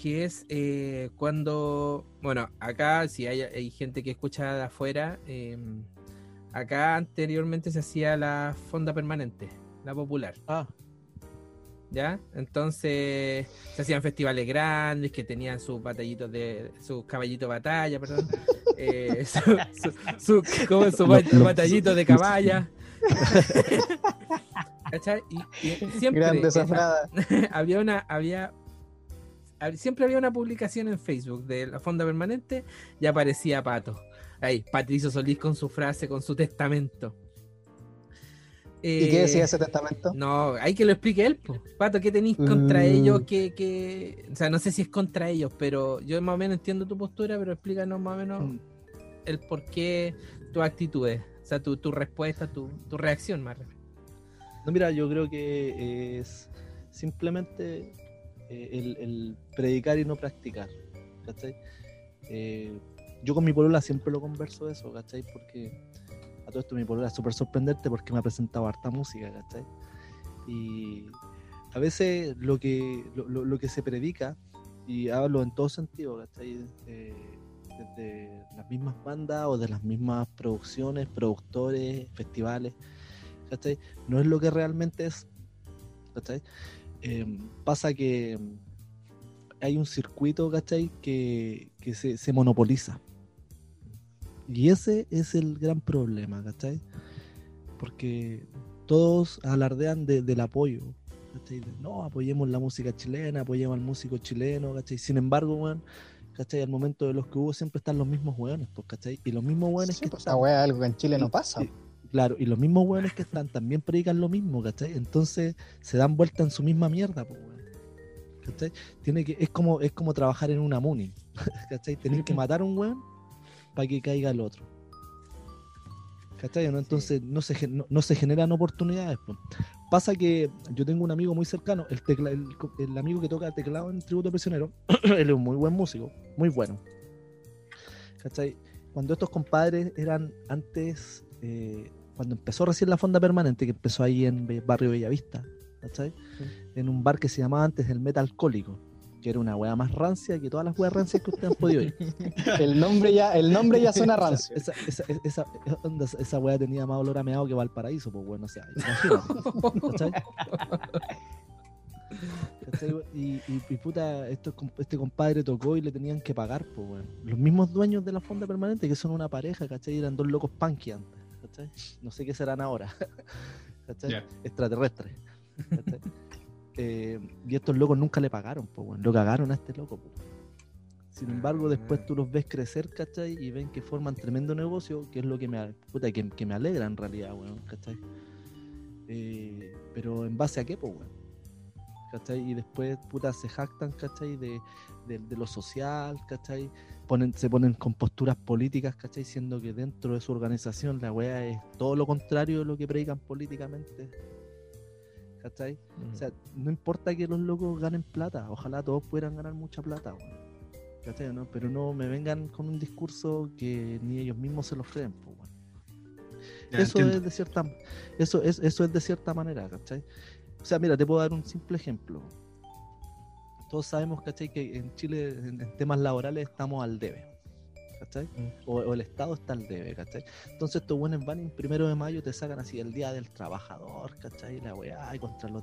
que 0.00 0.24
es 0.24 0.46
eh, 0.48 1.10
cuando, 1.16 2.06
bueno, 2.22 2.48
acá 2.60 3.06
si 3.08 3.26
hay, 3.26 3.42
hay 3.42 3.70
gente 3.70 4.02
que 4.02 4.12
escucha 4.12 4.54
de 4.54 4.62
afuera, 4.62 5.18
eh, 5.26 5.58
acá 6.52 6.96
anteriormente 6.96 7.70
se 7.70 7.80
hacía 7.80 8.16
la 8.16 8.54
fonda 8.70 8.94
permanente, 8.94 9.48
la 9.84 9.94
popular, 9.94 10.34
Ah, 10.46 10.66
¿ya? 11.90 12.20
Entonces 12.34 13.48
se 13.74 13.82
hacían 13.82 14.00
festivales 14.00 14.46
grandes 14.46 15.10
que 15.10 15.24
tenían 15.24 15.58
sus 15.58 15.82
batallitos 15.82 16.30
de, 16.30 16.72
sus 16.80 17.04
caballitos 17.04 17.40
de 17.48 17.54
batalla, 17.54 17.98
perdón, 18.00 18.28
eh, 18.82 19.24
su, 19.26 19.40
su, 20.18 20.42
su- 20.42 20.66
¿cómo 20.66 20.84
es? 20.86 20.96
su 20.96 21.06
batallito 21.06 21.94
de 21.94 22.04
caballa. 22.06 22.68
Y, 25.62 25.68
y 25.68 25.90
siempre 25.98 26.24
había 27.52 27.78
una, 27.80 27.98
había, 28.08 28.52
hab- 29.60 29.76
siempre 29.76 30.04
había 30.04 30.18
una 30.18 30.32
publicación 30.32 30.88
en 30.88 30.98
Facebook 30.98 31.44
de 31.46 31.68
la 31.68 31.78
fonda 31.80 32.04
permanente 32.04 32.64
y 33.00 33.06
aparecía 33.06 33.62
Pato. 33.62 33.94
Ahí, 34.40 34.64
Patricio 34.72 35.10
Solís 35.10 35.38
con 35.38 35.54
su 35.54 35.68
frase, 35.68 36.08
con 36.08 36.22
su 36.22 36.34
testamento. 36.34 37.14
¿Y 38.82 39.04
Eh, 39.04 39.08
qué 39.10 39.18
decía 39.20 39.44
ese 39.44 39.58
testamento? 39.58 40.12
No, 40.14 40.54
hay 40.54 40.74
que 40.74 40.84
lo 40.84 40.92
explique 40.92 41.24
él, 41.24 41.36
po. 41.36 41.62
Pato, 41.78 42.00
¿qué 42.00 42.10
tenéis 42.10 42.36
contra 42.38 42.80
Mm. 42.80 42.84
ellos? 42.86 43.22
Que, 43.26 43.54
que, 43.54 44.26
o 44.32 44.34
sea, 44.34 44.48
no 44.50 44.58
sé 44.58 44.72
si 44.72 44.82
es 44.82 44.88
contra 44.88 45.28
ellos, 45.28 45.52
pero 45.56 46.00
yo 46.00 46.20
más 46.22 46.34
o 46.34 46.38
menos 46.38 46.56
entiendo 46.56 46.84
tu 46.86 46.96
postura, 46.98 47.38
pero 47.38 47.52
explícanos 47.52 48.00
más 48.00 48.14
o 48.14 48.18
menos 48.18 48.42
mm, 48.42 48.58
el 49.30 49.38
por 49.40 49.64
qué 49.64 50.14
tus 50.52 50.62
actitudes, 50.62 51.22
o 51.42 51.46
sea, 51.46 51.62
tu, 51.62 51.76
tu 51.76 51.90
respuesta, 51.92 52.50
tu, 52.52 52.68
tu 52.88 52.96
reacción 52.96 53.42
más. 53.42 53.56
No, 54.66 54.72
mira, 54.72 54.90
yo 54.90 55.08
creo 55.08 55.28
que 55.30 56.18
es 56.18 56.50
simplemente 56.90 57.94
eh, 58.50 58.68
el, 58.72 59.36
predicar 59.56 59.98
y 59.98 60.04
no 60.04 60.16
practicar. 60.16 60.68
Eh, 62.28 62.78
yo 63.22 63.34
con 63.34 63.44
mi 63.44 63.52
polola 63.52 63.80
siempre 63.80 64.12
lo 64.12 64.20
converso 64.20 64.68
eso, 64.68 64.92
¿cachai? 64.92 65.22
Porque 65.32 65.72
a 66.46 66.50
todo 66.50 66.60
esto 66.60 66.74
mi 66.74 66.84
polola 66.84 67.08
es 67.08 67.14
súper 67.14 67.32
sorprendente 67.32 67.88
porque 67.88 68.12
me 68.12 68.18
ha 68.18 68.22
presentado 68.22 68.66
harta 68.66 68.90
música, 68.90 69.32
¿cachai? 69.32 69.64
Y 70.48 71.06
a 71.72 71.78
veces 71.78 72.36
lo 72.38 72.58
que, 72.58 73.04
lo, 73.14 73.28
lo- 73.28 73.58
que 73.58 73.68
se 73.68 73.82
predica, 73.82 74.36
y 74.86 75.08
hablo 75.08 75.42
en 75.42 75.54
todo 75.54 75.68
sentido, 75.68 76.18
¿cachai? 76.18 76.66
Eh, 76.86 77.14
desde 77.80 78.44
las 78.56 78.68
mismas 78.70 78.94
bandas 79.04 79.46
o 79.46 79.56
de 79.58 79.68
las 79.68 79.82
mismas 79.82 80.28
producciones, 80.36 81.08
productores, 81.08 82.08
festivales, 82.12 82.74
¿cachai? 83.48 83.78
no 84.08 84.20
es 84.20 84.26
lo 84.26 84.38
que 84.38 84.50
realmente 84.50 85.06
es. 85.06 85.26
Eh, 87.02 87.38
pasa 87.64 87.94
que 87.94 88.38
hay 89.60 89.76
un 89.76 89.86
circuito, 89.86 90.50
¿cachai? 90.50 90.90
Que, 91.00 91.70
que 91.80 91.94
se, 91.94 92.16
se 92.18 92.32
monopoliza. 92.32 93.00
Y 94.48 94.68
ese 94.68 95.06
es 95.10 95.34
el 95.34 95.58
gran 95.58 95.80
problema, 95.80 96.42
¿cachai? 96.42 96.80
Porque 97.78 98.46
todos 98.86 99.40
alardean 99.44 100.04
de- 100.04 100.22
del 100.22 100.40
apoyo. 100.40 100.82
¿cachai? 101.32 101.60
No, 101.80 102.02
apoyemos 102.04 102.48
la 102.48 102.58
música 102.58 102.94
chilena, 102.94 103.42
apoyemos 103.42 103.76
al 103.78 103.84
músico 103.84 104.18
chileno, 104.18 104.74
¿cachai? 104.74 104.98
Sin 104.98 105.16
embargo, 105.16 105.54
weón, 105.54 105.82
¿cachai? 106.40 106.62
Al 106.62 106.70
momento 106.70 107.06
de 107.06 107.12
los 107.12 107.26
que 107.26 107.38
hubo 107.38 107.52
siempre 107.52 107.80
están 107.80 107.98
los 107.98 108.06
mismos 108.06 108.34
weones, 108.38 108.66
pues, 108.74 108.86
¿cachai? 108.86 109.20
Y 109.24 109.30
los 109.30 109.44
mismos 109.44 109.68
weones 109.74 109.96
Sí, 109.96 110.04
que 110.04 110.08
pues, 110.08 110.22
están, 110.22 110.38
es 110.38 110.56
algo 110.56 110.80
que 110.80 110.86
en 110.86 110.96
Chile 110.96 111.18
no 111.18 111.26
Sí, 111.26 111.30
pasa. 111.30 111.60
sí. 111.60 111.70
Claro, 112.10 112.34
y 112.38 112.46
los 112.46 112.58
mismos 112.58 112.86
weones 112.86 113.12
que 113.12 113.20
están 113.22 113.46
también 113.48 113.82
predican 113.82 114.18
lo 114.18 114.30
mismo, 114.30 114.62
¿cachai? 114.62 114.92
Entonces 114.96 115.54
se 115.82 115.98
dan 115.98 116.16
vuelta 116.16 116.42
en 116.42 116.50
su 116.50 116.62
misma 116.62 116.88
mierda, 116.88 117.26
pues, 117.26 117.38
weón. 117.38 117.60
¿Cachai? 118.46 118.72
Tiene 119.02 119.22
que, 119.22 119.36
es 119.38 119.50
como, 119.50 119.82
es 119.82 119.92
como 119.92 120.14
trabajar 120.14 120.50
en 120.50 120.60
una 120.60 120.80
muni, 120.80 121.12
¿cachai? 121.68 121.96
Tenés 121.96 122.24
que 122.24 122.32
matar 122.32 122.62
a 122.62 122.64
un 122.64 122.78
weón 122.78 123.02
para 123.74 123.86
que 123.86 124.00
caiga 124.00 124.30
el 124.30 124.40
otro. 124.40 124.64
¿Cachai? 126.38 126.72
¿no? 126.72 126.78
Entonces 126.78 127.20
no, 127.22 127.42
se, 127.42 127.68
no, 127.68 127.84
no 127.90 128.00
se 128.00 128.14
generan 128.14 128.50
oportunidades. 128.50 129.18
pues. 129.26 129.36
Pasa 129.90 130.14
que 130.14 130.50
yo 130.72 130.84
tengo 130.86 131.02
un 131.04 131.10
amigo 131.10 131.34
muy 131.34 131.44
cercano, 131.44 131.84
el, 131.90 132.00
tecla- 132.02 132.30
el, 132.30 132.44
el 132.78 132.96
amigo 132.98 133.20
que 133.20 133.28
toca 133.28 133.50
teclado 133.52 133.90
en 133.90 133.98
Tributo 134.00 134.30
Prisionero, 134.30 134.70
él 135.02 135.28
es 135.28 135.34
un 135.34 135.42
muy 135.42 135.56
buen 135.56 135.72
músico, 135.74 136.10
muy 136.36 136.48
bueno. 136.48 136.80
¿Cachai? 138.22 138.56
Cuando 138.92 139.12
estos 139.14 139.30
compadres 139.30 139.92
eran 139.96 140.32
antes, 140.48 141.24
eh, 141.42 141.90
cuando 142.16 142.34
empezó 142.34 142.64
recién 142.64 142.90
la 142.90 142.96
fonda 142.96 143.18
permanente, 143.20 143.64
que 143.64 143.72
empezó 143.72 144.02
ahí 144.02 144.26
en 144.26 144.46
Barrio 144.66 144.90
Bellavista, 144.90 145.42
¿cachai? 145.80 146.12
En 146.74 146.88
un 146.88 147.02
bar 147.02 147.18
que 147.18 147.28
se 147.28 147.40
llamaba 147.40 147.64
antes 147.64 147.88
el 147.88 147.98
Meta 148.00 148.20
Alcohólico, 148.20 148.78
que 149.20 149.30
era 149.30 149.38
una 149.38 149.56
weá 149.56 149.76
más 149.76 149.92
rancia 149.92 150.40
que 150.40 150.48
todas 150.50 150.64
las 150.64 150.78
weas 150.78 150.92
rancias 150.92 151.22
que 151.22 151.30
ustedes 151.30 151.50
han 151.50 151.56
podido 151.56 151.82
ir. 151.82 151.94
El 152.58 152.78
nombre 152.80 153.12
ya, 153.12 153.36
el 153.36 153.52
nombre 153.52 153.80
ya 153.80 153.92
suena 153.92 154.16
rancio. 154.16 154.56
Esa, 154.56 154.72
esa, 154.86 155.04
esa, 155.08 155.20
esa, 155.24 155.46
onda, 155.82 156.06
esa 156.18 156.38
weá 156.38 156.58
tenía 156.58 156.86
más 156.86 156.98
olor 156.98 157.18
a 157.18 157.22
meado 157.22 157.46
que 157.46 157.54
Valparaíso, 157.54 158.10
pues 158.10 158.24
bueno, 158.24 158.46
o 158.46 158.48
sea, 158.48 158.66
imagínate. 158.76 159.80
¿cachai? 159.90 160.12
¿Cachai? 162.70 162.94
Y, 163.14 163.34
y, 163.36 163.62
y 163.68 163.76
puta, 163.76 164.28
estos 164.28 164.54
com- 164.54 164.70
este 164.78 164.96
compadre 164.96 165.42
tocó 165.44 165.76
y 165.76 165.80
le 165.80 165.92
tenían 165.92 166.20
que 166.20 166.34
pagar, 166.34 166.64
pues 166.74 166.88
weón. 166.88 167.06
Los 167.24 167.38
mismos 167.38 167.72
dueños 167.72 168.04
de 168.04 168.12
la 168.12 168.20
fonda 168.20 168.46
permanente, 168.46 168.88
que 168.88 168.96
son 168.96 169.12
una 169.12 169.28
pareja, 169.28 169.68
¿cachai? 169.68 169.98
Eran 169.98 170.16
dos 170.16 170.26
locos 170.26 170.50
punky 170.50 170.92
antes, 170.92 171.20
¿cachai? 171.42 171.70
No 172.02 172.10
sé 172.10 172.24
qué 172.24 172.34
serán 172.34 172.60
ahora, 172.60 172.88
¿cachai? 173.86 174.22
Extraterrestres. 174.44 175.12
¿cachai? 175.68 176.00
Eh, 176.76 177.18
y 177.46 177.54
estos 177.54 177.76
locos 177.76 177.98
nunca 177.98 178.20
le 178.20 178.30
pagaron, 178.30 178.66
pues 178.66 178.86
weón. 178.86 179.02
Lo 179.02 179.12
cagaron 179.12 179.50
a 179.50 179.54
este 179.54 179.72
loco. 179.74 179.98
Sin 181.10 181.28
embargo, 181.30 181.68
después 181.68 182.06
tú 182.06 182.14
los 182.14 182.30
ves 182.30 182.46
crecer, 182.48 182.88
¿cachai? 182.90 183.32
Y 183.32 183.50
ven 183.50 183.70
que 183.70 183.82
forman 183.82 184.14
tremendo 184.14 184.54
negocio, 184.54 185.10
que 185.10 185.18
es 185.18 185.24
lo 185.24 185.38
que 185.38 185.48
me, 185.48 185.74
puta, 185.92 186.10
que, 186.12 186.30
que 186.30 186.46
me 186.46 186.54
alegra 186.54 186.86
en 186.86 186.96
realidad, 186.96 187.34
weón, 187.34 187.58
¿cachai? 187.66 187.98
Eh, 189.08 189.74
pero 189.92 190.24
en 190.24 190.38
base 190.38 190.60
a 190.60 190.64
qué, 190.64 190.76
pues, 190.76 190.94
weón. 190.94 191.20
¿Cachai? 192.12 192.50
Y 192.50 192.54
después, 192.54 192.96
puta, 193.08 193.32
se 193.32 193.48
jactan, 193.48 193.92
¿cachai? 193.92 194.36
De, 194.36 194.60
de, 195.06 195.18
de 195.18 195.36
lo 195.36 195.46
social, 195.46 196.16
¿cachai? 196.28 196.70
Ponen, 197.06 197.34
se 197.34 197.50
ponen 197.50 197.74
con 197.74 197.94
posturas 197.94 198.36
políticas, 198.36 198.96
¿cachai? 198.96 199.24
Siendo 199.24 199.60
que 199.60 199.72
dentro 199.72 200.14
de 200.14 200.20
su 200.20 200.32
organización 200.32 201.00
la 201.00 201.12
weá 201.12 201.46
es 201.46 201.58
todo 201.76 201.96
lo 201.96 202.06
contrario 202.06 202.60
de 202.60 202.64
lo 202.64 202.76
que 202.76 202.86
predican 202.86 203.18
políticamente. 203.18 204.10
¿Cachai? 205.42 205.78
O 206.12 206.14
sea, 206.14 206.30
no 206.54 206.70
importa 206.70 207.14
que 207.14 207.26
los 207.26 207.40
locos 207.40 207.80
ganen 207.80 208.02
plata, 208.02 208.50
ojalá 208.50 208.82
todos 208.82 209.02
pudieran 209.04 209.36
ganar 209.36 209.54
mucha 209.54 209.82
plata. 209.82 210.14
¿Cachai? 211.04 211.32
¿no? 211.32 211.46
Pero 211.50 211.70
no 211.70 211.92
me 211.94 212.06
vengan 212.08 212.48
con 212.48 212.68
un 212.68 212.78
discurso 212.78 213.50
que 213.56 213.98
ni 214.02 214.18
ellos 214.18 214.36
mismos 214.36 214.66
se 214.66 214.76
los 214.76 214.86
creen, 214.88 215.12
pues. 215.12 215.36
Ya, 216.70 216.78
Eso 216.80 216.98
entiendo. 216.98 217.16
es 217.18 217.22
de 217.24 217.30
cierta 217.30 217.64
eso 218.18 218.42
es, 218.42 218.58
eso 218.60 218.84
es 218.84 218.92
de 218.92 219.00
cierta 219.00 219.34
manera, 219.34 219.68
¿cachai? 219.68 220.04
O 220.60 220.64
sea, 220.64 220.78
mira, 220.78 220.96
te 220.96 221.04
puedo 221.06 221.20
dar 221.20 221.32
un 221.32 221.44
simple 221.44 221.76
ejemplo. 221.76 222.22
Todos 223.70 223.86
sabemos, 223.86 224.22
¿cachai? 224.22 224.48
Que 224.50 224.76
en 224.76 224.94
Chile, 224.94 225.30
en, 225.30 225.60
en 225.60 225.76
temas 225.76 225.98
laborales, 226.00 226.48
estamos 226.48 226.82
al 226.82 226.98
debe. 226.98 227.39
¿Cachai? 228.00 228.26
O, 228.64 228.76
o 228.76 228.94
el 228.94 229.02
Estado 229.02 229.34
está 229.34 229.52
al 229.52 229.68
debe, 229.68 229.94
¿cachai? 229.94 230.24
Entonces 230.50 230.80
estos 230.80 230.98
buenos 230.98 231.22
van 231.26 231.40
en 231.40 231.50
primero 231.50 231.86
de 231.86 231.94
mayo 231.94 232.22
te 232.22 232.32
sacan 232.32 232.58
así 232.58 232.80
el 232.80 232.92
día 232.92 233.12
del 233.12 233.30
trabajador, 233.30 234.16
¿cachai? 234.16 234.58
La 234.62 234.74
weá, 234.74 235.12
contra 235.20 235.50
los 235.50 235.62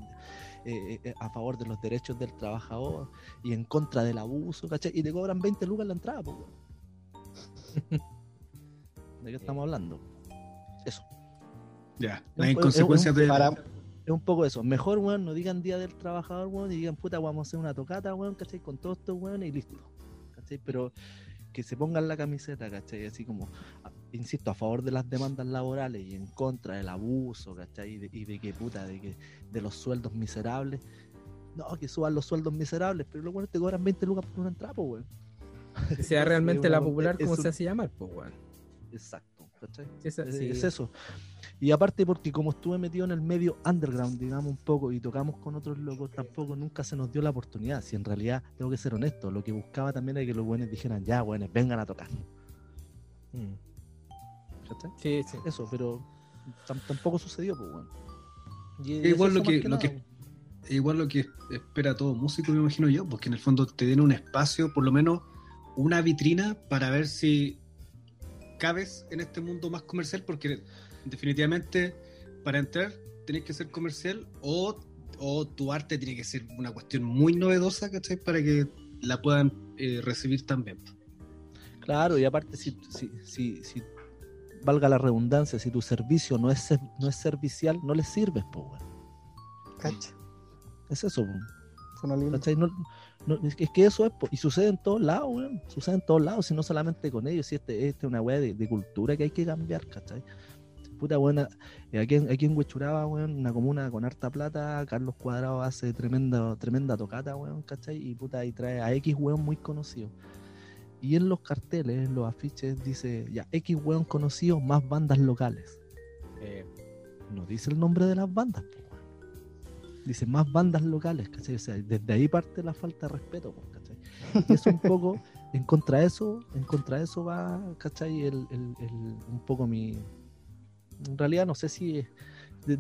eh, 0.64 1.00
eh, 1.04 1.14
a 1.20 1.32
favor 1.32 1.58
de 1.58 1.66
los 1.66 1.82
derechos 1.82 2.20
del 2.20 2.32
trabajador 2.38 3.10
y 3.44 3.54
en 3.54 3.64
contra 3.64 4.04
del 4.04 4.20
abuso, 4.20 4.70
¿cachai? 4.70 4.92
Y 4.94 5.02
te 5.02 5.12
cobran 5.12 5.42
20 5.42 5.66
lucas 5.66 5.88
la 5.88 5.94
entrada, 5.94 6.22
pues, 6.22 6.38
weón. 6.38 6.68
¿De 9.24 9.32
qué 9.32 9.38
estamos 9.38 9.64
hablando? 9.64 10.00
Eso. 10.86 11.02
Ya, 11.98 12.24
las 12.36 12.52
inconsecuencias 12.52 13.16
de. 13.16 13.28
Para, 13.28 13.50
Es 13.50 14.12
un 14.12 14.22
poco 14.22 14.46
eso. 14.46 14.62
Mejor, 14.62 15.00
weón, 15.00 15.26
no 15.26 15.34
digan 15.34 15.64
Día 15.64 15.80
del 15.80 15.96
Trabajador, 15.96 16.50
weón, 16.50 16.72
y 16.72 16.76
digan, 16.76 16.96
puta, 16.96 17.18
vamos 17.18 17.48
a 17.48 17.50
hacer 17.50 17.60
una 17.60 17.74
tocata, 17.74 18.14
weón, 18.14 18.36
¿cachai? 18.36 18.60
Con 18.60 18.78
todos 18.78 19.00
estos 19.00 19.18
weón 19.20 19.42
y 19.42 19.52
listo. 19.52 19.76
¿Cachai? 20.36 20.60
Pero 20.64 20.94
que 21.58 21.64
se 21.64 21.76
pongan 21.76 22.08
la 22.08 22.16
camiseta, 22.16 22.70
¿cachai? 22.70 23.08
Así 23.08 23.26
como, 23.26 23.50
insisto, 24.12 24.52
a 24.52 24.54
favor 24.54 24.84
de 24.84 24.92
las 24.92 25.10
demandas 25.10 25.48
laborales 25.48 26.06
y 26.06 26.14
en 26.14 26.28
contra 26.28 26.76
del 26.76 26.88
abuso, 26.88 27.56
¿cachai? 27.56 27.94
Y 27.94 27.98
de, 27.98 28.10
y 28.12 28.26
de 28.26 28.38
que, 28.38 28.54
puta, 28.54 28.86
de 28.86 29.02
que 29.02 29.18
de 29.52 29.62
los 29.62 29.74
sueldos 29.74 30.14
miserables. 30.14 30.82
No, 31.56 31.66
que 31.80 31.88
suban 31.88 32.14
los 32.14 32.28
sueldos 32.28 32.54
miserables, 32.54 33.08
pero 33.12 33.28
weones 33.32 33.50
te 33.50 33.58
cobran 33.58 33.84
20 33.84 34.06
lucas 34.06 34.24
por 34.28 34.42
una 34.42 34.50
entrada, 34.50 34.76
pues, 34.76 34.88
weón. 34.88 35.06
Que 35.96 36.04
sea 36.04 36.24
realmente 36.26 36.70
la 36.70 36.80
popular 36.80 37.16
es 37.18 37.26
como 37.26 37.32
un- 37.36 37.42
se 37.42 37.48
hace 37.48 37.64
llamar, 37.64 37.90
pues, 37.98 38.12
weón. 38.14 38.34
Exacto, 38.92 39.37
Es, 40.04 40.16
sí. 40.16 40.22
es 40.50 40.64
eso. 40.64 40.92
Y 41.60 41.72
aparte 41.72 42.06
porque 42.06 42.32
como 42.32 42.52
estuve 42.52 42.78
metido 42.78 43.06
en 43.06 43.12
el 43.12 43.22
medio 43.22 43.58
underground, 43.66 44.20
digamos 44.20 44.52
un 44.52 44.58
poco, 44.58 44.92
y 44.92 45.00
tocamos 45.00 45.38
con 45.38 45.56
otros 45.56 45.78
locos, 45.80 46.12
tampoco 46.12 46.56
nunca 46.56 46.84
se 46.84 46.96
nos 46.96 47.12
dio 47.12 47.22
la 47.22 47.32
oportunidad. 47.32 47.82
Si 47.82 47.96
en 47.96 48.04
realidad, 48.04 48.44
tengo 48.58 48.70
que 48.70 48.78
ser 48.78 48.94
honesto, 48.94 49.32
lo 49.32 49.44
que 49.44 49.52
buscaba 49.52 49.92
también 49.92 50.18
era 50.18 50.26
que 50.26 50.34
los 50.34 50.46
buenos 50.46 50.70
dijeran, 50.70 51.04
ya, 51.04 51.22
buenos, 51.24 51.52
vengan 51.52 51.80
a 51.80 51.86
tocar. 51.86 52.08
Mm. 53.34 53.54
¿Cachai? 54.70 54.92
Sí, 54.98 55.22
sí. 55.32 55.38
Eso, 55.46 55.68
pero 55.72 56.02
tam- 56.68 56.82
tampoco 56.88 57.18
sucedió, 57.18 57.56
pues, 57.58 57.72
bueno. 57.72 57.90
Y, 58.84 58.94
igual 59.08 59.34
lo 59.34 59.40
más 59.40 59.48
que- 59.50 59.68
lo 59.70 59.80
que- 59.80 60.04
igual 60.70 60.98
lo 61.00 61.08
que 61.08 61.26
espera 61.52 61.96
todo 61.96 62.14
músico, 62.14 62.52
me 62.52 62.60
imagino 62.60 62.90
yo, 62.90 63.08
porque 63.08 63.30
en 63.30 63.34
el 63.34 63.40
fondo 63.40 63.66
te 63.66 63.86
den 63.86 64.02
un 64.02 64.12
espacio, 64.12 64.72
por 64.74 64.84
lo 64.84 64.92
menos 64.92 65.22
una 65.76 66.02
vitrina 66.02 66.56
para 66.70 66.90
ver 66.90 67.08
si 67.08 67.60
cabes 68.58 69.06
en 69.12 69.20
este 69.20 69.42
mundo 69.42 69.70
más 69.70 69.84
comercial, 69.84 70.24
porque 70.24 70.64
definitivamente 71.06 71.96
para 72.44 72.60
entrar 72.60 72.94
tenés 73.26 73.44
que 73.44 73.54
ser 73.54 73.70
comercial 73.72 74.28
o, 74.42 74.80
o 75.20 75.48
tu 75.48 75.72
arte 75.74 75.98
tiene 75.98 76.16
que 76.16 76.24
ser 76.24 76.46
una 76.58 76.72
cuestión 76.72 77.04
muy 77.04 77.34
novedosa, 77.34 77.90
¿cachai? 77.92 78.18
Para 78.18 78.42
que 78.42 78.68
la 79.02 79.22
puedan 79.22 79.52
eh, 79.78 80.02
recibir 80.04 80.46
también. 80.46 80.80
Claro, 81.82 82.18
y 82.18 82.26
aparte, 82.26 82.58
si, 82.58 82.78
si, 82.90 83.10
si, 83.24 83.64
si- 83.64 83.84
valga 84.64 84.90
la 84.90 84.98
redundancia, 84.98 85.60
si 85.60 85.72
tu 85.72 85.82
servicio 85.82 86.38
no 86.38 86.52
es, 86.52 86.60
ser- 86.60 86.80
no 87.00 87.08
es 87.08 87.16
servicial, 87.16 87.80
no 87.84 87.94
le 87.94 88.04
sirves, 88.04 88.44
pues, 88.52 88.66
bueno. 88.66 89.78
cacha, 89.80 90.10
Es 90.90 91.04
eso, 91.04 91.26
suena 92.02 92.16
lindo. 92.16 92.38
¿Cachai? 92.38 92.56
No, 92.56 92.68
no, 93.28 93.36
es, 93.48 93.56
que, 93.56 93.66
es 93.66 93.70
que 93.70 93.86
eso 93.86 94.06
es, 94.06 94.12
y 94.32 94.38
sucede 94.38 94.70
en 94.70 94.78
todos 94.78 95.02
lados, 95.02 95.30
weón. 95.30 95.62
Sucede 95.68 95.96
en 95.96 96.02
todos 96.02 96.22
lados, 96.22 96.50
y 96.50 96.54
no 96.56 96.64
solamente 96.64 97.12
con 97.12 97.28
ellos, 97.28 97.46
si 97.46 97.56
este, 97.56 97.88
este 97.88 98.06
es 98.06 98.10
una 98.10 98.22
weá 98.22 98.40
de, 98.40 98.54
de 98.54 98.70
cultura 98.70 99.16
que 99.16 99.24
hay 99.24 99.30
que 99.30 99.46
cambiar, 99.46 99.86
¿cachai? 99.88 100.24
Puta 100.98 101.18
buena, 101.18 101.48
eh, 101.92 102.00
aquí 102.00 102.16
en, 102.16 102.32
aquí 102.32 102.46
en 102.46 102.58
Huechuraba, 102.58 103.06
weón, 103.06 103.38
una 103.38 103.54
comuna 103.54 103.92
con 103.92 104.04
harta 104.04 104.32
plata, 104.32 104.84
Carlos 104.88 105.14
Cuadrado 105.16 105.62
hace 105.62 105.94
tremenda, 105.94 106.56
tremenda 106.56 106.98
tocata, 106.98 107.36
weón, 107.36 107.62
¿cachai? 107.62 107.98
Y 107.98 108.16
puta, 108.16 108.44
y 108.46 108.52
trae 108.52 108.82
a 108.82 108.92
X 108.94 109.16
weón 109.20 109.42
muy 109.44 109.58
conocido. 109.58 110.10
Y 111.00 111.16
en 111.16 111.30
los 111.30 111.42
carteles, 111.42 112.08
en 112.08 112.16
los 112.16 112.28
afiches, 112.28 112.84
dice, 112.84 113.26
ya, 113.32 113.48
X 113.52 113.78
weón 113.84 114.06
conocido, 114.06 114.60
más 114.60 114.88
bandas 114.88 115.20
locales. 115.20 115.80
Eh, 116.42 116.66
No 117.32 117.46
dice 117.46 117.70
el 117.72 117.78
nombre 117.78 118.06
de 118.06 118.16
las 118.16 118.34
bandas, 118.34 118.64
weón. 118.64 118.87
Dice 120.08 120.26
más 120.26 120.50
bandas 120.52 120.82
locales, 120.84 121.28
¿cachai? 121.30 121.56
O 121.56 121.60
sea, 121.60 121.76
desde 121.78 122.14
ahí 122.14 122.28
parte 122.28 122.64
la 122.64 122.74
falta 122.74 123.08
de 123.08 123.14
respeto, 123.14 123.54
¿cachai? 123.74 123.98
Y 124.48 124.54
eso 124.54 124.70
un 124.70 124.80
poco, 124.80 125.22
en 125.54 125.64
contra 125.64 126.00
de 126.00 126.06
eso, 126.06 126.40
en 126.56 126.64
contra 126.64 126.98
de 126.98 127.04
eso 127.04 127.26
va, 127.26 127.62
¿cachai? 127.78 128.22
El, 128.24 128.48
el- 128.52 128.76
el- 128.80 129.16
un 129.30 129.42
poco 129.46 129.68
mi. 129.68 129.98
En 131.08 131.18
realidad 131.18 131.46
no 131.46 131.54
sé 131.56 131.68
si 131.70 132.00
es. 132.00 132.08
de- 132.66 132.80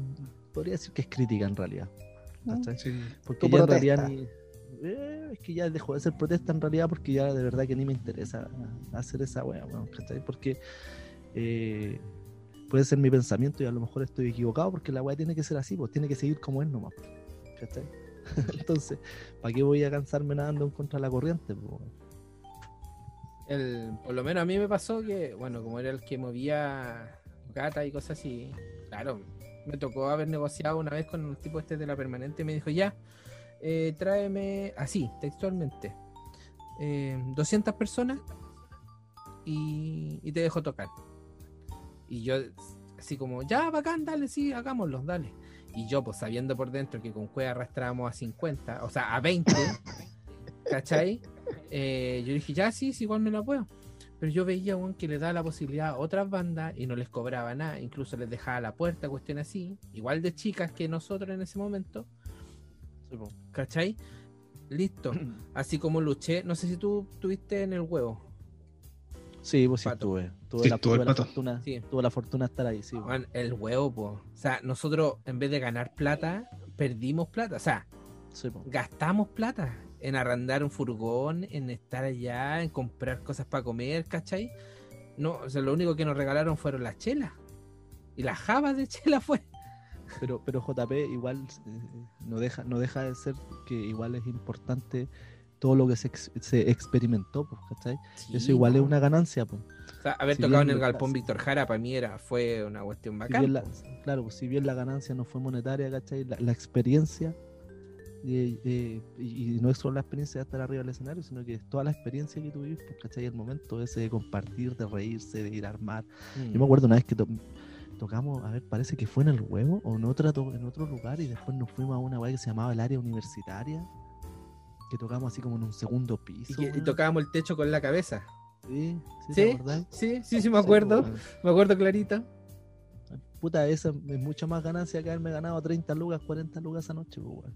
podría 0.53 0.73
decir 0.73 0.91
que 0.93 1.01
es 1.03 1.07
crítica 1.09 1.45
en 1.45 1.55
realidad. 1.55 1.89
¿cachai? 2.45 2.77
Sí. 2.79 2.91
Porque 3.25 3.49
ya 3.49 3.57
en 3.59 3.67
realidad 3.67 4.07
ni. 4.09 4.27
eh, 4.83 5.29
es 5.33 5.39
que 5.39 5.53
ya 5.53 5.69
dejó 5.69 5.93
de 5.95 5.99
ser 5.99 6.13
protesta 6.17 6.53
en 6.53 6.61
realidad 6.61 6.87
porque 6.87 7.11
ya 7.13 7.33
de 7.33 7.43
verdad 7.43 7.67
que 7.67 7.75
ni 7.75 7.83
me 7.85 7.91
interesa 7.93 8.47
hacer 8.93 9.21
esa 9.21 9.43
wea, 9.43 9.65
weón, 9.65 9.87
¿cachai? 9.87 10.23
Porque 10.23 10.57
eh, 11.35 11.99
puede 12.69 12.83
ser 12.85 12.97
mi 12.97 13.09
pensamiento 13.09 13.63
y 13.63 13.65
a 13.65 13.71
lo 13.71 13.79
mejor 13.81 14.03
estoy 14.03 14.29
equivocado 14.29 14.71
porque 14.71 14.91
la 14.91 15.01
wea 15.01 15.15
tiene 15.17 15.35
que 15.35 15.43
ser 15.43 15.57
así, 15.57 15.75
pues 15.75 15.91
tiene 15.91 16.07
que 16.07 16.15
seguir 16.15 16.39
como 16.39 16.61
es 16.63 16.69
nomás, 16.69 16.93
Entonces, 18.59 18.99
¿para 19.41 19.53
qué 19.53 19.63
voy 19.63 19.83
a 19.83 19.91
cansarme 19.91 20.35
nadando 20.35 20.65
en 20.65 20.71
contra 20.71 20.97
de 20.97 21.01
la 21.01 21.09
corriente? 21.09 21.55
el, 23.47 23.97
por 24.03 24.13
lo 24.13 24.23
menos 24.23 24.41
a 24.41 24.45
mí 24.45 24.57
me 24.57 24.67
pasó 24.67 25.01
que, 25.01 25.33
bueno, 25.33 25.63
como 25.63 25.79
era 25.79 25.89
el 25.89 26.01
que 26.01 26.17
movía 26.17 27.21
gata 27.53 27.85
y 27.85 27.91
cosas 27.91 28.19
así, 28.19 28.51
claro, 28.89 29.21
me 29.65 29.77
tocó 29.77 30.09
haber 30.09 30.27
negociado 30.27 30.77
una 30.77 30.91
vez 30.91 31.05
con 31.05 31.29
el 31.29 31.37
tipo 31.37 31.59
este 31.59 31.77
de 31.77 31.85
la 31.85 31.95
permanente. 31.95 32.43
Me 32.43 32.53
dijo, 32.53 32.69
ya, 32.69 32.95
eh, 33.61 33.95
tráeme 33.97 34.73
así, 34.77 35.09
textualmente, 35.21 35.95
eh, 36.79 37.21
200 37.35 37.73
personas 37.75 38.19
y, 39.45 40.19
y 40.23 40.31
te 40.31 40.41
dejo 40.41 40.61
tocar. 40.61 40.87
Y 42.09 42.23
yo, 42.23 42.35
así 42.97 43.17
como, 43.17 43.43
ya, 43.43 43.69
bacán, 43.69 44.05
dale, 44.05 44.27
sí, 44.27 44.53
hagámoslo, 44.53 45.01
dale. 45.03 45.33
Y 45.77 45.85
yo, 45.85 46.03
pues 46.03 46.17
sabiendo 46.17 46.57
por 46.57 46.71
dentro 46.71 46.99
que 46.99 47.11
con 47.11 47.27
Cueva 47.27 47.51
arrastrábamos 47.51 48.09
a 48.09 48.11
50, 48.11 48.83
o 48.83 48.89
sea, 48.89 49.15
a 49.15 49.21
20, 49.21 49.53
¿cachai? 50.71 51.21
Eh, 51.69 52.23
yo 52.25 52.33
dije, 52.33 52.51
ya, 52.51 52.71
sí, 52.71 52.93
sí, 52.93 53.03
igual 53.03 53.21
me 53.21 53.29
la 53.29 53.43
puedo. 53.43 53.67
Pero 54.19 54.31
yo 54.31 54.43
veía 54.43 54.75
weón, 54.75 54.95
que 54.95 55.07
le 55.07 55.19
daba 55.19 55.33
la 55.33 55.43
posibilidad 55.43 55.89
a 55.89 55.97
otras 55.99 56.27
bandas 56.31 56.73
y 56.75 56.87
no 56.87 56.95
les 56.95 57.09
cobraba 57.09 57.53
nada, 57.53 57.79
incluso 57.79 58.17
les 58.17 58.27
dejaba 58.27 58.59
la 58.59 58.73
puerta, 58.73 59.07
cuestión 59.07 59.37
así, 59.37 59.77
igual 59.93 60.23
de 60.23 60.33
chicas 60.33 60.71
que 60.71 60.87
nosotros 60.87 61.29
en 61.29 61.43
ese 61.43 61.59
momento. 61.59 62.07
¿cachai? 63.51 63.95
Listo. 64.69 65.11
Así 65.53 65.77
como 65.77 66.01
luché, 66.01 66.43
no 66.43 66.55
sé 66.55 66.67
si 66.67 66.77
tú 66.77 67.07
tuviste 67.19 67.61
en 67.61 67.73
el 67.73 67.81
huevo. 67.81 68.26
Sí, 69.47 69.65
pues 69.65 69.79
sí 69.79 69.89
tuve. 69.97 70.29
Tuve, 70.49 70.63
Sí, 70.63 70.69
la, 70.69 70.77
tuve 70.77 71.05
fortuna, 71.15 71.61
Sí. 71.63 71.79
tuve 71.89 72.03
la 72.03 72.11
fortuna 72.11 72.47
de 72.47 72.51
estar 72.51 72.65
ahí, 72.67 72.83
sí. 72.83 72.97
Weón, 72.97 73.27
el 73.31 73.53
huevo, 73.53 73.93
po. 73.93 74.03
O 74.03 74.21
sea, 74.33 74.59
nosotros 74.61 75.19
en 75.23 75.39
vez 75.39 75.49
de 75.51 75.59
ganar 75.59 75.95
plata, 75.95 76.49
perdimos 76.75 77.29
plata. 77.29 77.55
O 77.55 77.59
sea, 77.59 77.87
Sí, 78.33 78.49
gastamos 78.65 79.29
plata 79.29 79.73
en 80.01 80.17
arrendar 80.17 80.65
un 80.65 80.69
furgón, 80.69 81.45
en 81.49 81.69
estar 81.69 82.03
allá, 82.03 82.61
en 82.61 82.69
comprar 82.69 83.23
cosas 83.23 83.45
para 83.45 83.63
comer, 83.63 84.03
¿cachai? 84.05 84.51
No, 85.17 85.37
o 85.37 85.49
sea, 85.49 85.61
lo 85.61 85.71
único 85.71 85.95
que 85.95 86.03
nos 86.03 86.17
regalaron 86.17 86.57
fueron 86.57 86.83
las 86.83 86.97
chelas. 86.97 87.31
Y 88.17 88.23
las 88.23 88.37
jabas 88.39 88.75
de 88.75 88.85
chela 88.87 89.21
fue. 89.21 89.45
Pero, 90.19 90.41
pero 90.43 90.61
JP 90.61 90.91
igual 91.09 91.47
eh, 91.65 92.05
no 92.19 92.37
deja, 92.41 92.65
no 92.65 92.79
deja 92.79 93.03
de 93.03 93.15
ser 93.15 93.35
que 93.65 93.75
igual 93.75 94.15
es 94.15 94.27
importante 94.27 95.07
todo 95.59 95.75
lo 95.75 95.87
que 95.87 95.95
se, 95.95 96.11
se 96.39 96.69
experimentó, 96.69 97.45
pues, 97.47 97.61
¿cachai? 97.69 97.97
Eso 98.33 98.51
igual 98.51 98.75
es 98.75 98.81
una 98.81 98.99
ganancia, 98.99 99.45
pues. 99.45 99.61
O 99.99 100.01
sea, 100.01 100.11
haber 100.13 100.35
si 100.35 100.41
tocado 100.43 100.61
en 100.61 100.69
el 100.69 100.79
galpón 100.79 101.11
Víctor 101.13 101.37
Jara 101.37 101.65
para 101.65 101.79
mí 101.79 101.95
era, 101.95 102.17
fue 102.19 102.63
una 102.63 102.83
cuestión 102.83 103.19
Si 103.27 103.33
bien 103.39 103.53
la- 103.53 103.63
claro, 104.03 104.23
pues, 104.23 104.35
si 104.35 104.47
bien 104.47 104.65
la 104.65 104.73
ganancia 104.73 105.15
no 105.15 105.23
fue 105.25 105.41
monetaria, 105.41 105.89
¿cachai? 105.89 106.23
La, 106.25 106.37
la 106.39 106.51
experiencia, 106.51 107.35
eh, 108.23 108.59
eh, 108.65 109.01
y, 109.17 109.55
y 109.55 109.59
no 109.61 109.69
es 109.69 109.77
solo 109.77 109.95
la 109.95 110.01
experiencia 110.01 110.39
de 110.39 110.43
estar 110.43 110.59
arriba 110.61 110.81
del 110.83 110.89
escenario, 110.89 111.23
sino 111.23 111.43
que 111.45 111.55
es 111.55 111.69
toda 111.69 111.83
la 111.83 111.91
experiencia 111.91 112.41
que 112.41 112.51
tú 112.51 112.61
vives, 112.61 112.79
pues, 112.85 112.99
¿cachai? 113.01 113.25
El 113.25 113.33
momento 113.33 113.81
ese 113.81 114.01
de 114.01 114.09
compartir, 114.09 114.75
de 114.75 114.85
reírse, 114.85 115.43
de 115.43 115.49
ir 115.49 115.65
a 115.65 115.69
armar. 115.69 116.03
Mm. 116.35 116.51
Yo 116.51 116.59
me 116.59 116.65
acuerdo 116.65 116.87
una 116.87 116.95
vez 116.95 117.05
que 117.05 117.15
to- 117.15 117.27
tocamos, 117.97 118.43
a 118.43 118.51
ver, 118.51 118.63
parece 118.63 118.95
que 118.95 119.07
fue 119.07 119.23
en 119.23 119.29
el 119.29 119.41
huevo 119.41 119.81
o 119.83 119.95
en, 119.95 120.05
otra 120.05 120.29
en 120.35 120.63
otro 120.65 120.85
lugar 120.85 121.19
y 121.19 121.27
después 121.27 121.57
nos 121.57 121.71
fuimos 121.71 121.95
a 121.95 121.97
una 121.97 122.19
weá 122.19 122.31
que 122.31 122.37
se 122.37 122.47
llamaba 122.47 122.71
el 122.73 122.79
área 122.79 122.99
universitaria, 122.99 123.83
que 124.89 124.97
tocamos 124.97 125.33
así 125.33 125.41
como 125.41 125.55
en 125.57 125.63
un 125.63 125.73
segundo 125.73 126.19
Y, 126.27 126.31
piso. 126.45 126.61
y 126.61 126.81
tocábamos 126.81 127.23
el 127.23 127.31
techo 127.31 127.55
con 127.55 127.69
la 127.71 127.81
cabeza. 127.81 128.23
Sí, 128.67 128.99
sí, 129.27 129.33
¿Sí? 129.33 129.59
Sí, 129.89 130.21
sí, 130.23 130.41
sí, 130.41 130.49
me 130.49 130.57
acuerdo. 130.59 131.03
Sí, 131.03 131.09
weón. 131.09 131.19
Me 131.43 131.49
acuerdo 131.51 131.77
clarito. 131.77 132.23
Puta, 133.39 133.67
esa 133.67 133.89
es 133.89 134.19
mucha 134.19 134.47
más 134.47 134.63
ganancia 134.63 135.01
que 135.03 135.09
haberme 135.09 135.31
ganado 135.31 135.61
30 135.61 135.93
lucas, 135.95 136.21
40 136.25 136.59
lucas 136.61 136.83
esa 136.85 136.93
noche, 136.93 137.21
pues, 137.21 137.37
weón. 137.37 137.55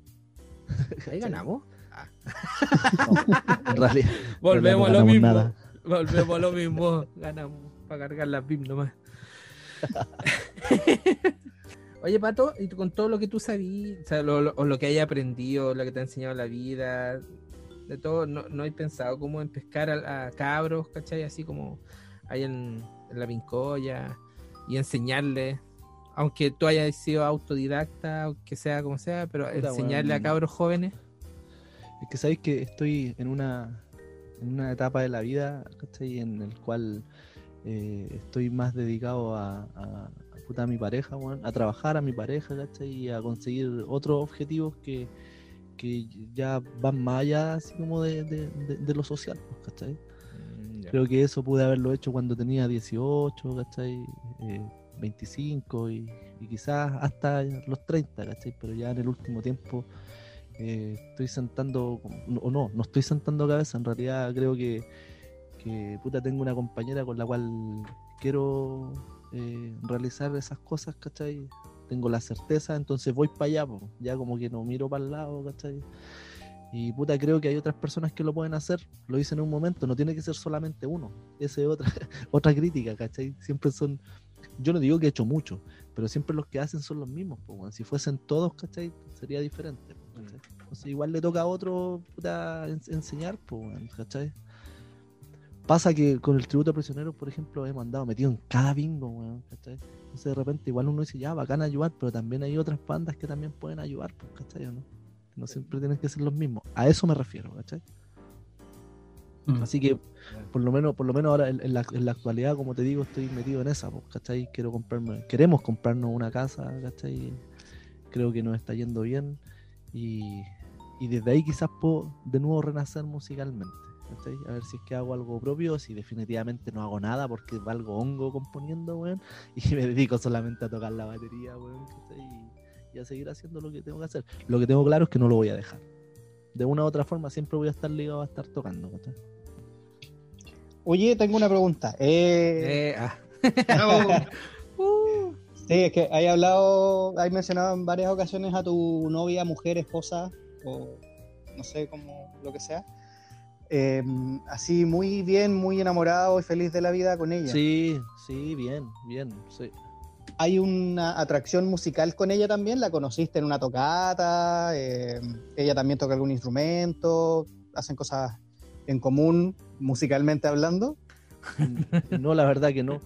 Ahí 1.11 1.19
ganamos. 1.19 1.63
En 3.67 3.75
realidad. 3.77 4.09
Volvemos 4.41 4.89
a 4.89 4.93
lo 4.93 5.05
mismo. 5.05 5.27
nada. 5.27 5.53
Volvemos 5.83 6.35
a 6.35 6.39
lo 6.39 6.51
mismo. 6.53 7.05
Ganamos 7.15 7.59
para 7.87 8.07
cargar 8.07 8.27
las 8.29 8.45
BIM 8.47 8.63
nomás. 8.63 8.93
Oye, 12.01 12.19
Pato, 12.19 12.53
y 12.57 12.67
con 12.69 12.91
todo 12.91 13.09
lo 13.09 13.19
que 13.19 13.27
tú 13.27 13.39
sabías, 13.39 13.99
o 14.03 14.07
sea, 14.07 14.23
lo, 14.23 14.41
lo- 14.41 14.53
o 14.55 14.65
lo 14.65 14.79
que 14.79 14.87
hayas 14.87 15.03
aprendido, 15.05 15.73
lo 15.75 15.83
que 15.83 15.91
te 15.91 15.99
ha 15.99 16.03
enseñado 16.03 16.33
la 16.33 16.45
vida, 16.45 17.21
de 17.87 17.97
todo, 17.97 18.25
¿no, 18.25 18.47
no 18.49 18.63
hay 18.63 18.71
pensado 18.71 19.19
como 19.19 19.41
en 19.41 19.49
pescar 19.49 19.89
a, 19.89 20.27
a 20.27 20.31
cabros, 20.31 20.87
¿cachai? 20.89 21.23
Así 21.23 21.43
como 21.43 21.79
hay 22.27 22.43
en, 22.43 22.83
en 23.11 23.19
la 23.19 23.27
pincoya 23.27 24.17
y 24.67 24.77
enseñarles, 24.77 25.59
aunque 26.15 26.51
tú 26.51 26.67
hayas 26.67 26.95
sido 26.95 27.23
autodidacta, 27.25 28.23
aunque 28.23 28.55
sea 28.55 28.81
como 28.81 28.97
sea, 28.97 29.27
pero 29.27 29.45
Puta, 29.51 29.67
enseñarle 29.69 30.13
a 30.13 30.21
cabros 30.21 30.49
jóvenes. 30.49 30.93
Es 32.01 32.07
que 32.09 32.17
sabéis 32.17 32.39
que 32.39 32.61
estoy 32.63 33.13
en 33.19 33.27
una, 33.27 33.83
en 34.41 34.53
una 34.53 34.71
etapa 34.71 35.01
de 35.03 35.09
la 35.09 35.21
vida, 35.21 35.63
¿cachai? 35.77 36.19
En 36.19 36.41
el 36.41 36.57
cual 36.61 37.03
eh, 37.63 38.07
estoy 38.11 38.49
más 38.49 38.73
dedicado 38.73 39.35
a, 39.35 39.67
a 39.75 40.09
puta, 40.51 40.63
a 40.63 40.67
mi 40.67 40.77
pareja, 40.77 41.15
weón, 41.15 41.39
a 41.45 41.51
trabajar 41.51 41.97
a 41.97 42.01
mi 42.01 42.11
pareja, 42.13 42.55
¿cachai? 42.55 42.89
Y 42.89 43.09
a 43.09 43.21
conseguir 43.21 43.85
otros 43.87 44.21
objetivos 44.21 44.75
que, 44.83 45.07
que 45.77 46.05
ya 46.33 46.61
van 46.81 47.01
más 47.03 47.21
allá, 47.21 47.53
así 47.55 47.73
como 47.75 48.01
de, 48.01 48.23
de- 48.23 48.49
de- 48.49 48.77
de 48.77 48.93
lo 48.93 49.03
social, 49.03 49.39
pues, 49.49 49.61
¿cachai? 49.65 49.97
Creo 50.89 51.05
que 51.07 51.21
eso 51.23 51.43
pude 51.43 51.63
haberlo 51.63 51.93
hecho 51.93 52.11
cuando 52.11 52.35
tenía 52.35 52.67
18, 52.67 53.55
¿cachai? 53.55 54.03
Eh, 54.41 54.61
25 54.99 55.89
y, 55.89 56.05
y 56.39 56.47
quizás 56.47 56.91
hasta 57.01 57.43
los 57.43 57.85
30, 57.85 58.25
¿cachai? 58.25 58.53
Pero 58.59 58.73
ya 58.73 58.91
en 58.91 58.97
el 58.97 59.07
último 59.07 59.41
tiempo 59.41 59.85
eh, 60.59 60.95
estoy 61.11 61.27
sentando, 61.27 62.01
o 62.41 62.51
no, 62.51 62.69
no 62.73 62.81
estoy 62.81 63.01
sentando 63.03 63.47
cabeza, 63.47 63.77
en 63.77 63.85
realidad 63.85 64.33
creo 64.33 64.53
que, 64.55 64.83
que 65.63 65.97
puta, 66.03 66.19
tengo 66.21 66.41
una 66.41 66.53
compañera 66.53 67.05
con 67.05 67.17
la 67.17 67.25
cual 67.25 67.83
quiero 68.19 68.91
eh, 69.33 69.75
realizar 69.83 70.35
esas 70.35 70.59
cosas, 70.59 70.95
¿cachai? 70.97 71.47
Tengo 71.87 72.09
la 72.09 72.21
certeza, 72.21 72.75
entonces 72.75 73.13
voy 73.13 73.27
para 73.27 73.45
allá, 73.45 73.65
po. 73.67 73.89
ya 73.99 74.15
como 74.15 74.37
que 74.37 74.49
no 74.49 74.63
miro 74.63 74.89
para 74.89 75.03
el 75.03 75.11
lado, 75.11 75.43
¿cachai? 75.43 75.81
Y 76.73 76.93
puta, 76.93 77.17
creo 77.17 77.41
que 77.41 77.49
hay 77.49 77.57
otras 77.57 77.75
personas 77.75 78.13
que 78.13 78.23
lo 78.23 78.33
pueden 78.33 78.53
hacer, 78.53 78.79
lo 79.07 79.19
hice 79.19 79.35
en 79.35 79.41
un 79.41 79.49
momento, 79.49 79.85
no 79.87 79.95
tiene 79.95 80.15
que 80.15 80.21
ser 80.21 80.35
solamente 80.35 80.87
uno. 80.87 81.11
Esa 81.37 81.61
es 81.61 81.67
otra, 81.67 81.85
otra 82.31 82.55
crítica, 82.55 82.95
¿cachai? 82.95 83.35
Siempre 83.41 83.71
son, 83.71 83.99
yo 84.57 84.71
no 84.71 84.79
digo 84.79 84.97
que 84.97 85.07
he 85.07 85.09
hecho 85.09 85.25
mucho, 85.25 85.59
pero 85.93 86.07
siempre 86.07 86.33
los 86.35 86.47
que 86.47 86.59
hacen 86.61 86.81
son 86.81 86.99
los 86.99 87.09
mismos, 87.09 87.39
pues, 87.45 87.75
si 87.75 87.83
fuesen 87.83 88.17
todos, 88.25 88.53
¿cachai? 88.53 88.93
Sería 89.19 89.41
diferente. 89.41 89.95
Entonces 90.61 90.85
igual 90.85 91.11
le 91.11 91.19
toca 91.19 91.41
a 91.41 91.45
otro 91.45 92.01
puta, 92.15 92.67
en- 92.69 92.79
enseñar, 92.87 93.37
pues. 93.45 93.77
Pasa 95.67 95.93
que 95.93 96.19
con 96.19 96.35
el 96.35 96.47
tributo 96.47 96.71
a 96.71 96.73
prisioneros, 96.73 97.15
por 97.15 97.29
ejemplo, 97.29 97.65
hemos 97.65 97.81
andado 97.81 98.05
metido 98.05 98.31
en 98.31 98.39
cada 98.47 98.73
bingo, 98.73 99.07
weón, 99.07 99.43
¿cachai? 99.49 99.79
Entonces 100.03 100.25
de 100.25 100.33
repente 100.33 100.69
igual 100.69 100.87
uno 100.87 101.01
dice, 101.01 101.17
ya, 101.17 101.33
bacán 101.33 101.61
ayudar, 101.61 101.91
pero 101.97 102.11
también 102.11 102.43
hay 102.43 102.57
otras 102.57 102.79
bandas 102.85 103.15
que 103.15 103.27
también 103.27 103.51
pueden 103.51 103.79
ayudar, 103.79 104.13
pues, 104.15 104.31
¿cachai? 104.33 104.65
¿O 104.65 104.71
no? 104.71 104.83
No 105.35 105.47
siempre 105.47 105.79
tienen 105.79 105.97
que 105.97 106.09
ser 106.09 106.21
los 106.21 106.33
mismos. 106.33 106.63
A 106.75 106.87
eso 106.87 107.07
me 107.07 107.13
refiero, 107.13 107.53
¿cachai? 107.55 107.81
Mm. 109.45 109.63
Así 109.63 109.79
que 109.79 109.97
por 110.51 110.61
lo 110.61 110.71
menos, 110.71 110.95
por 110.95 111.05
lo 111.05 111.13
menos 111.13 111.31
ahora 111.31 111.49
en, 111.49 111.61
en 111.61 111.73
la, 111.73 111.85
en 111.93 112.05
la 112.05 112.11
actualidad, 112.11 112.55
como 112.55 112.75
te 112.75 112.81
digo, 112.81 113.03
estoy 113.03 113.27
metido 113.29 113.61
en 113.61 113.67
esa, 113.67 113.89
pues, 113.89 114.03
¿cachai? 114.11 114.49
Quiero 114.53 114.71
comprarme, 114.71 115.25
queremos 115.27 115.61
comprarnos 115.61 116.11
una 116.13 116.31
casa, 116.31 116.71
¿cachai? 116.81 117.33
Creo 118.09 118.31
que 118.31 118.43
nos 118.43 118.55
está 118.55 118.73
yendo 118.73 119.01
bien 119.01 119.37
y, 119.93 120.43
y 120.99 121.07
desde 121.07 121.31
ahí 121.31 121.43
quizás 121.43 121.69
puedo 121.79 122.13
de 122.25 122.39
nuevo 122.39 122.61
renacer 122.61 123.03
musicalmente, 123.03 123.73
¿cachai? 124.15 124.35
A 124.47 124.53
ver 124.53 124.63
si 124.63 124.77
es 124.77 124.83
que 124.83 124.95
hago 124.95 125.13
algo 125.13 125.39
propio, 125.39 125.79
si 125.79 125.93
definitivamente 125.93 126.71
no 126.71 126.81
hago 126.81 126.99
nada 126.99 127.27
porque 127.27 127.57
valgo 127.57 127.97
hongo 127.97 128.31
componiendo, 128.31 128.97
weón, 128.97 129.21
y 129.55 129.75
me 129.75 129.87
dedico 129.87 130.17
solamente 130.17 130.65
a 130.65 130.69
tocar 130.69 130.91
la 130.91 131.05
batería, 131.05 131.57
weón, 131.57 131.85
¿cachai? 131.85 132.19
Y, 132.19 132.97
y 132.97 132.99
a 132.99 133.05
seguir 133.05 133.29
haciendo 133.29 133.61
lo 133.61 133.71
que 133.71 133.81
tengo 133.81 133.99
que 133.99 134.05
hacer. 134.05 134.25
Lo 134.47 134.59
que 134.59 134.67
tengo 134.67 134.83
claro 134.85 135.05
es 135.05 135.09
que 135.09 135.19
no 135.19 135.27
lo 135.27 135.35
voy 135.35 135.49
a 135.49 135.55
dejar. 135.55 135.79
De 136.53 136.65
una 136.65 136.83
u 136.83 136.85
otra 136.85 137.05
forma 137.05 137.29
siempre 137.29 137.57
voy 137.57 137.69
a 137.69 137.71
estar 137.71 137.89
ligado 137.89 138.21
a 138.21 138.25
estar 138.25 138.45
tocando, 138.47 138.91
¿cachai? 138.91 139.13
Oye, 140.83 141.15
tengo 141.15 141.37
una 141.37 141.47
pregunta. 141.47 141.95
Eh, 141.99 142.93
Eh, 142.93 142.95
ah. 142.97 143.17
Uh, 144.77 145.35
Sí, 145.71 145.85
es 145.85 145.93
que 145.93 146.09
hay 146.11 146.27
hablado, 146.27 147.17
hay 147.17 147.29
mencionado 147.31 147.73
en 147.75 147.85
varias 147.85 148.11
ocasiones 148.11 148.53
a 148.53 148.61
tu 148.61 149.09
novia, 149.09 149.45
mujer, 149.45 149.77
esposa, 149.77 150.29
o 150.65 150.97
no 151.55 151.63
sé, 151.63 151.87
como 151.87 152.35
lo 152.43 152.51
que 152.51 152.59
sea. 152.59 152.83
Eh, 153.73 154.03
así 154.49 154.83
muy 154.83 155.21
bien, 155.21 155.55
muy 155.55 155.79
enamorado 155.79 156.37
y 156.37 156.43
feliz 156.43 156.73
de 156.73 156.81
la 156.81 156.91
vida 156.91 157.17
con 157.17 157.31
ella. 157.31 157.47
Sí, 157.47 158.01
sí, 158.27 158.53
bien, 158.53 158.83
bien, 159.07 159.29
sí. 159.47 159.71
¿Hay 160.37 160.59
una 160.59 161.17
atracción 161.17 161.67
musical 161.67 162.13
con 162.15 162.31
ella 162.31 162.49
también? 162.49 162.81
¿La 162.81 162.91
conociste 162.91 163.39
en 163.39 163.45
una 163.45 163.59
tocata? 163.59 164.71
Eh, 164.75 165.21
¿Ella 165.55 165.73
también 165.73 165.97
toca 165.97 166.13
algún 166.13 166.31
instrumento? 166.31 167.45
¿Hacen 167.73 167.95
cosas 167.95 168.37
en 168.87 168.99
común, 168.99 169.55
musicalmente 169.79 170.49
hablando? 170.49 170.97
No, 172.19 172.33
la 172.33 172.43
verdad 172.43 172.73
que 172.73 172.83
no. 172.83 172.99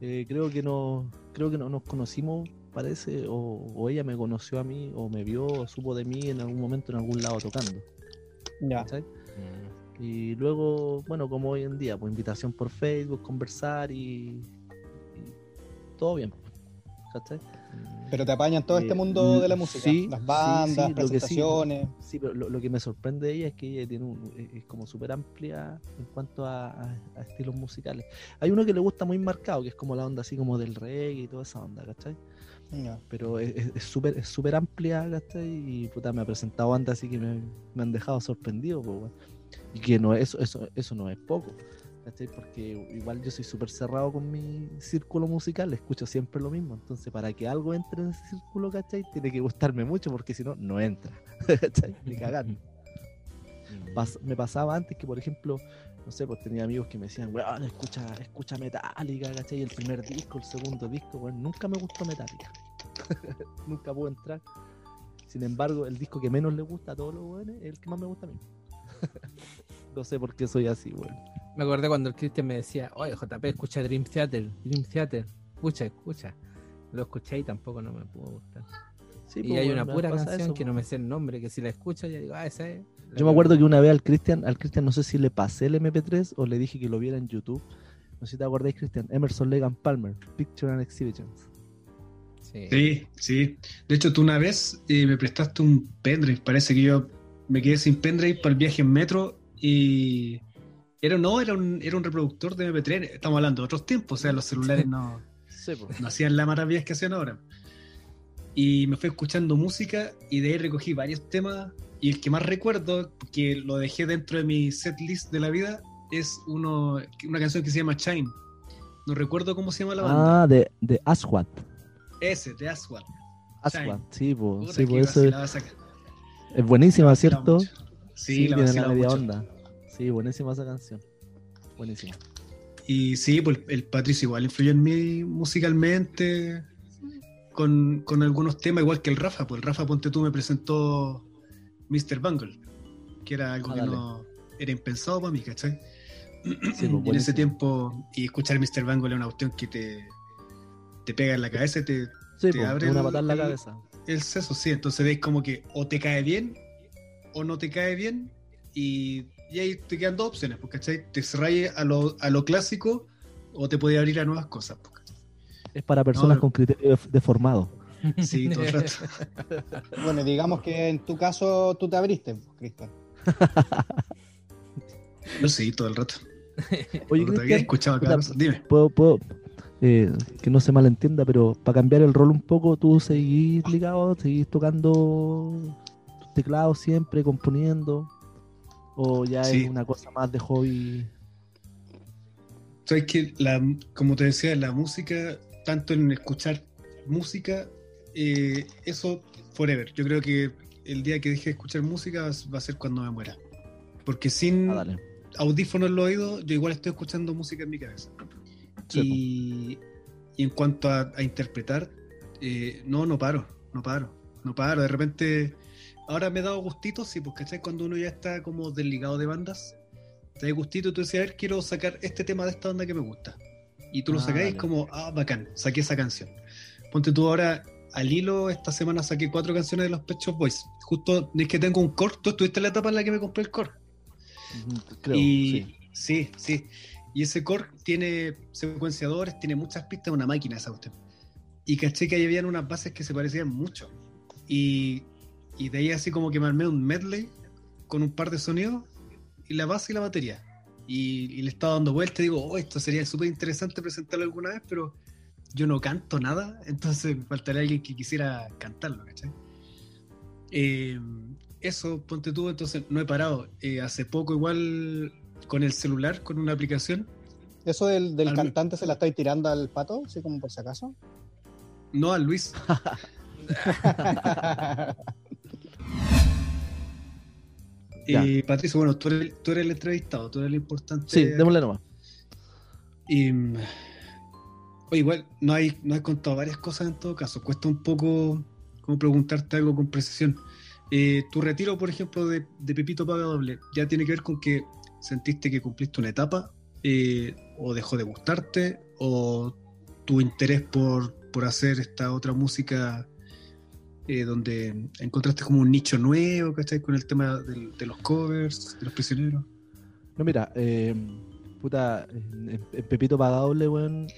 Eh, 0.00 0.26
creo 0.26 0.50
que 0.50 0.64
no, 0.64 1.08
creo 1.34 1.52
que 1.52 1.58
no 1.58 1.68
nos 1.68 1.84
conocimos, 1.84 2.48
parece, 2.74 3.28
o, 3.28 3.64
o 3.76 3.88
ella 3.88 4.02
me 4.02 4.16
conoció 4.16 4.58
a 4.58 4.64
mí, 4.64 4.90
o 4.96 5.08
me 5.08 5.22
vio, 5.22 5.46
o 5.46 5.68
supo 5.68 5.94
de 5.94 6.04
mí 6.04 6.30
en 6.30 6.40
algún 6.40 6.60
momento 6.60 6.90
en 6.90 6.98
algún 6.98 7.22
lado 7.22 7.38
tocando. 7.38 7.80
Ya. 8.60 8.84
Y 10.00 10.34
luego, 10.36 11.02
bueno, 11.06 11.28
como 11.28 11.50
hoy 11.50 11.62
en 11.64 11.78
día, 11.78 11.96
pues 11.98 12.10
invitación 12.10 12.52
por 12.52 12.70
Facebook, 12.70 13.22
conversar 13.22 13.90
y, 13.92 14.40
y 14.40 15.98
todo 15.98 16.14
bien. 16.14 16.32
¿cachai? 17.12 17.40
Pero 18.10 18.24
te 18.24 18.32
apañan 18.32 18.64
todo 18.64 18.78
este 18.78 18.92
Eh, 18.92 18.96
mundo 18.96 19.40
de 19.40 19.48
la 19.48 19.56
música. 19.56 19.84
sí, 19.84 20.08
las 20.08 20.20
sí, 20.20 20.26
bandas, 20.26 20.88
sí, 20.88 20.94
lo 20.94 21.08
que 21.08 21.20
sí. 21.20 21.34
Sí, 22.00 22.18
pero 22.18 22.34
lo, 22.34 22.48
lo 22.48 22.60
que 22.60 22.70
me 22.70 22.80
sorprende 22.80 23.28
de 23.28 23.34
ella 23.34 23.46
es 23.48 23.54
que 23.54 23.68
ella 23.68 23.86
tiene 23.86 24.04
un, 24.04 24.32
es 24.36 24.64
como 24.64 24.86
súper 24.86 25.12
amplia 25.12 25.80
en 25.98 26.04
cuanto 26.06 26.44
a, 26.44 26.70
a- 26.70 26.98
a 27.16 27.22
estilos 27.22 27.54
musicales. 27.54 28.04
Hay 28.40 28.50
uno 28.50 28.64
que 28.64 28.72
le 28.74 28.80
gusta 28.80 29.04
muy 29.04 29.18
marcado, 29.18 29.62
que 29.62 29.68
es 29.68 29.74
como 29.76 29.94
la 29.94 30.06
onda 30.06 30.22
así 30.22 30.36
como 30.36 30.58
del 30.58 30.74
reggae 30.74 31.12
y 31.22 31.28
toda 31.28 31.42
esa 31.42 31.60
onda, 31.62 31.84
¿cachai? 31.84 32.16
Pero 33.08 33.38
es 33.38 33.82
súper 33.84 34.16
es 34.18 34.28
súper 34.28 34.54
amplia, 34.54 35.08
¿cachai? 35.10 35.48
Y 35.84 35.88
puta, 35.88 36.12
me 36.12 36.22
ha 36.22 36.24
presentado 36.24 36.70
bandas 36.70 36.98
así 36.98 37.08
que 37.08 37.18
me, 37.18 37.40
me 37.74 37.82
han 37.82 37.92
dejado 37.92 38.20
sorprendido, 38.20 38.80
weón. 38.80 39.12
Y 39.74 39.80
que 39.80 39.98
no, 39.98 40.14
eso, 40.14 40.38
eso, 40.38 40.68
eso 40.74 40.94
no 40.94 41.08
es 41.10 41.16
poco, 41.18 41.52
¿cachai? 42.04 42.26
Porque 42.26 42.88
igual 42.92 43.22
yo 43.22 43.30
soy 43.30 43.44
súper 43.44 43.70
cerrado 43.70 44.12
con 44.12 44.30
mi 44.30 44.68
círculo 44.80 45.26
musical, 45.28 45.72
escucho 45.72 46.06
siempre 46.06 46.40
lo 46.42 46.50
mismo. 46.50 46.74
Entonces, 46.74 47.12
para 47.12 47.32
que 47.32 47.46
algo 47.46 47.72
entre 47.74 48.02
en 48.02 48.10
ese 48.10 48.26
círculo, 48.26 48.70
¿cachai? 48.70 49.04
Tiene 49.12 49.30
que 49.30 49.40
gustarme 49.40 49.84
mucho, 49.84 50.10
porque 50.10 50.34
si 50.34 50.42
no, 50.42 50.54
no 50.56 50.80
entra, 50.80 51.12
¿cachai? 51.60 51.94
Ni 52.04 52.16
cagando. 52.16 52.58
Pas- 53.94 54.20
me 54.22 54.34
pasaba 54.34 54.74
antes 54.74 54.96
que, 54.96 55.06
por 55.06 55.18
ejemplo, 55.18 55.58
no 56.04 56.10
sé, 56.10 56.26
pues 56.26 56.40
tenía 56.42 56.64
amigos 56.64 56.88
que 56.88 56.98
me 56.98 57.06
decían, 57.06 57.32
weón, 57.32 57.62
escucha, 57.62 58.02
escucha 58.20 58.58
Metallica, 58.58 59.32
¿cachai? 59.32 59.62
El 59.62 59.68
primer 59.70 60.04
disco, 60.06 60.38
el 60.38 60.44
segundo 60.44 60.88
disco, 60.88 61.18
weón, 61.18 61.40
nunca 61.42 61.68
me 61.68 61.78
gustó 61.78 62.04
Metallica. 62.04 62.50
nunca 63.68 63.94
pude 63.94 64.10
entrar. 64.10 64.40
Sin 65.28 65.44
embargo, 65.44 65.86
el 65.86 65.96
disco 65.96 66.20
que 66.20 66.28
menos 66.28 66.52
le 66.54 66.62
gusta 66.62 66.92
a 66.92 66.96
todos 66.96 67.14
los 67.14 67.22
weones 67.22 67.56
es 67.62 67.66
el 67.70 67.78
que 67.78 67.88
más 67.88 68.00
me 68.00 68.06
gusta 68.06 68.26
a 68.26 68.30
mí. 68.30 68.34
no 69.96 70.04
sé 70.04 70.18
por 70.18 70.34
qué 70.34 70.46
soy 70.46 70.66
así, 70.66 70.92
weón. 70.92 71.14
Me 71.56 71.64
acordé 71.64 71.88
cuando 71.88 72.08
el 72.08 72.14
Cristian 72.14 72.46
me 72.46 72.54
decía, 72.54 72.90
oye, 72.94 73.14
JP, 73.14 73.44
escucha 73.44 73.82
Dream 73.82 74.04
Theater, 74.04 74.50
Dream 74.64 74.84
Theater, 74.84 75.26
escucha, 75.54 75.84
escucha. 75.84 76.34
Lo 76.92 77.02
escuché 77.02 77.38
y 77.38 77.42
tampoco 77.42 77.82
no 77.82 77.92
me 77.92 78.04
pudo 78.04 78.32
gustar. 78.32 78.64
Sí, 79.26 79.40
y 79.40 79.48
pues, 79.48 79.60
hay 79.60 79.70
una 79.70 79.86
pura 79.86 80.10
canción 80.10 80.40
eso, 80.40 80.54
que 80.54 80.64
no 80.64 80.74
me 80.74 80.82
sé 80.82 80.96
el 80.96 81.08
nombre, 81.08 81.40
que 81.40 81.48
si 81.48 81.60
la 81.60 81.68
escucho 81.68 82.08
ya 82.08 82.18
digo, 82.18 82.34
ah, 82.34 82.46
esa 82.46 82.68
es. 82.68 82.84
Yo 83.16 83.24
me 83.24 83.30
acuerdo 83.30 83.56
que 83.56 83.64
una 83.64 83.80
vez 83.80 83.90
al 83.90 84.02
Cristian, 84.02 84.44
al 84.44 84.58
Cristian 84.58 84.84
no 84.84 84.92
sé 84.92 85.02
si 85.02 85.18
le 85.18 85.30
pasé 85.30 85.66
el 85.66 85.74
MP3 85.74 86.34
o 86.36 86.46
le 86.46 86.58
dije 86.58 86.80
que 86.80 86.88
lo 86.88 86.98
viera 86.98 87.16
en 87.16 87.28
YouTube. 87.28 87.62
No 88.20 88.26
sé 88.26 88.32
si 88.32 88.38
te 88.38 88.44
acordáis, 88.44 88.74
Cristian. 88.74 89.06
Emerson 89.10 89.50
Legan 89.50 89.74
Palmer, 89.74 90.14
Picture 90.36 90.72
and 90.72 90.82
Exhibitions. 90.82 91.48
Sí. 92.42 92.68
Sí, 92.70 93.06
sí. 93.16 93.56
De 93.88 93.94
hecho, 93.94 94.12
tú 94.12 94.22
una 94.22 94.38
vez 94.38 94.82
eh, 94.88 95.06
me 95.06 95.16
prestaste 95.16 95.62
un 95.62 95.88
pendrive. 96.02 96.40
Parece 96.44 96.74
que 96.74 96.82
yo 96.82 97.06
me 97.50 97.60
quedé 97.60 97.76
sin 97.76 97.96
pendrive 97.96 98.38
para 98.40 98.52
el 98.52 98.56
viaje 98.56 98.82
en 98.82 98.92
metro 98.92 99.38
y. 99.56 100.40
Era, 101.02 101.18
no, 101.18 101.40
era 101.40 101.54
un, 101.54 101.80
era 101.82 101.96
un 101.96 102.04
reproductor 102.04 102.54
de 102.54 102.72
MP3. 102.72 103.10
Estamos 103.14 103.38
hablando 103.38 103.62
de 103.62 103.64
otros 103.64 103.86
tiempos, 103.86 104.20
o 104.20 104.22
sea, 104.22 104.32
los 104.32 104.44
celulares 104.44 104.86
no, 104.86 105.20
Sí, 105.48 105.72
no 105.98 106.08
hacían 106.08 106.36
las 106.36 106.46
maravillas 106.46 106.84
que 106.84 106.92
hacían 106.92 107.12
ahora. 107.12 107.38
Y 108.54 108.86
me 108.86 108.96
fui 108.96 109.08
escuchando 109.08 109.56
música 109.56 110.12
y 110.30 110.40
de 110.40 110.52
ahí 110.52 110.58
recogí 110.58 110.92
varios 110.92 111.28
temas. 111.28 111.72
Y 112.00 112.10
el 112.10 112.20
que 112.20 112.30
más 112.30 112.42
recuerdo, 112.44 113.12
que 113.32 113.56
lo 113.56 113.78
dejé 113.78 114.06
dentro 114.06 114.38
de 114.38 114.44
mi 114.44 114.70
setlist 114.72 115.32
de 115.32 115.40
la 115.40 115.50
vida, 115.50 115.82
es 116.12 116.38
uno, 116.46 116.98
una 117.26 117.38
canción 117.40 117.64
que 117.64 117.70
se 117.70 117.78
llama 117.78 117.94
Shine. 117.94 118.28
No 119.06 119.14
recuerdo 119.14 119.56
cómo 119.56 119.72
se 119.72 119.84
llama 119.84 119.94
la 119.96 120.02
banda. 120.02 120.42
Ah, 120.42 120.46
de, 120.46 120.70
de 120.80 121.00
Aswad. 121.04 121.46
Ese, 122.20 122.54
de 122.54 122.68
Aswad. 122.68 123.02
Aswad, 123.62 124.00
sí, 124.10 124.34
pues. 124.34 124.66
Puta, 124.66 124.72
Sí, 124.74 124.86
pues 124.86 125.16
eso 125.16 125.24
es, 126.54 126.64
buenísima, 126.64 127.14
¿cierto? 127.16 127.56
mucho. 127.58 127.70
Sí, 128.14 128.48
la 128.48 128.56
tiene 128.56 128.56
la 128.56 128.64
vacilaba 128.66 128.88
media 128.94 129.04
mucho. 129.08 129.20
onda. 129.20 129.44
Sí, 129.96 130.10
buenísima 130.10 130.52
esa 130.52 130.64
canción. 130.64 131.00
Buenísima. 131.76 132.16
Y 132.86 133.16
sí, 133.16 133.40
pues 133.40 133.60
el 133.68 133.84
Patricio 133.84 134.26
igual 134.26 134.44
influyó 134.44 134.70
en 134.72 134.82
mí 134.82 135.24
musicalmente 135.24 136.64
con, 137.52 138.02
con 138.04 138.22
algunos 138.22 138.58
temas, 138.58 138.82
igual 138.82 139.00
que 139.02 139.10
el 139.10 139.16
Rafa. 139.16 139.46
Pues 139.46 139.60
el 139.60 139.62
Rafa 139.66 139.86
Ponte 139.86 140.10
tú 140.10 140.20
me 140.22 140.30
presentó 140.30 141.24
Mr. 141.88 142.18
Bungle, 142.20 142.58
que 143.24 143.34
era 143.34 143.54
algo 143.54 143.70
Ah, 143.70 143.74
que 143.74 143.80
dale. 143.80 143.92
no 143.92 144.24
era 144.58 144.72
impensado 144.72 145.20
para 145.20 145.32
mí, 145.32 145.40
¿cachai? 145.40 145.80
pues, 146.42 146.82
y 146.82 146.86
en 147.08 147.14
ese 147.14 147.32
tiempo, 147.32 148.08
y 148.14 148.24
escuchar 148.26 148.58
Mr. 148.58 148.84
Bungle 148.84 149.08
es 149.10 149.16
una 149.16 149.24
cuestión 149.24 149.52
que 149.56 149.66
te, 149.66 150.04
te 151.06 151.14
pega 151.14 151.34
en 151.34 151.40
la 151.42 151.50
cabeza, 151.50 151.78
y 151.80 151.84
te, 151.84 152.04
Sí, 152.38 152.50
te 152.50 152.58
pues, 152.58 152.68
abre 152.68 152.90
una 152.90 153.02
patada 153.02 153.20
en 153.20 153.26
la 153.28 153.36
cabeza. 153.36 153.76
El 154.06 154.22
seso, 154.22 154.54
sí. 154.54 154.70
Entonces 154.70 155.04
veis 155.04 155.18
como 155.20 155.42
que 155.42 155.62
o 155.74 155.86
te 155.86 155.98
cae 155.98 156.22
bien 156.22 156.54
o 157.34 157.44
no 157.44 157.58
te 157.58 157.70
cae 157.70 157.94
bien 157.94 158.30
y, 158.74 159.26
y 159.50 159.58
ahí 159.60 159.76
te 159.76 159.98
quedan 159.98 160.16
dos 160.16 160.28
opciones, 160.28 160.58
¿cachai? 160.68 161.10
Te 161.12 161.22
cerráis 161.22 161.70
a 161.76 161.84
lo, 161.84 162.16
a 162.20 162.30
lo 162.30 162.44
clásico 162.44 163.06
o 163.54 163.68
te 163.68 163.78
puede 163.78 163.98
abrir 163.98 164.20
a 164.20 164.24
nuevas 164.24 164.46
cosas, 164.46 164.78
¿cachai? 164.78 165.16
Es 165.74 165.82
para 165.84 166.02
personas 166.02 166.36
No, 166.36 166.40
con 166.40 166.50
criterio 166.50 166.90
def- 166.90 167.08
deformado. 167.10 167.68
Sí, 168.22 168.48
todo 168.48 168.64
el 168.64 168.72
rato. 168.72 168.92
Bueno, 170.02 170.24
digamos 170.24 170.60
que 170.62 170.88
en 170.88 170.98
tu 171.00 171.16
caso 171.16 171.76
tú 171.78 171.88
te 171.88 171.96
abriste, 171.96 172.36
Cristian. 172.58 172.90
Yo 175.40 175.48
sí, 175.48 175.70
todo 175.72 175.88
el 175.88 175.96
rato. 175.96 176.14
Oye, 177.08 177.24
Cristian, 177.24 177.98
cada 178.00 178.16
cosa. 178.16 178.32
Dime. 178.36 178.62
puedo, 178.68 178.90
puedo 178.90 179.18
eh, 179.80 180.12
que 180.42 180.50
no 180.50 180.60
se 180.60 180.72
malentienda, 180.72 181.24
pero 181.24 181.54
para 181.64 181.76
cambiar 181.76 182.02
el 182.02 182.12
rol 182.14 182.30
un 182.30 182.40
poco, 182.42 182.76
tú 182.76 183.00
seguís 183.00 183.66
ligado, 183.68 184.14
seguís 184.16 184.46
tocando 184.48 185.52
tus 186.20 186.34
teclados 186.34 186.78
siempre, 186.80 187.22
componiendo, 187.24 188.08
o 188.96 189.24
ya 189.24 189.44
Sí. 189.44 189.62
es 189.64 189.70
una 189.70 189.84
cosa 189.84 190.10
más 190.10 190.30
de 190.30 190.38
hobby. 190.38 191.06
Sabes 192.84 193.04
que, 193.04 193.32
la, 193.38 193.62
como 193.94 194.16
te 194.16 194.24
decía, 194.24 194.54
la 194.56 194.72
música, 194.72 195.38
tanto 195.64 195.94
en 195.94 196.10
escuchar 196.12 196.62
música, 197.06 197.66
eh, 198.14 198.66
eso 198.84 199.22
forever. 199.54 199.92
Yo 199.94 200.04
creo 200.04 200.20
que 200.20 200.50
el 200.84 201.02
día 201.02 201.20
que 201.20 201.30
deje 201.30 201.44
de 201.44 201.50
escuchar 201.52 201.82
música 201.82 202.30
va 202.52 202.58
a 202.58 202.60
ser 202.60 202.76
cuando 202.76 203.02
me 203.02 203.10
muera. 203.10 203.36
Porque 204.04 204.28
sin 204.28 204.70
Ah, 204.70 204.84
audífonos 205.38 205.88
en 205.90 205.94
los 205.96 206.04
oídos, 206.06 206.44
yo 206.46 206.54
igual 206.54 206.72
estoy 206.72 206.90
escuchando 206.90 207.32
música 207.32 207.62
en 207.62 207.70
mi 207.70 207.78
cabeza. 207.78 208.10
Sí, 208.90 209.00
y, 209.02 209.78
y 210.36 210.42
en 210.44 210.50
cuanto 210.50 210.88
a, 210.88 211.12
a 211.16 211.22
interpretar, 211.22 211.90
eh, 212.40 212.82
no, 212.86 213.06
no 213.06 213.18
paro, 213.18 213.46
no 213.72 213.82
paro, 213.82 214.14
no 214.44 214.54
paro. 214.54 214.82
De 214.82 214.88
repente, 214.88 215.54
ahora 216.08 216.30
me 216.30 216.40
he 216.40 216.42
dado 216.42 216.58
gustitos, 216.60 217.08
sí, 217.08 217.20
pues, 217.20 217.34
¿cachai? 217.36 217.60
Cuando 217.60 217.84
uno 217.84 217.96
ya 217.96 218.08
está 218.08 218.42
como 218.42 218.70
desligado 218.70 219.16
de 219.18 219.26
bandas, 219.26 219.76
te 220.38 220.46
da 220.46 220.52
gustito 220.52 220.88
y 220.88 220.92
tú 220.92 221.00
dices, 221.02 221.20
a 221.20 221.24
ver, 221.24 221.36
quiero 221.36 221.60
sacar 221.62 221.98
este 222.02 222.24
tema 222.24 222.44
de 222.44 222.50
esta 222.52 222.68
banda 222.68 222.86
que 222.86 222.94
me 222.94 223.00
gusta. 223.00 223.36
Y 223.92 224.02
tú 224.02 224.12
lo 224.12 224.20
Ah, 224.20 224.22
sacáis 224.22 224.46
dale. 224.46 224.56
como, 224.56 224.88
ah, 224.92 225.10
bacán, 225.10 225.48
saqué 225.54 225.80
esa 225.80 225.96
canción. 225.96 226.28
Ponte 226.92 227.12
tú 227.12 227.28
ahora 227.28 227.62
al 227.92 228.10
hilo, 228.12 228.50
esta 228.50 228.70
semana 228.72 229.02
saqué 229.02 229.30
cuatro 229.30 229.52
canciones 229.52 229.84
de 229.84 229.90
los 229.90 230.00
Pet 230.04 230.18
Shop 230.20 230.36
Boys. 230.38 230.64
Justo 230.82 231.30
es 231.36 231.48
que 231.48 231.58
tengo 231.58 231.80
un 231.80 231.90
core, 231.94 232.14
tú 232.22 232.30
estuviste 232.30 232.60
en 232.60 232.62
la 232.64 232.68
etapa 232.70 232.88
en 232.88 232.94
la 232.94 233.04
que 233.04 233.10
me 233.10 233.18
compré 233.20 233.42
el 233.42 233.50
core. 233.50 233.70
Creo, 235.02 235.16
y 235.16 235.50
sí. 235.52 235.76
sí, 235.92 236.30
sí. 236.36 236.66
Y 237.14 237.22
ese 237.22 237.42
core 237.42 237.66
tiene 237.82 238.36
secuenciadores, 238.52 239.38
tiene 239.40 239.56
muchas 239.56 239.84
pistas, 239.84 240.12
una 240.14 240.26
máquina 240.26 240.56
esa 240.56 240.70
cuestión. 240.70 240.94
Y 241.64 241.76
caché 241.76 242.08
que 242.08 242.16
ahí 242.16 242.24
habían 242.24 242.46
unas 242.46 242.66
bases 242.66 242.92
que 242.92 243.04
se 243.04 243.14
parecían 243.14 243.48
mucho. 243.48 243.90
Y, 244.46 245.02
y 245.58 245.68
de 245.68 245.78
ahí 245.78 245.92
así 245.92 246.10
como 246.10 246.30
que 246.30 246.40
me 246.40 246.46
armé 246.46 246.66
un 246.66 246.84
medley 246.84 247.28
con 247.86 248.02
un 248.02 248.12
par 248.12 248.30
de 248.30 248.38
sonidos 248.38 248.84
y 249.48 249.54
la 249.54 249.66
base 249.66 249.92
y 249.92 249.94
la 249.94 250.00
batería. 250.00 250.42
Y, 250.86 251.32
y 251.32 251.42
le 251.42 251.50
estaba 251.50 251.74
dando 251.74 251.92
vuelta 251.92 252.22
y 252.22 252.24
digo, 252.24 252.44
oh, 252.44 252.58
esto 252.58 252.80
sería 252.80 253.04
súper 253.06 253.28
interesante 253.28 253.82
presentarlo 253.82 254.24
alguna 254.24 254.50
vez, 254.50 254.62
pero 254.68 254.94
yo 255.54 255.66
no 255.66 255.80
canto 255.80 256.18
nada, 256.20 256.60
entonces 256.66 257.16
me 257.16 257.24
faltaría 257.24 257.62
alguien 257.62 257.82
que 257.82 257.94
quisiera 257.94 258.48
cantarlo, 258.58 259.04
¿cachai? 259.04 259.30
Eh, 260.52 260.98
eso, 261.60 262.02
ponte 262.06 262.32
tú, 262.32 262.48
entonces 262.48 262.84
no 262.88 263.00
he 263.00 263.04
parado. 263.04 263.48
Eh, 263.60 263.80
hace 263.80 264.04
poco 264.04 264.32
igual 264.32 265.12
con 265.50 265.64
el 265.64 265.72
celular, 265.72 266.22
con 266.22 266.38
una 266.38 266.52
aplicación, 266.52 267.08
¿Eso 267.64 267.86
del, 267.88 268.14
del 268.16 268.28
Al- 268.28 268.36
cantante 268.36 268.76
se 268.76 268.86
la 268.86 268.92
estáis 268.94 269.14
tirando 269.16 269.48
al 269.48 269.68
pato? 269.68 270.02
Así 270.06 270.22
como 270.22 270.38
por 270.40 270.50
si 270.50 270.60
acaso. 270.60 270.94
no 271.92 272.12
a 272.12 272.18
Luis. 272.18 272.54
Ya. 278.08 278.24
Y 278.24 278.42
Patricio, 278.42 278.78
bueno, 278.80 278.96
tú 278.96 279.08
eres, 279.08 279.34
tú 279.42 279.52
eres 279.52 279.64
el 279.64 279.70
entrevistado, 279.72 280.30
tú 280.30 280.38
eres 280.40 280.48
el 280.48 280.54
importante. 280.56 281.06
Sí, 281.08 281.24
démosle 281.26 281.60
nomás. 281.60 281.80
Y, 283.08 283.30
mm, 283.32 283.54
oye, 284.90 284.98
igual, 284.98 285.26
no 285.40 285.52
hay, 285.52 285.78
no 285.82 285.94
has 285.94 286.00
contado 286.00 286.36
varias 286.36 286.56
cosas 286.56 286.88
en 286.88 286.94
todo 286.94 287.14
caso. 287.14 287.42
Cuesta 287.44 287.68
un 287.68 287.82
poco 287.82 288.42
como 288.80 288.98
preguntarte 288.98 289.56
algo 289.56 289.74
con 289.76 289.88
precisión. 289.88 290.36
Eh, 290.90 291.22
tu 291.30 291.40
retiro, 291.40 291.78
por 291.78 291.88
ejemplo, 291.88 292.26
de, 292.26 292.46
de 292.58 292.74
Pepito 292.74 293.06
Paga 293.06 293.22
Doble, 293.24 293.58
¿ya 293.76 293.86
tiene 293.86 294.04
que 294.04 294.12
ver 294.12 294.22
con 294.22 294.40
que 294.40 294.62
sentiste 295.00 295.50
que 295.50 295.60
cumpliste 295.60 296.00
una 296.00 296.10
etapa? 296.10 296.52
Eh, 296.82 297.34
¿O 297.58 297.74
dejó 297.74 297.96
de 297.96 298.04
gustarte? 298.04 298.80
¿O 298.98 299.54
tu 300.04 300.20
interés 300.20 300.62
por, 300.62 301.14
por 301.32 301.44
hacer 301.44 301.78
esta 301.80 302.12
otra 302.12 302.32
música 302.32 303.06
eh, 304.08 304.24
donde 304.24 304.90
encontraste 304.98 305.44
como 305.44 305.60
un 305.60 305.70
nicho 305.70 305.98
nuevo, 305.98 306.52
¿cachai? 306.52 306.80
Con 306.80 306.94
el 306.94 307.06
tema 307.06 307.38
de 307.38 307.86
los 307.86 307.96
covers, 307.98 308.76
de 308.78 308.84
los 308.84 308.94
prisioneros. 308.94 309.44
No, 310.16 310.24
mira, 310.24 310.50
eh, 310.54 310.94
puta, 311.60 312.06
en, 312.10 312.60
en 312.72 312.88
Pepito 312.88 313.16
Pagable, 313.16 313.68
weón, 313.68 314.08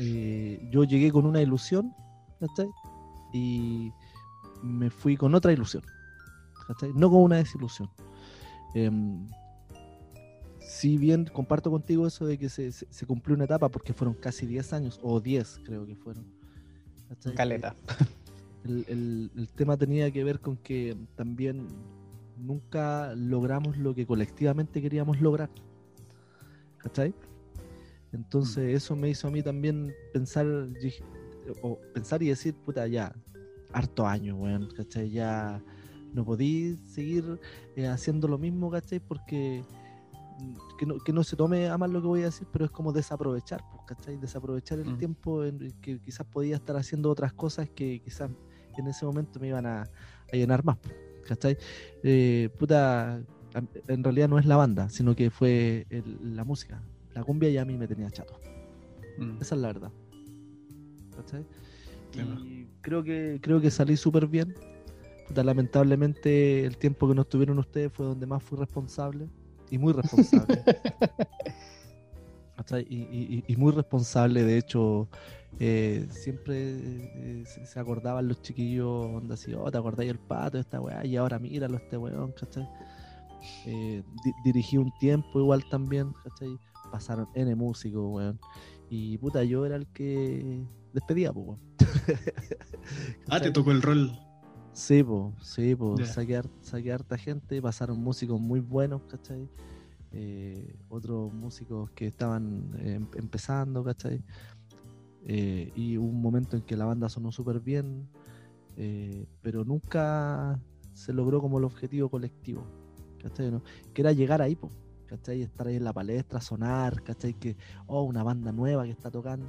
yo 0.70 0.84
llegué 0.84 1.10
con 1.12 1.26
una 1.26 1.42
ilusión 1.42 1.92
¿cachai? 2.46 2.70
Y 3.32 3.92
me 4.62 4.90
fui 4.90 5.16
con 5.16 5.34
otra 5.34 5.52
ilusión, 5.52 5.82
¿cachai? 6.66 6.92
No 6.94 7.10
con 7.10 7.22
una 7.22 7.36
desilusión. 7.36 7.90
Si 10.66 10.96
bien 10.98 11.24
comparto 11.26 11.70
contigo 11.70 12.06
eso 12.06 12.26
de 12.26 12.38
que 12.38 12.48
se, 12.48 12.72
se- 12.72 12.86
se 12.90 13.06
cumplió 13.06 13.34
una 13.34 13.44
etapa, 13.44 13.68
porque 13.68 13.92
fueron 13.92 14.14
casi 14.14 14.46
10 14.46 14.72
años, 14.72 14.98
o 15.02 15.20
10 15.20 15.60
creo 15.64 15.86
que 15.86 15.94
fueron. 15.96 16.24
Caleta. 17.36 17.76
el, 18.64 18.84
el- 18.88 19.30
el 19.36 19.48
tema 19.48 19.76
tenía 19.76 20.10
que 20.10 20.24
ver 20.24 20.40
con 20.40 20.56
que 20.56 20.96
también 21.16 21.66
nunca 22.36 23.14
logramos 23.14 23.76
lo 23.76 23.94
que 23.94 24.06
colectivamente 24.06 24.80
queríamos 24.82 25.20
lograr. 25.20 25.50
¿Cachai? 26.78 27.14
Entonces 28.12 28.74
eso 28.74 28.96
me 28.96 29.08
hizo 29.08 29.28
a 29.28 29.30
mí 29.30 29.42
también 29.42 29.92
pensar, 30.12 30.46
o 31.62 31.78
pensar 31.94 32.22
y 32.22 32.28
decir, 32.28 32.54
puta, 32.54 32.86
ya, 32.86 33.14
harto 33.72 34.06
años, 34.06 34.36
weón, 34.38 34.68
¿cachai? 34.76 35.10
Ya 35.10 35.62
no 36.12 36.24
podí 36.24 36.76
seguir 36.88 37.38
eh, 37.76 37.86
haciendo 37.86 38.28
lo 38.28 38.36
mismo, 38.38 38.70
¿cachai? 38.70 39.00
Porque 39.00 39.62
mm, 39.62 39.81
que 40.78 40.86
no, 40.86 40.98
que 40.98 41.12
no 41.12 41.22
se 41.24 41.36
tome 41.36 41.68
a 41.68 41.78
mal 41.78 41.92
lo 41.92 42.00
que 42.00 42.06
voy 42.06 42.22
a 42.22 42.26
decir, 42.26 42.46
pero 42.52 42.64
es 42.64 42.70
como 42.70 42.92
desaprovechar, 42.92 43.62
pues, 43.70 43.82
¿cachai? 43.86 44.16
Desaprovechar 44.18 44.78
el 44.80 44.94
Mm. 44.94 44.98
tiempo 44.98 45.44
en 45.44 45.72
que 45.80 46.00
quizás 46.00 46.26
podía 46.26 46.56
estar 46.56 46.76
haciendo 46.76 47.10
otras 47.10 47.32
cosas 47.32 47.68
que 47.70 48.00
quizás 48.00 48.30
en 48.78 48.86
ese 48.86 49.04
momento 49.04 49.38
me 49.38 49.48
iban 49.48 49.66
a, 49.66 49.82
a 49.82 50.36
llenar 50.36 50.64
más, 50.64 50.78
pues, 50.78 50.94
¿cachai? 51.26 51.56
Eh, 52.02 52.48
puta, 52.58 53.22
en 53.88 54.02
realidad 54.04 54.28
no 54.28 54.38
es 54.38 54.46
la 54.46 54.56
banda, 54.56 54.88
sino 54.88 55.14
que 55.14 55.30
fue 55.30 55.86
el- 55.90 56.34
la 56.36 56.44
música. 56.44 56.82
La 57.14 57.22
cumbia 57.22 57.50
ya 57.50 57.62
a 57.62 57.64
mí 57.66 57.76
me 57.76 57.86
tenía 57.86 58.10
chato. 58.10 58.40
Mm. 59.18 59.36
Esa 59.42 59.54
es 59.54 59.60
la 59.60 59.68
verdad. 59.68 59.92
¿Cachai? 61.14 61.44
Y 62.14 62.66
creo 62.80 63.02
que, 63.02 63.38
creo 63.42 63.60
que 63.60 63.70
salí 63.70 63.96
súper 63.96 64.26
bien. 64.26 64.54
Puta, 65.28 65.44
lamentablemente 65.44 66.64
el 66.64 66.76
tiempo 66.78 67.08
que 67.08 67.14
no 67.14 67.22
estuvieron 67.22 67.58
ustedes 67.58 67.92
fue 67.92 68.06
donde 68.06 68.26
más 68.26 68.42
fui 68.42 68.58
responsable. 68.58 69.28
Y 69.72 69.78
muy 69.78 69.92
responsable. 69.92 70.62
Y, 72.88 72.94
y- 72.94 73.44
y 73.48 73.56
muy 73.56 73.72
responsable, 73.72 74.44
de 74.44 74.56
hecho, 74.56 75.08
eh, 75.58 76.06
siempre 76.10 76.54
eh, 76.62 77.44
se, 77.44 77.80
acordaban 77.80 78.28
los 78.28 78.40
chiquillos, 78.40 79.06
onda 79.06 79.34
así, 79.34 79.52
oh, 79.52 79.68
te 79.70 79.78
acordáis 79.78 80.10
el 80.12 80.20
pato, 80.20 80.58
esta 80.58 80.80
weá, 80.80 81.04
y 81.04 81.16
ahora 81.16 81.40
míralo 81.40 81.76
este 81.76 81.96
weón, 81.96 82.32
¿cachai? 82.38 82.68
Eh, 83.66 84.04
di- 84.24 84.32
dirigí 84.44 84.76
un 84.78 84.92
tiempo 85.00 85.40
igual 85.40 85.64
también, 85.70 86.12
¿cachai? 86.22 86.56
Pasaron 86.92 87.26
N 87.34 87.52
músicos, 87.56 88.04
weón. 88.06 88.38
Y 88.88 89.18
puta, 89.18 89.42
yo 89.42 89.66
era 89.66 89.74
el 89.74 89.88
que 89.88 90.64
despedía, 90.92 91.32
pues, 91.32 91.46
weón. 91.48 91.60
Ah, 93.28 93.40
te 93.40 93.50
tocó 93.50 93.72
el 93.72 93.82
rol. 93.82 94.16
Sí, 94.74 95.02
pues, 95.02 95.34
sí, 95.42 95.74
pues, 95.76 96.00
Ya. 96.00 96.06
saqué, 96.06 96.42
saqué 96.62 96.92
harta 96.92 97.18
gente, 97.18 97.60
pasaron 97.60 97.98
músicos 97.98 98.40
muy 98.40 98.60
buenos, 98.60 99.02
¿cachai? 99.10 99.46
Eh, 100.12 100.74
otros 100.88 101.32
músicos 101.32 101.90
que 101.92 102.06
estaban 102.06 102.70
eh, 102.78 102.94
em- 102.94 103.06
empezando, 103.16 103.84
¿cachai? 103.84 104.22
Eh, 105.26 105.70
y 105.76 105.96
hubo 105.98 106.08
un 106.08 106.20
momento 106.20 106.56
en 106.56 106.62
que 106.62 106.76
la 106.76 106.84
banda 106.86 107.08
sonó 107.08 107.30
súper 107.32 107.60
bien, 107.60 108.08
eh, 108.76 109.26
pero 109.42 109.64
nunca 109.64 110.58
se 110.94 111.12
logró 111.12 111.40
como 111.40 111.58
el 111.58 111.64
objetivo 111.64 112.08
colectivo, 112.08 112.62
¿cachai? 113.22 113.50
¿No? 113.50 113.62
Que 113.94 114.02
era 114.02 114.12
llegar 114.12 114.42
ahí, 114.42 114.56
pues, 114.56 114.72
¿cachai? 115.06 115.42
Estar 115.42 115.66
ahí 115.66 115.76
en 115.76 115.84
la 115.84 115.92
palestra, 115.92 116.40
sonar, 116.40 117.02
¿cachai? 117.02 117.34
Que, 117.34 117.56
oh, 117.86 118.02
una 118.02 118.22
banda 118.22 118.52
nueva 118.52 118.84
que 118.84 118.90
está 118.90 119.10
tocando. 119.10 119.46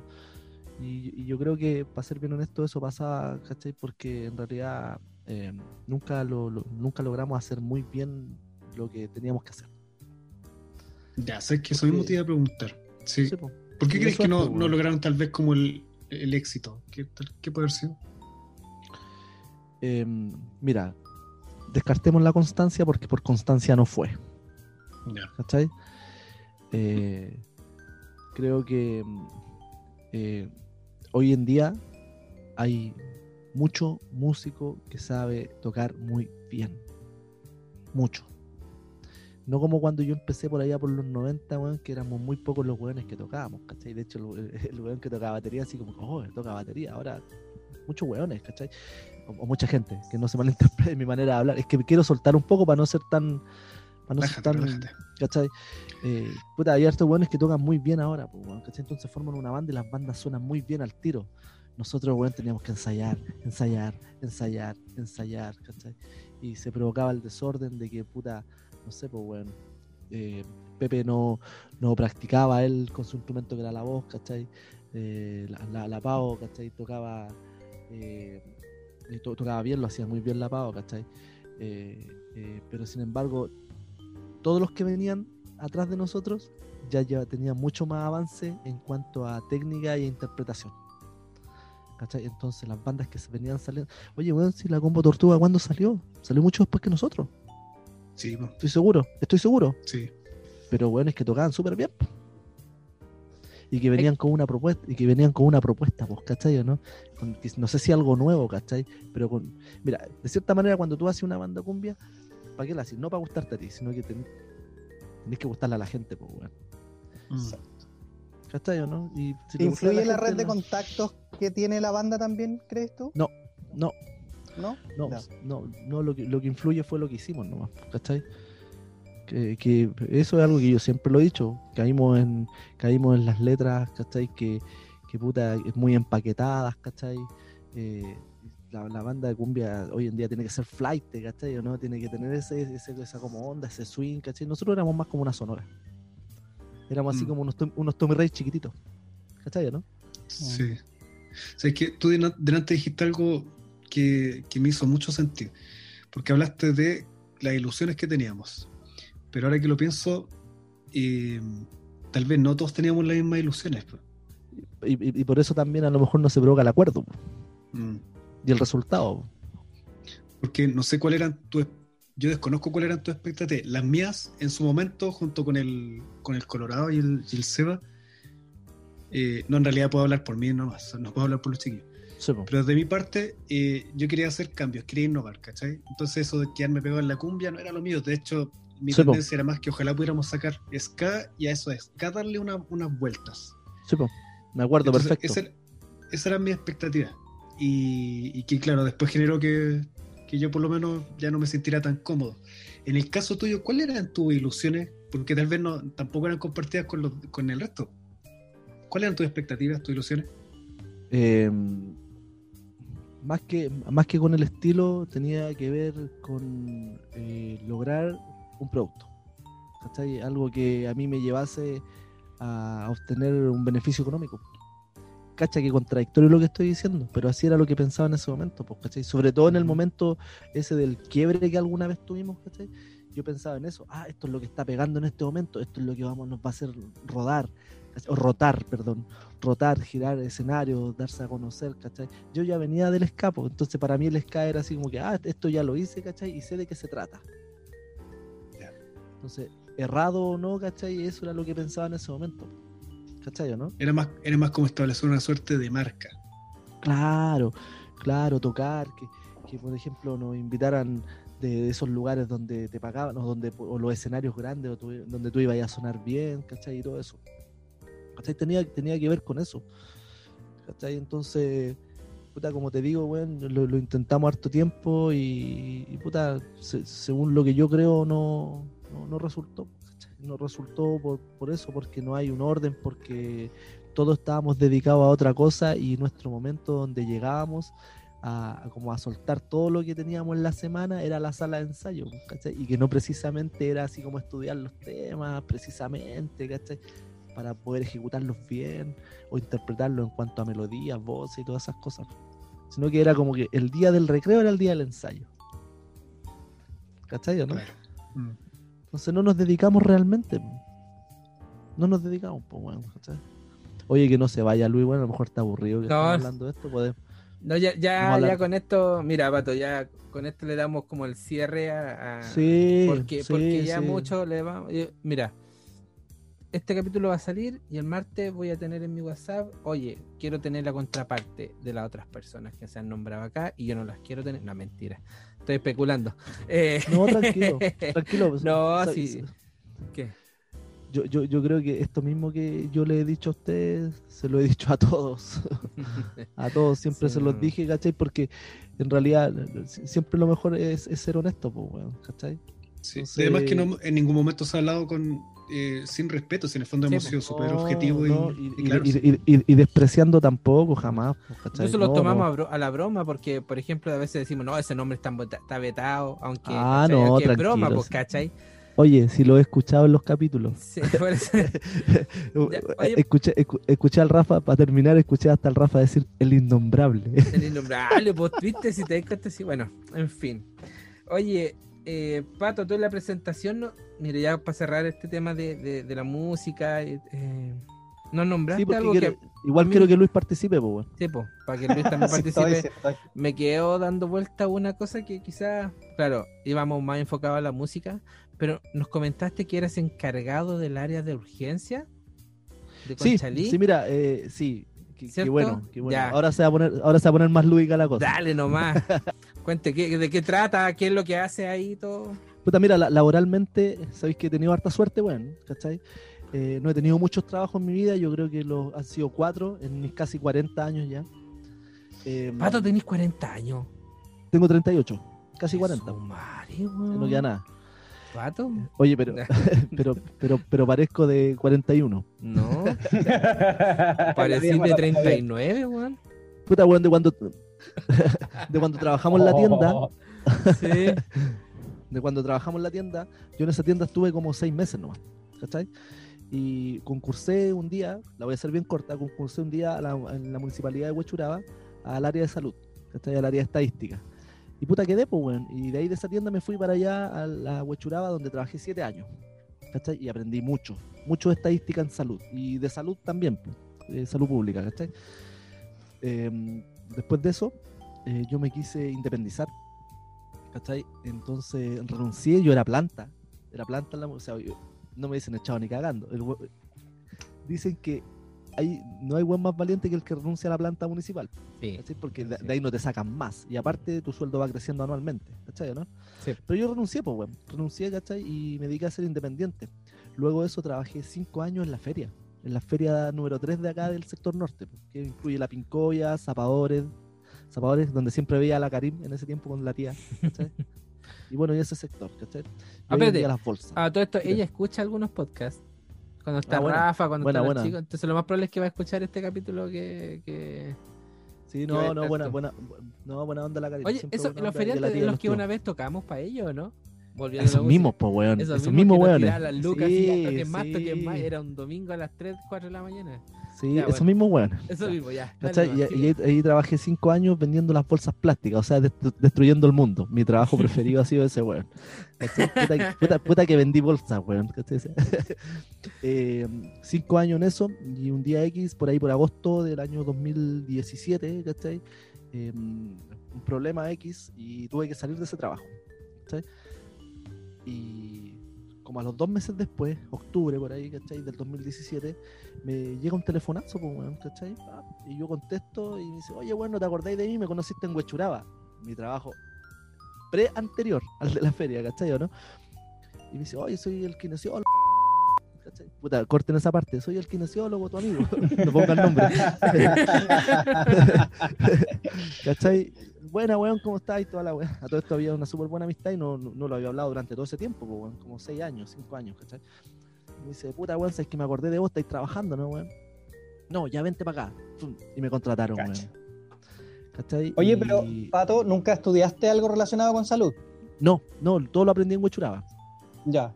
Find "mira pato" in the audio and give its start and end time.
319.03-319.51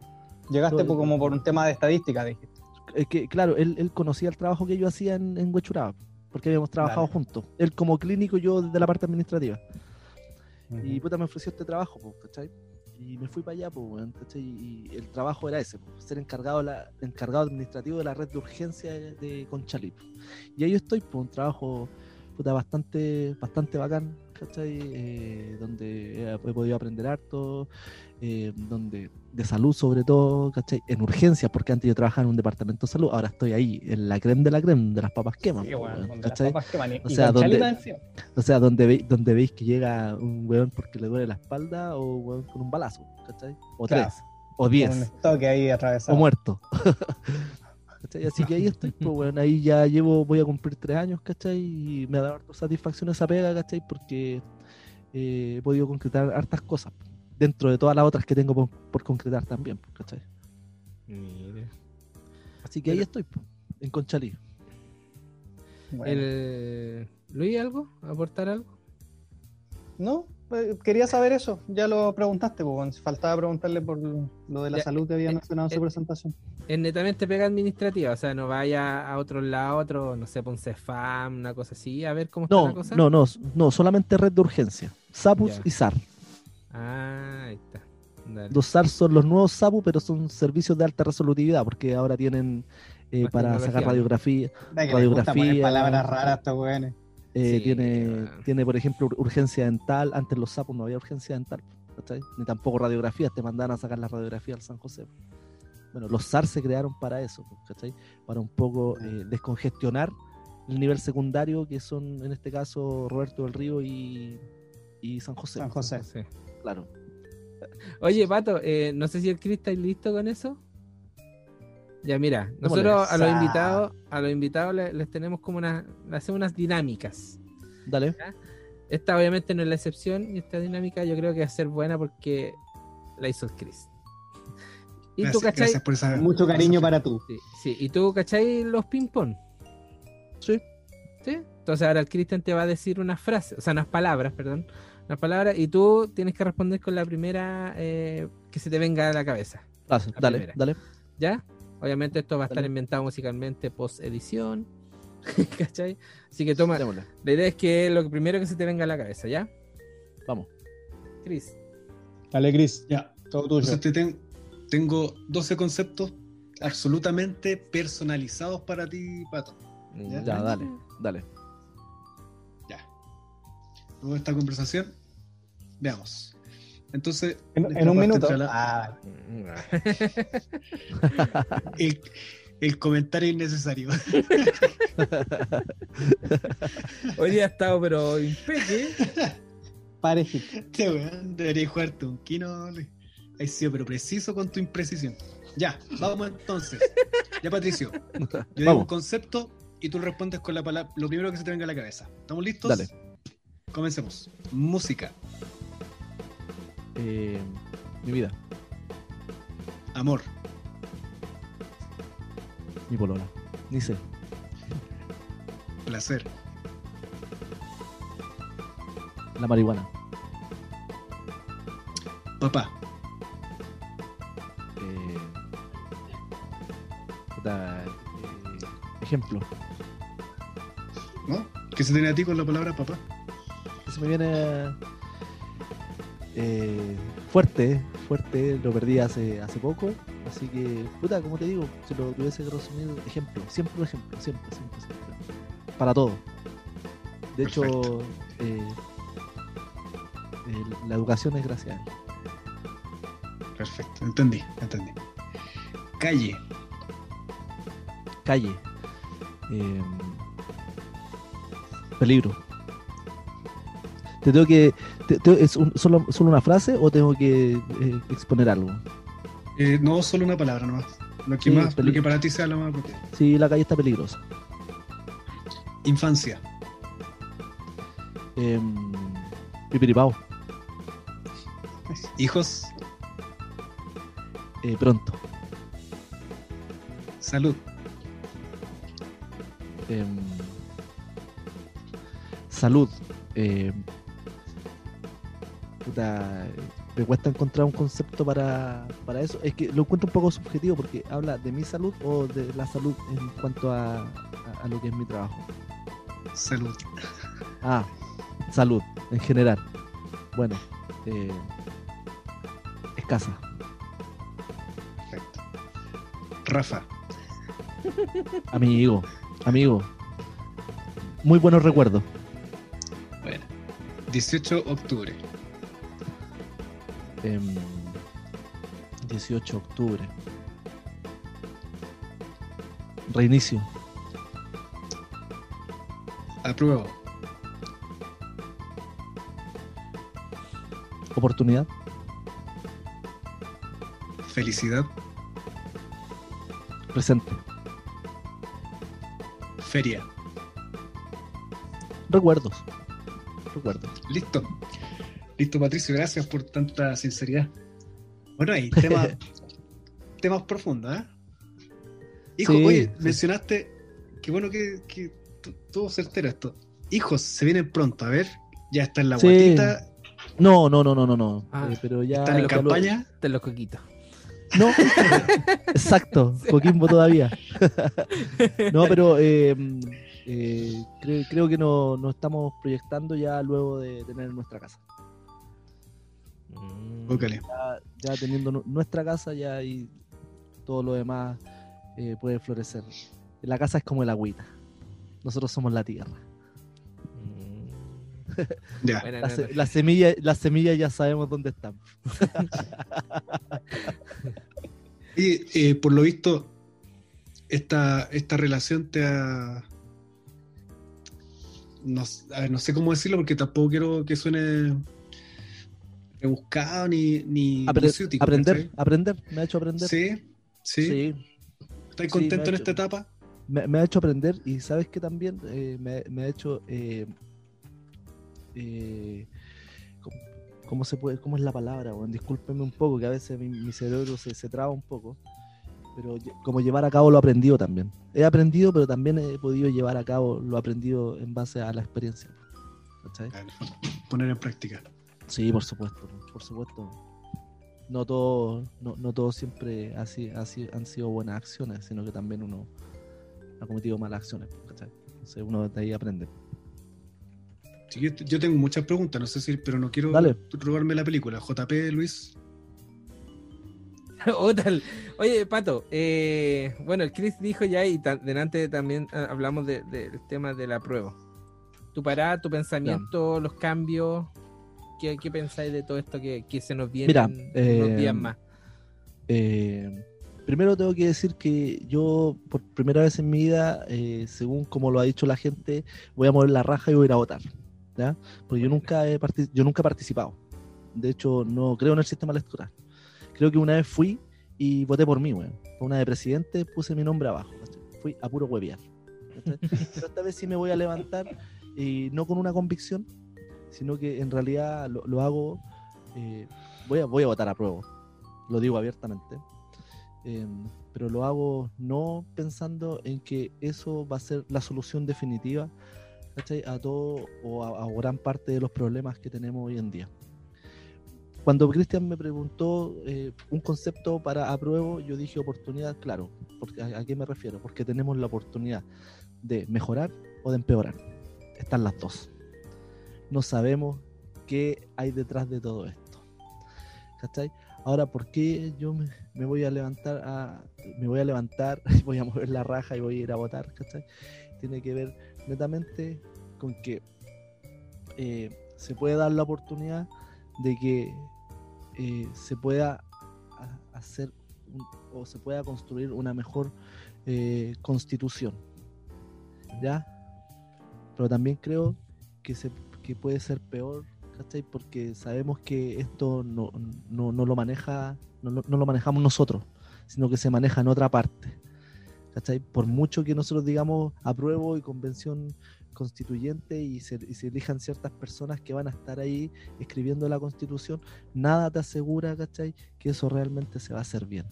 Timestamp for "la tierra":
395.72-396.11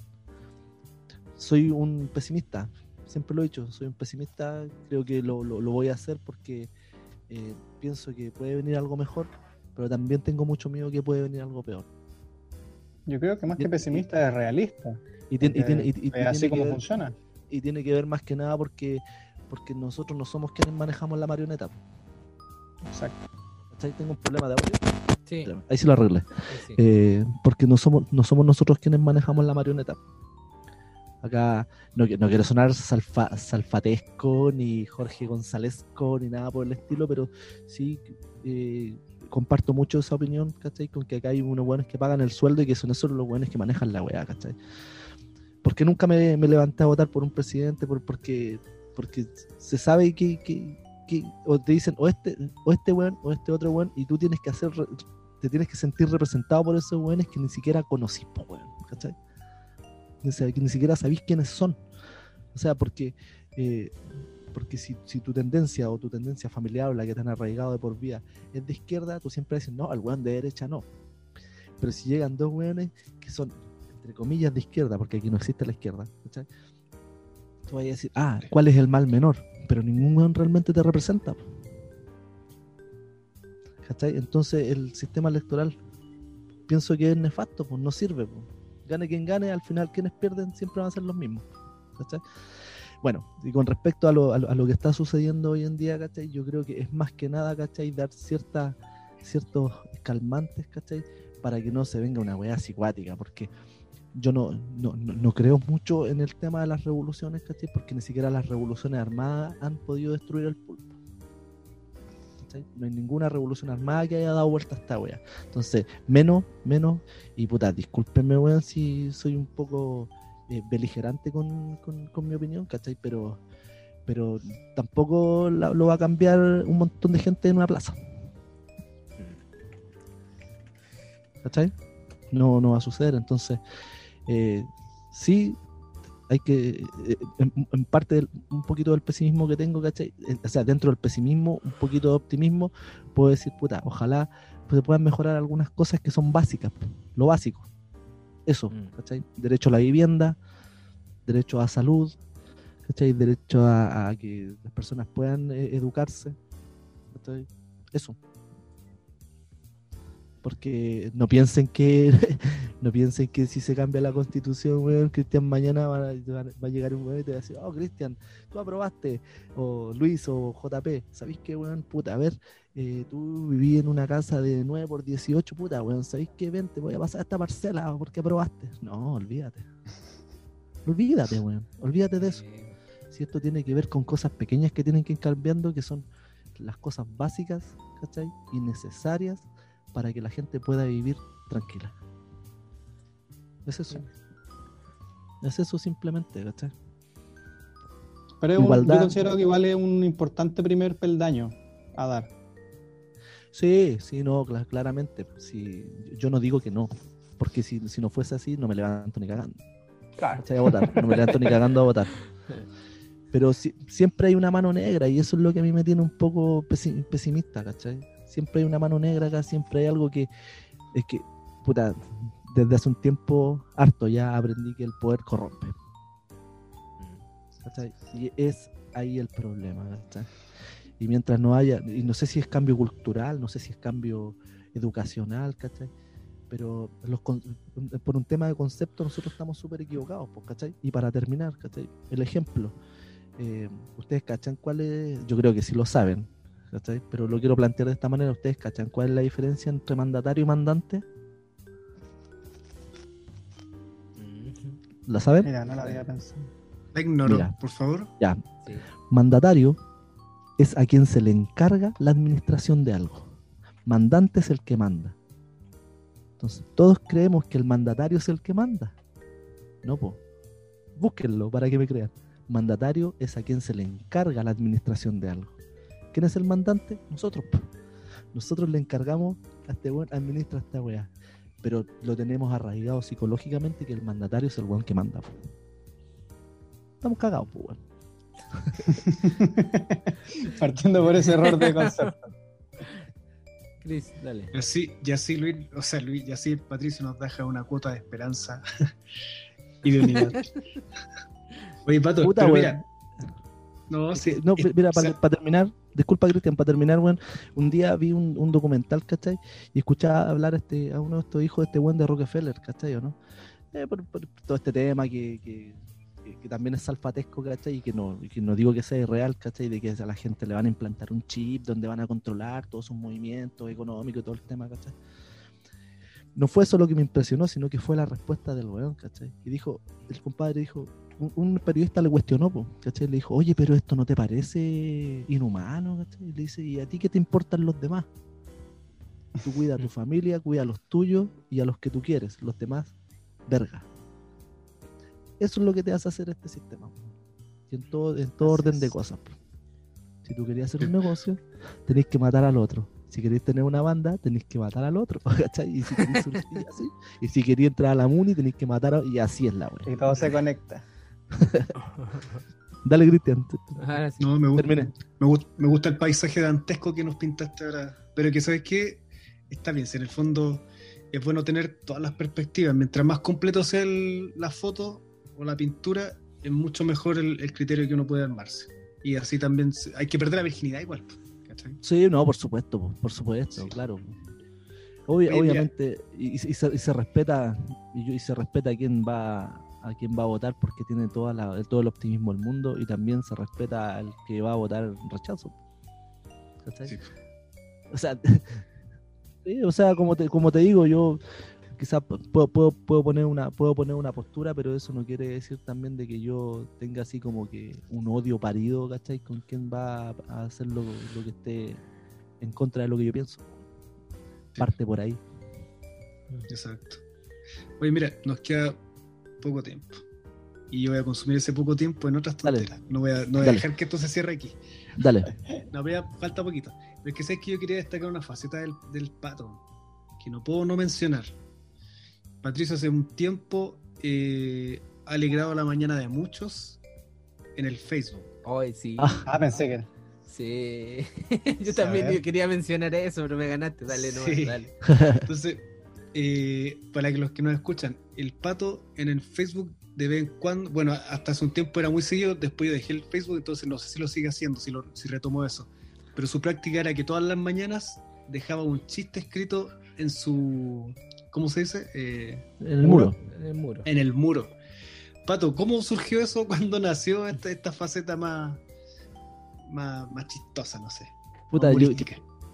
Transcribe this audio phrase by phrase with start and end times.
[1.36, 2.70] Soy un pesimista,
[3.06, 6.18] siempre lo he dicho, soy un pesimista, creo que lo, lo- lo voy a hacer
[6.24, 6.70] porque
[7.30, 7.54] eh,
[7.86, 9.28] pienso que puede venir algo mejor,
[9.76, 11.86] pero también tengo mucho miedo que puede venir algo peor.
[13.06, 14.98] Yo creo que más que Y- pesimista es realista.
[15.30, 17.14] Y, tiene- y tiene- y- y- y es tiene así que como ver- funciona.
[17.52, 18.98] y tiene que ver más que nada porque
[19.52, 21.70] porque nosotros no somos quienes manejamos la marioneta.
[22.88, 23.30] Exacto.
[23.74, 23.92] ¿cachai?
[23.92, 24.72] Tengo un problema de audio.
[25.26, 26.22] Sí, Ahí sí lo arreglé.
[26.22, 26.74] sí, sí.
[26.80, 29.94] Eh, porque no somos, no somos nosotros quienes manejamos la marioneta.
[31.26, 36.74] Acá no, qui- no quiero sonar salfa- salfatesco, ni Jorge Gonzálezco, ni nada por el
[36.74, 37.30] estilo, pero
[37.66, 38.00] sí
[38.44, 38.96] eh,
[39.30, 40.88] comparto mucho esa opinión, ¿cachai?
[40.88, 43.26] Con que acá hay unos buenos que pagan el sueldo y que son esos los
[43.28, 44.56] buenos que manejan la weá, ¿cachai?
[45.64, 48.60] Porque nunca me, levanté a votar por un presidente, por, porque,
[48.96, 49.26] porque
[49.58, 50.78] se sabe que, que,
[51.66, 54.52] te dicen o este, o este weón, o este otro weón, y tú tienes que
[54.52, 54.72] hacer
[55.42, 59.16] te tienes que sentir representado por esos weones que ni siquiera conocís, weón, ¿cachai?
[60.26, 61.78] Ni, ni siquiera sabís quiénes son.
[62.54, 63.14] O sea, porque,
[63.58, 63.92] eh,
[64.54, 67.72] porque si, si tu tendencia o tu tendencia familiar o la que te han arraigado
[67.72, 68.24] de por vida
[68.54, 70.84] es de izquierda, tú siempre dices, no, al weón de derecha no.
[71.80, 73.52] Pero si llegan dos weones que son,
[73.94, 76.46] entre comillas, de izquierda, porque aquí no existe la izquierda, ¿cachai?
[77.68, 79.38] Tú vas a decir, ah, ¿cuál es el mal menor?
[79.68, 81.36] Pero ningún weón realmente te representa.
[83.88, 84.16] ¿Cachai?
[84.16, 85.78] Entonces el sistema electoral
[86.68, 88.26] pienso que es nefasto, pues no sirve.
[88.26, 88.44] Pues.
[88.88, 91.44] Gane quien gane, al final quienes pierden siempre van a ser los mismos.
[91.98, 92.20] ¿cachai?
[93.02, 96.30] Bueno, y con respecto a lo, a lo- que está sucediendo hoy en día, ¿cachai?
[96.30, 97.92] Yo creo que es más que nada, ¿cachai?
[97.92, 98.76] Dar cierta,
[99.22, 99.72] ciertos
[100.04, 101.04] calmantes, ¿cachai?
[101.42, 103.50] Para que no se venga una weá psicuática, porque
[104.14, 107.70] yo no, no, no- no creo mucho en el tema de las revoluciones, ¿cachai?
[107.74, 110.95] Porque ni siquiera las revoluciones armadas han podido destruir el pulpo.
[112.76, 115.20] No hay ninguna revolución armada que haya dado vuelta a esta wea.
[115.46, 117.00] Entonces, menos, menos,
[117.36, 120.08] y puta, discúlpenme, weón, si soy un poco
[120.50, 122.96] eh, beligerante con, con- con mi opinión, ¿cachai?
[123.02, 123.38] Pero,
[124.06, 124.40] pero
[124.76, 127.96] tampoco la- lo va a cambiar un montón de gente en una plaza.
[131.44, 131.72] ¿Cachai?
[132.32, 133.16] No, no va a suceder.
[133.16, 133.60] Entonces,
[134.28, 134.66] eh,
[135.12, 135.56] sí,
[136.30, 140.14] hay que, eh, en, en parte, del- un poquito del pesimismo que tengo, ¿cachai?
[140.28, 142.72] Eh, O sea, dentro del pesimismo, un poquito de optimismo,
[143.14, 144.30] puedo decir, puta, ojalá
[144.68, 146.72] pues, se puedan mejorar algunas cosas que son básicas,
[147.16, 147.62] lo básico.
[148.46, 148.88] Eso, Mm.
[148.96, 149.24] ¿cachai?
[149.38, 150.38] Derecho a la vivienda,
[151.28, 152.12] derecho a salud,
[152.88, 153.14] ¿cachai?
[153.14, 156.36] Derecho a, a que las personas puedan eh, educarse,
[157.14, 157.46] ¿cachai?
[157.94, 158.16] Eso.
[160.46, 162.12] Porque no piensen que
[162.82, 166.70] no piensen que si se cambia la constitución, weón, Cristian mañana va a, va a
[166.70, 168.16] llegar un weón y te va a decir, oh Cristian,
[168.52, 169.22] tú aprobaste,
[169.56, 171.82] o Luis o JP, ¿sabéis qué, weón?
[171.82, 172.38] Puta, a ver,
[172.76, 176.52] eh, tú viví en una casa de 9 por 18, puta, weón, ¿sabéis qué?
[176.52, 178.70] Ven, te voy a pasar esta parcela porque aprobaste.
[178.84, 179.66] No, olvídate.
[180.86, 182.46] Olvídate, weón, olvídate de eso.
[183.10, 186.06] Si esto tiene que ver con cosas pequeñas que tienen que ir cambiando, que son
[186.60, 187.64] las cosas básicas,
[188.00, 188.28] ¿cachai?
[188.54, 189.40] Y necesarias
[189.96, 191.16] para que la gente pueda vivir
[191.50, 191.92] tranquila.
[193.66, 193.98] Es eso.
[195.42, 196.72] Es eso simplemente, ¿cachai?
[198.42, 198.96] Pero es un- Igualdad.
[198.96, 201.50] yo considero que igual es un importante primer peldaño
[201.96, 202.28] a dar.
[203.52, 205.26] Sí, sí, no, cla- claramente.
[205.38, 205.86] Sí,
[206.18, 206.90] yo no digo que no,
[207.38, 209.56] porque si, si no fuese así, no me levanto ni cagando.
[210.18, 210.44] Claro.
[210.48, 212.08] A votar, no me levanto ni cagando a votar.
[213.32, 215.84] Pero si- siempre hay una mano negra y eso es lo que a mí me
[215.86, 218.00] tiene un poco pesi- pesimista, ¿cachai?
[218.36, 220.28] Siempre hay una mano negra acá, siempre hay algo que
[220.94, 221.22] es que,
[221.64, 221.96] puta,
[222.54, 225.68] desde hace un tiempo harto ya aprendí que el poder corrompe.
[227.64, 227.94] ¿cachai?
[228.14, 230.26] Y es ahí el problema, ¿cachai?
[231.00, 233.78] Y mientras no haya, y no sé si es cambio cultural, no sé si es
[233.78, 234.36] cambio
[234.74, 235.90] educacional, ¿cachai?
[236.50, 240.76] Pero los por un tema de concepto nosotros estamos súper equivocados, pues, ¿cachai?
[240.82, 241.90] Y para terminar, ¿cachai?
[242.10, 242.74] El ejemplo,
[243.40, 245.26] eh, ¿ustedes cachan cuál es?
[245.26, 246.28] Yo creo que sí lo saben,
[246.76, 247.02] ¿cachai?
[247.10, 250.44] Pero lo quiero plantear de esta manera, ¿ustedes cachan cuál es la diferencia entre mandatario
[250.44, 251.02] y mandante?
[255.08, 255.46] ¿La saben?
[255.46, 256.42] Mira, no la había pensado.
[256.94, 257.58] La ignoro, Mira.
[257.60, 258.08] por favor.
[258.20, 258.38] Ya,
[258.68, 258.74] Sí.
[259.12, 259.76] Mandatario
[260.58, 263.26] es a quien se le encarga la administración de algo.
[263.86, 265.16] Mandante es el que manda.
[266.32, 268.92] Entonces, todos creemos que el mandatario es el que manda.
[269.84, 270.18] No, po.
[271.00, 272.12] Búsquenlo para que me crean.
[272.48, 275.55] Mandatario es a quien se le encarga la administración de algo.
[276.16, 276.98] ¿Quién es el mandante?
[277.10, 277.44] Nosotros.
[278.34, 279.36] Nosotros le encargamos
[279.68, 281.10] a este buen administra esta weá.
[281.62, 285.20] Pero lo tenemos arraigado psicológicamente que el mandatario es el buen que manda.
[285.20, 285.28] po.
[286.94, 287.80] Estamos cagados, pues, weón.
[290.58, 292.30] Partiendo por ese error de concepto.
[293.84, 294.50] Chris, dale.
[294.54, 297.92] Y así, y así Luis, o sea, Luis, y así Patricio nos deja una cuota
[297.92, 298.64] de esperanza
[299.84, 300.32] y de unidad.
[301.86, 302.86] Oye, Pato, Puta, pero mira.
[303.90, 304.38] No, sí.
[304.46, 307.20] no, mira, o para, terminar, disculpa Cristian, para terminar, weón,
[307.56, 309.40] un día vi un, un documental, ¿cachai?
[309.74, 312.62] Y escuchaba hablar a, este, a uno de estos hijos de este buen de Rockefeller,
[312.62, 312.96] ¿cachai?
[312.96, 313.16] ¿O no?
[313.74, 314.04] Eh, por,
[314.46, 315.74] todo este tema que, que,
[316.50, 317.76] también es salfatesco, ¿cachai?
[317.76, 319.70] Y que no, que no digo que sea irreal, ¿cachai?
[319.70, 322.68] De que a la gente le van a implantar un chip donde van a controlar
[322.68, 324.94] todos sus movimientos económicos y todo el tema, ¿cachai?
[326.36, 329.34] No fue eso lo que me impresionó, sino que fue la respuesta del weón, ¿cachai?
[329.46, 330.88] Y dijo, el compadre dijo,
[331.20, 333.08] un, un periodista le cuestionó, po, ¿cachai?
[333.08, 336.30] Le dijo, oye, pero esto no te parece inhumano, ¿cachai?
[336.30, 338.06] Y le dice, ¿y a ti qué te importan los demás?
[339.44, 342.42] Tú cuida a tu familia, cuida a los tuyos y a los que tú quieres,
[342.42, 342.96] los demás,
[343.50, 343.84] verga.
[345.40, 346.90] Eso es lo que te hace hacer este sistema.
[347.70, 349.18] Y en todo, en todo orden de cosas.
[349.20, 349.32] po.
[350.24, 351.38] Si tú querías hacer un negocio,
[351.86, 352.88] tenéis que matar al otro.
[353.10, 355.70] Si queréis tener una banda, tenéis que matar al otro, ¿cachai?
[355.70, 356.84] Y si queréis surgir así,
[357.22, 359.04] y si queréis entrar a la MUNI, tenéis que matar a...
[359.04, 359.94] Y así es la wea.
[359.94, 360.84] Y todo se conecta.
[362.86, 363.46] Dale, Cristian.
[363.82, 364.18] Ahora sí.
[364.22, 364.92] no, me gusta, Termine.
[365.20, 367.98] me, gust- me gusta el paisaje dantesco que nos pintaste ahora.
[368.16, 369.00] Pero que, ¿sabes qué?
[369.50, 370.64] Está bien, si en el fondo
[371.12, 372.76] es bueno tener todas las perspectivas.
[372.76, 375.02] Mientras más completo sea el- la foto
[375.36, 378.68] o la pintura, es mucho mejor el, el criterio que uno puede armarse.
[379.04, 381.04] Y así también se- hay que perder la virginidad igual.
[381.48, 381.76] ¿cachai?
[381.82, 383.70] Sí, no, por supuesto, po, por supuesto, Sí.
[383.70, 383.98] claro.
[385.08, 387.56] Obviamente, y, y se, y se respeta
[387.94, 391.34] y, y se respeta a quién va a quién va a votar porque tiene toda
[391.34, 394.94] la, todo el optimismo del mundo y también se respeta al que va a votar
[395.12, 395.54] rechazo.
[396.66, 396.88] ¿Cachai?
[396.88, 396.98] Sí.
[397.94, 398.20] O sea,
[399.46, 401.20] sí, o sea, como te, como te digo, yo
[401.78, 402.02] quizás
[402.32, 405.98] puedo, puedo, puedo poner una puedo poner una postura, pero eso no quiere decir también
[405.98, 409.20] de que yo tenga así como que un odio parido, ¿cachai?
[409.20, 410.82] Con quién va a hacer lo,
[411.16, 411.76] lo que esté
[412.42, 413.40] en contra de lo que yo pienso.
[414.54, 414.60] Sí.
[414.60, 415.16] Parte por ahí.
[416.50, 416.98] Exacto.
[417.80, 418.74] Oye, mira, nos queda
[419.46, 419.96] poco tiempo.
[420.72, 422.58] Y yo voy a consumir ese poco tiempo en otras Dale.
[422.58, 422.82] tonteras.
[422.90, 424.52] No voy a, no voy a dejar que esto se cierre aquí.
[424.98, 425.24] Dale.
[425.72, 426.72] No, pero ya falta poquito.
[427.04, 429.62] Pero es que sé que yo quería destacar una faceta del, del pato
[430.24, 431.24] que no puedo no mencionar.
[432.42, 436.80] Patricio hace un tiempo eh, ha alegrado la mañana de muchos
[437.58, 438.24] en el Facebook.
[438.44, 438.96] Hoy sí.
[439.00, 439.24] Ah.
[439.28, 439.86] Ah, pensé que.
[440.28, 441.06] Sí.
[441.62, 442.22] Yo a también ver.
[442.22, 443.86] quería mencionar eso, pero me ganaste.
[443.86, 444.46] Dale, no, Sí.
[444.46, 444.74] dale.
[445.22, 445.58] Entonces,
[446.18, 450.28] eh, para que los que nos escuchan, el pato en el Facebook de vez en
[450.40, 453.68] cuando, bueno, hasta hace un tiempo era muy seguido, después yo dejé el Facebook, entonces
[453.68, 455.68] no sé si lo sigue haciendo, si, lo, si retomó eso.
[456.16, 460.94] Pero su práctica era que todas las mañanas dejaba un chiste escrito en su,
[461.32, 461.88] ¿cómo se dice?
[461.94, 463.14] Eh, En el muro.
[463.36, 463.82] En el muro.
[463.84, 464.50] en el muro.
[465.28, 468.58] Pato, ¿cómo surgió eso cuando nació esta, esta faceta más,
[469.70, 471.06] más, más chistosa, no sé?
[471.52, 471.90] Puta, yo?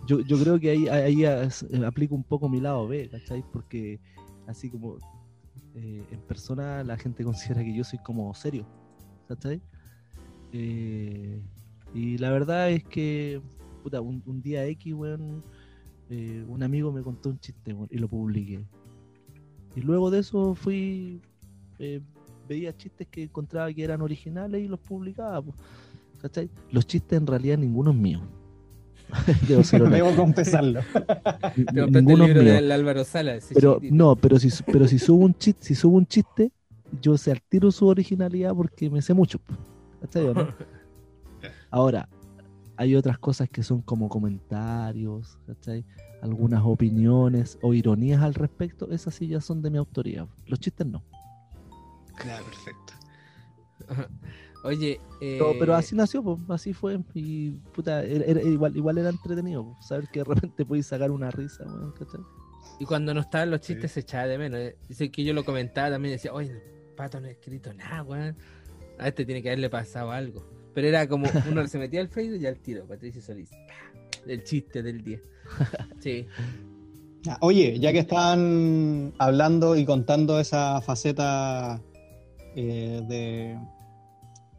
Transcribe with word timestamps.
Yo, 0.06 0.20
yo 0.22 0.40
creo 0.40 0.60
que 0.60 0.70
ahí, 0.72 0.88
ahí 0.88 1.26
eh, 1.26 1.50
aplico 1.86 2.16
un 2.16 2.24
poco 2.24 2.50
mi 2.50 2.60
lado 2.60 2.88
B, 2.88 3.10
¿cachai? 3.10 3.44
Porque 3.52 4.00
así 4.48 4.70
como 4.70 4.98
eh, 5.76 6.04
en 6.12 6.22
persona 6.22 6.84
la 6.84 6.98
gente 6.98 7.24
considera 7.24 7.64
que 7.64 7.74
yo 7.74 7.84
soy 7.84 8.00
como 8.00 8.34
serio, 8.34 8.66
¿cachai? 9.28 9.62
Eh, 10.54 11.42
y 11.94 12.18
la 12.18 12.32
verdad 12.32 12.72
es 12.72 12.84
que, 12.84 13.42
puta, 13.84 14.02
un, 14.02 14.42
día 14.42 14.66
X, 14.66 14.94
weón, 14.94 15.44
un 16.48 16.64
amigo 16.64 16.92
me 16.92 17.02
contó 17.02 17.30
un 17.30 17.40
chiste, 17.40 17.76
y 17.90 17.98
lo 17.98 18.08
publiqué. 18.08 18.66
Y 19.76 19.82
luego 19.82 20.12
de 20.12 20.20
eso 20.20 20.56
fui 20.56 21.22
veía 22.48 22.76
chistes 22.76 23.08
que 23.08 23.24
encontraba 23.24 23.72
que 23.72 23.84
eran 23.84 24.02
originales 24.02 24.62
y 24.62 24.68
los 24.68 24.80
publicaba. 24.80 25.44
¿cachai? 26.22 26.50
Los 26.70 26.86
chistes 26.86 27.18
en 27.18 27.28
realidad 27.28 27.58
ninguno 27.58 27.92
es 27.92 27.98
mío. 27.98 28.41
Debo 29.48 29.64
ser 29.64 29.82
honesto. 29.84 30.06
Debo 30.06 30.16
confesarlo. 30.16 30.82
Te 30.82 31.66
compraste 31.66 31.80
el 31.80 31.92
ninguno 31.92 32.24
es 32.24 32.30
libro 32.30 32.44
mío. 32.44 32.54
del 32.54 32.72
Álvaro 32.72 33.04
Sala. 33.04 33.36
ese 33.36 33.54
Pero 33.54 33.80
no, 33.84 34.16
pero 34.16 34.40
si, 34.40 34.50
pero 34.72 34.88
si 34.88 35.00
subo 35.00 35.26
un 35.26 35.34
chiste, 35.34 35.64
si 35.64 35.76
subo 35.76 35.98
un 35.98 36.06
chiste, 36.06 36.52
yo 37.02 37.18
sé 37.18 37.32
al 37.32 37.42
tiro 37.42 37.72
su 37.72 37.88
originalidad 37.88 38.54
porque 38.54 38.90
me 38.90 39.02
sé 39.02 39.14
mucho. 39.14 39.40
Ahora, 41.70 42.10
hay 42.76 42.96
otras 42.96 43.18
cosas 43.20 43.50
que 43.50 43.64
son 43.64 43.82
como 43.82 44.10
comentarios, 44.10 45.38
¿cachai? 45.46 45.86
Algunas 46.22 46.64
opiniones 46.64 47.58
o 47.62 47.74
ironías 47.74 48.22
al 48.22 48.34
respecto, 48.34 48.92
esas 48.92 49.16
sí 49.16 49.28
ya 49.28 49.42
son 49.42 49.62
de 49.62 49.70
mi 49.70 49.78
autoría. 49.78 50.28
Los 50.48 50.60
chistes 50.60 50.88
no. 50.88 51.04
Ya, 52.26 52.40
perfecto. 52.40 52.94
Oye, 54.64 55.00
eh, 55.22 55.38
Pero, 55.40 55.54
pero 55.60 55.76
así 55.76 55.96
nació, 55.96 56.22
pues, 56.24 56.40
así 56.50 56.74
fue. 56.74 57.00
Y 57.16 57.52
puta, 57.74 58.04
era, 58.04 58.26
era- 58.26 58.42
igual, 58.44 58.76
igual 58.78 58.98
era 59.00 59.10
entretenido, 59.10 59.64
po, 59.66 59.78
saber 59.82 60.08
que 60.10 60.20
de 60.20 60.26
repente 60.26 60.66
podéis 60.66 60.86
sacar 60.88 61.10
una 61.12 61.32
risa, 61.32 61.64
weón, 61.66 61.92
¿cachai? 61.94 62.22
Y 62.80 62.86
cuando 62.86 63.14
no 63.14 63.22
estaban 63.22 63.50
los 63.52 63.62
chistes 63.62 63.92
se 63.94 64.02
echaba 64.02 64.28
de 64.28 64.38
menos. 64.38 64.60
eh. 64.60 64.76
Dice 64.88 65.10
que 65.12 65.24
yo 65.24 65.34
lo 65.34 65.44
comentaba 65.44 65.90
también. 65.92 66.14
Decía, 66.14 66.34
oye, 66.34 66.52
el 66.52 66.62
pato 66.96 67.20
no 67.20 67.28
ha 67.28 67.32
escrito 67.32 67.74
nada, 67.74 68.04
weón. 68.04 68.36
A 69.00 69.08
este 69.08 69.26
tiene 69.26 69.42
que 69.42 69.50
haberle 69.50 69.70
pasado 69.70 70.12
algo. 70.12 70.44
Pero 70.74 70.88
era 70.88 71.08
como 71.08 71.28
uno 71.50 71.68
se 71.68 71.78
metía 71.80 72.02
al 72.02 72.08
Facebook 72.08 72.42
y 72.42 72.46
al 72.46 72.58
tiro, 72.60 72.86
Patricio 72.86 73.22
Solís. 73.22 73.50
El 74.26 74.44
chiste 74.44 74.82
del 74.84 75.04
día. 75.04 75.20
Sí. 76.00 76.26
Oye, 77.42 77.78
ya 77.80 77.92
que 77.92 78.00
estaban 78.00 79.14
hablando 79.20 79.76
y 79.76 79.86
contando 79.86 80.40
esa 80.40 80.82
faceta 80.82 81.80
eh, 82.56 83.02
de 83.08 83.60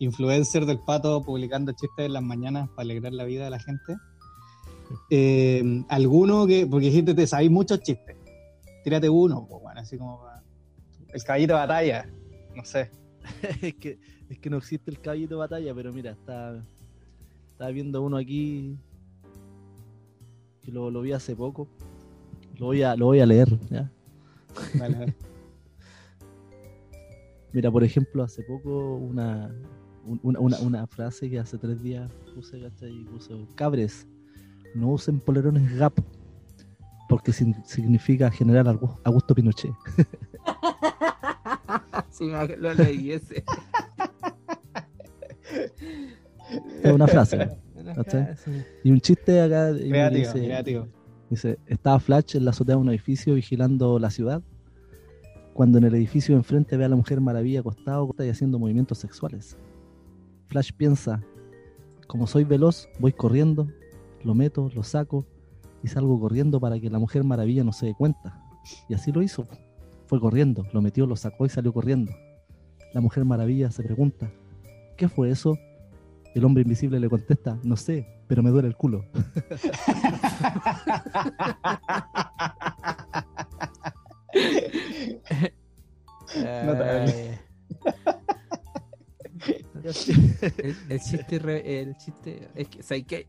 influencer 0.04 0.66
del 0.66 0.78
pato 0.80 1.22
publicando 1.22 1.72
chistes 1.72 2.06
en 2.06 2.12
las 2.14 2.22
mañanas 2.22 2.68
para 2.70 2.82
alegrar 2.82 3.12
la 3.12 3.24
vida 3.24 3.44
de 3.44 3.50
la 3.50 3.58
gente, 3.60 3.96
eh, 5.10 5.84
alguno 5.88 6.46
que, 6.46 6.66
porque 6.66 6.86
dijiste, 6.86 7.14
te 7.14 7.26
sabéis 7.26 7.50
muchos 7.50 7.80
chistes, 7.80 8.16
tírate 8.84 9.08
uno, 9.08 9.46
pues 9.48 9.62
bueno, 9.62 9.80
así 9.80 9.96
como 9.96 10.20
para- 10.22 10.42
el 11.12 11.22
caballito 11.24 11.52
de 11.54 11.58
batalla, 11.60 12.08
no 12.56 12.64
sé. 12.64 12.90
es, 13.62 13.74
que, 13.74 13.98
es 14.28 14.38
que 14.38 14.50
no 14.50 14.56
existe 14.56 14.90
el 14.90 15.00
caballito 15.00 15.34
de 15.36 15.38
batalla, 15.40 15.74
pero 15.74 15.92
mira, 15.92 16.10
está, 16.12 16.62
estaba 17.48 17.70
viendo 17.70 18.02
uno 18.02 18.16
aquí 18.16 18.76
que 20.62 20.72
lo, 20.72 20.90
lo 20.90 21.02
vi 21.02 21.12
hace 21.12 21.36
poco. 21.36 21.68
Lo 22.58 22.66
voy 22.66 22.82
a, 22.82 22.96
lo 22.96 23.06
voy 23.06 23.20
a 23.20 23.26
leer. 23.26 23.48
Mira, 27.52 27.70
por 27.70 27.84
ejemplo, 27.84 28.22
hace 28.22 28.42
poco 28.44 28.96
una, 28.96 29.46
un- 29.48 29.81
una, 30.04 30.40
una- 30.40 30.58
una 30.60 30.86
frase 30.86 31.28
que 31.30 31.38
hace 31.38 31.58
tres 31.58 31.82
días 31.82 32.10
puse, 32.34 32.60
¿cachai? 32.60 32.90
Y 33.00 33.04
puse, 33.04 33.34
cabres, 33.54 34.06
no 34.74 34.88
usen 34.90 35.20
polerones 35.20 35.76
Gap, 35.76 35.94
porque 37.08 37.32
sin- 37.32 37.62
significa 37.64 38.30
general 38.30 38.66
Augu- 38.66 38.98
Augusto 39.04 39.34
Pinochet. 39.34 39.72
Sí, 42.10 42.28
lo 42.58 42.74
leí 42.74 43.12
ese. 43.12 43.42
Es 46.82 46.92
una 46.92 47.06
frase. 47.08 47.48
Y 48.84 48.90
un 48.90 49.00
chiste 49.00 49.40
acá 49.40 49.70
y 49.70 49.84
me 49.84 49.88
Creativo, 49.90 50.18
dice, 50.20 50.44
creativo. 50.44 50.88
dice, 51.30 51.58
estaba 51.66 51.98
Flash 52.00 52.36
en 52.36 52.44
la 52.44 52.50
azotea 52.50 52.74
de 52.76 52.80
un 52.82 52.90
edificio 52.90 53.34
vigilando 53.34 53.98
la 53.98 54.10
ciudad, 54.10 54.42
cuando 55.54 55.78
en 55.78 55.84
el 55.84 55.94
edificio 55.94 56.34
de 56.34 56.40
enfrente 56.40 56.76
ve 56.76 56.84
a 56.84 56.88
la 56.88 56.96
mujer 56.96 57.20
maravilla 57.20 57.60
acostado 57.60 58.14
y 58.18 58.28
haciendo 58.28 58.58
movimientos 58.58 58.98
sexuales. 58.98 59.56
Flash 60.52 60.70
piensa, 60.76 61.20
como 62.06 62.26
soy 62.26 62.44
veloz, 62.44 62.86
voy 62.98 63.14
corriendo, 63.14 63.68
lo 64.22 64.34
meto, 64.34 64.70
lo 64.74 64.82
saco 64.82 65.24
y 65.82 65.88
salgo 65.88 66.20
corriendo 66.20 66.60
para 66.60 66.78
que 66.78 66.90
la 66.90 66.98
mujer 66.98 67.24
maravilla 67.24 67.64
no 67.64 67.72
se 67.72 67.86
dé 67.86 67.94
cuenta. 67.94 68.38
Y 68.86 68.92
así 68.92 69.12
lo 69.12 69.22
hizo. 69.22 69.48
Fue 70.08 70.20
corriendo, 70.20 70.66
lo 70.74 70.82
metió, 70.82 71.06
lo 71.06 71.16
sacó 71.16 71.46
y 71.46 71.48
salió 71.48 71.72
corriendo. 71.72 72.12
La 72.92 73.00
mujer 73.00 73.24
maravilla 73.24 73.70
se 73.70 73.82
pregunta, 73.82 74.30
¿qué 74.98 75.08
fue 75.08 75.30
eso? 75.30 75.56
El 76.34 76.44
hombre 76.44 76.64
invisible 76.64 77.00
le 77.00 77.08
contesta, 77.08 77.58
no 77.62 77.78
sé, 77.78 78.06
pero 78.26 78.42
me 78.42 78.50
duele 78.50 78.68
el 78.68 78.76
culo. 78.76 79.06
Notable. 86.66 87.40
El, 89.84 90.76
el 90.88 91.00
chiste, 91.00 91.38
re- 91.38 91.80
el 91.82 91.96
chiste, 91.96 92.48
es 92.54 92.68
que. 93.04 93.28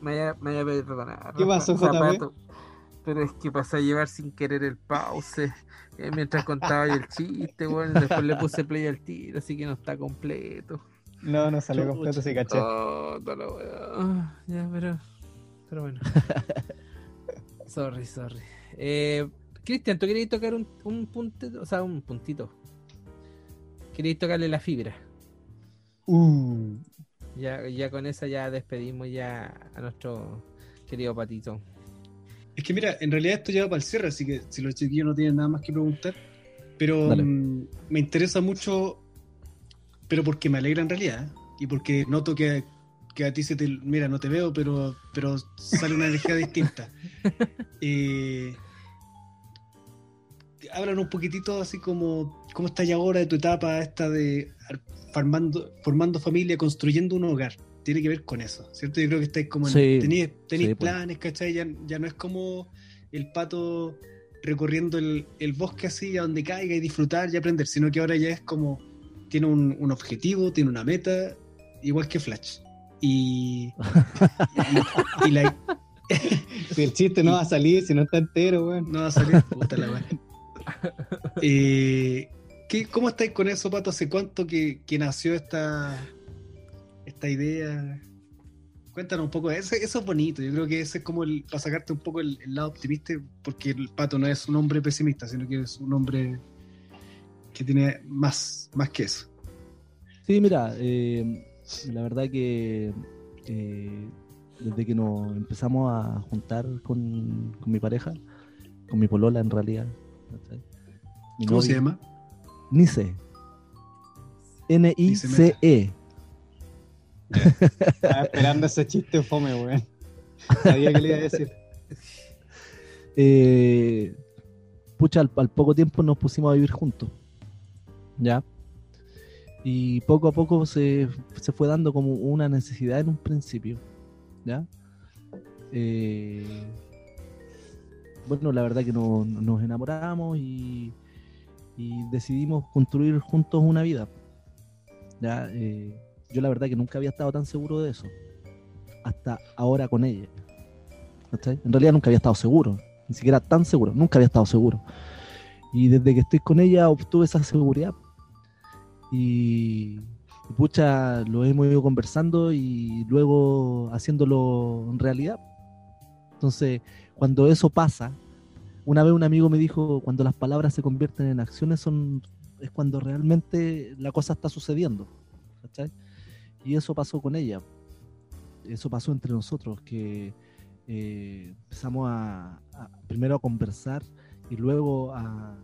Me 0.00 0.12
voy 0.12 0.20
a, 0.20 0.34
me 0.40 0.62
voy 0.64 0.78
a 0.78 0.84
perdonar. 0.84 1.34
¿Qué 1.36 1.46
pasó, 1.46 1.76
zapato, 1.78 2.34
Pero 3.04 3.22
es 3.22 3.32
que 3.34 3.52
pasé 3.52 3.76
a 3.76 3.80
llevar 3.80 4.08
sin 4.08 4.32
querer 4.32 4.64
el 4.64 4.76
pause 4.76 5.52
eh, 5.98 6.10
mientras 6.14 6.44
contaba 6.44 6.86
el 6.86 7.06
chiste, 7.08 7.66
bueno, 7.66 8.00
después 8.00 8.24
le 8.24 8.34
puse 8.36 8.64
play 8.64 8.86
al 8.88 8.98
tiro, 9.00 9.38
así 9.38 9.56
que 9.56 9.64
no 9.66 9.72
está 9.74 9.96
completo. 9.96 10.80
No, 11.22 11.50
no 11.52 11.60
salió 11.60 11.84
Chucha. 11.84 11.94
completo, 11.94 12.20
sí, 12.22 12.34
caché. 12.34 12.58
Oh, 12.58 13.20
la 13.24 13.48
weá. 13.48 13.70
Ah, 13.94 14.42
ya, 14.48 14.68
pero. 14.72 14.98
Pero 15.70 15.82
bueno. 15.82 16.00
sorry, 17.66 18.04
sorry. 18.04 18.40
Eh, 18.76 19.28
Cristian, 19.64 19.98
¿tú 19.98 20.06
querías 20.06 20.28
tocar 20.28 20.54
un, 20.54 20.66
un 20.84 21.06
puntito? 21.06 21.60
O 21.60 21.66
sea, 21.66 21.82
un 21.82 22.02
puntito. 22.02 22.50
Querías 23.94 24.18
tocarle 24.18 24.48
la 24.48 24.58
fibra. 24.58 24.94
Uh, 26.06 26.76
Ya, 27.36 27.66
ya 27.68 27.90
con 27.90 28.06
esa 28.06 28.26
ya 28.26 28.50
despedimos 28.50 29.08
ya 29.10 29.54
a 29.74 29.80
nuestro 29.80 30.42
querido 30.88 31.14
patito. 31.14 31.60
Es 32.54 32.64
que 32.64 32.74
mira, 32.74 32.96
en 33.00 33.10
realidad 33.10 33.38
esto 33.38 33.52
lleva 33.52 33.68
para 33.68 33.78
el 33.78 33.82
cierre, 33.82 34.08
así 34.08 34.26
que 34.26 34.42
si 34.50 34.60
los 34.60 34.74
chiquillos 34.74 35.06
no 35.06 35.14
tienen 35.14 35.36
nada 35.36 35.48
más 35.48 35.62
que 35.62 35.72
preguntar, 35.72 36.14
pero 36.78 37.16
mm, 37.16 37.66
me 37.88 38.00
interesa 38.00 38.40
mucho, 38.42 38.98
pero 40.08 40.22
porque 40.22 40.50
me 40.50 40.58
alegra 40.58 40.82
en 40.82 40.88
realidad, 40.90 41.26
¿eh? 41.26 41.30
y 41.60 41.66
porque 41.66 42.04
noto 42.06 42.34
que, 42.34 42.64
que 43.14 43.24
a 43.24 43.32
ti 43.32 43.42
se 43.42 43.56
te, 43.56 43.66
mira, 43.68 44.08
no 44.08 44.20
te 44.20 44.28
veo, 44.28 44.52
pero, 44.52 44.94
pero 45.14 45.36
sale 45.56 45.94
una 45.94 46.06
energía 46.06 46.34
distinta. 46.34 46.90
Eh, 47.84 48.54
hablan 50.72 50.98
un 50.98 51.08
poquitito 51.08 51.60
así 51.60 51.78
como 51.78 52.46
cómo 52.52 52.68
estás 52.68 52.88
ahora 52.90 53.20
de 53.20 53.26
tu 53.26 53.36
etapa 53.36 53.80
esta 53.80 54.08
de 54.08 54.52
formando, 55.12 55.72
formando 55.82 56.20
familia, 56.20 56.56
construyendo 56.56 57.16
un 57.16 57.24
hogar. 57.24 57.56
Tiene 57.84 58.00
que 58.00 58.08
ver 58.08 58.24
con 58.24 58.40
eso, 58.40 58.68
¿cierto? 58.72 59.00
Yo 59.00 59.08
creo 59.08 59.18
que 59.18 59.26
estáis 59.26 59.48
como 59.48 59.66
en, 59.66 59.72
Sí, 59.72 59.98
tenéis, 60.00 60.30
tenéis 60.48 60.70
sí, 60.70 60.74
pues. 60.74 60.90
planes, 60.90 61.18
¿cachai? 61.18 61.52
Ya, 61.52 61.66
ya 61.86 61.98
no 61.98 62.06
es 62.06 62.14
como 62.14 62.72
el 63.10 63.32
pato 63.32 63.98
recorriendo 64.42 64.98
el, 64.98 65.26
el 65.38 65.52
bosque 65.52 65.88
así 65.88 66.16
a 66.16 66.22
donde 66.22 66.42
caiga 66.44 66.74
y 66.74 66.80
disfrutar 66.80 67.32
y 67.32 67.36
aprender, 67.36 67.66
sino 67.66 67.90
que 67.90 68.00
ahora 68.00 68.16
ya 68.16 68.30
es 68.30 68.40
como 68.40 68.78
tiene 69.28 69.46
un, 69.46 69.76
un 69.78 69.90
objetivo, 69.90 70.52
tiene 70.52 70.70
una 70.70 70.84
meta, 70.84 71.36
igual 71.82 72.06
que 72.06 72.20
Flash. 72.20 72.58
Y, 73.00 73.72
y, 75.24 75.28
y 75.28 75.30
la, 75.30 75.56
si 76.74 76.82
el 76.82 76.92
chiste 76.92 77.22
no 77.22 77.32
va 77.32 77.40
a 77.40 77.44
salir, 77.44 77.84
si 77.84 77.94
no 77.94 78.02
está 78.02 78.18
entero, 78.18 78.68
weón. 78.68 78.92
no 78.92 79.00
va 79.00 79.06
a 79.06 79.10
salir, 79.10 79.42
puta 79.42 79.76
la 79.76 79.90
weá. 79.90 80.06
Eh, 81.42 82.28
¿qué- 82.68 82.86
¿Cómo 82.86 83.08
estáis 83.08 83.32
con 83.32 83.48
eso, 83.48 83.70
Pato? 83.70 83.90
¿Hace 83.90 84.08
cuánto 84.08 84.46
que, 84.46 84.80
nació 84.98 85.34
esta, 85.34 85.98
idea? 87.22 88.00
Cuéntanos 88.92 89.24
un 89.24 89.30
poco, 89.30 89.50
eso, 89.50 89.74
eso 89.74 90.00
es 90.00 90.04
bonito, 90.04 90.42
yo 90.42 90.52
creo 90.52 90.66
que 90.66 90.80
ese 90.80 90.98
es 90.98 91.04
como 91.04 91.24
el, 91.24 91.44
para 91.44 91.58
sacarte 91.58 91.94
un 91.94 92.00
poco 92.00 92.20
el, 92.20 92.38
lado 92.46 92.68
optimista, 92.68 93.14
porque 93.42 93.70
el 93.70 93.88
Pato 93.88 94.18
no 94.18 94.26
es 94.26 94.46
un 94.48 94.56
hombre 94.56 94.82
pesimista, 94.82 95.26
sino 95.26 95.48
que 95.48 95.60
es 95.60 95.78
un 95.78 95.92
hombre 95.94 96.38
que 97.54 97.64
tiene 97.64 98.00
más, 98.04 98.70
más 98.74 98.90
que 98.90 99.04
eso. 99.04 99.28
Sí, 100.26 100.40
mira, 100.40 100.74
eh, 100.78 101.44
la 101.90 102.02
verdad 102.02 102.30
que 102.30 102.92
eh, 103.46 104.08
desde 104.60 104.86
que 104.86 104.94
nos 104.94 105.36
empezamos 105.36 105.90
a 105.92 106.20
juntar 106.22 106.66
con, 106.82 107.56
mi 107.66 107.80
pareja, 107.80 108.12
con 108.88 108.98
mi 108.98 109.08
polola 109.08 109.40
en 109.40 109.50
realidad. 109.50 109.86
Mi 111.38 111.46
¿Cómo 111.46 111.62
se 111.62 111.74
llama? 111.74 111.98
Nice. 112.70 113.14
N-I-C-E. 114.68 115.92
Estaba 117.30 118.22
esperando 118.22 118.66
ese 118.66 118.86
chiste 118.86 119.22
fome, 119.22 119.54
weón. 119.54 119.82
Sabía 120.62 120.92
que 120.92 121.00
le 121.00 121.08
iba 121.08 121.16
a 121.18 121.20
decir. 121.20 121.52
Eh, 123.14 124.16
pucha, 124.96 125.20
al, 125.20 125.30
al 125.36 125.50
poco 125.50 125.74
tiempo 125.74 126.02
nos 126.02 126.16
pusimos 126.16 126.50
a 126.50 126.54
vivir 126.54 126.70
juntos. 126.70 127.10
¿Ya? 128.16 128.42
Y 129.64 130.00
poco 130.02 130.28
a 130.28 130.32
poco 130.32 130.64
se, 130.64 131.08
se 131.38 131.52
fue 131.52 131.68
dando 131.68 131.92
como 131.92 132.14
una 132.14 132.48
necesidad 132.48 133.00
en 133.00 133.10
un 133.10 133.16
principio. 133.18 133.78
¿Ya? 134.46 134.66
Eh, 135.72 136.46
bueno, 138.26 138.52
la 138.52 138.62
verdad 138.62 138.84
que 138.84 138.92
no- 138.92 139.24
nos 139.24 139.62
enamoramos 139.62 140.38
y, 140.38 140.92
decidimos 142.12 142.64
construir 142.72 143.18
juntos 143.18 143.60
una 143.60 143.82
vida. 143.82 144.06
¿ya? 145.20 145.48
Eh, 145.50 145.98
yo 146.30 146.40
la 146.40 146.48
verdad 146.48 146.68
que 146.68 146.76
nunca 146.76 146.98
había 146.98 147.10
estado 147.10 147.32
tan 147.32 147.44
seguro 147.44 147.80
de 147.80 147.90
eso, 147.90 148.06
hasta 149.02 149.38
ahora 149.56 149.88
con 149.88 150.04
ella. 150.04 150.28
En 151.46 151.72
realidad 151.72 151.92
nunca 151.92 152.08
había 152.08 152.18
estado 152.18 152.34
seguro, 152.36 152.76
ni 153.08 153.14
siquiera 153.16 153.40
tan 153.40 153.64
seguro, 153.64 153.92
nunca 153.94 154.18
había 154.18 154.26
estado 154.26 154.46
seguro. 154.46 154.80
Y 155.72 155.88
desde 155.88 156.14
que 156.14 156.20
estoy 156.20 156.38
con 156.38 156.60
ella 156.60 156.88
obtuve 156.88 157.24
esa 157.24 157.42
seguridad. 157.42 157.92
Y, 159.10 159.98
y 160.48 160.52
pucha, 160.56 161.22
lo 161.22 161.44
hemos 161.44 161.66
ido 161.66 161.82
conversando 161.82 162.52
y 162.52 163.04
luego 163.08 163.90
haciéndolo 163.92 164.86
en 164.90 164.98
realidad. 164.98 165.40
Entonces, 166.34 166.82
cuando 167.22 167.46
eso 167.46 167.70
pasa, 167.70 168.10
una 168.84 169.04
vez 169.04 169.12
un 169.12 169.22
amigo 169.22 169.48
me 169.48 169.56
dijo, 169.56 170.00
cuando 170.00 170.24
las 170.24 170.34
palabras 170.34 170.74
se 170.74 170.82
convierten 170.82 171.28
en 171.28 171.38
acciones 171.38 171.78
son 171.78 172.20
es 172.58 172.68
cuando 172.72 172.98
realmente 172.98 173.94
la 173.96 174.10
cosa 174.10 174.32
está 174.32 174.48
sucediendo. 174.48 175.06
¿cachai? 175.60 175.92
Y 176.64 176.74
eso 176.74 176.96
pasó 176.96 177.20
con 177.20 177.36
ella. 177.36 177.62
Eso 178.64 178.90
pasó 178.90 179.12
entre 179.12 179.30
nosotros, 179.30 179.80
que 179.82 180.34
eh, 180.88 181.54
empezamos 181.62 182.08
a, 182.10 182.60
primero 183.06 183.36
a 183.36 183.38
conversar 183.38 184.02
y 184.50 184.56
luego 184.56 185.14
a, 185.14 185.56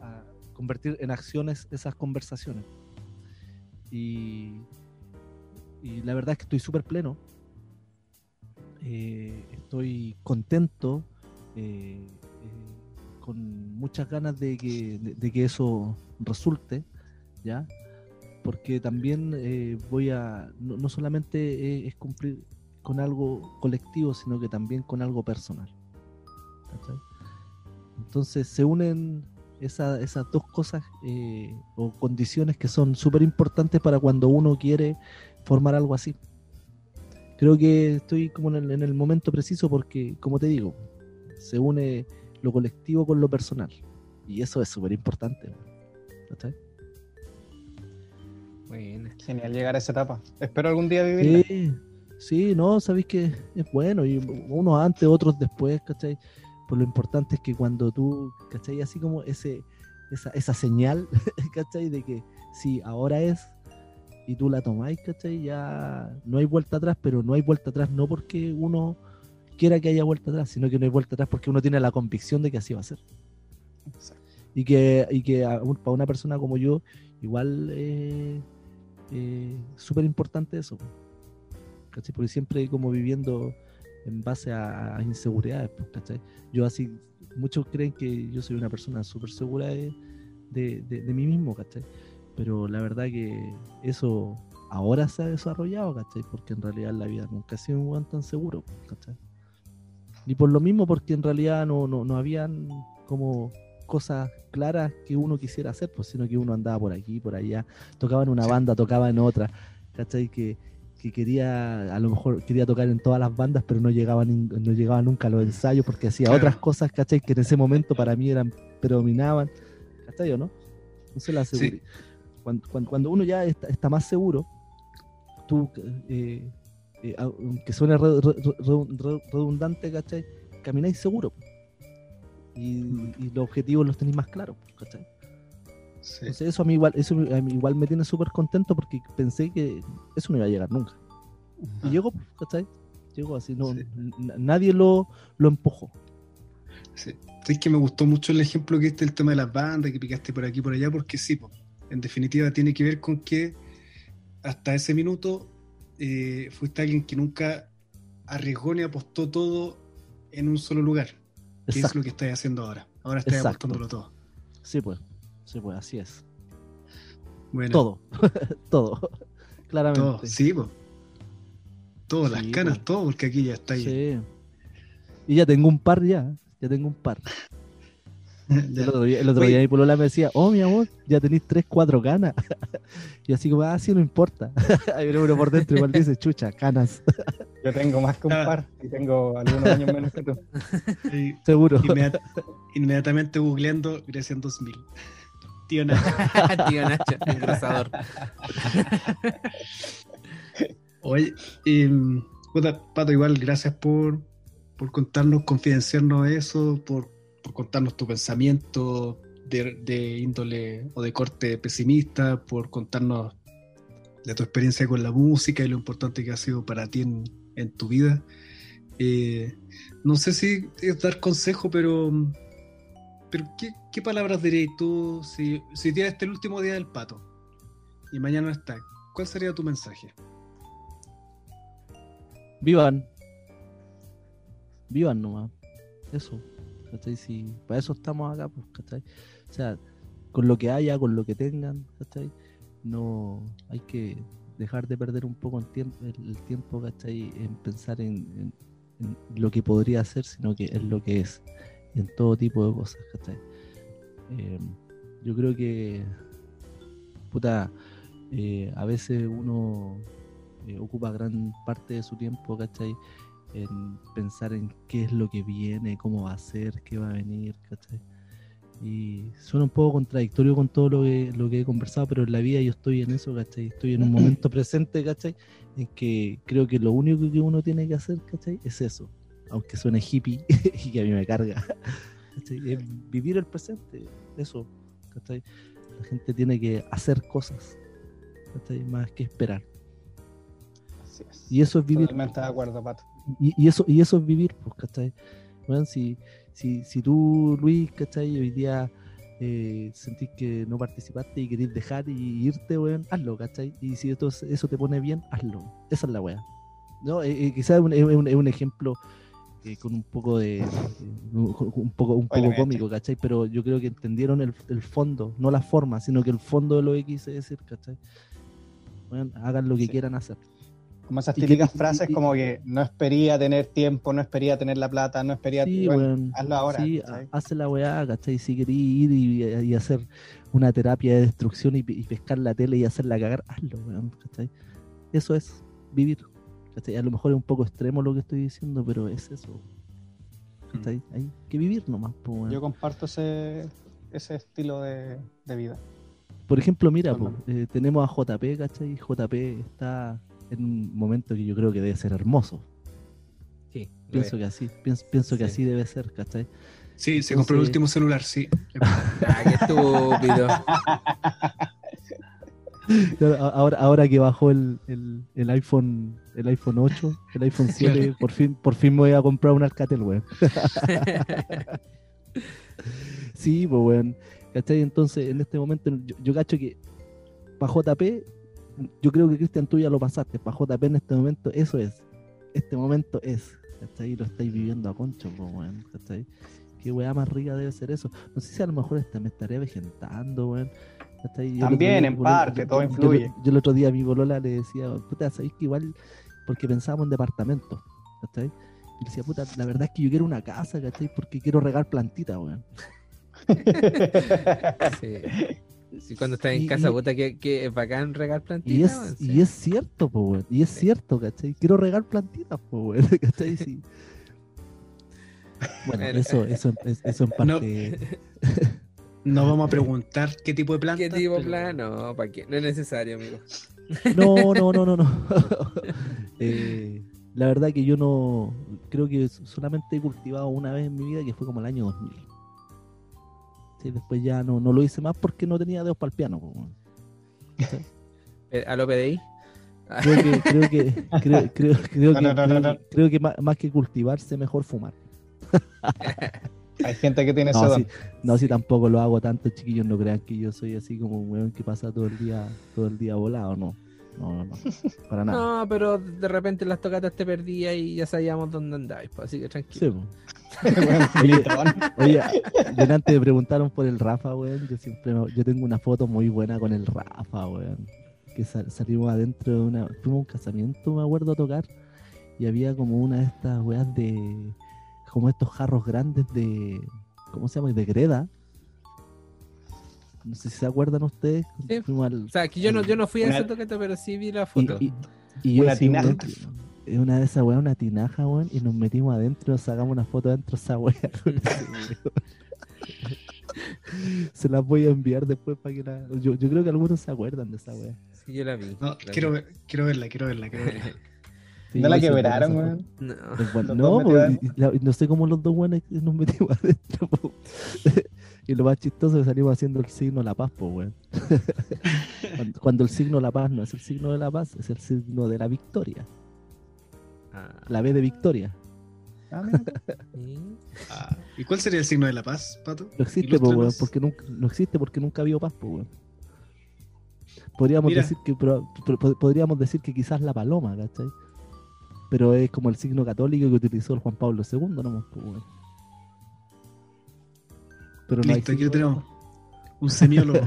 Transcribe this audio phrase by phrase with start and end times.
[0.00, 0.24] a
[0.54, 2.64] convertir en acciones esas conversaciones.
[3.92, 4.56] Y,
[5.84, 7.16] y la verdad es que estoy súper pleno.
[8.82, 11.02] Eh, estoy contento,
[11.54, 12.06] eh,
[12.42, 16.84] eh, con muchas ganas de que, eso resulte,
[17.42, 17.66] ¿ya?
[18.42, 19.32] Porque también
[19.90, 22.44] voy a, no, no solamente es cumplir
[22.82, 25.68] con algo colectivo, sino que también con algo personal.
[27.98, 29.24] Entonces se unen
[29.60, 30.84] esa- esas dos cosas
[31.74, 34.96] o condiciones que son súper importantes para cuando uno quiere
[35.44, 36.14] formar algo así.
[37.38, 40.74] Creo que estoy como en el, en el momento preciso porque, como te digo,
[41.38, 42.06] se une
[42.42, 43.70] lo colectivo con lo personal.
[44.26, 45.52] Y eso es súper importante.
[46.28, 46.54] ¿cachai?
[48.68, 49.14] Buena.
[49.24, 50.20] Genial llegar a esa etapa.
[50.40, 51.42] Espero algún día vivirla.
[51.46, 51.72] Sí,
[52.18, 54.18] sí, no, sabéis que es bueno, y
[54.48, 56.18] unos antes, otros después, ¿cachai?
[56.68, 58.82] Pues lo importante es que cuando tú, ¿cachai?
[58.82, 59.62] Así como ese,
[60.10, 61.08] esa, esa señal,
[61.54, 61.88] ¿cachai?
[61.88, 62.22] De que
[62.60, 63.40] sí, ahora es,
[64.26, 65.42] y tú la tomáis, ¿cachai?
[65.42, 68.96] Ya no hay vuelta atrás, pero no hay vuelta atrás no porque uno
[69.56, 71.90] quiera que haya vuelta atrás, sino que no hay vuelta atrás porque uno tiene la
[71.90, 72.98] convicción de que así va a ser.
[74.54, 76.82] Y que, y que a para una persona como yo,
[77.22, 78.40] igual eh,
[79.12, 80.76] eh, súper importante eso.
[81.90, 82.14] ¿cachai?
[82.14, 83.54] Porque siempre como viviendo
[84.06, 86.20] en base a, a inseguridades, ¿cachai?
[86.52, 86.90] Yo así,
[87.36, 89.92] muchos creen que yo soy una persona súper segura de,
[90.50, 91.82] de, de- de mí mismo, ¿cachai?
[92.36, 94.36] Pero la verdad que eso
[94.70, 96.22] ahora se ha desarrollado, ¿cachai?
[96.30, 99.16] Porque en realidad en la vida nunca he sido un weón tan seguro, ¿cachai?
[100.26, 102.68] Y por lo mismo porque en realidad no, no, no habían
[103.06, 103.52] como
[103.86, 107.64] cosas claras que uno quisiera hacer, pues sino que uno andaba por aquí, por allá,
[107.98, 108.50] tocaba en una Sí.
[108.50, 109.50] banda, tocaba en otra,
[109.92, 110.28] ¿cachai?
[110.28, 110.58] Que,
[111.00, 114.72] que quería, a lo mejor quería tocar en todas las bandas, pero no llegaba, no
[114.72, 116.38] llegaba nunca a los ensayos porque hacía Claro.
[116.38, 117.20] otras cosas, ¿cachai?
[117.20, 119.48] Que en ese momento para mí eran, predominaban,
[120.06, 120.50] ¿cachai o no?
[121.08, 121.80] Entonces la Sí.
[122.46, 124.46] Cuando, cuando, cuando uno ya está, está más seguro,
[125.48, 125.68] tú,
[126.08, 126.48] eh,
[127.02, 130.24] eh, aunque suene re- re- re- re- redundante, ¿cachai?
[130.62, 131.32] Camináis seguro.
[132.54, 132.84] Y,
[133.18, 135.04] y los objetivos los tenéis más claros, ¿cachai?
[136.02, 136.18] Sí.
[136.20, 139.50] Entonces eso a mí igual, eso a mí igual me tiene súper contento porque pensé
[139.50, 139.80] que
[140.14, 140.92] eso no iba a llegar nunca.
[141.82, 142.64] Y llegó, ¿cachai?
[143.16, 143.80] Llegó así, no, Sí.
[144.38, 145.90] nadie lo, lo empujó.
[146.94, 147.12] Sí.
[147.48, 149.98] Es que me gustó mucho el ejemplo que este el tema de las bandas, que
[149.98, 151.50] picaste por aquí y por allá, porque sí, po,
[151.90, 153.54] en definitiva tiene que ver con que
[154.42, 155.48] hasta ese minuto
[155.98, 157.70] eh, fuiste alguien que nunca
[158.26, 159.78] arriesgó ni apostó todo
[160.32, 161.08] en un solo lugar,
[161.66, 162.86] que es lo que estás haciendo ahora.
[163.02, 163.66] Ahora estás Exacto.
[163.66, 164.12] apostándolo todo.
[164.62, 164.98] Sí, pues.
[165.44, 166.24] Sí, pues, así es.
[167.52, 167.98] Bueno, Todo.
[168.70, 169.10] todo.
[169.68, 170.00] Claramente.
[170.00, 170.52] todo, sí.
[172.08, 172.84] Todo, las Sí, canas, po.
[172.84, 173.84] todo, porque aquí ya está ahí.
[173.84, 174.20] Sí.
[175.26, 176.36] Y ya tengo un par ya.
[176.60, 177.20] Ya tengo un par.
[178.76, 181.42] El otro día, el otro día mi polola me decía, oh mi amor, ya tenéis
[181.46, 182.34] 3, 4 canas.
[183.26, 184.52] y así como, ah, sí, no importa.
[184.96, 187.02] Hay uno por dentro igual dice, chucha, canas.
[187.64, 190.38] Yo tengo más que un par y tengo algunos años menos que tú.
[191.12, 191.80] Y Seguro.
[191.82, 192.20] inmediat-
[192.76, 194.74] inmediatamente googleando Grecia en 2000.
[195.68, 196.14] Tío Nacho.
[196.68, 197.90] Tío Nacho, engrosador.
[201.00, 201.34] Oye,
[202.52, 204.20] puta, Pato, igual gracias por,
[204.76, 207.10] por contarnos, confidenciarnos eso, por,
[207.46, 213.36] por contarnos tu pensamiento de, índole o de corte pesimista, por contarnos
[214.24, 217.70] de tu experiencia con la música y lo importante que ha sido para ti en,
[217.76, 218.20] tu vida.
[218.98, 219.56] Eh,
[220.02, 222.10] no sé si es dar consejo, pero,
[223.30, 223.44] pero
[223.92, 227.22] ¿qué, palabras dirías tú si, si tienes este el último día del pato
[228.10, 228.76] y mañana está?
[229.14, 230.12] ¿Cuál sería tu mensaje?
[232.60, 233.06] Vivan.
[234.88, 235.52] Vivan nomás.
[236.12, 236.40] Eso.
[236.90, 237.16] ¿Cachai?
[237.16, 239.00] Si para eso estamos acá, pues, ¿cachai?
[239.48, 239.78] O sea,
[240.32, 242.30] con lo que haya, con lo que tengan, ¿cachai?
[242.84, 244.24] No hay que
[244.58, 247.32] dejar de perder un poco el tiempo, el, tiempo, ¿cachai?
[247.36, 248.52] En pensar en, en-
[249.00, 251.42] en lo que podría ser, sino que es lo que es.
[251.94, 253.36] En todo tipo de cosas, ¿cachai?
[254.30, 254.58] Eh,
[255.24, 256.04] yo creo que,
[257.30, 257.70] puta,
[258.30, 259.98] eh, a veces uno
[260.66, 262.94] eh, ocupa gran parte de su tiempo, ¿cachai?
[263.56, 267.14] En pensar en qué es lo que viene, cómo va a ser, qué va a
[267.14, 267.98] venir, ¿cachai?
[268.82, 272.32] Y suena un poco contradictorio con todo lo que, lo que he conversado, pero en
[272.32, 273.68] la vida yo estoy en eso, ¿cachai?
[273.68, 275.34] Estoy en un momento presente, ¿cachai?
[275.76, 278.60] En que creo que lo único que uno tiene que hacer, ¿cachai?
[278.62, 279.08] Es eso.
[279.50, 280.44] Aunque suene hippie
[280.84, 281.64] y que a mí me carga.
[282.34, 282.72] ¿cachai?
[282.72, 284.06] Es vivir el presente,
[284.36, 284.66] eso,
[285.14, 285.42] ¿cachai?
[285.98, 287.78] La gente tiene que hacer cosas,
[288.52, 288.84] ¿cachai?
[288.84, 289.62] Más que esperar.
[291.02, 291.50] Así es.
[291.50, 292.08] Y eso es vivir.
[292.08, 293.15] Totalmente de acuerdo, Pato.
[293.40, 295.12] Y, y eso, y eso es vivir, pues, ¿cachai?
[295.66, 296.16] Bueno, si,
[296.52, 298.38] si, si tú, Luis, ¿cachai?
[298.38, 298.90] Hoy día
[299.40, 303.74] eh, sentís que no participaste y querés dejar y irte, weón, hazlo, ¿cachai?
[303.80, 305.64] Y si esto, eso te pone bien, hazlo.
[305.90, 306.40] Esa es la weá.
[307.04, 307.22] ¿No?
[307.22, 308.94] Eh, eh, quizás es un, es un- un ejemplo
[309.64, 310.60] eh, con un poco de.
[310.60, 310.64] eh,
[311.32, 313.16] un poco, un poco cómico, ¿cachai?
[313.16, 316.76] Pero yo creo que entendieron el, el fondo, no la forma, sino que el fondo
[316.76, 317.98] de lo que quise decir, ¿cachai?
[319.10, 319.88] Weón, hagan lo que Sí.
[319.88, 320.36] quieran hacer.
[321.06, 324.76] Como esas que- típicas frases y- como que no espería tener tiempo, no espería tener
[324.78, 325.64] la plata, no espería...
[325.64, 326.82] Sí, bueno, hazlo ahora.
[326.84, 327.00] Sí,
[327.30, 328.38] hace la weá, ¿cachai?
[328.38, 330.00] Si querés ir y, y hacer
[330.52, 334.50] una terapia de destrucción y, y pescar la tele y hacerla cagar, hazlo, weón, ¿cachai?
[335.12, 336.18] Eso es vivir.
[336.74, 336.96] ¿cachai?
[336.96, 339.60] A lo mejor es un poco extremo lo que estoy diciendo, pero es eso.
[340.72, 341.00] ¿cachai?
[341.12, 342.50] Hay que vivir nomás, weón.
[342.50, 343.64] Yo comparto ese,
[344.10, 345.78] ese estilo de, de vida.
[346.46, 348.96] Por ejemplo, mira, po, eh, tenemos a JP, ¿cachai?
[348.96, 350.20] JP está
[350.50, 352.62] en un momento que yo creo que debe ser hermoso.
[353.72, 355.50] Sí, Pienso que así, pienso, pienso que Sí.
[355.52, 356.46] así debe ser, ¿cachai?
[356.96, 358.48] Sí, se compró el último celular, sí.
[358.80, 360.48] Ah, qué estúpido.
[363.52, 368.30] Ahora, ahora que bajó el, el, el iPhone el iPhone 8, el iPhone 7, por
[368.30, 370.22] fin, por fin me voy a comprar un Alcatel, weón.
[373.34, 374.16] Sí, pues weón.
[374.54, 374.80] ¿Cachai?
[374.82, 376.76] Entonces, en este momento, yo, yo cacho que
[377.58, 378.02] para JP,
[379.02, 380.38] yo creo que Cristian tú ya lo pasaste.
[380.38, 382.02] Para JP en este momento, eso es.
[382.54, 383.56] Este momento es.
[383.80, 384.12] ¿Cachai?
[384.12, 385.84] Y lo estáis viviendo a concho, pues weón.
[385.92, 386.26] ¿Cachai?
[386.82, 388.10] Qué weá más rica debe ser eso.
[388.34, 390.70] No sé si a lo mejor hasta me estaré vegetando, weón.
[391.58, 393.26] También, día, en parte, yo- todo yo- influye.
[393.28, 395.92] Yo, yo el otro día a mi bolola le decía, puta, ¿sabéis que igual?
[396.46, 397.80] Porque pensábamos en departamentos,
[398.20, 398.46] ¿cachai?
[398.46, 401.10] Y le decía, puta, la verdad es que yo quiero una casa, ¿cachai?
[401.14, 402.64] Porque quiero regar plantitas, weón.
[405.00, 405.22] Sí.
[406.18, 408.92] Cuando estás en Y- casa, y- puta, que, que es bacán regar Y plantitas.
[408.92, 410.46] es, weón, y es cierto, po, weón.
[410.50, 411.54] Y es cierto, ¿cachai?
[411.54, 413.06] Quiero regar plantitas, po, weón.
[413.20, 413.56] ¿Cachai?
[413.56, 413.80] Sí.
[415.86, 417.98] Bueno, eso, eso, es- eso en parte.
[419.24, 420.98] No vamos a preguntar qué tipo de planta.
[421.02, 421.76] ¿Qué tipo de pero- plan?
[421.76, 422.46] No, ¿para qué?
[422.48, 423.38] No es necesario, amigo.
[424.16, 425.26] No, no, no, no, no.
[426.38, 427.02] Eh,
[427.34, 428.54] la verdad que yo no.
[428.88, 431.86] Creo que solamente he cultivado una vez en mi vida que fue como el año
[431.86, 432.12] 2000.
[433.86, 436.40] Sí, después ya no, no lo hice más porque no tenía dedos para el piano.
[437.56, 437.80] ¿Cachai?
[438.52, 439.20] Eh, ¿A lo PDI?
[440.02, 443.10] Creo que, creo que, creo, creo, creo No, que, no, no, creo no, que- creo
[443.10, 444.92] que más, más que cultivarse, mejor fumar.
[446.84, 447.82] Hay gente que tiene ese No, don.
[447.82, 447.86] sí,
[448.22, 451.30] no, si tampoco lo hago tanto, chiquillos, no crean que yo soy así como un
[451.30, 453.76] weón que pasa todo el día, todo el día volado, no.
[454.18, 454.56] No, no, no.
[455.08, 455.38] Para nada.
[455.60, 459.40] No, pero de repente las tocatas te perdías y ya sabíamos dónde andáis, pues, así
[459.40, 459.80] que tranquilo.
[459.80, 460.02] Sí, po.
[460.74, 461.08] Bueno,
[461.98, 462.20] Oye.
[462.20, 462.42] Oye,
[462.76, 464.66] delante me preguntaron por el Rafa, weón.
[464.68, 467.86] Yo siempre me- yo tengo una foto muy buena con el Rafa, weón.
[468.34, 469.86] Que sal- salimos adentro de una.
[470.02, 471.64] Fuimos a un casamiento, me acuerdo, a tocar.
[472.38, 474.52] Y había como una de estas weas de.
[475.10, 476.80] Como estos jarros grandes de.
[477.32, 477.72] ¿Cómo se llama?
[477.72, 478.28] De greda.
[480.26, 481.46] No sé si se acuerdan ustedes.
[481.68, 481.80] Sí.
[481.82, 482.24] Fuimos al.
[482.24, 484.44] O sea, que yo no, yo no fui a esa tocata, pero sí vi la
[484.46, 484.76] foto.
[484.80, 484.92] y-
[485.42, 486.16] y yo Una tinaja.
[486.86, 490.04] es una de esas weas, una tinaja, weón, y nos metimos adentro, nos sacamos una
[490.04, 490.94] foto adentro de esa wea.
[494.32, 496.06] se las voy a enviar después para que la.
[496.20, 497.94] Yo, yo creo que algunos se acuerdan de esa wea.
[498.24, 498.76] Sí, yo la vi.
[498.80, 499.34] No, la quiero, vi.
[499.36, 500.84] ver- quiero verla, quiero verla, quiero verla.
[501.72, 502.86] Sí, No la quebraron, weón.
[503.00, 503.14] No.
[503.54, 507.08] Los No, dos pues, la- no sé cómo los dos buenos nos metimos adentro.
[508.46, 510.94] Y lo más chistoso es que salimos haciendo el signo de la paz, pues, weón.
[512.36, 514.70] cuando, cuando el signo de la paz no es el signo de la paz, es
[514.70, 516.06] el signo de la victoria.
[517.32, 518.54] Ah, La B de victoria.
[519.30, 519.42] Ah.
[520.90, 522.90] Ah, ¿Y cuál sería el signo de la paz, Pato?
[522.98, 525.88] No existe, po, weón, porque nunca, no existe porque nunca ha habido paz, po, weón.
[527.58, 528.02] Podríamos Mira.
[528.02, 531.08] decir que podríamos decir que quizás la paloma, ¿cachai?
[532.10, 535.42] Pero es como el signo católico que utilizó el Juan Pablo II, nomás, po, weón.
[538.08, 539.04] Pero no hay Listo, aquí lo tenemos.
[539.80, 540.40] Un semiólogo.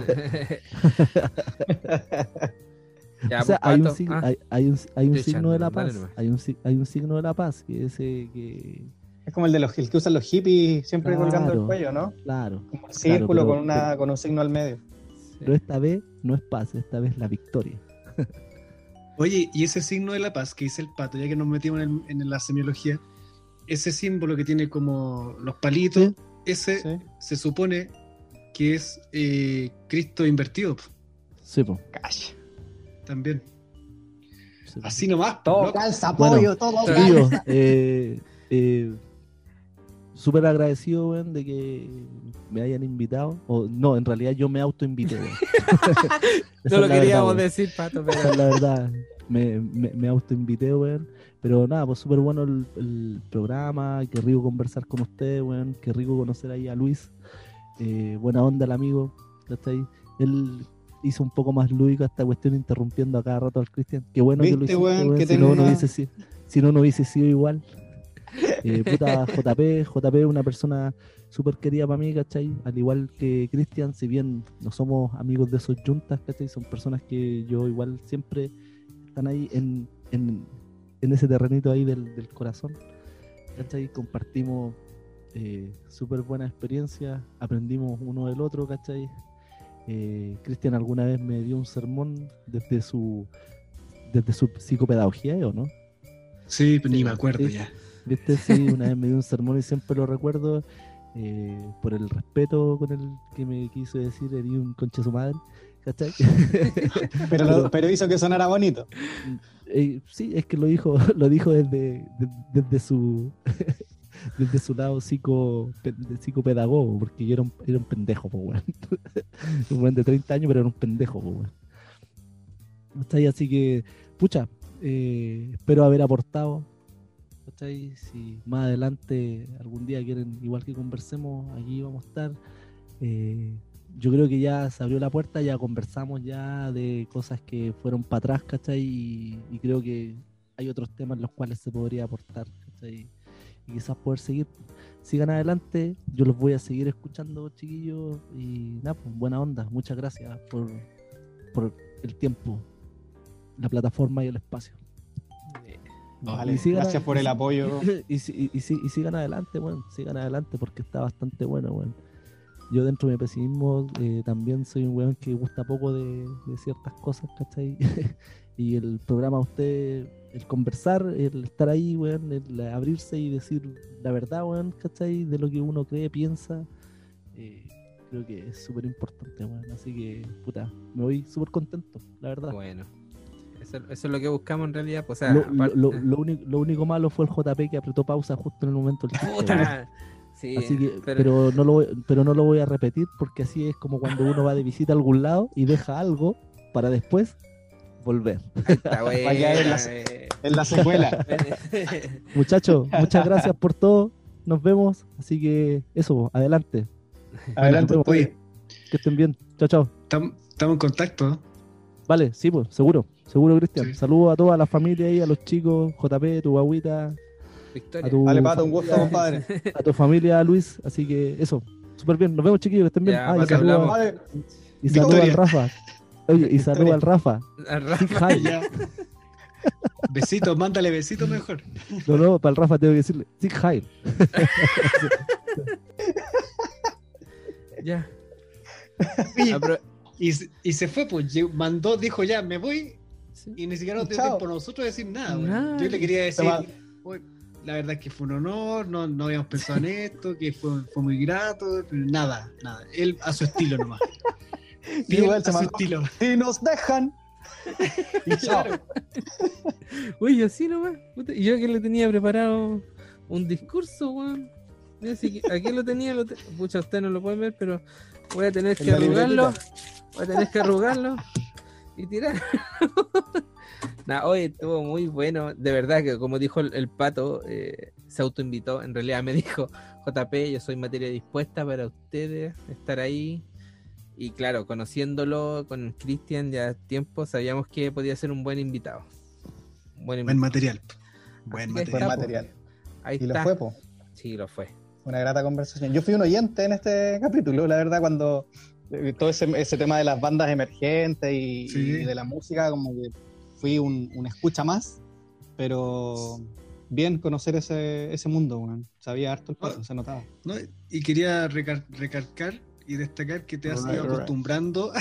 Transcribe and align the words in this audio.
Ya, 3.29 3.41
o 3.41 3.43
sea, 3.43 3.59
pues, 3.59 3.73
hay 3.73 3.81
un, 3.81 3.91
signo, 3.95 4.15
ah, 4.15 4.21
hay, 4.23 4.37
hay 4.49 4.65
un, 4.69 4.79
hay 4.95 5.09
un 5.09 5.17
signo 5.19 5.51
de 5.51 5.59
la 5.59 5.69
paz. 5.69 5.93
Hay 6.15 6.29
un, 6.29 6.39
hay 6.63 6.75
un 6.75 6.85
signo 6.85 7.15
de 7.17 7.21
la 7.21 7.33
paz 7.33 7.63
que 7.67 7.85
es 7.85 7.99
eh, 7.99 8.29
que, 8.33 8.81
Es 9.25 9.33
como 9.33 9.45
el 9.45 9.51
de 9.51 9.59
los 9.59 9.77
el 9.77 9.89
que 9.89 9.97
usan 9.97 10.13
los 10.13 10.23
hippies 10.23 10.87
siempre 10.87 11.15
Claro. 11.17 11.29
colgando 11.29 11.51
el 11.53 11.65
cuello, 11.65 11.91
¿no? 11.91 12.13
Claro. 12.23 12.63
Como 12.71 12.87
un 12.87 12.93
círculo 12.93 13.41
pero- 13.41 13.47
con, 13.55 13.59
una, 13.63 13.97
con 13.97 14.09
un 14.09 14.15
signo 14.15 14.39
al 14.39 14.49
medio. 14.49 14.79
Pero 15.37 15.53
esta 15.53 15.79
vez 15.79 16.01
no 16.23 16.33
es 16.35 16.41
paz, 16.43 16.73
esta 16.75 17.01
vez 17.01 17.17
la 17.17 17.27
victoria. 17.27 17.77
Oye, 19.17 19.49
y 19.53 19.65
ese 19.65 19.81
signo 19.81 20.13
de 20.13 20.19
la 20.19 20.31
paz 20.31 20.55
que 20.55 20.63
dice 20.65 20.81
el 20.81 20.87
pato, 20.95 21.17
ya 21.17 21.27
que 21.27 21.35
nos 21.35 21.47
metimos 21.47 21.81
en, 21.81 22.01
el- 22.07 22.21
en 22.21 22.29
la 22.29 22.39
semiología, 22.39 23.01
ese 23.67 23.91
símbolo 23.91 24.37
que 24.37 24.45
tiene 24.45 24.69
como 24.69 25.35
los 25.43 25.55
palitos, 25.55 26.03
Sí. 26.05 26.15
Ese 26.51 26.79
Sí. 26.81 26.89
se 27.19 27.35
supone 27.35 27.89
que 28.53 28.75
es 28.75 28.99
eh, 29.11 29.69
Cristo 29.87 30.25
invertido 30.25 30.75
Sí, 31.41 31.63
po, 31.63 31.79
Calla. 31.91 32.25
también. 33.05 33.41
sí, 34.65 34.79
po. 34.79 34.87
Así 34.87 35.07
nomás. 35.07 35.43
Todo 35.43 35.65
loco. 35.67 35.79
calza, 35.79 36.11
Bueno, 36.13 36.35
pollo, 36.35 36.55
todo 36.57 36.85
calza. 36.85 37.43
eh, 37.47 38.19
eh, 38.49 38.93
súper 40.13 40.45
agradecido, 40.45 41.09
weón, 41.09 41.33
de 41.33 41.45
que 41.45 41.89
me 42.51 42.61
hayan 42.61 42.83
invitado. 42.83 43.39
O 43.47 43.67
no, 43.67 43.95
en 43.97 44.03
realidad 44.05 44.31
yo 44.31 44.49
me 44.49 44.59
autoinvité, 44.61 45.15
weón. 45.15 45.29
No 46.65 46.77
lo 46.81 46.87
queríamos 46.87 47.35
verdad, 47.35 47.43
decir, 47.43 47.69
Pato, 47.75 48.03
pero 48.05 48.19
Esa 48.19 48.31
es 48.31 48.37
la 48.37 48.45
verdad. 48.49 48.91
Me, 49.29 49.59
me, 49.59 49.91
me 49.93 50.07
autoinvité, 50.07 50.73
weón. 50.75 51.07
Pero 51.41 51.67
nada, 51.67 51.85
pues 51.85 51.99
súper 51.99 52.19
bueno 52.19 52.43
el, 52.43 52.65
el 52.75 53.21
programa. 53.29 54.01
Qué 54.11 54.19
rico 54.21 54.43
conversar 54.43 54.85
con 54.85 55.01
ustedes, 55.01 55.41
weón. 55.41 55.75
Qué 55.81 55.93
rico 55.93 56.17
conocer 56.17 56.51
ahí 56.51 56.67
a 56.67 56.75
Luis. 56.75 57.11
Eh, 57.79 58.17
buena 58.19 58.43
onda 58.43 58.65
el 58.65 58.71
amigo. 58.71 59.13
¿cachai? 59.49 59.85
Él 60.19 60.65
hizo 61.03 61.23
un 61.23 61.31
poco 61.31 61.51
más 61.51 61.71
lúdica 61.71 62.05
esta 62.05 62.25
cuestión 62.25 62.55
interrumpiendo 62.55 63.17
a 63.17 63.23
cada 63.23 63.39
rato 63.41 63.59
al 63.59 63.69
Cristian. 63.69 64.05
Qué 64.13 64.21
bueno 64.21 64.43
que 64.43 64.51
lo 64.51 64.59
Que 65.15 65.25
si, 65.25 65.37
no, 65.37 65.55
no 65.55 65.63
hubiese 65.63 65.87
sido, 65.87 66.11
si 66.47 66.61
no, 66.61 66.71
no 66.71 66.81
hubiese 66.81 67.03
sido 67.03 67.27
igual. 67.27 67.63
Eh, 68.63 68.83
puta, 68.89 69.25
JP, 69.25 69.85
JP 69.85 70.15
es 70.15 70.25
una 70.25 70.43
persona 70.43 70.93
súper 71.29 71.57
querida 71.57 71.87
para 71.87 71.97
mí, 71.97 72.13
¿cachai? 72.13 72.51
Al 72.63 72.77
igual 72.77 73.09
que 73.17 73.49
Cristian, 73.51 73.93
si 73.93 74.07
bien 74.07 74.43
no 74.61 74.71
somos 74.71 75.13
amigos 75.15 75.49
de 75.51 75.57
esos 75.57 75.77
juntas, 75.85 76.19
¿cachai? 76.25 76.47
Son 76.47 76.63
personas 76.63 77.01
que 77.03 77.45
yo 77.45 77.67
igual 77.67 77.99
siempre 78.05 78.51
están 79.07 79.27
ahí 79.27 79.47
en, 79.51 79.87
en, 80.11 80.45
en 81.01 81.11
ese 81.13 81.27
terrenito 81.27 81.71
ahí 81.71 81.85
del, 81.85 82.15
del 82.15 82.27
corazón, 82.29 82.73
¿cachai? 83.57 83.87
Compartimos 83.91 84.73
eh, 85.33 85.71
súper 85.87 86.21
buenas 86.21 86.49
experiencias, 86.49 87.21
aprendimos 87.39 87.99
uno 88.01 88.27
del 88.27 88.41
otro, 88.41 88.67
¿cachai? 88.67 89.09
Eh, 89.87 90.37
Cristian 90.43 90.73
alguna 90.75 91.05
vez 91.05 91.19
me 91.19 91.41
dio 91.41 91.57
un 91.57 91.65
sermón 91.65 92.27
desde 92.45 92.81
su 92.81 93.25
desde 94.13 94.33
su 94.33 94.49
psicopedagogía, 94.57 95.35
¿o 95.47 95.53
no? 95.53 95.65
Sí, 96.47 96.79
pero 96.79 96.93
ni 96.93 97.03
me 97.03 97.11
acuerdo 97.11 97.47
Sí. 97.47 97.53
ya. 97.53 97.69
¿Viste? 98.05 98.37
Sí, 98.37 98.53
una 98.73 98.87
vez 98.87 98.97
me 98.97 99.07
dio 99.07 99.15
un 99.15 99.23
sermón 99.23 99.57
y 99.59 99.61
siempre 99.61 99.95
lo 99.97 100.05
recuerdo 100.07 100.63
eh, 101.15 101.71
por 101.81 101.93
el 101.93 102.09
respeto 102.09 102.77
con 102.79 102.91
el 102.91 102.99
que 103.35 103.45
me 103.45 103.69
quiso 103.69 103.97
decir, 103.99 104.33
herí 104.33 104.49
un 104.57 104.73
conche 104.73 105.03
su 105.03 105.11
madre, 105.11 105.35
¿cachai? 105.83 106.11
Pero, 107.29 107.45
lo- 107.45 107.71
pero 107.71 107.89
hizo 107.89 108.07
que 108.07 108.17
sonara 108.17 108.47
bonito. 108.47 108.87
Eh, 109.67 110.01
sí, 110.07 110.31
es 110.35 110.45
que 110.45 110.57
lo 110.57 110.65
dijo, 110.67 110.97
lo 111.15 111.29
dijo 111.29 111.51
desde, 111.51 112.05
de- 112.19 112.29
desde 112.53 112.79
su 112.79 113.31
desde 114.37 114.59
su 114.59 114.73
lado 114.73 114.99
psico, 114.99 115.71
psicopedagogo, 116.19 116.99
porque 116.99 117.25
yo 117.25 117.33
era 117.33 117.41
un, 117.43 117.53
era 117.65 117.77
un 117.77 117.85
pendejo, 117.85 118.27
po, 118.29 118.37
weón. 118.39 118.63
un 119.69 119.81
weón 119.81 119.95
de 119.95 120.03
30 120.03 120.33
años, 120.33 120.47
pero 120.47 120.59
era 120.61 120.67
un 120.67 120.73
pendejo, 120.73 121.21
po, 121.21 121.29
weón. 121.29 121.51
Así 123.29 123.47
que, 123.47 123.83
pucha, 124.17 124.49
eh, 124.81 125.51
espero 125.53 125.83
haber 125.85 126.01
aportado. 126.01 126.65
¿Cachai? 127.45 127.93
Si 127.95 128.39
más 128.45 128.65
adelante 128.65 129.47
algún 129.59 129.85
día 129.85 130.03
quieren, 130.03 130.37
igual 130.41 130.63
que 130.65 130.73
conversemos, 130.73 131.45
aquí 131.57 131.81
vamos 131.81 132.03
a 132.03 132.07
estar. 132.07 132.31
Eh, 133.01 133.53
yo 133.97 134.11
creo 134.11 134.29
que 134.29 134.39
ya 134.39 134.69
se 134.69 134.83
abrió 134.83 134.99
la 134.99 135.09
puerta, 135.09 135.41
ya 135.41 135.57
conversamos 135.57 136.21
ya 136.23 136.71
de 136.71 137.07
cosas 137.11 137.41
que 137.41 137.73
fueron 137.81 138.03
para 138.03 138.17
atrás, 138.17 138.43
¿cachai? 138.43 138.79
Y, 138.79 139.39
y 139.51 139.59
creo 139.59 139.81
que 139.81 140.15
hay 140.57 140.69
otros 140.69 140.89
temas 140.89 141.17
en 141.17 141.21
los 141.21 141.31
cuales 141.31 141.59
se 141.59 141.71
podría 141.71 142.03
aportar, 142.03 142.47
¿cachai? 142.65 143.09
Y 143.67 143.73
quizás 143.73 143.95
poder 143.97 144.19
seguir. 144.19 144.47
Sigan 145.01 145.29
adelante, 145.29 145.95
yo 146.13 146.25
los 146.25 146.37
voy 146.37 146.53
a 146.53 146.59
seguir 146.59 146.87
escuchando, 146.87 147.49
chiquillos. 147.49 148.19
Y 148.37 148.79
nada, 148.83 148.93
pues 148.95 149.15
buena 149.15 149.39
onda. 149.39 149.67
Muchas 149.69 149.97
gracias 149.97 150.37
por, 150.49 150.69
por 151.53 151.73
el 152.03 152.15
tiempo, 152.15 152.59
la 153.57 153.69
plataforma 153.69 154.23
y 154.23 154.27
el 154.27 154.35
espacio. 154.35 154.73
Vale, 156.21 156.53
Y 156.53 156.57
sigan 156.57 156.81
gracias 156.81 157.03
por 157.03 157.17
el 157.17 157.27
apoyo. 157.27 157.79
y, 158.09 158.15
y, 158.15 158.51
y 158.53 158.89
sigan 158.89 159.15
adelante, 159.15 159.59
bueno, 159.59 159.85
sigan 159.95 160.17
adelante 160.17 160.57
porque 160.57 160.81
está 160.81 161.01
bastante 161.01 161.45
bueno, 161.45 161.71
bueno. 161.71 161.93
Yo 162.71 162.83
dentro 162.83 163.07
de 163.09 163.15
mi 163.15 163.17
pesimismo 163.17 163.87
eh, 163.99 164.21
también 164.25 164.63
soy 164.65 164.85
un 164.85 164.95
weón 164.95 165.15
que 165.15 165.33
gusta 165.33 165.63
poco 165.63 165.91
de, 165.91 166.25
de 166.47 166.57
ciertas 166.57 166.93
cosas, 167.01 167.29
¿cachai? 167.37 167.77
y 168.57 168.75
el 168.75 168.99
programa 169.05 169.39
usted, 169.39 170.07
el 170.31 170.45
conversar, 170.47 171.01
el 171.17 171.43
estar 171.45 171.67
ahí, 171.69 171.95
weón, 171.95 172.31
el 172.31 172.61
abrirse 172.61 173.17
y 173.17 173.29
decir 173.31 173.75
la 174.03 174.11
verdad, 174.11 174.43
weón, 174.45 174.71
¿cachai? 174.71 175.25
De 175.25 175.39
lo 175.39 175.49
que 175.49 175.59
uno 175.61 175.83
cree, 175.85 176.09
piensa, 176.11 176.63
eh, 177.35 177.65
creo 178.11 178.25
que 178.25 178.49
es 178.49 178.63
súper 178.65 178.85
importante, 178.85 179.45
weón. 179.45 179.71
Así 179.71 179.93
que, 179.95 180.21
puta, 180.45 180.71
me 180.93 181.03
voy 181.03 181.23
súper 181.23 181.49
contento, 181.49 181.99
la 182.21 182.29
verdad. 182.29 182.53
bueno. 182.53 182.85
Eso, 183.59 183.75
eso 183.77 184.07
es 184.07 184.11
lo 184.11 184.19
que 184.21 184.27
buscamos 184.29 184.67
en 184.67 184.73
realidad. 184.73 185.05
Pues, 185.05 185.19
o 185.21 185.25
sea, 185.25 185.33
Lo, 185.33 185.41
aparte- 185.41 185.75
lo- 185.75 185.91
lo 185.91 186.17
único, 186.17 186.43
lo 186.47 186.59
único 186.59 186.85
malo 186.85 187.09
fue 187.09 187.25
el 187.25 187.31
JP 187.31 187.69
que 187.69 187.77
apretó 187.77 188.05
pausa 188.05 188.35
justo 188.35 188.57
en 188.61 188.69
el 188.69 188.75
momento 188.75 189.05
del. 189.07 189.19
Sí, 190.39 190.55
Así 190.55 190.77
que, 190.77 191.01
pero, 191.03 191.17
pero, 191.17 191.51
no 191.51 191.63
lo 191.65 191.71
voy, 191.73 191.87
pero 192.07 192.23
no 192.23 192.33
lo 192.33 192.43
voy 192.45 192.59
a 192.59 192.65
repetir 192.65 193.07
porque 193.17 193.43
así 193.43 193.67
es 193.67 193.75
como 193.75 193.99
cuando 193.99 194.23
uno 194.23 194.43
va 194.43 194.55
de 194.55 194.63
visita 194.63 194.93
a 194.93 194.95
algún 194.95 195.21
lado 195.21 195.49
y 195.55 195.65
deja 195.65 195.99
algo 195.99 196.37
para 196.73 196.89
después 196.89 197.35
volver. 198.05 198.39
está 198.67 199.03
Va 199.03 199.09
a 199.09 199.13
quedar 199.35 199.57
en 199.57 199.69
la- 199.69 199.75
buena, 199.77 200.01
eh. 200.09 200.29
En 200.41 200.55
la 200.55 200.63
secuela. 200.65 201.25
Muchachos, 202.35 202.87
muchas 202.99 203.25
gracias 203.25 203.55
por 203.55 203.73
todo. 203.73 204.11
Nos 204.45 204.61
vemos. 204.63 205.05
Así 205.17 205.39
que 205.41 205.83
eso, 205.93 206.29
adelante. 206.33 206.87
Adelante, 207.55 207.95
Bueno, 207.97 208.03
oye. 208.07 208.35
Que 208.89 208.97
estén 208.97 209.15
bien. 209.17 209.35
Chao, 209.57 209.67
chao. 209.67 209.89
Estamos 210.03 210.31
estamos 210.49 210.73
en 210.73 210.79
contacto. 210.79 211.39
Vale, 212.07 212.33
sí, 212.33 212.49
pues, 212.49 212.67
seguro. 212.69 213.05
Seguro, 213.27 213.57
Cristian. 213.57 213.87
Sí. 213.87 213.93
Saludos 213.95 214.33
a 214.33 214.35
toda 214.35 214.57
la 214.57 214.65
familia 214.65 215.05
ahí, 215.07 215.19
a 215.21 215.25
los 215.27 215.43
chicos, 215.43 215.93
JP, 216.01 216.41
tu 216.41 216.51
guaguita, 216.51 217.13
a 217.69 217.73
Victoria. 217.73 218.09
tu, 218.09 218.23
Vale, 218.23 218.41
pato, 218.41 218.65
un 218.65 218.71
gusto, 218.71 218.95
compadre. 218.95 219.45
a 219.75 219.83
tu 219.83 219.93
familia, 219.93 220.43
Luis. 220.43 220.79
Así 220.83 221.05
que 221.07 221.35
eso, 221.39 221.61
súper 221.95 222.17
bien. 222.17 222.35
Nos 222.35 222.43
vemos, 222.43 222.59
chiquillos, 222.59 222.83
que 222.83 222.87
estén 222.87 223.03
bien. 223.05 223.17
Ya, 223.17 223.29
Ah, 223.31 223.35
y. 223.37 223.87
Vale, 223.87 224.15
saludos 224.89 225.19
al. 225.23 225.33
Rafa. 225.33 225.69
Oye, 226.27 226.47
y 226.51 226.59
saludos 226.59 226.85
Victoria. 226.85 226.93
al 226.95 227.01
Rafa. 227.01 227.39
Al 227.67 227.81
Rafa. 227.83 228.07
Sig 228.07 228.17
Heil. 228.23 228.43
Ya. 228.43 228.61
Besitos, 230.11 230.57
mándale 230.57 230.89
besitos 230.89 231.27
mejor. 231.27 231.61
No, 232.07 232.17
no, 232.17 232.39
para 232.39 232.51
el 232.51 232.55
Rafa 232.55 232.77
tengo 232.77 232.93
que 232.93 232.97
decirle 232.97 233.27
Sig 233.41 233.53
Heil. 233.63 233.83
Ya. 237.83 238.07
Y, 240.17 240.31
se- 240.33 240.49
y 240.63 240.73
se 240.73 240.87
fue, 240.87 241.05
pues 241.07 241.33
mandó, 241.53 241.95
dijo 241.97 242.23
ya, 242.23 242.41
me 242.41 242.57
voy, 242.57 242.95
sí. 243.33 243.53
y 243.55 243.67
ni 243.67 243.77
siquiera 243.77 243.99
nos 243.99 244.09
dio 244.09 244.17
tiempo 244.17 244.45
a 244.45 244.49
nosotros 244.49 244.83
de 244.83 244.91
decir 244.91 245.05
nada. 245.07 245.77
Yo 245.77 245.87
le 245.89 245.99
quería 245.99 246.23
decir, 246.25 246.45
va. 246.45 246.63
"Oye, 247.03 247.21
la 247.65 247.73
verdad 247.73 247.93
es 247.93 247.99
que 247.99 248.09
fue 248.09 248.27
un 248.27 248.33
honor, 248.33 248.87
no, 248.87 249.07
no 249.07 249.25
habíamos 249.25 249.47
pensado 249.47 249.77
en 249.79 249.85
esto, 249.85 250.37
que 250.37 250.51
fue, 250.53 250.83
fue 250.93 251.03
muy 251.03 251.23
grato, 251.25 251.83
pero 251.89 252.05
nada, 252.05 252.51
nada. 252.63 252.83
Él 252.93 253.17
a 253.21 253.33
su 253.33 253.43
estilo 253.43 253.77
nomás. 253.77 253.99
Igual 255.07 255.41
a 255.41 255.43
se 255.43 255.51
su 255.51 255.59
estilo. 255.63 256.03
Si 256.19 256.37
nos 256.37 256.61
dejan. 256.63 257.13
Y 258.25 258.35
chao. 258.45 258.63
Uy, 260.19 260.41
así 260.43 260.67
nomás. 260.67 260.93
Y 261.27 261.43
yo 261.43 261.57
que 261.57 261.67
le 261.67 261.79
tenía 261.79 262.07
preparado 262.09 262.81
un 263.27 263.47
discurso, 263.47 264.11
weón. 264.11 264.49
Que- 265.01 265.41
aquí 265.51 265.71
lo 265.71 265.83
tenía, 265.83 266.13
lo 266.13 266.25
te- 266.25 266.35
pucha, 266.57 266.79
usted 266.79 267.01
no 267.01 267.09
lo 267.09 267.21
puede 267.21 267.37
ver, 267.37 267.55
pero 267.57 267.81
voy 268.33 268.47
a 268.47 268.51
tener 268.51 268.75
En 268.79 268.85
que 268.85 268.91
arrugarlo. 268.91 269.53
Voy 270.13 270.23
a 270.23 270.27
tener 270.27 270.49
que 270.49 270.59
arrugarlo 270.59 271.15
y 271.95 272.05
tirar. 272.07 272.41
Nah, 274.05 274.23
oye, 274.25 274.45
estuvo 274.45 274.83
muy 274.83 275.07
bueno. 275.07 275.53
De 275.53 275.71
verdad 275.71 276.03
que, 276.03 276.17
como 276.17 276.39
dijo 276.39 276.59
el, 276.59 276.73
el 276.73 276.89
pato, 276.89 277.41
eh, 277.47 277.93
se 278.07 278.21
autoinvitó. 278.21 278.81
En 278.83 278.93
realidad 278.93 279.23
me 279.23 279.33
dijo, 279.33 279.67
JP, 280.05 280.33
yo 280.51 280.59
soy 280.59 280.75
materia 280.75 281.09
dispuesta 281.09 281.65
para 281.65 281.87
ustedes 281.87 282.53
estar 282.69 282.99
ahí. 282.99 283.43
Y 284.17 284.31
claro, 284.31 284.65
conociéndolo 284.67 285.65
con 285.67 285.93
Cristian 285.97 286.51
ya 286.51 286.73
tiempo, 286.73 287.25
sabíamos 287.25 287.67
que 287.67 287.91
podía 287.91 288.15
ser 288.15 288.31
un 288.31 288.43
buen 288.43 288.59
invitado. 288.59 289.05
Un 289.97 290.05
buen 290.05 290.25
Buen 290.25 290.37
invitado. 290.37 290.39
material. 290.39 290.81
Buen 291.45 291.71
material. 291.71 292.01
Está, 292.01 292.07
material. 292.17 292.49
Ahí 293.03 293.17
Y 293.21 293.27
lo 293.27 293.35
fue, 293.43 293.55
po. 293.55 293.73
Sí, 294.13 294.35
lo 294.35 294.47
fue. 294.47 294.67
Una 295.05 295.19
grata 295.19 295.41
conversación. 295.43 295.93
Yo 295.93 296.01
fui 296.01 296.13
un 296.15 296.21
oyente 296.21 296.65
en 296.65 296.73
este 296.73 297.17
capítulo, 297.21 297.65
la 297.65 297.77
verdad, 297.77 298.01
cuando 298.01 298.45
eh, 298.91 299.13
todo 299.17 299.29
ese, 299.29 299.45
ese 299.55 299.77
tema 299.77 299.97
de 299.97 300.03
las 300.03 300.19
bandas 300.19 300.49
emergentes 300.49 301.31
y, 301.31 301.69
Sí. 301.69 301.79
y 301.79 302.03
de 302.05 302.13
la 302.15 302.25
música, 302.25 302.69
como 302.69 302.91
que 302.93 303.09
fui 303.59 303.79
un, 303.79 304.11
un 304.15 304.25
escucha 304.25 304.63
más, 304.63 305.01
pero 305.57 306.39
bien 306.89 307.17
conocer 307.19 307.55
ese, 307.55 308.13
ese 308.13 308.29
mundo, 308.29 308.59
weón. 308.59 308.87
Sabía 308.99 309.31
harto 309.31 309.51
el 309.51 309.57
pato, 309.57 309.83
se 309.83 309.93
notaba. 309.93 310.23
¿no? 310.45 310.55
Y 310.89 311.01
quería 311.01 311.47
recar- 311.49 311.85
recalcar 311.89 312.59
y 312.87 312.95
destacar 312.95 313.45
que 313.45 313.57
te 313.57 313.71
has 313.71 313.83
Right, 313.83 313.95
ido 313.95 314.03
right. 314.03 314.13
acostumbrando 314.13 314.91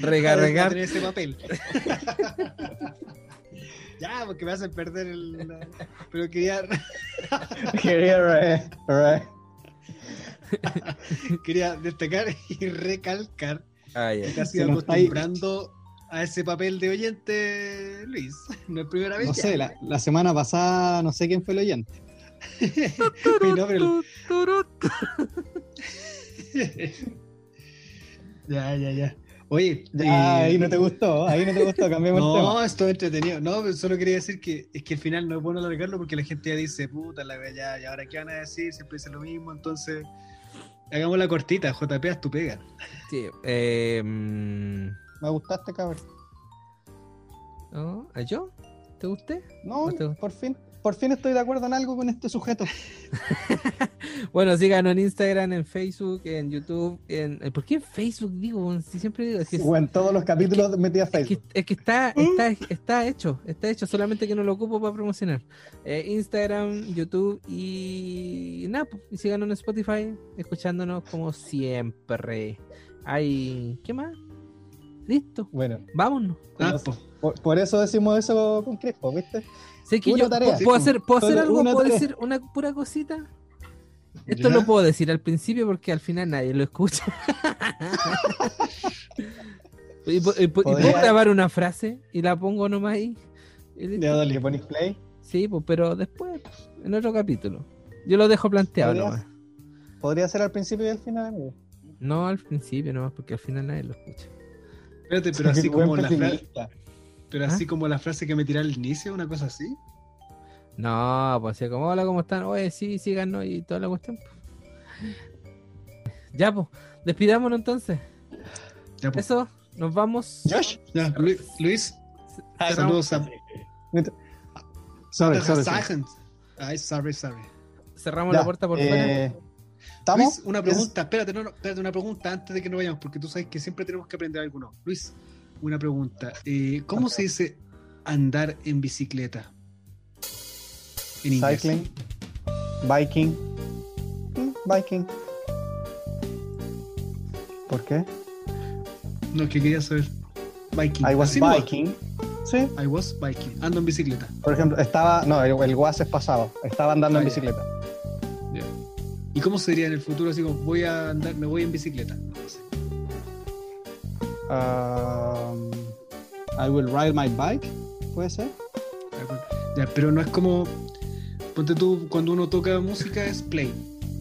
Rega, 0.00 0.32
a 0.34 0.68
ese 0.68 1.00
papel. 1.00 1.36
ya, 4.00 4.22
porque 4.26 4.44
me 4.44 4.52
hacen 4.52 4.72
perder 4.72 5.08
el. 5.08 5.48
Pero 6.10 6.30
quería, 6.30 6.62
Quería 7.82 8.18
re- 8.22 8.70
quería 11.44 11.76
destacar 11.76 12.26
y 12.48 12.68
recalcar 12.68 13.64
Ah, 13.94 14.14
ya. 14.14 14.26
que 14.26 14.32
te 14.32 14.40
has 14.40 14.54
ido 14.54 14.70
acostumbrando 14.70 15.72
a 16.12 16.22
ese 16.22 16.44
papel 16.44 16.78
de 16.78 16.90
oyente, 16.90 18.04
Luis. 18.06 18.34
No 18.68 18.82
es 18.82 18.86
primera 18.88 19.16
vez. 19.16 19.26
No 19.28 19.32
ya. 19.34 19.42
sé, 19.42 19.56
la, 19.56 19.74
la 19.82 19.98
semana 19.98 20.32
pasada 20.34 21.02
no 21.02 21.10
sé 21.10 21.26
quién 21.26 21.42
fue 21.42 21.54
el 21.54 21.60
oyente. 21.60 21.92
Oye, 22.60 23.54
no, 23.56 23.66
pero- 23.66 24.02
ya, 28.48 28.76
ya, 28.76 28.90
ya. 28.90 29.16
Oye, 29.48 29.84
Ya, 29.92 30.40
eh, 30.40 30.44
ahí 30.44 30.58
no 30.58 30.68
te 30.68 30.76
gustó, 30.78 31.26
ahí 31.28 31.44
no 31.44 31.52
te 31.52 31.62
gustó, 31.64 31.88
cambiamos 31.90 32.20
el 32.22 32.32
tema. 32.40 32.54
No, 32.54 32.64
esto 32.64 32.84
es 32.86 32.90
entretenido. 32.92 33.40
No, 33.40 33.62
pero 33.62 33.72
solo 33.74 33.96
quería 33.98 34.14
decir 34.14 34.40
que 34.40 34.66
es 34.72 34.82
que 34.82 34.94
al 34.94 35.00
final 35.00 35.28
no 35.28 35.36
es 35.36 35.42
bueno 35.42 35.60
alargarlo 35.60 35.98
porque 35.98 36.16
la 36.16 36.24
gente 36.24 36.50
ya 36.50 36.56
dice, 36.56 36.88
puta, 36.88 37.22
la 37.24 37.36
ya, 37.54 37.78
y 37.80 37.84
ahora 37.84 38.06
qué 38.06 38.18
van 38.18 38.30
a 38.30 38.34
decir, 38.34 38.72
siempre 38.72 38.96
dice 38.96 39.10
lo 39.10 39.20
mismo, 39.20 39.52
entonces 39.52 40.04
hagamos 40.90 41.18
la 41.18 41.28
cortita, 41.28 41.72
JP, 41.72 42.04
haz 42.10 42.20
tu 42.20 42.30
pega. 42.30 42.58
Sí, 43.10 43.26
eh, 43.44 44.02
mm, 44.04 44.88
Me 45.22 45.30
gustaste, 45.30 45.72
cabrón. 45.72 46.02
¿no? 47.72 48.08
¿A 48.14 48.20
yo? 48.22 48.50
¿Te 48.98 49.06
gusté? 49.06 49.42
No, 49.64 49.86
No 49.86 49.92
te 49.92 50.04
gustó. 50.06 50.20
por 50.20 50.30
fin, 50.30 50.56
por 50.82 50.94
fin 50.94 51.12
estoy 51.12 51.32
de 51.32 51.40
acuerdo 51.40 51.66
en 51.66 51.74
algo 51.74 51.96
con 51.96 52.08
este 52.08 52.28
sujeto. 52.28 52.64
Bueno, 54.32 54.56
síganos 54.56 54.92
en 54.92 54.98
Instagram, 54.98 55.52
en 55.52 55.64
Facebook, 55.64 56.22
en 56.24 56.50
YouTube. 56.50 56.98
En... 57.08 57.38
eh, 57.42 57.50
¿Por 57.52 57.64
qué 57.64 57.74
en 57.76 57.82
Facebook 57.82 58.32
digo? 58.38 58.80
Si 58.80 58.98
siempre 58.98 59.26
digo. 59.26 59.40
Es 59.40 59.48
que, 59.48 59.60
O 59.62 59.76
en 59.76 59.88
todos 59.88 60.12
los 60.12 60.24
capítulos 60.24 60.76
metí 60.78 60.98
a 61.00 61.04
es 61.04 61.10
que, 61.10 61.18
Facebook. 61.18 61.42
es 61.54 61.66
que 61.66 61.74
está, 61.74 62.10
está, 62.10 62.48
está 62.68 63.06
hecho. 63.06 63.40
Está 63.44 63.68
hecho, 63.70 63.86
solamente 63.86 64.26
que 64.26 64.34
no 64.34 64.42
lo 64.42 64.52
ocupo 64.54 64.80
para 64.80 64.92
promocionar. 64.94 65.42
Eh, 65.84 66.04
Instagram, 66.08 66.94
YouTube 66.94 67.40
y 67.48 68.66
nada. 68.70 68.86
pues, 68.86 69.02
Y 69.10 69.18
síganos 69.18 69.46
en 69.46 69.52
Spotify, 69.52 70.14
escuchándonos 70.36 71.04
como 71.04 71.32
siempre. 71.32 72.58
Hay. 73.04 73.78
¿Qué 73.84 73.92
más? 73.92 74.16
Listo. 75.06 75.48
Bueno, 75.52 75.80
Vámonos. 75.94 76.36
Ah, 76.58 76.70
Pues, 76.72 76.82
po. 76.82 76.96
por, 77.20 77.34
por 77.40 77.58
eso 77.58 77.80
decimos 77.80 78.18
eso 78.18 78.62
con 78.64 78.76
Crespo, 78.76 79.12
¿viste? 79.14 79.42
Sé 79.84 80.00
que 80.00 80.12
Una 80.12 80.22
yo 80.24 80.30
tarea. 80.30 80.56
puedo 80.62 80.76
hacer, 80.76 81.00
puedo 81.00 81.26
hacer 81.26 81.38
algo, 81.38 81.62
puedo 81.62 81.76
tarea. 81.78 81.92
decir 81.94 82.16
una 82.20 82.38
pura 82.52 82.72
cosita. 82.72 83.26
Esto 84.26 84.48
¿Ya? 84.48 84.54
lo 84.54 84.64
puedo 84.64 84.82
decir 84.84 85.10
al 85.10 85.20
principio 85.20 85.66
porque 85.66 85.90
al 85.92 86.00
final 86.00 86.30
nadie 86.30 86.54
lo 86.54 86.62
escucha. 86.62 87.04
y, 90.06 90.20
puedo 90.48 90.76
grabar 90.76 91.28
una 91.28 91.48
frase 91.48 92.00
y 92.12 92.22
la 92.22 92.38
pongo 92.38 92.68
nomás 92.68 92.94
ahí. 92.94 93.16
Ya 93.76 94.14
dale, 94.14 94.40
pones 94.40 94.62
play. 94.66 94.96
Sí, 95.20 95.48
pues, 95.48 95.64
pero 95.66 95.96
después, 95.96 96.40
en 96.84 96.94
otro 96.94 97.12
capítulo. 97.12 97.64
Yo 98.06 98.16
lo 98.16 98.28
dejo 98.28 98.50
planteado 98.50 98.92
Podría- 98.92 99.10
nomás. 99.10 99.26
Podría 100.00 100.28
ser 100.28 100.42
al 100.42 100.50
principio 100.50 100.86
y 100.86 100.88
al 100.90 100.98
final, 100.98 101.26
amigo. 101.26 101.54
No 102.00 102.26
al 102.26 102.38
principio 102.38 102.92
nomás, 102.92 103.12
porque 103.12 103.34
al 103.34 103.38
final 103.40 103.68
nadie 103.68 103.84
lo 103.84 103.92
escucha. 103.92 104.26
Espérate, 105.12 105.32
pero 105.36 105.50
así 105.50 105.68
como 105.68 105.94
la 105.96 106.08
frase, 106.08 106.48
pero 107.28 107.44
¿Ah? 107.44 107.48
así 107.48 107.66
como 107.66 107.86
la 107.86 107.98
frase 107.98 108.26
que 108.26 108.34
me 108.34 108.44
tiré 108.46 108.60
al 108.60 108.72
inicio, 108.72 109.12
una 109.12 109.28
cosa 109.28 109.46
así. 109.46 109.76
No, 110.78 111.38
pues 111.42 111.56
así 111.60 111.68
como, 111.70 111.88
hola, 111.88 112.04
¿cómo 112.06 112.20
están? 112.20 112.44
Oye, 112.44 112.70
sí, 112.70 112.98
síganos 112.98 113.44
y 113.44 113.60
toda 113.60 113.80
la 113.80 113.88
cuestión. 113.88 114.16
pues. 114.18 115.16
Ya, 116.32 116.50
pues, 116.52 116.66
despidámonos 117.04 117.58
entonces. 117.58 117.98
Ya, 119.02 119.12
po. 119.12 119.18
Eso, 119.18 119.48
nos 119.76 119.92
vamos. 119.92 120.44
Josh. 120.50 120.78
Ya, 120.94 121.10
Lu- 121.10 121.36
Luis, 121.60 121.94
saludos 122.74 123.12
a 123.12 123.18
Sorry, 125.10 125.36
a 125.36 125.40
sorry, 125.42 125.42
sorry. 125.42 125.64
Sachens. 125.64 126.06
Ay, 126.56 126.78
sorry, 126.78 127.12
sorry. 127.12 127.42
Cerramos 127.96 128.32
Ya, 128.32 128.38
la 128.38 128.44
puerta 128.46 128.66
por 128.66 128.78
fuera. 128.78 129.34
¿Estamos? 130.02 130.34
Luis, 130.38 130.42
una 130.46 130.62
pregunta, 130.62 131.02
espérate, 131.02 131.32
no, 131.32 131.44
no, 131.44 131.50
espérate, 131.50 131.80
una 131.80 131.92
pregunta 131.92 132.32
antes 132.32 132.52
de 132.54 132.60
que 132.60 132.68
nos 132.68 132.78
vayamos, 132.78 132.98
porque 133.00 133.20
tú 133.20 133.28
sabes 133.28 133.46
que 133.46 133.60
siempre 133.60 133.84
tenemos 133.84 134.08
que 134.08 134.16
aprender 134.16 134.42
algo 134.42 134.58
nuevo. 134.58 134.74
Luis, 134.84 135.12
una 135.60 135.78
pregunta. 135.78 136.32
eh, 136.44 136.82
¿Cómo 136.86 137.08
se 137.08 137.22
dice 137.22 137.56
andar 138.04 138.56
en 138.64 138.80
bicicleta? 138.80 139.52
En 141.22 141.34
inglés. 141.34 141.60
Cycling. 141.62 141.88
Biking. 142.88 143.30
Mm, 144.36 144.54
Biking. 144.74 145.06
¿Por 147.68 147.84
qué? 147.84 148.04
No, 149.34 149.48
que 149.48 149.60
quería 149.62 149.80
saber. 149.80 150.04
Biking. 150.76 151.06
I 151.08 151.14
was 151.14 151.30
Así 151.30 151.40
biking. 151.40 151.94
Sí, 152.44 152.58
I 152.82 152.86
was 152.86 153.14
biking. 153.20 153.56
Ando 153.62 153.78
en 153.78 153.84
bicicleta. 153.84 154.26
por 154.42 154.52
ejemplo, 154.52 154.76
estaba. 154.78 155.24
No, 155.26 155.42
el, 155.44 155.52
el 155.70 155.76
was 155.76 156.00
es 156.00 156.08
pasado. 156.08 156.50
Estaba 156.64 156.92
andando 156.92 157.18
Ah, 157.18 157.22
en 157.22 157.28
ya. 157.28 157.34
bicicleta. 157.34 157.64
¿Y 159.34 159.40
cómo 159.40 159.58
sería 159.58 159.86
en 159.86 159.92
el 159.94 160.00
futuro? 160.00 160.30
Así 160.30 160.42
como 160.42 160.54
voy 160.56 160.84
a 160.84 161.10
andar, 161.10 161.34
me 161.34 161.46
voy 161.46 161.62
en 161.62 161.72
bicicleta. 161.72 162.14
No 162.14 162.48
sé. 162.48 162.58
Um, 164.50 165.70
I 166.58 166.68
will 166.68 166.86
ride 166.86 167.14
my 167.14 167.28
bike. 167.28 167.66
¿Puede 168.14 168.28
ser? 168.28 168.48
Ya, 169.76 169.86
pero 169.94 170.12
no 170.12 170.20
es 170.20 170.26
como. 170.28 170.66
Ponte 171.54 171.74
tú, 171.74 172.06
cuando 172.08 172.32
uno 172.32 172.48
toca 172.48 172.78
música 172.80 173.24
es 173.24 173.42
play. 173.42 173.72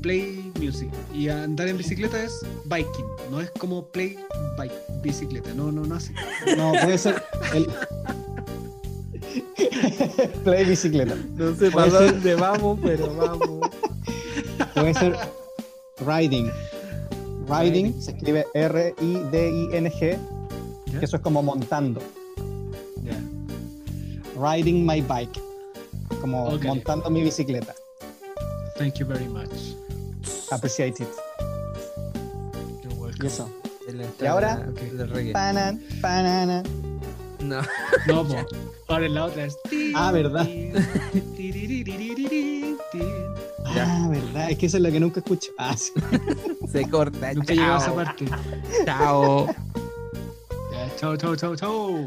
Play 0.01 0.51
music. 0.59 0.89
Y 1.13 1.27
andar 1.27 1.67
en 1.67 1.77
bicicleta 1.77 2.23
es 2.23 2.33
biking. 2.65 3.05
No 3.29 3.41
es 3.41 3.51
como 3.51 3.85
play 3.87 4.17
bike, 4.57 4.73
bicicleta. 5.03 5.53
No, 5.53 5.71
no, 5.71 5.85
no 5.85 5.95
así. 5.95 6.13
No, 6.57 6.71
puede 6.81 6.97
ser. 6.97 7.21
El... 7.53 7.67
Play 10.43 10.65
bicicleta. 10.65 11.15
No 11.35 11.55
sé 11.55 11.71
para 11.71 11.87
dónde 11.87 12.35
vamos, 12.35 12.79
pero 12.81 13.15
vamos. 13.15 13.69
Puede 14.73 14.93
ser 14.93 15.17
riding. 16.05 16.51
Riding 17.47 17.85
Riding. 17.85 18.01
se 18.01 18.11
escribe 18.11 18.45
R-I-D-I-N-G, 18.53 20.19
que 20.99 21.05
eso 21.05 21.15
es 21.17 21.21
como 21.21 21.43
montando. 21.43 22.01
Ya. 23.03 23.19
Riding 24.39 24.85
my 24.85 25.01
bike. 25.01 25.41
Como 26.21 26.51
montando 26.57 27.09
mi 27.09 27.23
bicicleta. 27.23 27.75
Thank 28.77 28.95
you 28.95 29.05
very 29.05 29.27
much. 29.27 29.75
Appreciate 30.51 31.01
it. 31.03 31.09
You're 32.83 32.95
welcome. 32.95 33.23
Y 33.23 33.27
eso. 33.27 33.49
¿Y 34.21 34.25
ahora? 34.25 34.67
Ok. 34.69 34.79
del 34.79 35.09
reggae. 35.09 35.33
Panan, 35.33 35.81
panana. 36.01 36.63
No. 37.39 37.61
No. 38.07 38.25
Ahora 38.91 39.05
en 39.05 39.13
la 39.13 39.25
otra 39.25 39.45
es. 39.45 39.57
Ah, 39.95 40.11
¿verdad? 40.11 40.47
Ah, 43.73 44.07
verdad. 44.09 44.51
Es 44.51 44.57
que 44.57 44.65
esa 44.65 44.77
es 44.77 44.83
la 44.83 44.91
que 44.91 44.99
nunca 44.99 45.21
escucho. 45.21 45.51
Ah, 45.57 45.77
sí. 45.77 45.93
Se 46.69 46.89
corta. 46.89 47.33
Nunca 47.33 47.53
llegó 47.53 47.71
a 47.71 47.77
esa 47.77 47.95
parte. 47.95 48.25
Chao. 48.83 49.47
Ya, 50.73 50.95
chao, 50.97 51.15
chao, 51.15 51.35
chao, 51.37 51.55
chao. 51.55 52.05